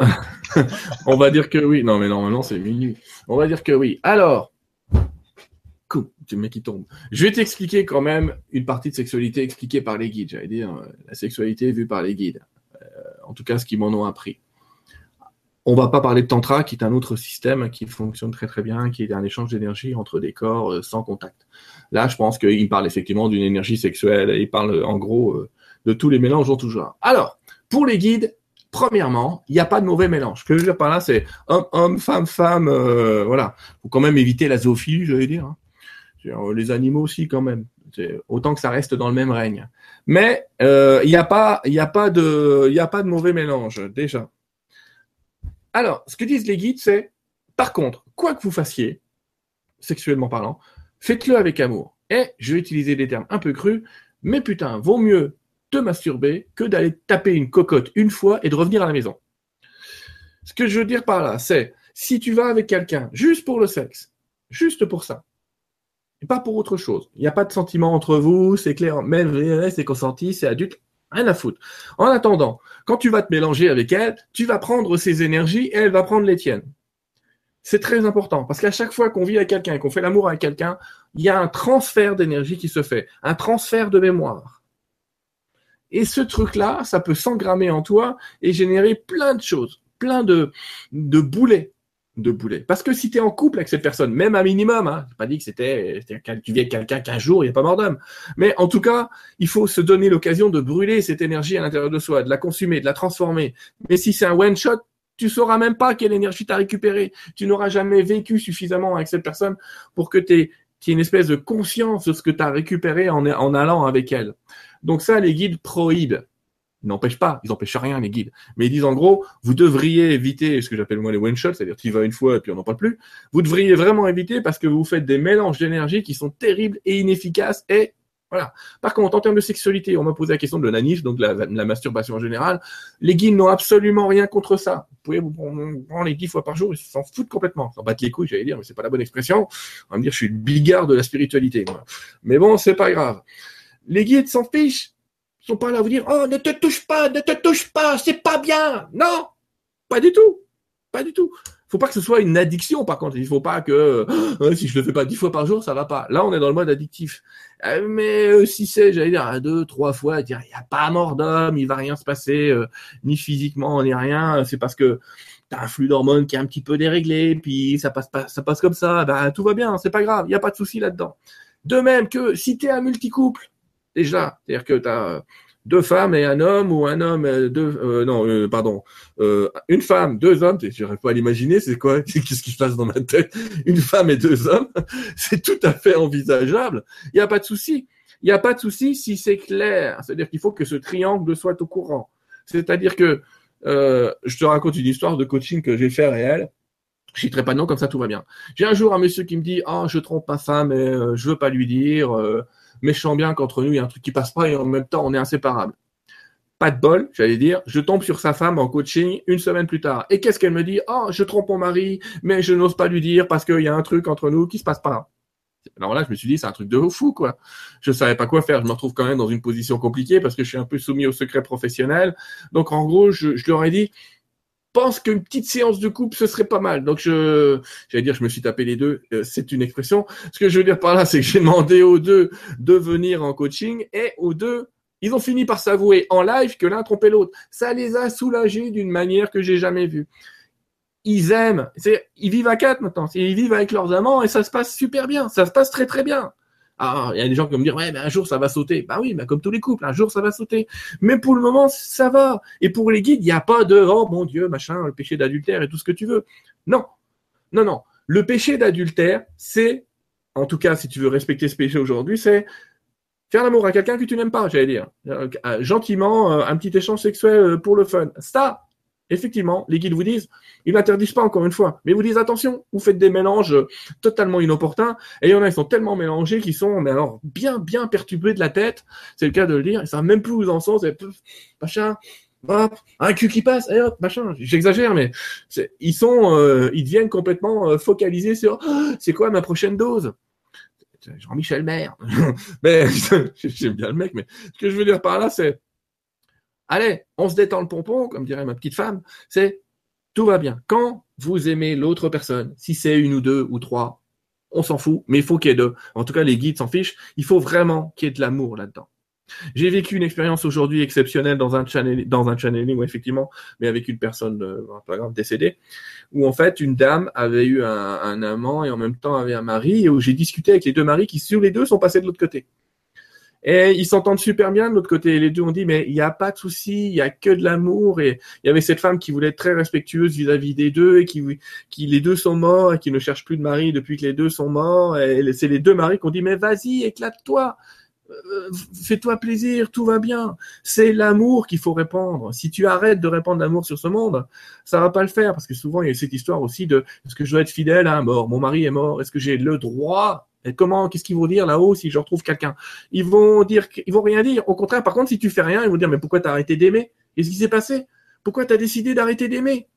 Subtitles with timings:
[1.07, 1.83] on va dire que oui.
[1.83, 2.95] Non, mais normalement, c'est minuit.
[3.27, 3.99] On va dire que oui.
[4.03, 4.51] Alors,
[5.95, 6.85] le mec qui tombe.
[7.11, 10.29] Je vais t'expliquer quand même une partie de sexualité expliquée par les guides.
[10.29, 12.41] J'allais dire euh, la sexualité vue par les guides.
[12.81, 12.85] Euh,
[13.27, 14.39] en tout cas, ce qu'ils m'en ont appris.
[15.65, 18.63] On va pas parler de tantra, qui est un autre système qui fonctionne très très
[18.63, 21.47] bien, qui est un échange d'énergie entre des corps euh, sans contact.
[21.91, 24.29] Là, je pense qu'il parle effectivement d'une énergie sexuelle.
[24.29, 25.45] il parle en gros
[25.85, 26.97] de tous les mélanges en tout genre.
[27.01, 27.39] Alors,
[27.69, 28.35] pour les guides,
[28.71, 30.41] Premièrement, il n'y a pas de mauvais mélange.
[30.41, 33.55] Ce que je veux dire par là, c'est homme, homme, femme, femme, euh, voilà.
[33.81, 35.45] Faut quand même éviter la zoophilie, je vais dire.
[35.45, 35.57] Hein.
[36.25, 37.65] Euh, les animaux aussi quand même.
[38.27, 39.67] Autant que ça reste dans le même règne.
[40.05, 43.33] Mais euh, il n'y a pas, il a pas de, il a pas de mauvais
[43.33, 44.29] mélange déjà.
[45.73, 47.11] Alors, ce que disent les guides, c'est,
[47.55, 49.01] par contre, quoi que vous fassiez,
[49.79, 50.59] sexuellement parlant,
[50.99, 51.97] faites-le avec amour.
[52.09, 53.83] Et je vais utiliser des termes un peu crus,
[54.21, 55.37] mais putain, vaut mieux
[55.71, 59.17] te masturber que d'aller taper une cocotte une fois et de revenir à la maison.
[60.43, 63.59] Ce que je veux dire par là, c'est si tu vas avec quelqu'un juste pour
[63.59, 64.11] le sexe,
[64.49, 65.23] juste pour ça,
[66.27, 67.09] pas pour autre chose.
[67.15, 70.79] Il n'y a pas de sentiment entre vous, c'est clair, même c'est consenti, c'est adulte,
[71.11, 71.59] rien à foutre.
[71.97, 75.77] En attendant, quand tu vas te mélanger avec elle, tu vas prendre ses énergies et
[75.77, 76.63] elle va prendre les tiennes.
[77.63, 80.27] C'est très important parce qu'à chaque fois qu'on vit avec quelqu'un et qu'on fait l'amour
[80.27, 80.77] avec quelqu'un,
[81.15, 84.63] il y a un transfert d'énergie qui se fait, un transfert de mémoire.
[85.91, 89.81] Et ce truc-là, ça peut s'engrammer en toi et générer plein de choses.
[89.99, 90.51] plein de,
[90.91, 91.73] de boulets
[92.21, 92.59] de boulet.
[92.59, 95.27] Parce que si tu es en couple avec cette personne, même un minimum, hein, pas
[95.27, 95.99] dit que c'était
[96.43, 97.97] tu viens quelqu'un qu'un jour, il n'y a pas mort d'homme.
[98.37, 99.09] Mais en tout cas,
[99.39, 102.37] il faut se donner l'occasion de brûler cette énergie à l'intérieur de soi, de la
[102.37, 103.53] consommer, de la transformer.
[103.89, 104.79] Mais si c'est un one shot,
[105.17, 107.11] tu sauras même pas quelle énergie tu as récupérée.
[107.35, 109.57] Tu n'auras jamais vécu suffisamment avec cette personne
[109.93, 110.51] pour que tu aies,
[110.87, 114.33] une espèce de conscience de ce que tu récupéré en allant avec elle.
[114.81, 116.23] Donc ça, les guides prohibent.
[116.83, 118.31] Ils n'empêchent pas, ils n'empêchent rien les guides.
[118.57, 121.53] Mais ils disent en gros, vous devriez éviter ce que j'appelle moi les one shots,
[121.53, 122.99] c'est-à-dire tu y vas une fois et puis on n'en parle plus.
[123.33, 126.99] Vous devriez vraiment éviter parce que vous faites des mélanges d'énergie qui sont terribles et
[126.99, 127.93] inefficaces et
[128.31, 128.53] voilà.
[128.81, 131.33] Par contre, en termes de sexualité, on m'a posé la question de l'ananisme, donc la,
[131.33, 132.61] la, masturbation en général.
[133.01, 134.87] Les guides n'ont absolument rien contre ça.
[134.91, 137.71] Vous pouvez vous prendre les dix fois par jour, ils s'en foutent complètement.
[137.71, 139.47] Ils s'en battent les couilles, j'allais dire, mais c'est pas la bonne expression.
[139.89, 141.65] On va me dire, je suis le bigard de la spiritualité.
[142.21, 143.21] Mais bon, c'est pas grave.
[143.87, 144.91] Les guides s'en fichent
[145.49, 147.97] sont pas là à vous dire Oh, ne te touche pas, ne te touche pas,
[147.97, 148.87] c'est pas bien.
[148.93, 149.27] Non,
[149.87, 150.39] pas du tout.
[150.91, 151.31] Pas du tout.
[151.67, 153.17] Faut pas que ce soit une addiction, par contre.
[153.17, 154.07] Il faut pas que
[154.41, 156.07] euh, si je le fais pas dix fois par jour, ça va pas.
[156.09, 157.21] Là, on est dans le mode addictif.
[157.65, 160.89] Euh, mais euh, si c'est, j'allais dire, deux, trois fois, dire il y a pas
[160.89, 162.51] mort d'homme, il va rien se passer,
[163.03, 164.43] ni physiquement, ni rien.
[164.45, 164.99] C'est parce que
[165.49, 168.41] t'as un flux d'hormones qui est un petit peu déréglé, puis ça passe pas, ça
[168.41, 169.05] passe comme ça.
[169.05, 170.25] Ben tout va bien, c'est pas grave.
[170.27, 171.17] Il y a pas de souci là-dedans.
[171.65, 173.51] De même que si t'es un multicouple,
[173.95, 174.39] déjà.
[174.45, 175.23] C'est-à-dire que tu as
[175.65, 178.83] deux femmes et un homme ou un homme deux euh, non euh, pardon
[179.19, 182.75] euh, une femme deux hommes j'aurais pas à l'imaginer c'est quoi qu'est-ce qui se passe
[182.75, 183.33] dans ma tête
[183.65, 184.69] une femme et deux hommes
[185.15, 186.83] c'est tout à fait envisageable.
[187.13, 187.87] Il n'y a pas de souci.
[188.21, 189.99] Il n'y a pas de souci si c'est clair.
[190.03, 192.09] C'est-à-dire qu'il faut que ce triangle soit au courant.
[192.45, 193.21] C'est-à-dire que
[193.63, 196.49] je te raconte une histoire de coaching que j'ai fait réel
[197.15, 198.23] je citerai pas de nom comme ça tout va bien.
[198.55, 201.29] J'ai un jour un monsieur qui me dit ah je trompe ma femme et je
[201.29, 202.11] veux pas lui dire
[202.81, 204.87] méchant bien qu'entre nous, il y a un truc qui passe pas et en même
[204.87, 205.73] temps, on est inséparables.
[206.57, 209.79] Pas de bol, j'allais dire, je tombe sur sa femme en coaching une semaine plus
[209.79, 210.05] tard.
[210.09, 210.81] Et qu'est-ce qu'elle me dit?
[210.89, 213.75] Oh, je trompe mon mari, mais je n'ose pas lui dire parce qu'il y a
[213.75, 215.09] un truc entre nous qui se passe pas.
[215.77, 217.37] Alors là, je me suis dit, c'est un truc de fou, quoi.
[217.81, 218.61] Je savais pas quoi faire.
[218.61, 220.77] Je me retrouve quand même dans une position compliquée parce que je suis un peu
[220.77, 222.15] soumis au secret professionnel.
[222.51, 223.91] Donc, en gros, je, je leur ai dit,
[224.73, 226.83] pense qu'une petite séance de coupe, ce serait pas mal.
[226.83, 229.01] Donc je, j'allais dire, je me suis tapé les deux.
[229.13, 230.05] Euh, c'est une expression.
[230.33, 232.29] Ce que je veux dire par là, c'est que j'ai demandé aux deux
[232.59, 234.67] de venir en coaching et aux deux,
[235.01, 237.31] ils ont fini par s'avouer en live que l'un trompait l'autre.
[237.51, 240.07] Ça les a soulagés d'une manière que j'ai jamais vue.
[241.05, 241.69] Ils aiment,
[242.17, 243.07] ils vivent à quatre maintenant.
[243.15, 245.29] Ils vivent avec leurs amants et ça se passe super bien.
[245.29, 246.33] Ça se passe très très bien.
[246.79, 248.37] Ah, il y a des gens qui vont me dire, ouais, mais un jour ça
[248.37, 248.83] va sauter.
[248.83, 250.67] Bah oui, mais comme tous les couples, un jour ça va sauter.
[251.01, 252.41] Mais pour le moment, ça va.
[252.61, 255.17] Et pour les guides, il n'y a pas de, oh mon Dieu, machin, le péché
[255.17, 256.25] d'adultère et tout ce que tu veux.
[256.67, 256.85] Non,
[257.51, 257.81] non, non.
[258.07, 259.85] Le péché d'adultère, c'est,
[260.35, 262.45] en tout cas, si tu veux respecter ce péché aujourd'hui, c'est
[263.29, 264.87] faire l'amour à quelqu'un que tu n'aimes pas, j'allais dire.
[265.07, 265.29] Euh,
[265.59, 268.11] gentiment, euh, un petit échange sexuel euh, pour le fun.
[268.17, 268.61] Ça,
[269.09, 270.29] effectivement, les guides vous disent,
[270.65, 273.55] ils n'interdisent pas encore une fois, mais ils vous disent attention, vous faites des mélanges
[274.01, 277.19] totalement inopportuns, et il y en a, ils sont tellement mélangés qu'ils sont, mais alors,
[277.23, 278.85] bien, bien perturbés de la tête,
[279.17, 280.97] c'est le cas de le dire, ils savent même plus où ils en sont, c'est,
[281.61, 281.95] machin,
[282.47, 285.11] hop, un cul qui passe, et hop, machin, j'exagère, mais
[285.79, 290.13] ils sont, euh, ils deviennent complètement euh, focalisés sur, oh, c'est quoi ma prochaine dose?
[291.17, 291.95] Jean-Michel Maire.
[292.63, 292.85] mais,
[293.35, 295.59] j'aime bien le mec, mais ce que je veux dire par là, c'est,
[296.69, 299.61] allez, on se détend le pompon, comme dirait ma petite femme, c'est
[300.13, 300.61] tout va bien.
[300.67, 304.01] Quand vous aimez l'autre personne, si c'est une ou deux ou trois,
[304.51, 305.75] on s'en fout, mais il faut qu'il y ait deux.
[305.95, 306.95] En tout cas, les guides s'en fichent.
[307.17, 308.89] Il faut vraiment qu'il y ait de l'amour là-dedans.
[309.53, 313.29] J'ai vécu une expérience aujourd'hui exceptionnelle dans un channel, channeling, effectivement,
[313.59, 315.57] mais avec une personne, euh, pas grave, décédée,
[316.11, 319.43] où en fait une dame avait eu un amant et en même temps avait un
[319.43, 322.01] mari, et où j'ai discuté avec les deux maris qui sur les deux sont passés
[322.01, 322.47] de l'autre côté.
[323.43, 325.19] Et ils s'entendent super bien de l'autre côté.
[325.19, 327.29] Les deux ont dit, mais il n'y a pas de souci, il y a que
[327.29, 328.01] de l'amour.
[328.01, 331.05] Et il y avait cette femme qui voulait être très respectueuse vis-à-vis des deux et
[331.05, 331.23] qui,
[331.69, 334.13] qui les deux sont morts et qui ne cherche plus de mari depuis que les
[334.13, 334.97] deux sont morts.
[334.97, 337.57] Et c'est les deux maris qui ont dit, mais vas-y, éclate-toi.
[338.09, 340.35] Euh, fais-toi plaisir, tout va bien.
[340.63, 342.33] C'est l'amour qu'il faut répandre.
[342.33, 344.25] Si tu arrêtes de répandre l'amour sur ce monde,
[344.65, 346.85] ça va pas le faire parce que souvent il y a cette histoire aussi de
[347.05, 348.27] est-ce que je dois être fidèle à un mort?
[348.27, 349.01] Mon mari est mort.
[349.01, 352.23] Est-ce que j'ai le droit et comment, qu'est-ce qu'ils vont dire là-haut si je retrouve
[352.23, 352.55] quelqu'un?
[352.91, 354.47] Ils vont dire, ils vont rien dire.
[354.47, 356.55] Au contraire, par contre, si tu fais rien, ils vont dire, mais pourquoi t'as arrêté
[356.55, 356.91] d'aimer?
[357.15, 357.87] Qu'est-ce qui s'est passé?
[358.23, 359.67] Pourquoi t'as décidé d'arrêter d'aimer?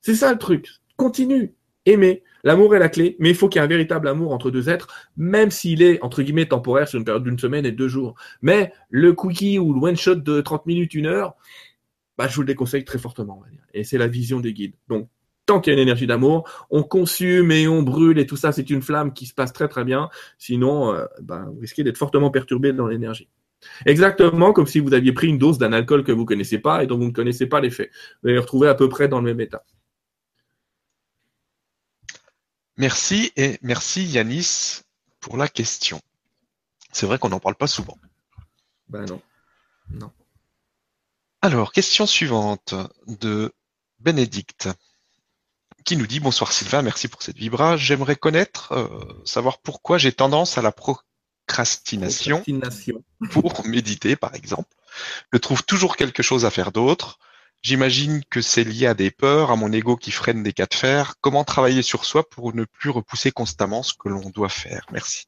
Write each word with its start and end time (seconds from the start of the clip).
C'est 0.00 0.14
ça 0.14 0.32
le 0.32 0.38
truc. 0.38 0.68
Continue, 0.96 1.54
aimer. 1.86 2.22
L'amour 2.42 2.74
est 2.74 2.78
la 2.78 2.88
clé, 2.88 3.16
mais 3.18 3.28
il 3.28 3.34
faut 3.34 3.48
qu'il 3.48 3.58
y 3.58 3.62
ait 3.62 3.64
un 3.64 3.68
véritable 3.68 4.08
amour 4.08 4.32
entre 4.32 4.50
deux 4.50 4.70
êtres, 4.70 5.10
même 5.16 5.50
s'il 5.50 5.82
est, 5.82 6.02
entre 6.02 6.22
guillemets, 6.22 6.46
temporaire 6.46 6.88
sur 6.88 6.98
une 6.98 7.04
période 7.04 7.22
d'une 7.22 7.38
semaine 7.38 7.66
et 7.66 7.72
deux 7.72 7.88
jours. 7.88 8.14
Mais 8.40 8.72
le 8.88 9.12
quickie 9.12 9.58
ou 9.58 9.74
le 9.74 9.80
one-shot 9.80 10.16
de 10.16 10.40
30 10.40 10.66
minutes, 10.66 10.94
une 10.94 11.06
heure, 11.06 11.36
bah, 12.16 12.28
je 12.28 12.34
vous 12.34 12.42
le 12.42 12.46
déconseille 12.46 12.84
très 12.84 12.98
fortement. 12.98 13.42
Et 13.74 13.84
c'est 13.84 13.98
la 13.98 14.08
vision 14.08 14.40
des 14.40 14.52
guides. 14.52 14.74
Donc, 14.88 15.08
tant 15.50 15.60
qu'il 15.60 15.72
y 15.72 15.74
a 15.74 15.78
une 15.78 15.82
énergie 15.82 16.06
d'amour, 16.06 16.48
on 16.70 16.84
consume 16.84 17.50
et 17.50 17.66
on 17.66 17.82
brûle 17.82 18.20
et 18.20 18.26
tout 18.26 18.36
ça, 18.36 18.52
c'est 18.52 18.70
une 18.70 18.82
flamme 18.82 19.12
qui 19.12 19.26
se 19.26 19.34
passe 19.34 19.52
très 19.52 19.66
très 19.66 19.82
bien. 19.82 20.08
Sinon, 20.38 20.94
euh, 20.94 21.06
ben, 21.20 21.46
vous 21.52 21.58
risquez 21.58 21.82
d'être 21.82 21.98
fortement 21.98 22.30
perturbé 22.30 22.72
dans 22.72 22.86
l'énergie. 22.86 23.28
Exactement 23.84 24.52
comme 24.52 24.68
si 24.68 24.78
vous 24.78 24.94
aviez 24.94 25.12
pris 25.12 25.26
une 25.26 25.38
dose 25.38 25.58
d'un 25.58 25.72
alcool 25.72 26.04
que 26.04 26.12
vous 26.12 26.20
ne 26.20 26.26
connaissez 26.26 26.60
pas 26.60 26.84
et 26.84 26.86
dont 26.86 26.96
vous 26.96 27.06
ne 27.06 27.10
connaissez 27.10 27.46
pas 27.46 27.60
l'effet. 27.60 27.90
Vous 28.22 28.28
allez 28.28 28.38
retrouver 28.38 28.68
à 28.68 28.76
peu 28.76 28.88
près 28.88 29.08
dans 29.08 29.18
le 29.18 29.24
même 29.24 29.40
état. 29.40 29.64
Merci 32.76 33.32
et 33.36 33.58
merci 33.60 34.04
Yanis 34.04 34.82
pour 35.18 35.36
la 35.36 35.48
question. 35.48 36.00
C'est 36.92 37.06
vrai 37.06 37.18
qu'on 37.18 37.30
n'en 37.30 37.40
parle 37.40 37.56
pas 37.56 37.66
souvent. 37.66 37.98
Ben 38.88 39.04
non. 39.04 39.20
Non. 39.90 40.12
Alors, 41.42 41.72
question 41.72 42.06
suivante 42.06 42.74
de 43.08 43.52
Bénédicte 43.98 44.68
qui 45.84 45.96
nous 45.96 46.06
dit 46.06 46.20
bonsoir 46.20 46.52
Sylvain, 46.52 46.82
merci 46.82 47.08
pour 47.08 47.22
cette 47.22 47.36
vibra. 47.36 47.76
J'aimerais 47.76 48.16
connaître, 48.16 48.72
euh, 48.72 48.88
savoir 49.24 49.58
pourquoi 49.58 49.98
j'ai 49.98 50.12
tendance 50.12 50.58
à 50.58 50.62
la 50.62 50.72
procrastination, 50.72 52.42
pour 53.30 53.64
méditer 53.66 54.16
par 54.16 54.34
exemple. 54.34 54.74
Je 55.32 55.38
trouve 55.38 55.64
toujours 55.64 55.96
quelque 55.96 56.22
chose 56.22 56.44
à 56.44 56.50
faire 56.50 56.72
d'autre. 56.72 57.18
J'imagine 57.62 58.22
que 58.30 58.40
c'est 58.40 58.64
lié 58.64 58.86
à 58.86 58.94
des 58.94 59.10
peurs, 59.10 59.50
à 59.50 59.56
mon 59.56 59.70
ego 59.72 59.96
qui 59.96 60.10
freine 60.10 60.42
des 60.42 60.52
cas 60.52 60.66
de 60.66 60.74
fer. 60.74 61.14
Comment 61.20 61.44
travailler 61.44 61.82
sur 61.82 62.04
soi 62.06 62.28
pour 62.28 62.54
ne 62.54 62.64
plus 62.64 62.90
repousser 62.90 63.32
constamment 63.32 63.82
ce 63.82 63.92
que 63.92 64.08
l'on 64.08 64.30
doit 64.30 64.48
faire? 64.48 64.86
Merci. 64.92 65.26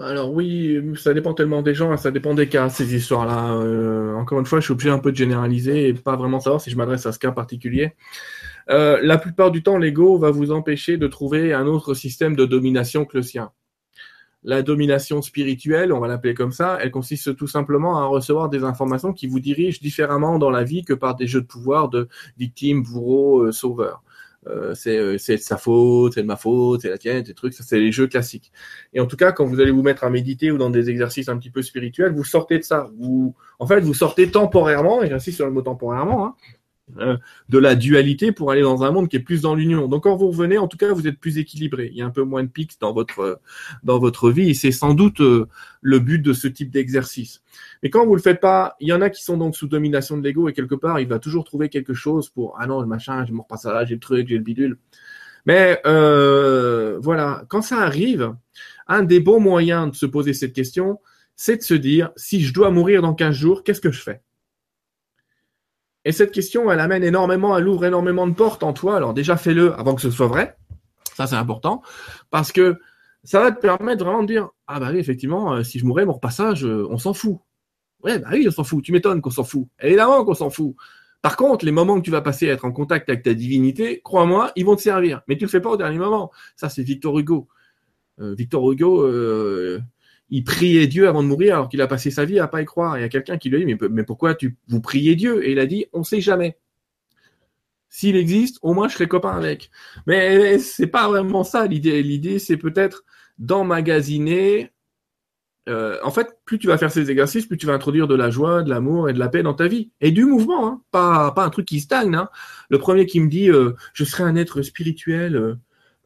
Alors 0.00 0.32
oui, 0.32 0.82
ça 0.96 1.14
dépend 1.14 1.32
tellement 1.32 1.62
des 1.62 1.74
gens, 1.74 1.96
ça 1.96 2.10
dépend 2.10 2.34
des 2.34 2.48
cas, 2.48 2.68
ces 2.68 2.94
histoires-là. 2.94 3.54
Euh, 3.54 4.14
encore 4.14 4.40
une 4.40 4.46
fois, 4.46 4.60
je 4.60 4.64
suis 4.64 4.72
obligé 4.72 4.90
un 4.90 4.98
peu 4.98 5.10
de 5.12 5.16
généraliser 5.16 5.88
et 5.88 5.94
pas 5.94 6.16
vraiment 6.16 6.40
savoir 6.40 6.60
si 6.60 6.70
je 6.70 6.76
m'adresse 6.76 7.06
à 7.06 7.12
ce 7.12 7.18
cas 7.18 7.32
particulier. 7.32 7.94
Euh, 8.68 8.98
la 9.02 9.16
plupart 9.16 9.50
du 9.50 9.62
temps, 9.62 9.78
l'ego 9.78 10.18
va 10.18 10.30
vous 10.30 10.50
empêcher 10.50 10.98
de 10.98 11.06
trouver 11.06 11.54
un 11.54 11.66
autre 11.66 11.94
système 11.94 12.34
de 12.36 12.44
domination 12.44 13.04
que 13.04 13.16
le 13.16 13.22
sien. 13.22 13.52
La 14.42 14.62
domination 14.62 15.22
spirituelle, 15.22 15.92
on 15.92 16.00
va 16.00 16.08
l'appeler 16.08 16.34
comme 16.34 16.52
ça, 16.52 16.78
elle 16.80 16.90
consiste 16.90 17.34
tout 17.36 17.48
simplement 17.48 17.98
à 17.98 18.06
recevoir 18.06 18.48
des 18.48 18.64
informations 18.64 19.12
qui 19.12 19.26
vous 19.26 19.40
dirigent 19.40 19.78
différemment 19.80 20.38
dans 20.38 20.50
la 20.50 20.62
vie 20.62 20.84
que 20.84 20.94
par 20.94 21.16
des 21.16 21.26
jeux 21.26 21.40
de 21.40 21.46
pouvoir 21.46 21.88
de 21.88 22.08
victime, 22.36 22.82
bourreau, 22.82 23.44
euh, 23.44 23.52
sauveur. 23.52 24.02
Euh, 24.48 24.74
euh, 24.86 25.18
c'est 25.18 25.36
de 25.36 25.40
sa 25.40 25.56
faute, 25.56 26.14
c'est 26.14 26.22
de 26.22 26.26
ma 26.26 26.36
faute, 26.36 26.82
c'est 26.82 26.90
la 26.90 26.98
tienne, 26.98 27.22
des 27.22 27.34
trucs, 27.34 27.52
ça 27.52 27.64
c'est 27.64 27.80
les 27.80 27.92
jeux 27.92 28.06
classiques. 28.06 28.52
Et 28.92 29.00
en 29.00 29.06
tout 29.06 29.16
cas, 29.16 29.32
quand 29.32 29.44
vous 29.44 29.60
allez 29.60 29.70
vous 29.70 29.82
mettre 29.82 30.04
à 30.04 30.10
méditer 30.10 30.50
ou 30.50 30.58
dans 30.58 30.70
des 30.70 30.90
exercices 30.90 31.28
un 31.28 31.36
petit 31.38 31.50
peu 31.50 31.62
spirituels, 31.62 32.12
vous 32.14 32.24
sortez 32.24 32.58
de 32.58 32.64
ça. 32.64 32.88
Vous, 32.98 33.34
en 33.58 33.66
fait, 33.66 33.80
vous 33.80 33.94
sortez 33.94 34.30
temporairement, 34.30 35.02
et 35.02 35.08
j'insiste 35.08 35.36
sur 35.36 35.46
le 35.46 35.52
mot 35.52 35.62
temporairement, 35.62 36.26
hein, 36.26 36.34
de 36.88 37.58
la 37.58 37.74
dualité 37.74 38.30
pour 38.30 38.50
aller 38.50 38.62
dans 38.62 38.84
un 38.84 38.92
monde 38.92 39.08
qui 39.08 39.16
est 39.16 39.20
plus 39.20 39.42
dans 39.42 39.54
l'union. 39.54 39.88
Donc 39.88 40.04
quand 40.04 40.16
vous 40.16 40.28
revenez, 40.28 40.56
en 40.56 40.68
tout 40.68 40.76
cas, 40.76 40.92
vous 40.92 41.08
êtes 41.08 41.18
plus 41.18 41.38
équilibré. 41.38 41.88
Il 41.90 41.98
y 41.98 42.02
a 42.02 42.06
un 42.06 42.10
peu 42.10 42.22
moins 42.22 42.44
de 42.44 42.48
pics 42.48 42.80
dans 42.80 42.92
votre 42.92 43.40
dans 43.82 43.98
votre 43.98 44.30
vie, 44.30 44.54
c'est 44.54 44.70
sans 44.70 44.94
doute 44.94 45.20
euh, 45.20 45.46
le 45.80 45.98
but 45.98 46.20
de 46.20 46.32
ce 46.32 46.48
type 46.48 46.70
d'exercice. 46.70 47.42
Mais 47.82 47.90
quand 47.90 48.06
vous 48.06 48.14
le 48.14 48.22
faites 48.22 48.40
pas, 48.40 48.76
il 48.80 48.88
y 48.88 48.92
en 48.92 49.00
a 49.00 49.10
qui 49.10 49.24
sont 49.24 49.36
donc 49.36 49.56
sous 49.56 49.66
domination 49.66 50.16
de 50.16 50.22
l'ego 50.22 50.48
et 50.48 50.52
quelque 50.52 50.74
part, 50.74 51.00
il 51.00 51.08
va 51.08 51.18
toujours 51.18 51.44
trouver 51.44 51.68
quelque 51.68 51.94
chose 51.94 52.30
pour 52.30 52.56
ah 52.58 52.66
non 52.66 52.80
le 52.80 52.86
machin, 52.86 53.24
je 53.26 53.32
me 53.32 53.40
repasse 53.40 53.66
à 53.66 53.72
là, 53.72 53.84
j'ai 53.84 53.94
le 53.94 54.00
truc, 54.00 54.28
j'ai 54.28 54.36
le 54.36 54.44
bidule. 54.44 54.78
Mais 55.44 55.80
euh, 55.86 56.98
voilà, 57.00 57.44
quand 57.48 57.62
ça 57.62 57.78
arrive, 57.78 58.34
un 58.88 59.02
des 59.02 59.20
bons 59.20 59.40
moyens 59.40 59.90
de 59.90 59.96
se 59.96 60.06
poser 60.06 60.34
cette 60.34 60.52
question, 60.52 61.00
c'est 61.36 61.58
de 61.58 61.62
se 61.62 61.74
dire 61.74 62.10
si 62.16 62.42
je 62.42 62.52
dois 62.52 62.70
mourir 62.70 63.02
dans 63.02 63.14
15 63.14 63.34
jours, 63.34 63.62
qu'est-ce 63.62 63.80
que 63.80 63.92
je 63.92 64.00
fais? 64.00 64.22
Et 66.06 66.12
cette 66.12 66.30
question, 66.30 66.70
elle 66.70 66.78
amène 66.78 67.02
énormément, 67.02 67.58
elle 67.58 67.66
ouvre 67.66 67.84
énormément 67.84 68.28
de 68.28 68.32
portes 68.32 68.62
en 68.62 68.72
toi. 68.72 68.96
Alors 68.96 69.12
déjà, 69.12 69.36
fais-le 69.36 69.74
avant 69.74 69.96
que 69.96 70.00
ce 70.00 70.12
soit 70.12 70.28
vrai. 70.28 70.56
Ça, 71.16 71.26
c'est 71.26 71.34
important. 71.34 71.82
Parce 72.30 72.52
que 72.52 72.78
ça 73.24 73.40
va 73.40 73.50
te 73.50 73.60
permettre 73.60 74.04
vraiment 74.04 74.22
de 74.22 74.28
dire, 74.28 74.50
ah 74.68 74.78
bah 74.78 74.90
oui, 74.92 74.98
effectivement, 75.00 75.54
euh, 75.54 75.64
si 75.64 75.80
je 75.80 75.84
mourais, 75.84 76.06
mon 76.06 76.12
repassage, 76.12 76.64
euh, 76.64 76.86
on 76.90 76.98
s'en 76.98 77.12
fout. 77.12 77.38
Ouais, 78.04 78.20
bah 78.20 78.28
oui, 78.30 78.44
on 78.46 78.52
s'en 78.52 78.62
fout. 78.62 78.84
Tu 78.84 78.92
m'étonnes 78.92 79.20
qu'on 79.20 79.32
s'en 79.32 79.42
fout. 79.42 79.66
Évidemment 79.82 80.24
qu'on 80.24 80.34
s'en 80.34 80.48
fout. 80.48 80.76
Par 81.22 81.36
contre, 81.36 81.64
les 81.64 81.72
moments 81.72 81.98
que 81.98 82.04
tu 82.04 82.12
vas 82.12 82.22
passer 82.22 82.48
à 82.48 82.52
être 82.52 82.64
en 82.64 82.70
contact 82.70 83.08
avec 83.08 83.24
ta 83.24 83.34
divinité, 83.34 84.00
crois-moi, 84.04 84.52
ils 84.54 84.64
vont 84.64 84.76
te 84.76 84.82
servir. 84.82 85.22
Mais 85.26 85.36
tu 85.36 85.42
le 85.42 85.50
fais 85.50 85.60
pas 85.60 85.70
au 85.70 85.76
dernier 85.76 85.98
moment. 85.98 86.30
Ça, 86.54 86.68
c'est 86.68 86.84
Victor 86.84 87.18
Hugo. 87.18 87.48
Euh, 88.20 88.32
Victor 88.38 88.70
Hugo, 88.70 89.02
il 90.30 90.44
priait 90.44 90.86
Dieu 90.86 91.08
avant 91.08 91.22
de 91.22 91.28
mourir 91.28 91.54
alors 91.54 91.68
qu'il 91.68 91.80
a 91.80 91.86
passé 91.86 92.10
sa 92.10 92.24
vie 92.24 92.38
à 92.38 92.48
pas 92.48 92.62
y 92.62 92.64
croire. 92.64 92.98
Il 92.98 93.02
y 93.02 93.04
a 93.04 93.08
quelqu'un 93.08 93.38
qui 93.38 93.48
lui 93.48 93.62
a 93.62 93.64
dit 93.64 93.76
mais, 93.90 94.04
pourquoi 94.04 94.34
tu 94.34 94.56
vous 94.68 94.80
priez 94.80 95.14
Dieu? 95.14 95.46
Et 95.46 95.52
il 95.52 95.58
a 95.58 95.66
dit 95.66 95.86
on 95.92 96.02
sait 96.02 96.20
jamais. 96.20 96.58
S'il 97.88 98.16
existe, 98.16 98.58
au 98.62 98.74
moins 98.74 98.88
je 98.88 98.94
serai 98.94 99.08
copain 99.08 99.36
avec. 99.36 99.70
Mais 100.06 100.58
c'est 100.58 100.88
pas 100.88 101.08
vraiment 101.08 101.44
ça 101.44 101.66
l'idée. 101.66 102.02
L'idée 102.02 102.38
c'est 102.38 102.56
peut-être 102.56 103.04
d'emmagasiner. 103.38 104.72
Euh, 105.68 105.98
en 106.04 106.12
fait, 106.12 106.38
plus 106.44 106.58
tu 106.60 106.68
vas 106.68 106.78
faire 106.78 106.92
ces 106.92 107.10
exercices, 107.10 107.46
plus 107.46 107.56
tu 107.56 107.66
vas 107.66 107.72
introduire 107.74 108.06
de 108.06 108.14
la 108.14 108.30
joie, 108.30 108.62
de 108.62 108.70
l'amour 108.70 109.08
et 109.08 109.12
de 109.12 109.18
la 109.18 109.28
paix 109.28 109.42
dans 109.42 109.54
ta 109.54 109.66
vie 109.66 109.90
et 110.00 110.12
du 110.12 110.24
mouvement, 110.24 110.68
hein. 110.68 110.82
pas 110.92 111.32
pas 111.32 111.44
un 111.44 111.50
truc 111.50 111.66
qui 111.66 111.80
stagne. 111.80 112.14
Hein. 112.14 112.28
Le 112.70 112.78
premier 112.78 113.06
qui 113.06 113.20
me 113.20 113.28
dit 113.28 113.50
euh, 113.50 113.74
je 113.92 114.04
serai 114.04 114.24
un 114.24 114.36
être 114.36 114.62
spirituel. 114.62 115.36
Euh, 115.36 115.54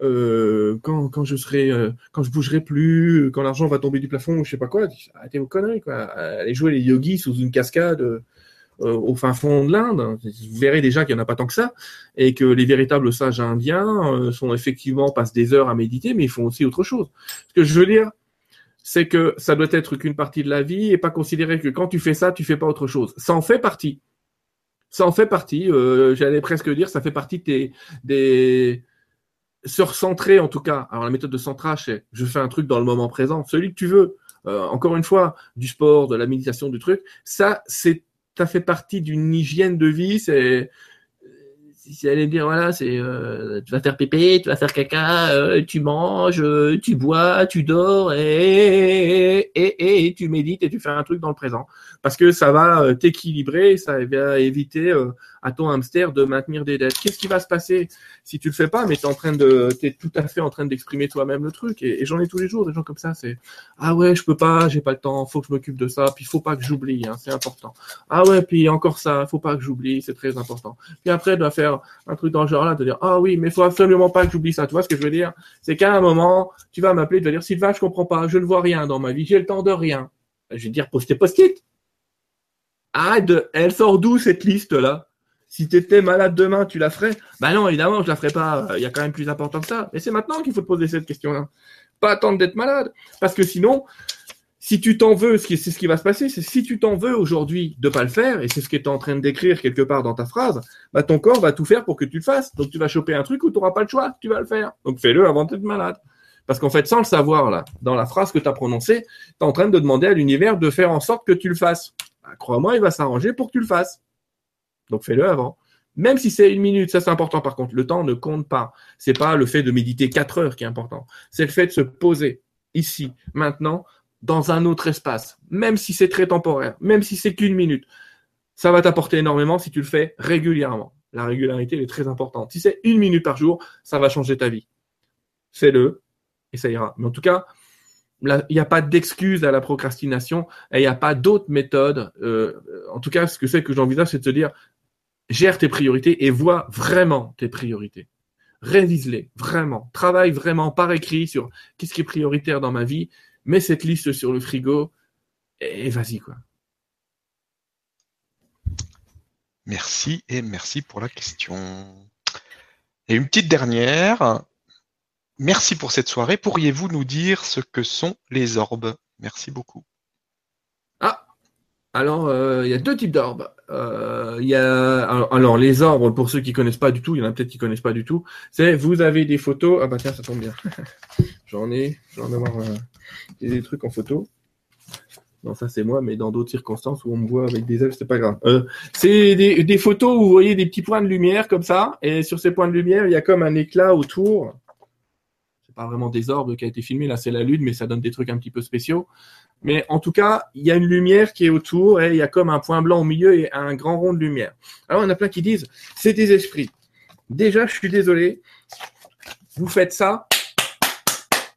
euh, 0.02 0.78
quand, 0.82 1.09
quand 1.09 1.24
je 1.24 1.36
serai, 1.36 1.70
euh, 1.70 1.90
quand 2.12 2.22
je 2.22 2.31
bougerai 2.31 2.60
plus, 2.60 3.31
quand 3.32 3.43
l'argent 3.43 3.66
va 3.66 3.78
tomber 3.78 4.01
du 4.01 4.09
plafond, 4.09 4.39
ou 4.39 4.44
je 4.44 4.51
sais 4.51 4.56
pas 4.56 4.66
quoi, 4.66 4.89
arrêtez 5.14 5.39
vos 5.39 5.47
conneries, 5.47 5.81
quoi. 5.81 6.05
Allez 6.05 6.55
jouer 6.55 6.72
les 6.72 6.81
yogis 6.81 7.18
sous 7.18 7.35
une 7.35 7.51
cascade 7.51 8.01
euh, 8.01 8.22
au 8.78 9.14
fin 9.14 9.35
fond 9.35 9.64
de 9.66 9.72
l'Inde. 9.72 10.18
Vous 10.22 10.59
verrez 10.59 10.81
déjà 10.81 11.05
qu'il 11.05 11.14
n'y 11.14 11.20
en 11.20 11.22
a 11.22 11.27
pas 11.27 11.36
tant 11.36 11.47
que 11.47 11.52
ça, 11.52 11.74
et 12.16 12.35
que 12.35 12.44
les 12.44 12.64
véritables 12.64 13.12
sages 13.12 13.40
indiens 13.40 14.31
sont 14.32 14.55
effectivement 14.55 15.10
passent 15.10 15.35
des 15.35 15.52
heures 15.52 15.68
à 15.68 15.74
méditer, 15.74 16.14
mais 16.14 16.24
ils 16.24 16.31
font 16.31 16.44
aussi 16.44 16.64
autre 16.64 16.82
chose. 16.82 17.10
Ce 17.48 17.55
que 17.55 17.64
je 17.64 17.78
veux 17.78 17.86
dire, 17.86 18.10
c'est 18.82 19.06
que 19.06 19.35
ça 19.36 19.55
doit 19.55 19.68
être 19.70 19.97
qu'une 19.97 20.16
partie 20.16 20.43
de 20.43 20.48
la 20.48 20.62
vie 20.62 20.93
et 20.93 20.98
pas 20.98 21.10
considérer 21.10 21.60
que 21.60 21.68
quand 21.68 21.89
tu 21.89 21.98
fais 21.98 22.14
ça, 22.14 22.32
tu 22.32 22.44
fais 22.44 22.56
pas 22.56 22.66
autre 22.66 22.86
chose. 22.86 23.12
Ça 23.18 23.35
en 23.35 23.43
fait 23.43 23.59
partie. 23.59 24.01
Ça 24.89 25.06
en 25.06 25.12
fait 25.12 25.27
partie. 25.27 25.68
J'allais 26.14 26.40
presque 26.40 26.70
dire, 26.74 26.89
ça 26.89 27.02
fait 27.02 27.12
partie 27.12 27.39
des, 27.40 27.72
des 28.02 28.82
se 29.64 29.82
recentrer 29.82 30.38
en 30.40 30.48
tout 30.48 30.60
cas. 30.60 30.88
Alors 30.90 31.04
la 31.04 31.10
méthode 31.10 31.30
de 31.30 31.38
centrage, 31.38 31.84
c'est 31.86 32.04
je 32.12 32.24
fais 32.24 32.38
un 32.38 32.48
truc 32.48 32.66
dans 32.66 32.78
le 32.78 32.84
moment 32.84 33.08
présent, 33.08 33.44
celui 33.44 33.70
que 33.70 33.74
tu 33.74 33.86
veux. 33.86 34.16
Euh, 34.46 34.62
encore 34.68 34.96
une 34.96 35.04
fois, 35.04 35.34
du 35.56 35.68
sport, 35.68 36.08
de 36.08 36.16
la 36.16 36.26
méditation, 36.26 36.70
du 36.70 36.78
truc. 36.78 37.02
Ça, 37.24 37.62
c'est 37.66 38.04
ça 38.38 38.46
fait 38.46 38.60
partie 38.60 39.02
d'une 39.02 39.34
hygiène 39.34 39.76
de 39.76 39.86
vie. 39.86 40.18
C'est 40.18 40.70
si 41.76 42.06
elle 42.06 42.18
me 42.18 42.26
dire 42.26 42.44
voilà, 42.44 42.72
c'est 42.72 42.98
euh, 42.98 43.60
tu 43.62 43.72
vas 43.72 43.80
faire 43.80 43.96
pépé, 43.96 44.40
tu 44.42 44.48
vas 44.48 44.56
faire 44.56 44.72
caca, 44.72 45.30
euh, 45.30 45.62
tu 45.64 45.80
manges, 45.80 46.44
tu 46.82 46.94
bois, 46.94 47.46
tu 47.46 47.64
dors 47.64 48.12
et, 48.12 49.50
et, 49.54 50.06
et, 50.06 50.14
tu 50.14 50.28
médites 50.28 50.62
et 50.62 50.70
tu 50.70 50.78
fais 50.78 50.90
un 50.90 51.02
truc 51.02 51.20
dans 51.20 51.28
le 51.28 51.34
présent 51.34 51.66
parce 52.02 52.16
que 52.16 52.32
ça 52.32 52.52
va 52.52 52.94
t'équilibrer, 52.94 53.77
ça 53.77 54.05
va 54.05 54.39
éviter 54.39 54.94
à 55.43 55.52
ton 55.52 55.68
hamster 55.68 56.12
de 56.12 56.24
maintenir 56.24 56.64
des 56.64 56.78
dettes. 56.78 56.98
Qu'est-ce 56.98 57.18
qui 57.18 57.27
va 57.27 57.40
se 57.40 57.47
passer 57.47 57.89
si 58.24 58.39
tu 58.39 58.48
le 58.48 58.55
fais 58.55 58.68
pas, 58.68 58.86
mais 58.86 58.97
tu 58.97 59.02
es 59.02 59.06
en 59.06 59.14
train 59.14 59.32
de, 59.32 59.70
t'es 59.81 59.93
tout 59.93 60.10
à 60.14 60.27
fait 60.28 60.40
en 60.40 60.51
train 60.51 60.66
d'exprimer 60.66 61.09
toi-même 61.09 61.44
le 61.44 61.52
truc. 61.52 61.82
Et, 61.82 62.05
j'en 62.05 62.20
ai 62.20 62.28
tous 62.28 62.39
les 62.39 62.48
jours 62.48 62.66
des 62.66 62.72
gens 62.72 62.82
comme 62.82 62.98
ça. 62.98 63.14
C'est 63.14 63.39
ah 63.78 63.94
ouais, 63.94 64.14
je 64.14 64.24
peux 64.24 64.36
pas, 64.36 64.68
j'ai 64.68 64.81
pas 64.81 64.93
le 64.93 64.98
temps, 64.98 65.24
faut 65.27 65.40
que 65.40 65.47
je 65.48 65.52
m'occupe 65.52 65.77
de 65.77 65.89
ça. 65.89 66.06
Puis 66.14 66.24
faut 66.24 66.40
pas 66.40 66.56
que 66.56 66.62
j'oublie, 66.62 67.06
hein, 67.06 67.16
c'est 67.18 67.32
important. 67.32 67.72
Ah 68.09 68.24
ouais, 68.27 68.43
puis 68.43 68.68
encore 68.68 68.98
ça, 68.98 69.27
faut 69.27 69.39
pas 69.39 69.56
que 69.56 69.62
j'oublie, 69.62 70.02
c'est 70.02 70.14
très 70.14 70.36
important. 70.36 70.77
Puis 71.02 71.10
après, 71.10 71.36
doit 71.36 71.51
faire 71.51 71.81
un 72.06 72.16
truc 72.16 72.32
dans 72.32 72.43
le 72.43 72.48
genre 72.48 72.64
là, 72.64 72.74
de 72.74 72.85
dire 72.85 72.98
ah 73.01 73.20
oui, 73.20 73.36
mais 73.36 73.51
faut 73.51 73.62
absolument 73.62 74.10
pas 74.10 74.27
que 74.27 74.32
j'oublie 74.32 74.52
ça. 74.52 74.66
Tu 74.66 74.72
vois 74.72 74.82
ce 74.82 74.89
que 74.89 74.97
je 74.97 75.02
veux 75.02 75.10
dire? 75.10 75.32
C'est 75.62 75.77
qu'à 75.77 75.94
un 75.94 76.01
moment, 76.01 76.52
tu 76.72 76.81
vas 76.81 76.93
m'appeler, 76.94 77.20
tu 77.20 77.27
vas 77.27 77.31
dire 77.31 77.43
Sylvain, 77.43 77.72
je 77.72 77.81
comprends 77.81 78.06
pas, 78.06 78.28
je 78.28 78.39
ne 78.39 78.44
vois 78.44 78.60
rien 78.60 78.86
dans 78.86 78.98
ma 78.98 79.12
vie, 79.12 79.24
j'ai 79.24 79.39
le 79.39 79.47
temps 79.47 79.62
de 79.62 79.70
rien. 79.70 80.10
Je 80.51 80.64
vais 80.64 80.70
dire 80.70 80.90
poster 80.90 81.14
post-it. 81.14 81.62
Ah, 82.92 83.20
de, 83.20 83.50
elle 83.52 83.72
sort 83.72 83.98
d'où 83.98 84.18
cette 84.18 84.44
liste 84.44 84.72
là 84.72 85.06
si 85.50 85.68
tu 85.68 85.76
étais 85.76 86.00
malade 86.00 86.36
demain, 86.36 86.64
tu 86.64 86.78
la 86.78 86.90
ferais? 86.90 87.10
Ben 87.40 87.52
non, 87.52 87.66
évidemment, 87.66 88.02
je 88.02 88.08
la 88.08 88.14
ferais 88.14 88.30
pas. 88.30 88.68
Il 88.76 88.82
y 88.82 88.86
a 88.86 88.90
quand 88.90 89.02
même 89.02 89.10
plus 89.10 89.28
important 89.28 89.60
que 89.60 89.66
ça. 89.66 89.90
Mais 89.92 89.98
c'est 89.98 90.12
maintenant 90.12 90.42
qu'il 90.42 90.52
faut 90.52 90.60
te 90.60 90.66
poser 90.66 90.86
cette 90.86 91.06
question-là. 91.06 91.48
Pas 91.98 92.12
attendre 92.12 92.38
d'être 92.38 92.54
malade. 92.54 92.92
Parce 93.20 93.34
que 93.34 93.42
sinon, 93.42 93.84
si 94.60 94.80
tu 94.80 94.96
t'en 94.96 95.14
veux, 95.14 95.38
c'est 95.38 95.56
ce 95.56 95.76
qui 95.76 95.88
va 95.88 95.96
se 95.96 96.04
passer, 96.04 96.28
c'est 96.28 96.40
si 96.40 96.62
tu 96.62 96.78
t'en 96.78 96.94
veux 96.94 97.18
aujourd'hui 97.18 97.76
de 97.80 97.88
pas 97.88 98.04
le 98.04 98.08
faire, 98.08 98.40
et 98.42 98.46
c'est 98.46 98.60
ce 98.60 98.68
que 98.68 98.76
tu 98.76 98.88
en 98.88 98.98
train 98.98 99.16
décrire 99.16 99.60
quelque 99.60 99.82
part 99.82 100.04
dans 100.04 100.14
ta 100.14 100.24
phrase, 100.24 100.60
bah 100.92 101.02
ton 101.02 101.18
corps 101.18 101.40
va 101.40 101.50
tout 101.50 101.64
faire 101.64 101.84
pour 101.84 101.96
que 101.96 102.04
tu 102.04 102.18
le 102.18 102.22
fasses. 102.22 102.54
Donc 102.54 102.70
tu 102.70 102.78
vas 102.78 102.86
choper 102.86 103.14
un 103.14 103.24
truc 103.24 103.42
où 103.42 103.50
tu 103.50 103.58
n'auras 103.58 103.72
pas 103.72 103.82
le 103.82 103.88
choix, 103.88 104.14
tu 104.20 104.28
vas 104.28 104.38
le 104.38 104.46
faire. 104.46 104.70
Donc 104.84 105.00
fais-le 105.00 105.26
avant 105.26 105.46
d'être 105.46 105.62
malade. 105.62 105.96
Parce 106.46 106.60
qu'en 106.60 106.70
fait, 106.70 106.86
sans 106.86 106.98
le 106.98 107.04
savoir, 107.04 107.50
là, 107.50 107.64
dans 107.82 107.96
la 107.96 108.06
phrase 108.06 108.30
que 108.30 108.38
tu 108.38 108.48
as 108.48 108.52
prononcée, 108.52 109.02
tu 109.02 109.34
es 109.40 109.44
en 109.44 109.52
train 109.52 109.68
de 109.68 109.78
demander 109.80 110.06
à 110.06 110.12
l'univers 110.12 110.58
de 110.58 110.70
faire 110.70 110.92
en 110.92 111.00
sorte 111.00 111.26
que 111.26 111.32
tu 111.32 111.48
le 111.48 111.56
fasses. 111.56 111.94
Bah, 112.31 112.36
crois-moi, 112.39 112.77
il 112.77 112.81
va 112.81 112.90
s'arranger 112.90 113.32
pour 113.32 113.48
que 113.48 113.52
tu 113.52 113.61
le 113.61 113.66
fasses. 113.66 114.01
Donc 114.89 115.05
fais-le 115.05 115.28
avant. 115.28 115.57
Même 115.97 116.19
si 116.19 116.31
c'est 116.31 116.52
une 116.52 116.62
minute, 116.62 116.90
ça 116.90 117.01
c'est 117.01 117.11
important 117.11 117.40
par 117.40 117.57
contre. 117.57 117.74
Le 117.74 117.86
temps 117.86 118.05
ne 118.05 118.15
compte 118.15 118.48
pas. 118.48 118.73
C'est 118.98 119.19
pas 119.19 119.36
le 119.36 119.47
fait 119.47 119.62
de 119.62 119.73
méditer 119.73 120.09
quatre 120.11 120.39
heures 120.39 120.57
qui 120.57 120.65
est 120.65 120.66
important. 120.66 121.07
C'est 121.31 121.44
le 121.44 121.51
fait 121.51 121.66
de 121.66 121.73
se 121.73 121.81
poser 121.81 122.43
ici, 122.74 123.12
maintenant, 123.35 123.85
dans 124.23 124.52
un 124.52 124.65
autre 124.65 124.86
espace. 124.86 125.39
Même 125.51 125.77
si 125.77 125.93
c'est 125.93 126.09
très 126.09 126.28
temporaire, 126.28 126.77
même 126.81 127.02
si 127.02 127.16
c'est 127.16 127.35
qu'une 127.35 127.55
minute. 127.55 127.85
Ça 128.55 128.70
va 128.70 128.82
t'apporter 128.82 129.19
énormément 129.19 129.59
si 129.59 129.70
tu 129.70 129.81
le 129.81 129.86
fais 129.86 130.15
régulièrement. 130.19 130.94
La 131.12 131.24
régularité, 131.24 131.82
est 131.82 131.89
très 131.89 132.07
importante. 132.07 132.52
Si 132.52 132.61
c'est 132.61 132.78
une 132.85 132.98
minute 132.98 133.24
par 133.24 133.36
jour, 133.36 133.65
ça 133.82 133.98
va 133.98 134.09
changer 134.09 134.36
ta 134.36 134.48
vie. 134.48 134.69
Fais-le 135.52 136.02
et 136.52 136.57
ça 136.57 136.69
ira. 136.70 136.94
Mais 136.98 137.07
en 137.07 137.11
tout 137.11 137.23
cas, 137.23 137.47
il 138.22 138.44
n'y 138.51 138.59
a 138.59 138.64
pas 138.64 138.82
d'excuse 138.82 139.44
à 139.44 139.51
la 139.51 139.60
procrastination 139.60 140.47
et 140.72 140.78
il 140.78 140.80
n'y 140.80 140.86
a 140.86 140.94
pas 140.94 141.14
d'autre 141.14 141.47
méthode. 141.48 142.12
Euh, 142.22 142.60
en 142.92 143.01
tout 143.01 143.10
cas, 143.10 143.26
ce 143.26 143.38
que 143.38 143.47
c'est 143.47 143.62
que 143.62 143.72
j'envisage, 143.72 144.09
c'est 144.09 144.18
de 144.18 144.24
se 144.24 144.30
dire, 144.30 144.51
gère 145.28 145.59
tes 145.59 145.68
priorités 145.68 146.24
et 146.24 146.30
vois 146.30 146.66
vraiment 146.70 147.34
tes 147.38 147.48
priorités. 147.48 148.09
Révise-les, 148.62 149.30
vraiment. 149.36 149.90
Travaille 149.92 150.32
vraiment 150.32 150.70
par 150.70 150.92
écrit 150.92 151.26
sur 151.26 151.48
qu'est-ce 151.78 151.94
qui 151.94 152.02
est 152.02 152.05
prioritaire 152.05 152.60
dans 152.60 152.72
ma 152.72 152.84
vie. 152.84 153.09
Mets 153.47 153.60
cette 153.60 153.84
liste 153.84 154.12
sur 154.12 154.32
le 154.32 154.40
frigo 154.40 154.92
et 155.60 155.88
vas-y, 155.88 156.18
quoi. 156.18 156.36
Merci 159.66 160.24
et 160.28 160.42
merci 160.42 160.82
pour 160.82 161.01
la 161.01 161.09
question. 161.09 161.56
Et 163.09 163.14
une 163.14 163.26
petite 163.26 163.48
dernière. 163.48 164.42
Merci 165.42 165.74
pour 165.74 165.90
cette 165.90 166.10
soirée. 166.10 166.36
Pourriez-vous 166.36 166.88
nous 166.88 167.02
dire 167.02 167.46
ce 167.46 167.60
que 167.60 167.82
sont 167.82 168.14
les 168.30 168.58
orbes? 168.58 168.94
Merci 169.20 169.50
beaucoup. 169.50 169.84
Ah, 171.00 171.28
alors 171.94 172.26
euh, 172.26 172.66
il 172.66 172.70
y 172.70 172.74
a 172.74 172.78
deux 172.78 172.94
types 172.94 173.10
d'orbes. 173.10 173.48
Euh, 173.70 174.36
il 174.42 174.46
y 174.46 174.54
a 174.54 175.00
alors, 175.30 175.56
les 175.56 175.80
orbes 175.80 176.14
pour 176.14 176.28
ceux 176.28 176.40
qui 176.40 176.52
connaissent 176.52 176.76
pas 176.76 176.90
du 176.90 177.00
tout, 177.00 177.16
il 177.16 177.20
y 177.20 177.22
en 177.22 177.24
a 177.24 177.32
peut-être 177.32 177.48
qui 177.48 177.56
connaissent 177.56 177.80
pas 177.80 177.94
du 177.94 178.04
tout. 178.04 178.22
C'est 178.50 178.74
vous 178.74 179.00
avez 179.00 179.24
des 179.24 179.38
photos. 179.38 179.80
Ah 179.82 179.86
bah 179.86 179.96
tiens, 179.98 180.12
ça 180.12 180.22
tombe 180.22 180.40
bien. 180.40 180.52
j'en 181.46 181.70
ai, 181.70 181.98
j'en 182.14 182.30
ai 182.30 182.34
avoir 182.34 182.58
euh, 182.58 182.76
des 183.40 183.62
trucs 183.62 183.84
en 183.84 183.90
photo. 183.90 184.28
Non, 185.42 185.54
ça 185.54 185.70
c'est 185.70 185.84
moi, 185.84 186.02
mais 186.02 186.16
dans 186.16 186.30
d'autres 186.30 186.50
circonstances 186.50 187.02
où 187.06 187.14
on 187.14 187.16
me 187.16 187.26
voit 187.26 187.44
avec 187.44 187.64
des 187.64 187.82
ailes, 187.82 187.94
c'est 187.94 188.04
pas 188.04 188.18
grave. 188.18 188.36
Euh, 188.44 188.64
c'est 188.92 189.36
des, 189.36 189.64
des, 189.64 189.78
photos 189.78 190.18
où 190.18 190.20
vous 190.20 190.28
voyez 190.28 190.54
des 190.54 190.66
petits 190.66 190.82
points 190.82 191.00
de 191.00 191.06
lumière 191.06 191.48
comme 191.48 191.62
ça, 191.62 191.98
et 192.02 192.22
sur 192.22 192.38
ces 192.38 192.50
points 192.50 192.68
de 192.68 192.74
lumière, 192.74 193.06
il 193.06 193.12
y 193.12 193.16
a 193.16 193.22
comme 193.22 193.42
un 193.42 193.54
éclat 193.54 193.94
autour. 193.94 194.54
Vraiment 195.86 196.11
des 196.11 196.31
orbes 196.31 196.57
qui 196.57 196.65
a 196.65 196.69
été 196.69 196.82
filmé, 196.82 197.07
là 197.07 197.16
c'est 197.16 197.31
la 197.31 197.43
lune, 197.43 197.62
mais 197.62 197.73
ça 197.73 197.86
donne 197.86 198.01
des 198.01 198.11
trucs 198.11 198.28
un 198.28 198.39
petit 198.39 198.51
peu 198.51 198.61
spéciaux. 198.61 199.07
Mais 199.62 199.85
en 199.89 199.98
tout 199.98 200.12
cas, 200.12 200.44
il 200.55 200.65
y 200.65 200.70
a 200.70 200.77
une 200.77 200.86
lumière 200.86 201.32
qui 201.32 201.47
est 201.47 201.51
autour, 201.51 202.01
et 202.01 202.11
il 202.11 202.16
y 202.16 202.23
a 202.23 202.28
comme 202.28 202.51
un 202.51 202.61
point 202.61 202.82
blanc 202.82 203.01
au 203.01 203.05
milieu 203.05 203.39
et 203.39 203.52
un 203.52 203.74
grand 203.74 203.98
rond 203.98 204.12
de 204.12 204.19
lumière. 204.19 204.55
Alors, 204.89 205.02
il 205.02 205.05
y 205.05 205.09
en 205.09 205.11
a 205.11 205.15
plein 205.15 205.28
qui 205.28 205.43
disent, 205.43 205.66
c'est 205.97 206.12
des 206.12 206.32
esprits. 206.32 206.70
Déjà, 207.28 207.66
je 207.66 207.74
suis 207.74 207.89
désolé, 207.89 208.43
vous 209.57 209.69
faites 209.69 209.93
ça, 209.93 210.27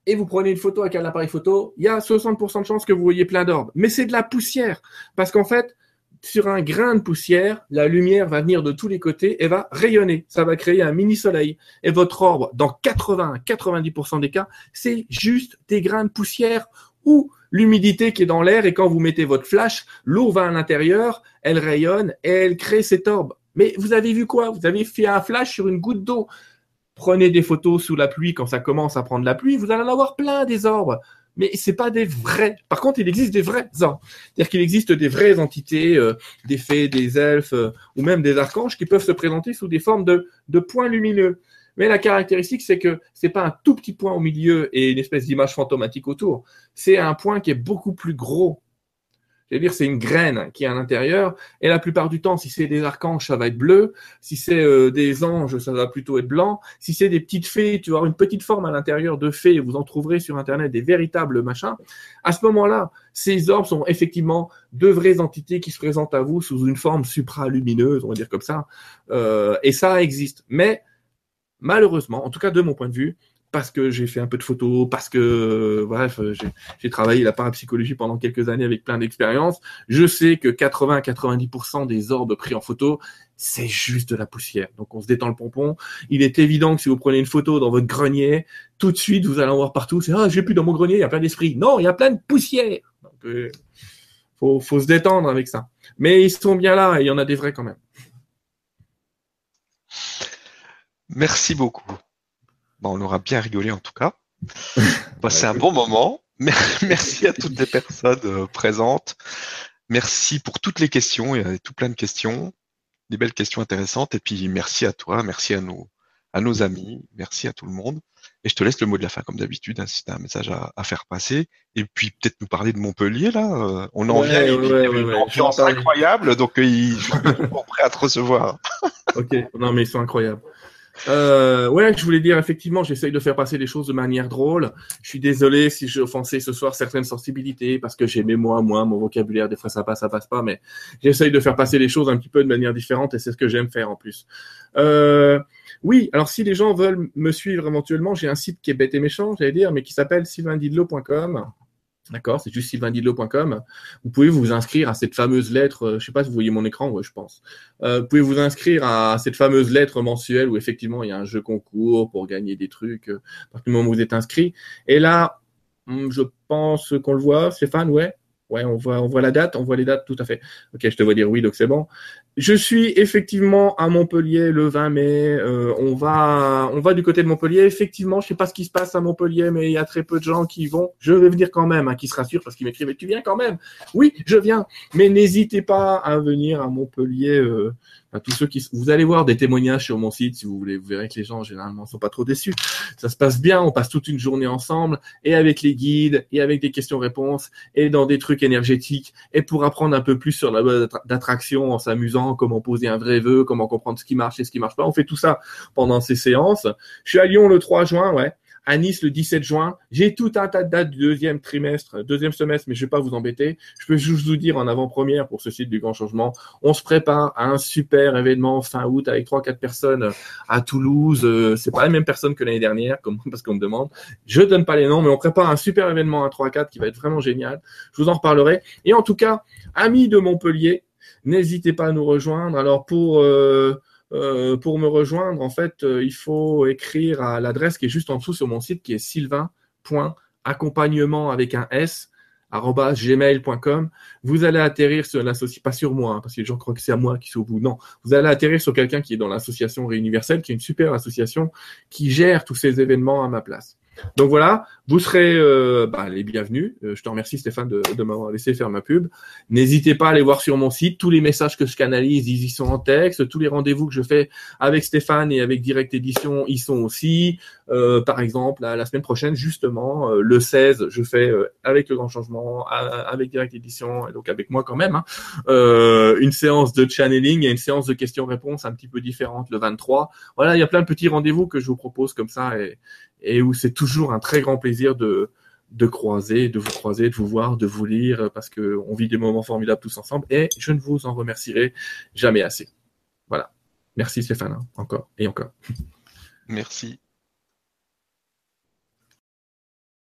et 0.06 0.16
vous 0.16 0.26
prenez 0.26 0.52
une 0.52 0.58
photo 0.58 0.82
avec 0.82 0.96
un 0.96 1.06
appareil 1.06 1.30
photo, 1.30 1.74
il 1.78 1.86
y 1.86 1.88
a 1.88 2.00
60% 2.00 2.62
de 2.62 2.66
chances 2.66 2.86
que 2.86 2.94
vous 2.94 3.04
voyez 3.04 3.26
plein 3.26 3.46
d'orbes. 3.46 3.72
Mais 3.76 3.90
c'est 3.90 4.06
de 4.06 4.12
la 4.12 4.24
poussière. 4.24 4.82
Parce 5.16 5.32
qu'en 5.32 5.46
fait, 5.46 5.76
sur 6.24 6.48
un 6.48 6.62
grain 6.62 6.96
de 6.96 7.02
poussière, 7.02 7.66
la 7.70 7.88
lumière 7.88 8.30
va 8.30 8.42
venir 8.42 8.64
de 8.64 8.72
tous 8.72 8.88
les 8.88 9.00
côtés 9.00 9.44
et 9.44 9.48
va 9.48 9.68
rayonner. 9.72 10.26
Ça 10.30 10.46
va 10.46 10.56
créer 10.56 10.82
un 10.82 10.94
mini 10.94 11.18
soleil. 11.18 11.58
Et 11.84 11.92
votre 11.92 12.22
orbe, 12.22 12.50
dans 12.54 12.80
80-90% 12.82 14.22
des 14.22 14.32
cas, 14.32 14.48
c'est 14.72 15.06
juste 15.10 15.60
des 15.68 15.82
grains 15.82 16.06
de 16.06 16.10
poussière 16.10 16.68
ou 17.04 17.30
l'humidité 17.52 18.14
qui 18.14 18.24
est 18.24 18.26
dans 18.26 18.42
l'air 18.42 18.66
et 18.66 18.74
quand 18.74 18.88
vous 18.88 19.02
mettez 19.02 19.26
votre 19.26 19.46
flash, 19.46 19.86
l'eau 20.06 20.32
va 20.32 20.46
à 20.46 20.52
l'intérieur, 20.52 21.24
elle 21.42 21.60
rayonne 21.60 22.14
et 22.24 22.30
elle 22.30 22.56
crée 22.56 22.84
cet 22.84 23.10
orbe. 23.10 23.34
Mais 23.56 23.74
vous 23.78 23.92
avez 23.92 24.14
vu 24.14 24.26
quoi? 24.26 24.50
Vous 24.50 24.66
avez 24.66 24.86
fait 24.86 25.06
un 25.06 25.22
flash 25.22 25.52
sur 25.52 25.68
une 25.68 25.80
goutte 25.80 26.06
d'eau. 26.06 26.28
Prenez 26.96 27.32
des 27.32 27.42
photos 27.42 27.84
sous 27.84 27.98
la 27.98 28.08
pluie 28.08 28.34
quand 28.34 28.46
ça 28.46 28.60
commence 28.60 28.96
à 28.96 29.04
prendre 29.04 29.26
la 29.26 29.36
pluie, 29.36 29.58
vous 29.58 29.72
allez 29.72 29.84
en 29.84 29.92
avoir 29.92 30.16
plein 30.16 30.46
des 30.46 30.66
orbes. 30.66 31.00
Mais 31.36 31.50
c'est 31.56 31.74
pas 31.74 31.90
des 31.90 32.06
vrais. 32.06 32.58
Par 32.70 32.80
contre, 32.80 33.00
il 33.00 33.08
existe 33.08 33.34
des 33.34 33.42
vrais 33.42 33.70
orbes. 33.82 34.00
C'est-à-dire 34.04 34.50
qu'il 34.50 34.62
existe 34.62 34.92
des 34.92 35.08
vraies 35.08 35.40
entités, 35.40 35.98
euh, 35.98 36.14
des 36.46 36.58
fées, 36.58 36.88
des 36.88 37.18
elfes, 37.18 37.54
euh, 37.54 37.72
ou 37.96 38.04
même 38.04 38.22
des 38.22 38.38
archanges 38.38 38.78
qui 38.78 38.86
peuvent 38.86 39.04
se 39.04 39.12
présenter 39.12 39.54
sous 39.54 39.68
des 39.68 39.80
formes 39.80 40.06
de, 40.06 40.30
de 40.50 40.60
points 40.60 40.88
lumineux. 40.88 41.42
Mais 41.78 41.88
la 41.88 41.98
caractéristique, 41.98 42.62
c'est 42.62 42.78
que 42.78 43.00
c'est 43.14 43.30
pas 43.30 43.46
un 43.46 43.54
tout 43.64 43.76
petit 43.76 43.94
point 43.94 44.14
au 44.14 44.20
milieu 44.20 44.70
et 44.78 44.92
une 44.92 45.00
espèce 45.00 45.26
d'image 45.26 45.56
fantomatique 45.56 46.08
autour. 46.08 46.44
C'est 46.76 46.98
un 46.98 47.16
point 47.16 47.40
qui 47.40 47.50
est 47.50 47.56
beaucoup 47.56 47.94
plus 47.94 48.14
gros 48.14 48.62
c'est-à-dire, 49.54 49.74
c'est 49.74 49.86
une 49.86 50.00
graine 50.00 50.50
qui 50.52 50.64
est 50.64 50.68
à 50.68 50.74
l'intérieur. 50.74 51.36
Et 51.62 51.68
la 51.68 51.78
plupart 51.78 52.10
du 52.10 52.22
temps, 52.22 52.38
si 52.38 52.50
c'est 52.50 52.66
des 52.66 52.84
archanges, 52.84 53.28
ça 53.28 53.36
va 53.36 53.46
être 53.46 53.58
bleu. 53.58 53.94
Si 54.20 54.36
c'est 54.36 54.60
euh, 54.60 54.90
des 54.90 55.24
anges, 55.24 55.60
ça 55.60 55.72
va 55.72 55.86
plutôt 55.86 56.18
être 56.18 56.28
blanc. 56.28 56.60
Si 56.80 56.96
c'est 56.96 57.08
des 57.08 57.20
petites 57.20 57.46
fées, 57.46 57.80
tu 57.80 57.92
vas 57.92 57.98
avoir 57.98 58.08
une 58.08 58.16
petite 58.16 58.42
forme 58.42 58.66
à 58.66 58.72
l'intérieur 58.72 59.20
de 59.20 59.30
fées. 59.30 59.60
Vous 59.60 59.76
en 59.76 59.84
trouverez 59.84 60.20
sur 60.20 60.38
Internet 60.38 60.72
des 60.72 60.82
véritables 60.82 61.44
machins. 61.44 61.76
À 62.24 62.32
ce 62.32 62.44
moment-là, 62.48 62.90
ces 63.14 63.52
orbes 63.52 63.68
sont 63.68 63.86
effectivement 63.86 64.50
de 64.72 64.88
vraies 64.88 65.20
entités 65.20 65.60
qui 65.60 65.70
se 65.70 65.78
présentent 65.78 66.16
à 66.16 66.22
vous 66.24 66.42
sous 66.42 66.66
une 66.66 66.76
forme 66.76 67.06
supralumineuse, 67.06 68.04
on 68.04 68.08
va 68.08 68.16
dire 68.16 68.30
comme 68.30 68.42
ça. 68.42 68.66
Euh, 69.12 69.56
et 69.62 69.72
ça 69.72 70.02
existe. 70.02 70.44
Mais 70.50 70.82
malheureusement, 71.60 72.26
en 72.26 72.32
tout 72.32 72.40
cas 72.40 72.50
de 72.50 72.62
mon 72.62 72.74
point 72.74 72.90
de 72.90 72.96
vue, 72.96 73.18
parce 73.54 73.70
que 73.70 73.92
j'ai 73.92 74.08
fait 74.08 74.20
un 74.20 74.26
peu 74.26 74.40
de 74.40 74.44
photos, 74.44 74.90
parce 74.90 75.10
que 75.10 75.20
euh, 75.20 75.86
bref, 75.86 76.20
euh, 76.20 76.34
j'ai 76.80 76.90
travaillé 76.90 77.24
la 77.24 77.32
parapsychologie 77.32 77.94
pendant 77.94 78.18
quelques 78.18 78.50
années 78.50 78.66
avec 78.66 78.84
plein 78.84 78.98
d'expériences. 78.98 79.62
Je 79.88 80.08
sais 80.08 80.38
que 80.38 80.50
80 80.50 81.02
90% 81.02 81.86
des 81.86 82.12
orbes 82.12 82.36
pris 82.36 82.56
en 82.56 82.62
photo, 82.62 83.00
c'est 83.38 83.68
juste 83.68 84.10
de 84.10 84.16
la 84.16 84.26
poussière. 84.26 84.70
Donc 84.78 84.96
on 84.96 85.02
se 85.02 85.08
détend 85.08 85.30
le 85.30 85.36
pompon. 85.36 85.78
Il 86.10 86.24
est 86.24 86.40
évident 86.40 86.76
que 86.76 86.82
si 86.82 86.90
vous 86.90 86.98
prenez 86.98 87.20
une 87.20 87.28
photo 87.28 87.60
dans 87.60 87.70
votre 87.70 87.86
grenier, 87.86 88.48
tout 88.80 88.92
de 88.92 88.98
suite 88.98 89.26
vous 89.28 89.40
allez 89.40 89.52
en 89.52 89.56
voir 89.56 89.72
partout. 89.72 90.02
C'est 90.02 90.14
ah 90.14 90.28
j'ai 90.30 90.42
plus 90.42 90.56
dans 90.56 90.64
mon 90.64 90.74
grenier, 90.74 90.96
il 90.96 91.02
y 91.02 91.04
a 91.04 91.10
plein 91.10 91.20
d'esprits. 91.20 91.56
Non, 91.56 91.78
il 91.80 91.84
y 91.84 91.88
a 91.88 91.94
plein 91.94 92.10
de 92.10 92.20
poussière. 92.28 92.80
Donc 93.04 93.24
euh, 93.26 93.52
faut, 94.40 94.60
faut 94.62 94.80
se 94.80 94.88
détendre 94.88 95.30
avec 95.30 95.48
ça. 95.48 95.70
Mais 96.00 96.24
ils 96.24 96.32
sont 96.32 96.56
bien 96.56 96.74
là 96.74 96.98
et 96.98 97.04
il 97.04 97.08
y 97.08 97.12
en 97.12 97.20
a 97.20 97.26
des 97.26 97.36
vrais 97.36 97.54
quand 97.54 97.64
même. 97.64 97.78
Merci 101.10 101.54
beaucoup 101.54 102.00
on 102.92 103.02
aura 103.02 103.20
bien 103.20 103.40
rigolé 103.40 103.72
en 103.72 103.80
tout 103.80 103.94
cas. 103.94 104.14
C'est 105.30 105.46
un 105.46 105.54
bon 105.54 105.72
moment. 105.72 106.22
Merci 106.40 107.28
à 107.28 107.34
toutes 107.34 107.60
les 107.60 107.66
personnes 107.66 108.20
euh, 108.26 108.48
présentes. 108.48 109.16
Merci 109.90 110.40
pour 110.40 110.60
toutes 110.60 110.80
les 110.80 110.90
questions. 110.90 111.36
Il 111.36 111.42
y 111.42 111.46
a 111.46 111.58
tout 111.60 111.74
plein 111.74 111.90
de 111.90 111.94
questions, 111.94 112.54
des 113.10 113.18
belles 113.18 113.34
questions 113.34 113.62
intéressantes. 113.62 114.16
Et 114.16 114.20
puis 114.20 114.48
merci 114.48 114.86
à 114.86 114.94
toi, 114.94 115.22
merci 115.24 115.54
à 115.54 115.62
nos, 115.62 115.90
à 116.34 116.42
nos 116.42 116.64
amis, 116.64 117.06
merci 117.16 117.48
à 117.48 117.54
tout 117.54 117.66
le 117.66 117.72
monde. 117.72 118.00
Et 118.44 118.50
je 118.50 118.56
te 118.56 118.64
laisse 118.64 118.80
le 118.82 118.88
mot 118.88 118.98
de 118.98 119.04
la 119.04 119.10
fin 119.10 119.22
comme 119.22 119.36
d'habitude, 119.36 119.80
hein, 119.80 119.86
si 119.86 120.04
tu 120.04 120.12
as 120.12 120.16
un 120.16 120.20
message 120.20 120.50
à, 120.50 120.84
faire 120.84 121.06
passer. 121.06 121.48
Et 121.76 121.86
puis 121.86 122.12
peut-être 122.12 122.38
nous 122.42 122.48
parler 122.48 122.74
de 122.74 122.80
Montpellier 122.80 123.32
là. 123.32 123.46
Euh, 123.46 123.88
on 123.94 124.10
en 124.10 124.22
vient, 124.22 124.44
il 124.44 124.52
une 124.52 125.14
ambiance 125.14 125.60
incroyable, 125.60 126.36
donc 126.36 126.58
euh, 126.58 126.66
ils 126.66 127.00
sont 127.00 127.20
prêts 127.68 127.84
à 127.84 127.90
te 127.90 127.98
recevoir. 128.00 128.58
ok, 129.16 129.36
non 129.54 129.74
mais 129.74 129.84
ils 129.84 129.88
sont 129.88 130.00
incroyables. 130.00 130.42
Euh, 131.08 131.68
ouais, 131.70 131.94
je 131.98 132.06
voulais 132.06 132.20
dire 132.20 132.38
effectivement, 132.38 132.84
j'essaye 132.84 133.12
de 133.12 133.20
faire 133.20 133.36
passer 133.36 133.58
les 133.58 133.68
choses 133.68 133.88
de 133.88 133.94
manière 133.94 134.30
drôle. 134.30 134.72
Je 135.02 135.10
suis 135.10 135.20
désolé 135.20 135.70
si 135.70 135.88
j'ai 135.88 136.02
offensé 136.02 136.40
ce 136.40 136.54
soir 136.54 136.76
certaines 136.76 137.04
sensibilités 137.04 137.80
parce 137.80 137.96
que 137.96 138.06
j'ai 138.06 138.24
mes 138.24 138.36
mots 138.36 138.62
moi, 138.62 138.86
mon 138.86 139.00
vocabulaire, 139.00 139.50
des 139.50 139.56
fois 139.56 139.70
ça 139.70 139.84
passe, 139.84 140.02
ça 140.02 140.10
passe 140.10 140.28
pas, 140.28 140.44
mais 140.44 140.62
j'essaye 141.02 141.32
de 141.32 141.40
faire 141.40 141.56
passer 141.56 141.80
les 141.80 141.90
choses 141.90 142.10
un 142.10 142.18
petit 142.18 142.30
peu 142.30 142.44
de 142.44 142.48
manière 142.48 142.74
différente 142.74 143.14
et 143.14 143.20
c'est 143.20 143.32
ce 143.32 143.38
que 143.38 143.48
j'aime 143.48 143.70
faire 143.70 143.90
en 143.90 143.96
plus. 143.96 144.28
Euh, 144.78 145.40
oui, 145.82 146.10
alors 146.14 146.30
si 146.30 146.44
les 146.44 146.54
gens 146.54 146.74
veulent 146.74 147.10
me 147.16 147.32
suivre 147.32 147.68
éventuellement, 147.68 148.14
j'ai 148.14 148.28
un 148.28 148.36
site 148.36 148.60
qui 148.62 148.72
est 148.72 148.76
bête 148.76 148.94
et 148.94 149.00
méchant, 149.00 149.36
j'allais 149.38 149.52
dire, 149.52 149.72
mais 149.72 149.82
qui 149.82 149.94
s'appelle 149.94 150.26
sylvaindidlo.com. 150.26 151.46
D'accord, 152.10 152.42
c'est 152.42 152.52
juste 152.52 152.70
sylvaindidlo.com. 152.70 153.62
Vous 154.04 154.10
pouvez 154.10 154.28
vous 154.28 154.52
inscrire 154.52 154.90
à 154.90 154.94
cette 154.94 155.16
fameuse 155.16 155.52
lettre, 155.54 155.84
euh, 155.84 156.00
je 156.00 156.06
sais 156.06 156.12
pas 156.12 156.24
si 156.24 156.30
vous 156.30 156.34
voyez 156.34 156.50
mon 156.50 156.66
écran, 156.66 156.90
ouais, 156.90 157.02
je 157.02 157.14
pense. 157.14 157.42
Euh, 157.82 158.02
vous 158.02 158.08
pouvez 158.08 158.22
vous 158.22 158.40
inscrire 158.40 158.84
à 158.84 159.18
cette 159.20 159.38
fameuse 159.38 159.72
lettre 159.72 160.02
mensuelle 160.02 160.50
où 160.50 160.58
effectivement 160.58 161.04
il 161.04 161.10
y 161.10 161.12
a 161.14 161.18
un 161.18 161.24
jeu 161.24 161.42
concours 161.42 162.12
pour 162.12 162.28
gagner 162.28 162.58
des 162.58 162.68
trucs 162.68 163.08
euh, 163.10 163.22
à 163.46 163.54
partir 163.54 163.66
du 163.68 163.72
moment 163.72 163.90
où 163.90 163.94
vous 163.94 164.02
êtes 164.02 164.12
inscrit. 164.12 164.54
Et 164.88 165.00
là, 165.00 165.40
hum, 165.88 166.12
je 166.12 166.24
pense 166.50 166.94
qu'on 167.04 167.14
le 167.14 167.22
voit, 167.22 167.52
Stéphane, 167.52 167.90
ouais? 167.90 168.14
Ouais, 168.50 168.66
on 168.66 168.76
voit, 168.76 169.02
on 169.02 169.08
voit 169.08 169.22
la 169.22 169.32
date, 169.32 169.56
on 169.56 169.64
voit 169.64 169.78
les 169.78 169.86
dates, 169.86 170.06
tout 170.06 170.16
à 170.20 170.26
fait. 170.26 170.42
Ok, 170.76 170.82
je 170.84 170.96
te 170.96 171.04
vois 171.04 171.14
dire 171.16 171.30
oui, 171.30 171.42
donc 171.42 171.56
c'est 171.56 171.68
bon. 171.68 171.88
Je 172.36 172.54
suis 172.56 172.94
effectivement 172.96 173.76
à 173.76 173.90
Montpellier 173.90 174.52
le 174.52 174.68
20 174.68 174.90
mai. 174.90 175.28
Euh, 175.28 175.72
on 175.78 175.94
va, 175.94 176.70
on 176.74 176.80
va 176.80 176.96
du 176.96 177.04
côté 177.04 177.22
de 177.22 177.28
Montpellier. 177.28 177.62
Effectivement, 177.62 178.22
je 178.22 178.30
sais 178.30 178.36
pas 178.36 178.48
ce 178.48 178.54
qui 178.56 178.66
se 178.66 178.72
passe 178.72 178.96
à 178.96 179.02
Montpellier, 179.02 179.52
mais 179.52 179.70
il 179.70 179.74
y 179.74 179.78
a 179.78 179.86
très 179.86 180.02
peu 180.02 180.18
de 180.18 180.24
gens 180.24 180.46
qui 180.46 180.66
vont. 180.66 180.92
Je 180.98 181.14
vais 181.14 181.30
venir 181.30 181.52
quand 181.52 181.68
même, 181.68 181.88
hein, 181.88 181.96
qui 181.96 182.08
se 182.08 182.16
rassurent 182.16 182.42
parce 182.44 182.56
qu'ils 182.56 182.66
m'écrivent. 182.66 182.96
Tu 182.96 183.06
viens 183.06 183.22
quand 183.22 183.36
même 183.36 183.58
Oui, 183.94 184.14
je 184.26 184.38
viens. 184.38 184.66
Mais 184.96 185.10
n'hésitez 185.10 185.62
pas 185.62 185.96
à 185.98 186.18
venir 186.18 186.62
à 186.62 186.68
Montpellier. 186.70 187.38
Euh, 187.38 187.74
tous 188.20 188.32
ceux 188.32 188.48
qui, 188.48 188.68
vous 188.74 188.90
allez 188.90 189.04
voir 189.04 189.26
des 189.26 189.38
témoignages 189.38 189.86
sur 189.86 189.98
mon 189.98 190.12
site 190.12 190.36
si 190.36 190.46
vous 190.46 190.58
voulez. 190.58 190.78
Vous 190.78 190.88
verrez 190.88 191.10
que 191.10 191.16
les 191.16 191.24
gens 191.24 191.44
généralement 191.44 191.86
sont 191.86 192.00
pas 192.00 192.10
trop 192.10 192.26
déçus. 192.26 192.54
Ça 192.98 193.10
se 193.10 193.16
passe 193.16 193.42
bien. 193.42 193.62
On 193.62 193.72
passe 193.72 193.90
toute 193.90 194.08
une 194.08 194.20
journée 194.20 194.48
ensemble 194.48 195.00
et 195.24 195.36
avec 195.36 195.62
les 195.62 195.76
guides 195.76 196.26
et 196.32 196.42
avec 196.42 196.62
des 196.62 196.72
questions-réponses 196.72 197.52
et 197.76 197.90
dans 197.90 198.06
des 198.06 198.20
trucs 198.20 198.44
énergétiques 198.44 199.14
et 199.34 199.42
pour 199.42 199.64
apprendre 199.66 199.96
un 199.96 200.02
peu 200.02 200.18
plus 200.20 200.32
sur 200.32 200.52
la 200.52 200.62
loi 200.62 200.88
d'attraction 201.06 201.72
en 201.72 201.80
s'amusant, 201.80 202.23
comment 202.34 202.62
poser 202.62 202.88
un 202.88 202.98
vrai 202.98 203.20
vœu, 203.20 203.44
comment 203.44 203.68
comprendre 203.68 204.00
ce 204.00 204.06
qui 204.06 204.16
marche 204.16 204.40
et 204.40 204.44
ce 204.44 204.52
qui 204.52 204.60
marche 204.60 204.76
pas. 204.76 204.86
On 204.86 204.94
fait 204.94 205.06
tout 205.06 205.18
ça 205.18 205.40
pendant 205.76 206.02
ces 206.02 206.16
séances. 206.16 206.68
Je 207.04 207.12
suis 207.12 207.20
à 207.20 207.26
Lyon 207.26 207.48
le 207.48 207.60
3 207.60 207.86
juin, 207.86 208.14
ouais 208.14 208.34
à 208.66 208.78
Nice 208.78 209.02
le 209.04 209.10
17 209.10 209.44
juin. 209.44 209.78
J'ai 209.92 210.16
tout 210.16 210.32
un 210.36 210.48
tas 210.48 210.64
de 210.64 210.70
dates 210.70 210.90
du 210.90 211.00
deuxième 211.00 211.40
trimestre, 211.40 212.04
deuxième 212.04 212.32
semestre, 212.32 212.66
mais 212.70 212.76
je 212.76 212.86
vais 212.86 212.90
pas 212.90 213.00
vous 213.00 213.14
embêter. 213.14 213.58
Je 213.80 213.86
peux 213.86 213.98
juste 213.98 214.26
vous 214.26 214.38
dire 214.38 214.58
en 214.58 214.68
avant-première 214.68 215.28
pour 215.28 215.42
ce 215.42 215.52
site 215.52 215.70
du 215.70 215.80
Grand 215.80 215.94
Changement, 215.94 216.34
on 216.62 216.74
se 216.74 216.84
prépare 216.84 217.34
à 217.36 217.46
un 217.46 217.58
super 217.58 218.16
événement 218.16 218.62
fin 218.62 218.86
août 218.86 219.08
avec 219.08 219.26
trois 219.26 219.42
quatre 219.42 219.60
personnes 219.60 220.12
à 220.48 220.62
Toulouse. 220.62 221.22
Euh, 221.24 221.56
c'est 221.56 221.72
pas 221.72 221.84
la 221.84 221.90
même 221.90 222.06
personne 222.06 222.36
que 222.36 222.44
l'année 222.44 222.60
dernière, 222.60 222.98
parce 223.30 223.42
qu'on 223.42 223.56
me 223.56 223.60
demande. 223.60 223.90
Je 224.26 224.42
donne 224.42 224.66
pas 224.66 224.76
les 224.76 224.88
noms, 224.88 225.02
mais 225.02 225.10
on 225.10 225.18
prépare 225.18 225.50
un 225.50 225.56
super 225.56 225.90
événement 225.90 226.24
à 226.24 226.30
3 226.30 226.50
4 226.50 226.70
qui 226.70 226.80
va 226.80 226.88
être 226.88 226.98
vraiment 226.98 227.20
génial. 227.20 227.62
Je 227.96 228.02
vous 228.02 228.10
en 228.10 228.14
reparlerai. 228.14 228.62
Et 228.86 228.94
en 228.94 229.02
tout 229.02 229.16
cas, 229.16 229.44
amis 229.76 230.08
de 230.08 230.18
Montpellier, 230.18 230.84
n'hésitez 231.26 231.74
pas 231.74 231.88
à 231.88 231.92
nous 231.92 232.06
rejoindre. 232.06 232.58
Alors 232.58 232.86
pour 232.86 233.20
euh, 233.20 233.82
euh, 234.14 234.56
pour 234.58 234.80
me 234.80 234.88
rejoindre, 234.88 235.42
en 235.42 235.50
fait, 235.50 235.84
euh, 235.84 236.04
il 236.04 236.14
faut 236.14 236.68
écrire 236.68 237.22
à 237.22 237.40
l'adresse 237.40 237.78
qui 237.80 237.86
est 237.88 237.90
juste 237.90 238.12
en 238.12 238.18
dessous 238.18 238.34
sur 238.34 238.48
mon 238.48 238.62
site, 238.62 238.84
qui 238.84 238.94
est 238.94 239.00
sylvain.accompagnement 239.00 241.32
avec 241.32 241.56
un 241.56 241.68
S 241.72 242.10
gmail.com, 242.54 243.90
vous 244.24 244.44
allez 244.44 244.60
atterrir 244.60 245.06
sur 245.06 245.24
l'association, 245.24 245.62
pas 245.64 245.72
sur 245.72 245.94
moi, 245.94 246.16
hein, 246.16 246.20
parce 246.22 246.36
que 246.36 246.42
les 246.42 246.46
gens 246.46 246.58
croient 246.58 246.74
que 246.74 246.82
c'est 246.82 246.92
à 246.92 246.98
moi 246.98 247.18
qui 247.18 247.30
suis 247.30 247.40
au 247.40 247.44
bout. 247.44 247.60
Non, 247.60 247.78
vous 248.04 248.14
allez 248.14 248.28
atterrir 248.28 248.62
sur 248.62 248.74
quelqu'un 248.74 249.02
qui 249.02 249.16
est 249.16 249.18
dans 249.18 249.28
l'association 249.28 249.88
Réuniverselle, 249.88 250.42
qui 250.42 250.52
est 250.52 250.56
une 250.56 250.62
super 250.62 250.94
association 250.94 251.52
qui 251.90 252.12
gère 252.12 252.46
tous 252.46 252.56
ces 252.56 252.80
événements 252.80 253.24
à 253.24 253.28
ma 253.28 253.42
place. 253.42 253.78
Donc 254.18 254.30
voilà, 254.30 254.66
vous 254.88 255.00
serez 255.00 255.36
euh, 255.36 255.88
bah, 255.88 256.10
les 256.10 256.24
bienvenus. 256.24 256.74
Euh, 256.84 256.96
je 256.96 257.04
te 257.04 257.10
remercie 257.10 257.38
Stéphane 257.38 257.70
de, 257.70 258.04
m'avoir 258.04 258.32
laissé 258.32 258.54
faire 258.54 258.70
ma 258.70 258.82
pub. 258.82 259.08
N'hésitez 259.50 259.96
pas 259.96 260.08
à 260.08 260.10
aller 260.12 260.22
voir 260.22 260.42
sur 260.42 260.58
mon 260.58 260.70
site 260.70 261.00
tous 261.00 261.10
les 261.10 261.22
messages 261.22 261.58
que 261.58 261.66
je 261.66 261.76
canalise, 261.76 262.28
ils 262.28 262.44
y 262.44 262.50
sont 262.50 262.66
en 262.66 262.80
texte. 262.80 263.28
Tous 263.30 263.40
les 263.40 263.48
rendez-vous 263.48 263.88
que 263.88 263.94
je 263.94 264.02
fais 264.02 264.30
avec 264.60 264.84
Stéphane 264.84 265.32
et 265.32 265.42
avec 265.42 265.62
Direct 265.62 265.94
Édition, 265.94 266.46
ils 266.48 266.60
sont 266.60 266.78
aussi. 266.78 267.40
Euh, 267.70 268.02
par 268.02 268.20
exemple, 268.20 268.62
la, 268.62 268.86
semaine 268.86 269.02
prochaine, 269.02 269.36
justement, 269.36 270.10
euh, 270.10 270.22
le 270.22 270.40
16, 270.40 270.90
je 270.90 271.04
fais 271.04 271.32
avec 271.64 271.90
le 271.90 271.96
Grand 271.96 272.10
Changement, 272.10 272.68
avec 272.68 273.30
Direct 273.30 273.54
Édition, 273.54 274.08
et 274.08 274.12
donc 274.12 274.28
avec 274.28 274.50
moi 274.50 274.64
quand 274.64 274.76
même, 274.76 274.96
hein, 274.96 276.16
une 276.20 276.32
séance 276.32 276.74
de 276.74 276.90
channeling 276.90 277.44
et 277.44 277.50
une 277.50 277.58
séance 277.58 277.86
de 277.86 277.94
questions-réponses 277.94 278.66
un 278.66 278.74
petit 278.74 278.88
peu 278.88 279.02
différente 279.02 279.50
le 279.50 279.58
23. 279.58 280.10
Voilà, 280.36 280.56
il 280.56 280.60
y 280.60 280.64
a 280.64 280.68
plein 280.68 280.82
de 280.82 280.86
petits 280.86 281.08
rendez-vous 281.08 281.48
que 281.48 281.60
je 281.60 281.68
vous 281.68 281.78
propose 281.78 282.14
comme 282.14 282.30
ça 282.30 282.60
et, 282.60 282.78
et 283.24 283.42
où 283.42 283.54
c'est 283.54 283.72
toujours 283.72 284.14
un 284.14 284.20
très 284.20 284.42
grand 284.42 284.58
plaisir 284.58 284.96
de, 284.96 285.32
de 285.72 285.88
croiser, 285.88 286.50
de 286.50 286.60
vous 286.60 286.70
croiser, 286.70 287.10
de 287.10 287.16
vous 287.16 287.28
voir, 287.28 287.58
de 287.58 287.66
vous 287.66 287.86
lire, 287.86 288.30
parce 288.32 288.50
que 288.50 288.78
on 288.88 288.96
vit 288.96 289.08
des 289.08 289.18
moments 289.18 289.44
formidables 289.44 289.82
tous 289.82 289.98
ensemble, 289.98 290.26
et 290.30 290.50
je 290.58 290.72
ne 290.72 290.80
vous 290.80 291.06
en 291.06 291.14
remercierai 291.14 291.74
jamais 292.14 292.42
assez. 292.42 292.70
Voilà. 293.28 293.52
Merci 293.96 294.24
Stéphane, 294.24 294.54
hein, 294.54 294.68
encore 294.76 295.10
et 295.18 295.28
encore. 295.28 295.52
Merci. 296.48 297.00